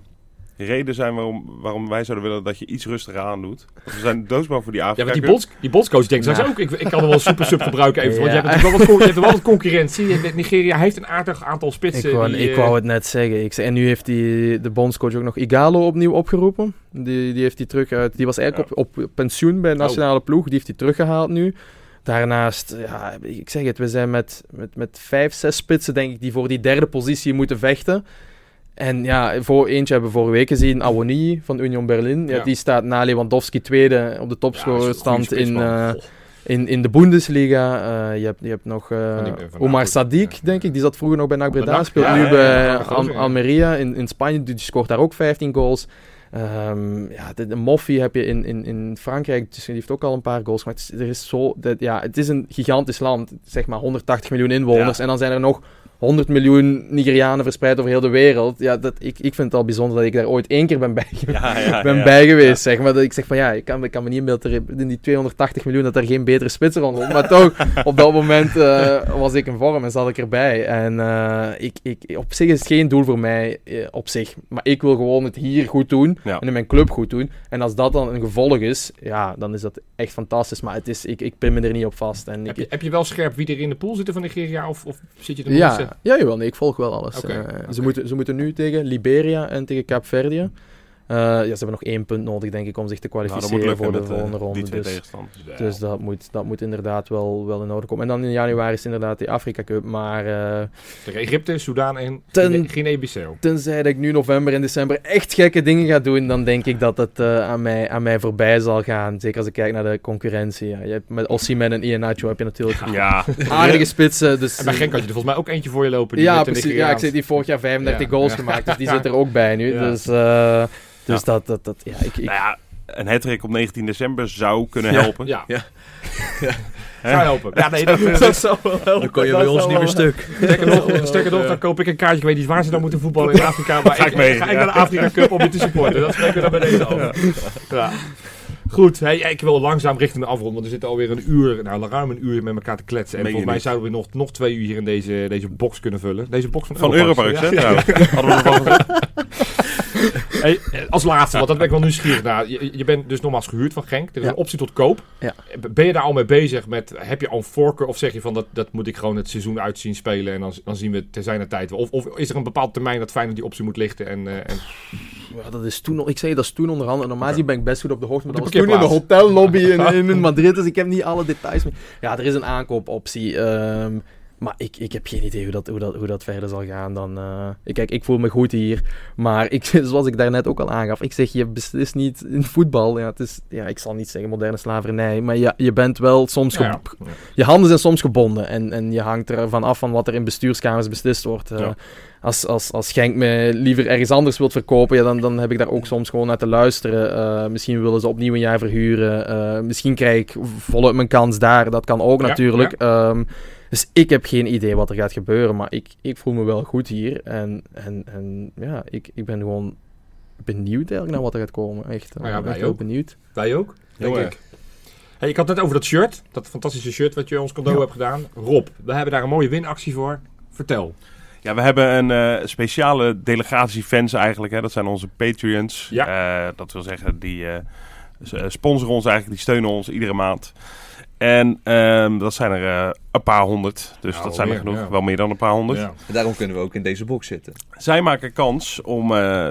reden 0.65 0.95
zijn 0.95 1.15
waarom, 1.15 1.59
waarom 1.61 1.89
wij 1.89 2.05
zouden 2.05 2.29
willen 2.29 2.45
dat 2.45 2.59
je 2.59 2.67
iets 2.67 2.87
rustiger 2.87 3.21
aandoet. 3.21 3.65
Want 3.85 3.97
we 3.97 4.03
zijn 4.03 4.27
doodsbang 4.29 4.63
voor 4.63 4.73
die 4.73 4.81
Ja, 4.81 4.87
Afrika 4.89 5.09
want 5.09 5.21
die, 5.21 5.31
bonds, 5.31 5.49
die 5.61 5.71
bondscoach 5.71 6.07
denkt 6.07 6.25
Nou. 6.25 6.37
straks 6.37 6.53
ook, 6.61 6.71
ik, 6.71 6.81
ik 6.81 6.89
kan 6.91 7.01
er 7.01 7.05
wel 7.05 7.15
een 7.15 7.21
super 7.21 7.45
sub 7.45 7.61
gebruiken 7.63 8.03
even. 8.03 8.21
Want 8.21 8.33
Ja. 8.33 8.37
je 8.37 8.43
hebt 8.49 8.55
natuurlijk 8.55 8.85
wel 8.85 8.97
wat, 8.99 8.99
je 9.07 9.13
hebt 9.13 9.25
wel 9.25 9.33
wat 9.33 9.43
concurrentie. 9.43 10.07
Nigeria 10.35 10.77
heeft 10.77 10.97
een 10.97 11.07
aardig 11.07 11.45
aantal 11.45 11.73
spitsen. 11.73 12.11
Ik 12.11 12.17
wou, 12.17 12.33
die, 12.33 12.39
ik 12.39 12.51
eh, 12.51 12.57
wou 12.57 12.75
het 12.75 12.85
net 12.85 13.07
zeggen. 13.07 13.45
Ik 13.45 13.53
zei, 13.53 13.67
en 13.67 13.73
nu 13.75 13.87
heeft 13.87 14.05
die, 14.07 14.61
de 14.61 14.71
bondscoach 14.71 15.15
ook 15.15 15.23
nog 15.23 15.37
Igalo 15.37 15.87
opnieuw 15.87 16.13
opgeroepen. 16.13 16.75
Die, 16.91 17.33
die 17.33 17.43
heeft 17.43 17.59
hij 17.59 17.67
terug 17.67 17.93
uit. 17.93 18.17
Die 18.17 18.27
was 18.27 18.39
eigenlijk 18.39 18.77
op, 18.79 18.99
op 18.99 19.11
pensioen 19.15 19.61
bij 19.61 19.73
de 19.73 19.79
nationale 19.79 20.21
ploeg. 20.21 20.45
Die 20.45 20.53
heeft 20.53 20.67
hij 20.67 20.77
teruggehaald 20.77 21.31
nu. 21.31 21.55
Daarnaast, 22.03 22.77
ja, 22.87 23.17
ik 23.23 23.51
zeg 23.51 23.65
het, 23.65 23.79
we 23.79 23.89
zijn 23.89 24.11
met, 24.11 24.43
met, 24.51 24.77
met 24.77 24.99
vijf, 25.01 25.33
zes 25.35 25.57
spitsen, 25.57 25.95
denk 25.95 26.13
ik, 26.13 26.21
die 26.21 26.33
voor 26.33 26.49
die 26.49 26.61
derde 26.61 26.87
positie 26.87 27.33
moeten 27.33 27.59
vechten. 27.59 28.05
En 28.75 29.05
ja, 29.05 29.43
voor 29.43 29.67
eentje 29.67 29.93
hebben 29.93 30.13
we 30.13 30.19
vorige 30.19 30.37
week 30.37 30.49
gezien, 30.49 30.83
Awoni 30.83 31.41
van 31.45 31.61
Union 31.61 31.87
Berlin. 31.87 32.27
Ja, 32.29 32.37
Ja. 32.37 32.45
Die 32.45 32.55
staat 32.55 32.85
na 32.85 33.05
Lewandowski 33.05 33.61
tweede 33.61 34.17
op 34.21 34.29
de 34.29 34.39
topscorerstand 34.39 35.33
in, 35.33 35.57
eh, 35.57 35.91
in, 36.43 36.69
in 36.69 36.83
de 36.83 36.91
Bundesliga. 36.91 37.81
Eh, 37.81 38.19
je, 38.19 38.25
hebt, 38.25 38.39
je 38.43 38.49
hebt 38.49 38.65
nog 38.65 38.91
eh, 38.91 39.27
Omar 39.59 39.87
Ja. 39.93 40.27
denk 40.43 40.63
ik. 40.63 40.73
Die 40.73 40.83
zat 40.83 40.97
vroeger 40.97 41.19
nog 41.19 41.27
bij 41.29 41.37
NAC 41.37 41.51
Breda. 41.51 41.85
Speelt 41.85 42.15
nu 42.15 42.29
bij 42.29 42.77
Al-. 42.77 43.15
Almeria 43.15 43.75
in, 43.75 43.95
in 43.95 44.09
Spanje. 44.09 44.43
Die 44.43 44.59
scoort 44.59 44.89
daar 44.89 44.99
ook 44.99 45.13
15 45.13 45.55
goals. 45.55 45.87
Ehm, 46.31 47.13
ja, 47.13 47.33
de, 47.35 47.47
de 47.47 47.57
Moffi 47.57 48.01
heb 48.01 48.15
je 48.15 48.25
in, 48.25 48.45
in, 48.45 48.65
in 48.65 48.97
Frankrijk. 49.01 49.55
Dus 49.55 49.65
die 49.65 49.75
heeft 49.75 49.91
ook 49.91 50.05
al 50.05 50.15
een 50.15 50.21
paar 50.21 50.41
goals 50.45 50.63
gemaakt. 50.63 50.91
Dus 50.91 51.01
er 51.01 51.07
is 51.07 51.29
zo, 51.29 51.55
dat, 51.57 51.81
ja, 51.81 52.01
het 52.01 52.19
is 52.19 52.29
een 52.29 52.47
gigantisch 52.49 52.99
land. 52.99 53.33
Zeg 53.45 53.67
maar 53.67 53.79
180 53.79 54.31
miljoen 54.31 54.51
inwoners. 54.51 54.99
En 54.99 55.07
dan 55.07 55.19
zijn 55.19 55.33
er 55.33 55.41
nog 55.41 55.61
100 56.03 56.29
miljoen 56.29 56.87
Nigerianen 56.91 57.45
verspreid 57.45 57.79
over 57.79 57.91
heel 57.91 58.01
de 58.01 58.09
wereld. 58.09 58.59
Ja, 58.59 58.77
dat, 58.77 58.95
ik, 58.99 59.19
ik 59.19 59.35
vind 59.35 59.53
het 59.53 59.55
al 59.55 59.65
bijzonder 59.65 59.97
dat 59.97 60.07
ik 60.07 60.13
daar 60.13 60.27
ooit 60.27 60.47
één 60.47 60.67
keer 60.67 60.79
ben 60.79 60.95
bij, 60.95 61.07
Ja, 61.27 61.59
ja, 61.59 61.83
ben 61.83 61.97
ja. 61.97 62.05
bij 62.05 62.27
geweest. 62.27 62.63
Zeg 62.63 62.79
maar. 62.79 62.93
Dat 62.95 63.03
ik 63.03 63.13
zeg 63.13 63.27
van 63.27 63.37
ja, 63.37 63.53
ik 63.53 63.65
kan, 63.65 63.85
ik 63.85 63.91
kan 63.91 64.03
me 64.03 64.09
niet 64.09 64.19
inbeelden 64.19 64.67
in 64.77 64.89
die 64.89 65.01
280 65.01 65.65
miljoen 65.65 65.83
dat 65.83 65.97
er 65.97 66.07
geen 66.07 66.25
betere 66.25 66.49
spits 66.49 66.77
rondloopt. 66.77 67.13
Maar 67.13 67.29
toch, 67.29 67.55
op 67.85 67.97
dat 67.97 68.13
moment 68.13 68.57
eh, 68.57 69.19
was 69.19 69.35
ik 69.35 69.47
in 69.47 69.57
vorm 69.57 69.85
en 69.85 69.91
zat 69.91 70.09
ik 70.09 70.19
erbij. 70.19 70.67
En 70.67 71.01
eh, 71.01 71.49
ik, 71.59 71.77
ik, 71.83 72.19
op 72.19 72.33
zich 72.33 72.49
is 72.49 72.59
het 72.59 72.69
geen 72.69 72.89
doel 72.89 73.05
voor 73.05 73.19
mij 73.19 73.59
eh, 73.65 73.87
op 73.91 74.09
zich. 74.09 74.35
Maar 74.49 74.65
ik 74.65 74.83
wil 74.83 74.97
gewoon 74.97 75.25
het 75.25 75.37
hier 75.37 75.69
goed 75.69 75.89
doen 75.89 76.19
Ja. 76.25 76.41
en 76.41 76.47
in 76.47 76.53
mijn 76.53 76.67
club 76.67 76.91
goed 76.91 77.11
doen. 77.11 77.31
En 77.49 77.61
als 77.61 77.75
dat 77.75 77.93
dan 77.93 78.15
een 78.15 78.21
gevolg 78.21 78.59
is, 78.59 78.91
ja, 79.01 79.35
dan 79.39 79.55
is 79.55 79.61
dat 79.61 79.81
echt 79.97 80.13
fantastisch. 80.13 80.61
Maar 80.61 80.75
het 80.75 80.89
is, 80.89 81.05
ik, 81.05 81.21
ik 81.21 81.35
pin 81.39 81.53
me 81.53 81.61
er 81.61 81.73
niet 81.73 81.87
op 81.87 81.95
vast. 81.95 82.29
En 82.29 82.45
Heb 82.45 82.57
ik, 82.57 82.57
je, 82.57 82.67
heb 82.69 82.83
je 82.83 82.91
wel 82.91 83.05
scherp 83.05 83.35
wie 83.35 83.47
er 83.47 83.61
in 83.61 83.69
de 83.69 83.75
pool 83.75 83.95
zitten 83.97 84.15
van 84.15 84.23
Nigeria? 84.23 84.69
Of, 84.69 84.87
of 84.87 85.01
zit 85.19 85.37
je 85.37 85.45
er 85.45 85.53
ja, 85.53 85.79
niet, 85.79 85.89
ja, 86.03 86.19
jawel, 86.19 86.37
nee, 86.37 86.47
ik 86.47 86.55
volg 86.55 86.77
wel 86.77 86.93
alles. 86.93 87.25
Eh. 87.25 87.41
Ze, 87.71 87.83
moeten, 87.83 88.09
ze 88.09 88.15
moeten 88.15 88.37
nu 88.37 88.53
tegen 88.53 88.85
Liberia 88.85 89.49
en 89.49 89.65
tegen 89.65 89.85
Kaapverdië. 89.85 90.51
Eh, 91.13 91.19
ja, 91.19 91.43
ze 91.43 91.49
hebben 91.49 91.71
nog 91.71 91.83
één 91.83 92.05
punt 92.05 92.25
nodig, 92.25 92.51
denk 92.51 92.67
ik, 92.67 92.79
om 92.79 92.89
zich 92.89 92.99
te 92.99 93.09
Nou, 93.13 93.27
dat 93.27 93.37
kwalificeren 93.37 93.77
voor 93.77 93.93
de 93.93 93.99
eh, 93.99 94.05
volgende 94.05 94.37
ronde. 94.37 94.71
Dus, 94.71 95.01
dus 95.59 95.79
dat, 95.79 96.01
moet, 96.01 96.29
dat 96.33 96.45
moet 96.45 96.61
inderdaad 96.61 97.09
wel, 97.09 97.47
wel 97.47 97.63
in 97.63 97.71
orde 97.71 97.87
komen. 97.87 98.03
En 98.05 98.09
dan 98.11 98.25
in 98.25 98.31
januari 98.33 98.73
is 98.73 98.85
inderdaad 98.85 99.19
die 99.19 99.31
Afrika 99.31 99.65
Cup. 99.65 99.85
Maar 99.85 100.27
eh, 100.27 100.67
Tegen 101.05 101.21
Egypte, 101.21 101.59
Soudaan 101.59 101.99
en 101.99 102.23
Ten- 102.31 102.51
Guinea- 102.53 102.69
Guinea-Bissau. 102.71 103.37
tenzij 103.41 103.77
dat 103.77 103.87
ik 103.87 103.99
nu 103.99 104.13
november 104.13 104.55
en 104.55 104.61
december 104.61 104.99
echt 105.03 105.35
gekke 105.35 105.63
dingen 105.63 105.87
ga 105.87 105.99
doen, 105.99 106.27
dan 106.27 106.45
denk 106.45 106.65
ik 106.67 106.81
dat 106.81 106.97
het 106.97 107.19
eh, 107.19 107.41
aan, 107.49 107.63
mij, 107.63 107.89
aan 107.91 108.03
mij 108.03 108.21
voorbij 108.21 108.61
zal 108.61 108.83
gaan. 108.83 109.21
Zeker 109.21 109.39
als 109.39 109.47
ik 109.47 109.53
kijk 109.53 109.73
naar 109.73 109.85
de 109.85 109.99
concurrentie. 110.03 110.69
Ja. 110.69 110.83
Je 110.85 110.93
hebt 110.93 111.09
met 111.09 111.27
Osimhen 111.27 111.73
en 111.73 111.83
Iheanacho 111.83 112.29
heb 112.29 112.39
je 112.39 112.45
natuurlijk 112.45 112.81
Ja, 112.93 113.25
aardige 113.49 113.85
spitsen. 113.85 114.41
Dus, 114.41 114.59
En 114.59 114.65
bij 114.65 114.75
Genk 114.75 114.93
had 114.93 115.01
je 115.01 115.07
er 115.07 115.13
volgens 115.13 115.35
mij 115.35 115.43
ook 115.45 115.49
eentje 115.49 115.71
voor 115.71 115.85
je 115.85 115.91
lopen. 115.91 116.17
die 116.17 116.25
Ja, 116.27 116.43
precies. 116.43 116.73
Ja, 116.73 116.91
ik 116.91 116.99
zei 116.99 117.13
die 117.13 117.25
vorig 117.25 117.47
jaar 117.47 117.61
35 117.61 118.01
Ja. 118.11 118.17
goals 118.17 118.31
Ja. 118.33 118.39
gemaakt, 118.39 118.67
dus 118.67 118.77
die 118.77 118.89
zit 118.97 119.05
er 119.05 119.13
ook 119.15 119.33
bij 119.33 119.57
nu. 119.57 119.79
Dus, 119.79 120.07
eh, 120.07 120.65
dus 121.05 121.19
Ja. 121.19 121.25
dat, 121.25 121.47
dat, 121.47 121.65
dat, 121.65 121.77
ja, 121.85 121.95
ik, 122.01 122.17
ik, 122.17 122.25
nou 122.25 122.37
ja, 122.37 122.59
een 122.87 123.07
hat 123.09 123.43
op 123.43 123.51
19 123.51 123.87
december 123.87 124.29
zou 124.29 124.67
kunnen 124.71 124.95
helpen. 124.95 125.27
Ja. 125.27 125.45
Ja. 125.47 125.65
Zou 127.03 127.23
helpen. 127.23 127.51
Ja, 127.55 127.71
nee, 127.71 127.85
dat, 127.97 128.19
dat 128.19 128.37
zou 128.37 128.57
wel 128.63 128.73
helpen. 128.73 129.01
Dan 129.01 129.11
kon 129.11 129.27
je 129.27 129.33
bij 129.33 129.47
ons 129.47 129.67
niet 129.67 129.79
meer 129.79 129.89
stuk. 129.89 130.29
Sterker 130.43 130.67
nog, 130.67 130.91
sterker 131.07 131.31
nog, 131.31 131.47
dan 131.47 131.59
koop 131.59 131.81
ik 131.81 131.87
een 131.87 131.97
kaartje. 131.97 132.17
Ik 132.17 132.23
weet 132.23 132.37
niet 132.37 132.47
waar 132.47 132.65
ze 132.65 132.71
dan 132.71 132.81
moeten 132.81 133.01
voetballen 133.01 133.35
in 133.35 133.43
Afrika. 133.43 133.81
Maar 133.83 133.95
Ga 133.95 134.07
ik 134.07 134.17
mee, 134.17 134.37
Ga 134.37 134.51
ik 134.51 134.57
naar 134.57 134.67
de 134.67 134.73
Afrika 134.73 135.11
Cup 135.11 135.31
om 135.31 135.41
je 135.43 135.49
te 135.49 135.59
supporten. 135.59 136.01
Dat 136.01 136.13
spreken 136.13 136.35
we 136.35 136.41
dan 136.41 136.51
bij 136.51 136.61
deze 136.61 136.85
af. 136.85 137.17
Ja. 137.71 137.91
Goed, 138.71 139.01
hey, 139.01 139.19
ik 139.19 139.41
wil 139.41 139.61
langzaam 139.61 139.99
richting 139.99 140.25
de 140.25 140.31
afrond. 140.31 140.53
Want 140.53 140.65
we 140.65 140.71
zitten 140.71 140.89
alweer 140.89 141.11
een 141.11 141.25
uur, 141.31 141.63
nou 141.63 141.89
ruim 141.89 142.11
een 142.11 142.25
uur 142.27 142.43
met 142.43 142.55
elkaar 142.55 142.77
te 142.77 142.83
kletsen. 142.83 143.19
En 143.19 143.25
volgens 143.25 143.45
mij 143.45 143.55
niet. 143.55 143.63
zouden 143.63 143.85
we 143.85 143.91
nog, 143.91 144.07
nog 144.13 144.33
twee 144.33 144.55
uur 144.55 144.67
hier 144.67 144.77
in 144.77 144.85
deze, 144.85 145.27
deze 145.29 145.49
box 145.49 145.81
kunnen 145.81 146.01
vullen. 146.01 146.27
Deze 146.31 146.49
box 146.49 146.67
van, 146.67 146.77
Van 146.77 146.95
Europarks, 146.95 147.41
hè, 147.41 147.47
Ja. 147.49 147.61
trouwens. 147.61 147.85
Hadden 148.11 148.31
we 148.31 148.43
ervan 148.43 148.55
gezegd. 148.55 148.87
Hey, 150.43 150.59
als 150.91 151.03
laatste, 151.05 151.37
want 151.37 151.49
dat 151.49 151.57
ben 151.57 151.67
ik 151.67 151.73
wel 151.73 151.81
nieuwsgierig 151.81 152.23
naar. 152.23 152.49
Je, 152.49 152.71
je 152.79 152.85
bent 152.85 153.09
dus 153.09 153.21
nogmaals 153.21 153.47
gehuurd 153.47 153.73
van 153.73 153.83
Genk. 153.87 154.09
Er 154.11 154.17
is 154.17 154.23
Ja. 154.23 154.29
een 154.29 154.35
optie 154.37 154.59
tot 154.59 154.73
koop. 154.73 155.03
Ja. 155.21 155.35
Ben 155.71 155.87
je 155.87 155.93
daar 155.93 156.03
al 156.03 156.13
mee 156.13 156.25
bezig 156.25 156.67
met, 156.67 156.93
heb 156.97 157.21
je 157.21 157.29
al 157.29 157.37
een 157.37 157.43
voorkeur 157.45 157.87
of 157.87 157.97
zeg 157.99 158.13
je 158.13 158.21
van 158.21 158.35
dat, 158.35 158.47
dat 158.51 158.73
moet 158.73 158.87
ik 158.87 158.97
gewoon 158.97 159.17
het 159.17 159.29
seizoen 159.29 159.61
uitzien 159.61 159.95
spelen 159.95 160.35
en 160.35 160.41
dan, 160.41 160.53
dan 160.65 160.77
zien 160.77 160.93
we 160.93 161.11
te 161.11 161.23
zijn 161.23 161.41
de 161.41 161.47
tijd 161.47 161.71
wel. 161.71 161.79
Of, 161.79 161.91
of 161.91 162.07
is 162.19 162.31
er 162.31 162.37
een 162.37 162.43
bepaald 162.43 162.73
termijn 162.75 162.99
dat 162.99 163.11
Feyenoord 163.11 163.37
die 163.37 163.45
optie 163.45 163.65
moet 163.65 163.77
lichten 163.77 164.07
en, 164.07 164.27
eh, 164.29 164.35
en 164.37 164.57
Ja, 165.45 165.51
dat 165.51 165.65
is 165.65 165.81
toen, 165.81 166.09
ik 166.09 166.19
zei 166.19 166.35
dat 166.35 166.45
is 166.45 166.51
toen 166.53 166.71
onderhand. 166.71 167.03
En 167.03 167.09
normaal 167.09 167.45
ben 167.45 167.57
ik 167.59 167.65
best 167.65 167.81
goed 167.81 167.91
op 167.91 168.01
de 168.01 168.07
hoogte. 168.07 168.27
Maar 168.27 168.35
dat 168.37 168.45
was 168.45 168.53
toen 168.63 168.71
in 168.73 168.79
de 168.81 168.85
hotellobby 168.87 169.59
in, 169.59 169.81
in 170.11 170.21
Madrid. 170.21 170.55
Dus 170.55 170.67
ik 170.67 170.77
heb 170.77 170.87
niet 170.87 171.03
alle 171.03 171.25
details 171.25 171.65
meer. 171.65 171.73
Ja, 172.01 172.19
er 172.19 172.25
is 172.25 172.35
een 172.35 172.45
aankoopoptie. 172.45 173.37
ehm, 173.39 173.99
maar 174.43 174.55
ik, 174.57 174.77
ik 174.77 174.93
heb 174.93 175.07
geen 175.07 175.25
idee 175.25 175.43
hoe 175.43 175.53
dat, 175.53 175.67
hoe, 175.67 175.79
dat, 175.79 175.95
hoe 175.95 176.07
dat 176.07 176.25
verder 176.25 176.49
zal 176.49 176.65
gaan. 176.65 176.95
Dan, 176.95 177.19
eh, 177.19 177.49
kijk, 177.73 177.91
ik 177.91 178.05
voel 178.05 178.19
me 178.19 178.29
goed 178.29 178.53
hier. 178.53 178.83
Maar 179.17 179.51
ik, 179.51 179.65
zoals 179.83 180.07
ik 180.07 180.17
daarnet 180.17 180.47
ook 180.47 180.61
al 180.61 180.71
aangaf. 180.71 181.03
Ik 181.03 181.13
zeg, 181.13 181.33
je 181.33 181.47
beslist 181.47 181.95
niet 181.95 182.23
in 182.23 182.43
voetbal. 182.43 182.99
Ja, 182.99 183.07
het 183.07 183.21
is, 183.21 183.41
ja, 183.49 183.67
ik 183.67 183.79
zal 183.79 183.95
niet 183.95 184.09
zeggen 184.09 184.31
moderne 184.31 184.57
slavernij. 184.57 185.21
Maar 185.21 185.37
ja, 185.37 185.55
je 185.57 185.73
bent 185.73 185.99
wel 185.99 186.27
soms... 186.27 186.57
Ja, 186.57 186.81
Je 187.35 187.45
handen 187.45 187.67
zijn 187.67 187.79
soms 187.79 188.01
gebonden. 188.01 188.49
En, 188.49 188.73
en 188.73 188.93
je 188.93 189.01
hangt 189.01 189.31
ervan 189.31 189.65
af 189.65 189.79
van 189.79 189.91
wat 189.91 190.09
er 190.09 190.15
in 190.15 190.25
bestuurskamers 190.25 190.89
beslist 190.89 191.25
wordt. 191.25 191.51
eh. 191.51 191.71
Als, 192.23 192.47
als, 192.47 192.73
als 192.73 192.93
Genk 192.93 193.15
me 193.17 193.51
liever 193.55 193.87
ergens 193.87 194.11
anders 194.11 194.39
wilt 194.39 194.53
verkopen, 194.53 194.97
ja, 194.97 195.03
dan, 195.03 195.21
dan 195.21 195.39
heb 195.39 195.53
ik 195.53 195.59
daar 195.59 195.71
ook 195.71 195.87
soms 195.87 196.11
gewoon 196.11 196.27
naar 196.27 196.39
te 196.39 196.47
luisteren. 196.47 197.15
Eh, 197.17 197.51
misschien 197.51 197.83
willen 197.83 198.01
ze 198.01 198.09
opnieuw 198.09 198.35
een 198.35 198.41
jaar 198.41 198.59
verhuren. 198.59 199.27
Eh, 199.29 199.61
misschien 199.61 199.95
krijg 199.95 200.19
ik 200.19 200.35
voluit 200.59 200.95
mijn 200.95 201.09
kans 201.09 201.39
daar. 201.39 201.71
Dat 201.71 201.85
kan 201.85 202.01
ook 202.01 202.21
Ja, 202.21 202.27
natuurlijk. 202.27 202.73
Ehm, 202.73 203.25
dus 203.71 203.91
ik 203.93 204.11
heb 204.11 204.25
geen 204.25 204.55
idee 204.55 204.77
wat 204.77 204.91
er 204.91 204.97
gaat 204.97 205.13
gebeuren. 205.13 205.57
Maar 205.57 205.73
ik, 205.73 205.89
ik 206.01 206.17
voel 206.17 206.33
me 206.33 206.45
wel 206.45 206.63
goed 206.63 206.89
hier. 206.89 207.21
En, 207.25 207.63
en, 207.73 208.03
en 208.13 208.53
ja, 208.57 208.83
ik, 208.91 209.11
ik 209.15 209.25
ben 209.25 209.39
gewoon 209.39 209.77
benieuwd 210.45 210.91
eigenlijk 210.91 211.11
naar 211.11 211.23
wat 211.23 211.35
er 211.35 211.41
gaat 211.41 211.51
komen. 211.51 211.91
Echt, 211.91 212.15
Nou 212.15 212.29
ja, 212.29 212.37
eh, 212.37 212.43
wij 212.43 212.51
echt 212.51 212.61
heel 212.61 212.69
ook. 212.71 212.79
benieuwd. 212.79 213.17
Wij 213.33 213.55
ook, 213.55 213.75
denk 213.97 214.17
ik. 214.17 214.39
Hey, 215.19 215.29
ik 215.29 215.37
had 215.37 215.49
het 215.49 215.61
over 215.61 215.75
dat 215.75 215.85
shirt, 215.85 216.23
dat 216.33 216.47
fantastische 216.47 216.93
shirt 216.93 217.15
wat 217.15 217.29
je 217.29 217.41
ons 217.41 217.53
cadeau 217.53 217.79
hebt 217.79 217.93
gedaan. 217.93 218.25
Rob, 218.35 218.67
we 218.85 218.95
hebben 218.95 219.13
daar 219.13 219.23
een 219.23 219.29
mooie 219.29 219.49
winactie 219.49 219.95
voor. 219.95 220.21
Vertel. 220.51 220.95
Ja, 221.43 221.55
we 221.55 221.61
hebben 221.61 221.89
een 221.89 222.11
eh, 222.41 222.47
speciale 222.47 223.23
delegatie 223.23 223.83
fans 223.85 224.13
eigenlijk. 224.13 224.53
Hè. 224.53 224.61
Dat 224.61 224.73
zijn 224.73 224.87
onze 224.87 225.09
Patreons. 225.17 225.89
Ja. 225.91 226.07
Eh, 226.47 226.53
dat 226.57 226.73
wil 226.73 226.83
zeggen, 226.83 227.19
die 227.19 227.47
eh, 227.47 227.55
eh, 227.55 228.45
sponsoren 228.49 228.95
ons 228.95 229.05
eigenlijk. 229.05 229.35
Die 229.35 229.43
steunen 229.43 229.71
ons 229.71 229.89
iedere 229.89 230.13
maand. 230.13 230.53
En 231.19 231.61
ehm, 231.63 232.19
dat 232.19 232.35
zijn 232.35 232.51
er 232.53 232.67
eh, 232.87 232.91
een 233.11 233.23
paar 233.23 233.43
honderd. 233.43 233.97
Dus 234.01 234.17
Ja, 234.17 234.23
dat 234.23 234.35
zijn 234.35 234.51
er 234.51 234.59
genoeg. 234.59 234.75
ja. 234.77 234.89
Wel 234.91 235.01
meer 235.01 235.17
dan 235.17 235.31
een 235.31 235.37
paar 235.37 235.51
honderd. 235.53 235.79
Ja. 235.79 235.93
En 236.07 236.15
daarom 236.15 236.35
kunnen 236.37 236.57
we 236.57 236.63
ook 236.63 236.75
in 236.75 236.83
deze 236.83 237.05
box 237.05 237.27
zitten. 237.27 237.53
Zij 237.77 238.03
maken 238.03 238.33
kans 238.33 238.81
om 238.81 239.15
eh, 239.17 239.49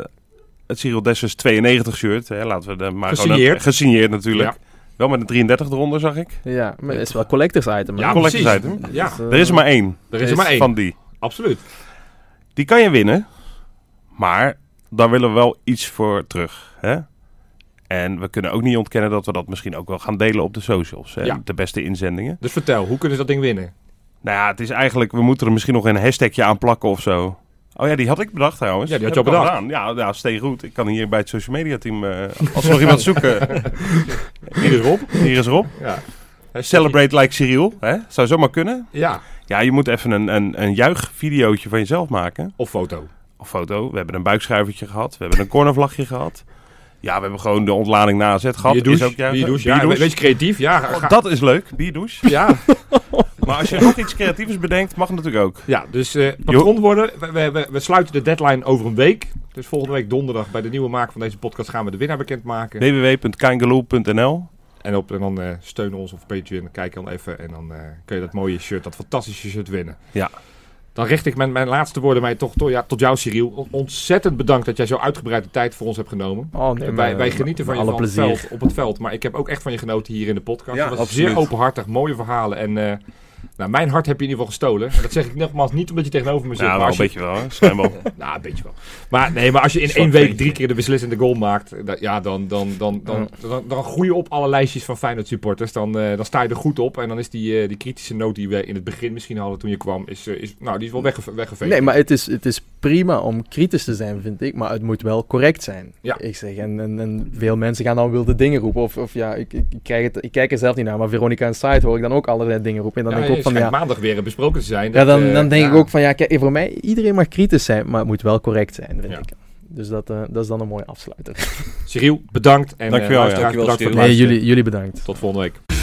het 0.67 0.79
Cyril 0.79 1.01
Dessers 1.01 1.35
92 1.35 1.97
shirt. 1.97 2.27
Hè, 2.27 2.45
laten 2.45 2.69
we 2.69 2.75
de 2.75 2.91
maar 2.91 3.09
gewoon 3.09 3.25
Gesigneerd. 3.31 3.61
gesigneerd 3.61 4.11
natuurlijk. 4.11 4.49
Ja. 4.51 4.57
Wel 4.95 5.07
met 5.09 5.19
een 5.19 5.25
33 5.25 5.67
eronder, 5.69 5.99
zag 5.99 6.15
ik. 6.15 6.27
Ja, 6.43 6.75
maar 6.79 6.95
het 6.95 7.07
is 7.07 7.13
wel 7.13 7.25
collectors 7.25 7.65
item. 7.81 7.97
hè? 7.97 8.01
Ja, 8.03 8.11
collectors 8.11 8.43
precies. 8.43 8.59
item. 8.59 8.79
Ja, 8.91 9.07
Dus, 9.09 9.17
Er 9.19 9.33
is 9.39 9.47
er 9.49 9.53
maar 9.55 9.65
één 9.65 9.97
er 10.09 10.21
is 10.21 10.29
er 10.31 10.35
maar 10.37 10.45
één. 10.45 10.57
van 10.57 10.73
die. 10.73 10.95
Absoluut. 11.21 11.59
Die 12.53 12.65
kan 12.65 12.81
je 12.81 12.89
winnen. 12.89 13.27
Maar 14.17 14.57
daar 14.89 15.09
willen 15.09 15.29
we 15.29 15.35
wel 15.35 15.57
iets 15.63 15.87
voor 15.87 16.27
terug. 16.27 16.75
Hè? 16.79 16.97
En 17.87 18.19
we 18.19 18.27
kunnen 18.29 18.51
ook 18.51 18.61
niet 18.61 18.77
ontkennen 18.77 19.09
dat 19.09 19.25
we 19.25 19.31
dat 19.31 19.47
misschien 19.47 19.75
ook 19.75 19.87
wel 19.87 19.99
gaan 19.99 20.17
delen 20.17 20.43
op 20.43 20.53
de 20.53 20.59
socials. 20.59 21.15
Hè? 21.15 21.23
Ja. 21.23 21.41
De 21.43 21.53
beste 21.53 21.83
inzendingen. 21.83 22.37
Dus 22.39 22.51
vertel, 22.51 22.85
hoe 22.85 22.97
kunnen 22.97 23.17
ze 23.17 23.23
dat 23.23 23.27
ding 23.27 23.41
winnen? 23.41 23.73
Nou 24.21 24.37
ja, 24.37 24.47
het 24.47 24.59
is 24.59 24.69
eigenlijk, 24.69 25.11
we 25.11 25.21
moeten 25.21 25.47
er 25.47 25.53
misschien 25.53 25.73
nog 25.73 25.85
een 25.85 25.97
hashtagje 25.97 26.43
aan 26.43 26.57
plakken 26.57 26.89
of 26.89 27.01
zo. 27.01 27.39
Oh 27.75 27.87
ja, 27.87 27.95
die 27.95 28.07
had 28.07 28.19
ik 28.19 28.31
bedacht 28.31 28.57
trouwens. 28.57 28.91
Ja, 28.91 28.97
die 28.97 29.05
had 29.05 29.15
je 29.15 29.19
al 29.23 29.25
bedacht. 29.31 29.47
gedaan. 29.47 29.67
Ja, 29.67 29.89
ja, 29.89 30.13
steeg 30.13 30.39
goed. 30.39 30.63
Ik 30.63 30.73
kan 30.73 30.87
hier 30.87 31.09
bij 31.09 31.19
het 31.19 31.29
social 31.29 31.55
media 31.55 31.77
team, 31.77 32.03
eh, 32.05 32.23
als 32.53 32.65
we 32.65 32.71
nog 32.71 32.79
iemand 32.79 33.01
zoeken. 33.01 33.37
Hier 34.61 34.71
is 34.71 34.79
Rob. 34.79 34.99
Hier 35.11 35.37
is 35.37 35.45
Rob. 35.47 35.65
Ja. 35.79 35.97
Celebrate 36.53 37.17
like 37.17 37.33
Cyril. 37.33 37.73
Hè? 37.79 37.95
Zou 38.07 38.27
zomaar 38.27 38.49
kunnen. 38.49 38.87
Ja. 38.91 39.21
Ja, 39.45 39.59
je 39.59 39.71
moet 39.71 39.87
even 39.87 40.11
een, 40.11 40.27
een, 40.27 40.61
een 40.63 40.73
juichvideootje 40.73 41.69
van 41.69 41.79
jezelf 41.79 42.09
maken. 42.09 42.53
Of 42.55 42.69
foto. 42.69 43.07
Of 43.37 43.49
foto. 43.49 43.91
We 43.91 43.97
hebben 43.97 44.15
een 44.15 44.23
buikschuivertje 44.23 44.87
gehad. 44.87 45.11
We 45.17 45.23
hebben 45.23 45.39
een 45.39 45.47
cornervlagje 45.47 46.05
gehad. 46.05 46.43
Ja, 46.99 47.15
we 47.15 47.21
hebben 47.21 47.39
gewoon 47.39 47.65
de 47.65 47.73
ontlading 47.73 48.17
na 48.17 48.31
AZ 48.31 48.43
gehad. 48.55 48.73
Bierdouche. 48.73 49.03
Is 49.05 49.09
ook. 49.09 49.31
Bierdouche. 49.31 49.67
Ja, 49.67 49.73
Bierdouche. 49.73 49.99
wees 50.03 50.13
creatief. 50.13 50.57
Ja, 50.57 50.79
ga- 50.79 50.95
Oh, 50.95 51.09
dat 51.09 51.25
is 51.25 51.39
leuk, 51.39 51.65
bierdouche. 51.75 52.29
ja. 52.37 52.49
Maar 53.45 53.57
als 53.59 53.69
je 53.69 53.79
nog 53.79 53.97
iets 53.97 54.15
creatiefs 54.15 54.59
bedenkt, 54.59 54.95
mag 54.95 55.07
het 55.07 55.17
natuurlijk 55.17 55.45
ook. 55.45 55.57
ja, 55.65 55.85
dus 55.91 56.15
eh 56.15 56.31
patron 56.45 56.79
worden. 56.79 57.09
We, 57.33 57.67
we 57.71 57.79
sluiten 57.79 58.13
de 58.13 58.21
deadline 58.21 58.63
over 58.63 58.85
een 58.85 58.95
week. 58.95 59.27
Dus 59.53 59.67
volgende 59.67 59.93
week 59.95 60.09
donderdag 60.09 60.51
bij 60.51 60.61
de 60.61 60.69
nieuwe 60.69 60.89
maak 60.89 61.11
van 61.11 61.21
deze 61.21 61.37
podcast 61.37 61.69
gaan 61.69 61.85
we 61.85 61.91
de 61.91 61.97
winnaar 61.97 62.17
bekendmaken. 62.17 62.79
www.kangaloo.nl 62.79 64.47
En, 64.81 64.95
op, 64.95 65.11
en 65.11 65.19
dan 65.19 65.41
eh 65.41 65.49
steunen 65.59 65.99
ons 65.99 66.13
op 66.13 66.19
Patreon. 66.27 66.71
Kijk 66.71 66.93
dan 66.93 67.09
even 67.09 67.39
en 67.39 67.47
dan 67.51 67.73
eh, 67.73 67.79
kun 68.05 68.15
je 68.15 68.21
dat 68.21 68.33
mooie 68.33 68.59
shirt, 68.59 68.83
dat 68.83 68.95
fantastische 68.95 69.49
shirt 69.49 69.67
winnen. 69.67 69.97
Ja. 70.11 70.29
Dan 70.93 71.05
richt 71.05 71.25
ik 71.25 71.35
mijn, 71.35 71.51
mijn 71.51 71.67
laatste 71.67 71.99
woorden 71.99 72.21
mij 72.21 72.35
toch, 72.35 72.53
toch 72.55 72.69
ja, 72.69 72.83
tot 72.83 72.99
jou, 72.99 73.17
Cyril. 73.17 73.47
On- 73.47 73.67
Ontzettend 73.71 74.37
bedankt 74.37 74.65
dat 74.65 74.77
jij 74.77 74.85
zo 74.85 74.97
uitgebreid 74.97 75.43
de 75.43 75.49
tijd 75.51 75.75
voor 75.75 75.87
ons 75.87 75.97
hebt 75.97 76.09
genomen. 76.09 76.49
Oh, 76.53 76.71
nee, 76.71 76.91
wij, 76.91 77.17
wij 77.17 77.31
genieten 77.31 77.65
van 77.65 77.73
je 77.75 77.81
alle 77.81 77.91
van 77.91 78.01
het 78.01 78.11
plezier. 78.13 78.37
veld, 78.37 78.51
op 78.51 78.61
het 78.61 78.73
veld. 78.73 78.99
Maar 78.99 79.13
ik 79.13 79.23
heb 79.23 79.33
ook 79.33 79.49
echt 79.49 79.61
van 79.61 79.71
je 79.71 79.77
genoten 79.77 80.13
hier 80.13 80.27
in 80.27 80.35
de 80.35 80.41
podcast. 80.41 80.77
Ja, 80.77 80.81
Het 80.89 80.89
was 80.97 80.99
absoluut. 80.99 81.27
zeer 81.27 81.37
openhartig, 81.37 81.85
mooie 81.85 82.15
verhalen. 82.15 82.57
En 82.57 82.77
eh, 82.77 82.97
nou, 83.57 83.69
mijn 83.69 83.89
hart 83.89 84.05
heb 84.05 84.19
je 84.19 84.25
in 84.25 84.29
ieder 84.31 84.45
geval 84.45 84.45
gestolen. 84.45 84.89
En 84.95 85.01
dat 85.01 85.11
zeg 85.11 85.25
ik 85.25 85.35
nogmaals 85.35 85.71
niet 85.71 85.89
omdat 85.89 86.05
je 86.05 86.11
tegenover 86.11 86.47
me 86.47 86.55
zit. 86.55 86.65
Ja, 86.65 86.69
maar 86.71 86.79
wel 86.79 86.89
een 86.91 86.97
beetje 86.97 87.19
wel. 87.19 87.35
hè. 87.35 87.41
Schijnbaar. 87.49 87.89
nou, 88.17 88.35
een 88.35 88.41
beetje 88.41 88.63
wel. 88.63 88.73
Maar 89.09 89.31
nee, 89.31 89.51
maar 89.51 89.61
als 89.61 89.73
je 89.73 89.81
in 89.81 89.89
één 89.89 90.09
week 90.11 90.37
drie 90.37 90.51
keer 90.51 90.67
de 90.67 90.73
beslissende 90.73 91.15
goal 91.15 91.33
maakt, 91.33 91.85
dat- 91.85 91.99
ja, 91.99 92.19
dan, 92.19 92.47
dan, 92.47 92.69
dan, 92.77 93.01
dan, 93.03 93.29
dan, 93.41 93.63
dan 93.67 93.83
groei 93.83 94.07
je 94.07 94.15
op 94.15 94.25
alle 94.29 94.49
lijstjes 94.49 94.83
van 94.83 94.97
Feyenoord 94.97 95.27
supporters. 95.27 95.71
Dan, 95.71 95.99
eh, 95.99 96.15
dan 96.15 96.25
sta 96.25 96.41
je 96.41 96.49
er 96.49 96.55
goed 96.55 96.79
op. 96.79 96.97
En 96.97 97.07
dan 97.07 97.19
is 97.19 97.29
die, 97.29 97.61
eh, 97.61 97.67
die 97.67 97.77
kritische 97.77 98.15
noot 98.15 98.35
die 98.35 98.49
we 98.49 98.65
in 98.65 98.75
het 98.75 98.83
begin 98.83 99.13
misschien 99.13 99.37
hadden 99.37 99.59
toen 99.59 99.69
je 99.69 99.77
kwam, 99.77 100.03
is, 100.05 100.27
eh, 100.27 100.41
is, 100.41 100.55
nou, 100.59 100.77
die 100.77 100.87
is 100.87 100.93
wel 100.93 101.03
wegge 101.03 101.33
weggeveegd. 101.35 101.71
Nee, 101.71 101.81
maar 101.81 101.95
het 101.95 102.11
is, 102.11 102.25
het 102.25 102.45
is 102.45 102.61
prima 102.79 103.19
om 103.19 103.47
kritisch 103.47 103.83
te 103.83 103.95
zijn, 103.95 104.21
vind 104.21 104.41
ik. 104.41 104.55
Maar 104.55 104.71
het 104.71 104.81
moet 104.81 105.01
wel 105.01 105.25
correct 105.25 105.63
zijn. 105.63 105.93
Ja. 106.01 106.19
Ik 106.19 106.35
zeg, 106.35 106.55
en, 106.55 106.79
en, 106.79 106.99
en 106.99 107.31
veel 107.37 107.57
mensen 107.57 107.85
gaan 107.85 107.95
dan 107.95 108.11
wilde 108.11 108.35
dingen 108.35 108.59
roepen. 108.61 108.81
Of, 108.81 108.97
of 108.97 109.13
ja, 109.13 109.35
ik, 109.35 109.53
ik, 109.53 109.63
krijg 109.83 110.03
het, 110.03 110.23
ik 110.23 110.31
kijk 110.31 110.51
er 110.51 110.57
zelf 110.57 110.75
niet 110.75 110.85
naar. 110.85 110.97
Maar 110.97 111.09
Veronica 111.09 111.45
en 111.45 111.55
Site 111.55 111.79
hoor 111.87 111.95
ik 111.95 112.01
dan 112.01 112.13
ook 112.13 112.27
allerlei 112.27 112.61
dingen 112.61 112.81
roepen. 112.81 112.97
En 113.03 113.09
dan 113.09 113.13
ja, 113.13 113.19
denk 113.19 113.29
ik 113.30 113.30
ook 113.31 113.41
van, 113.41 113.53
ja... 113.53 113.69
maandag 113.69 113.99
weer 113.99 114.23
besproken 114.23 114.59
te 114.59 114.65
zijn. 114.65 114.91
Ja, 114.91 115.05
dan, 115.05 115.23
eh, 115.23 115.33
dan 115.33 115.47
denk 115.47 115.63
ja. 115.63 115.69
ik 115.69 115.75
ook 115.75 115.89
van, 115.89 116.01
ja, 116.01 116.13
kijk, 116.13 116.39
voor 116.39 116.51
mij, 116.51 116.77
iedereen 116.81 117.15
mag 117.15 117.27
kritisch 117.27 117.65
zijn. 117.65 117.89
Maar 117.89 117.99
het 117.99 118.07
moet 118.07 118.21
wel 118.21 118.41
correct 118.41 118.75
zijn, 118.75 118.97
vind 118.99 119.11
Ja. 119.11 119.19
ik. 119.19 119.29
Dus 119.67 119.87
dat, 119.87 120.09
eh, 120.09 120.21
dat 120.29 120.43
is 120.43 120.49
dan 120.49 120.61
een 120.61 120.67
mooie 120.67 120.85
afsluiter. 120.85 121.35
Cyril, 121.85 122.21
bedankt. 122.31 122.75
En 122.77 122.91
Dankjewel, 122.91 123.07
eh, 123.07 123.09
ja. 123.09 123.39
luisteraars, 123.39 123.55
Dankjewel, 123.55 123.65
bedankt 123.65 123.83
voor 123.83 124.01
het. 124.01 124.09
Nee, 124.09 124.17
jullie, 124.17 124.45
jullie 124.45 124.63
bedankt. 124.63 125.05
Tot 125.05 125.17
volgende 125.17 125.43
week. 125.43 125.80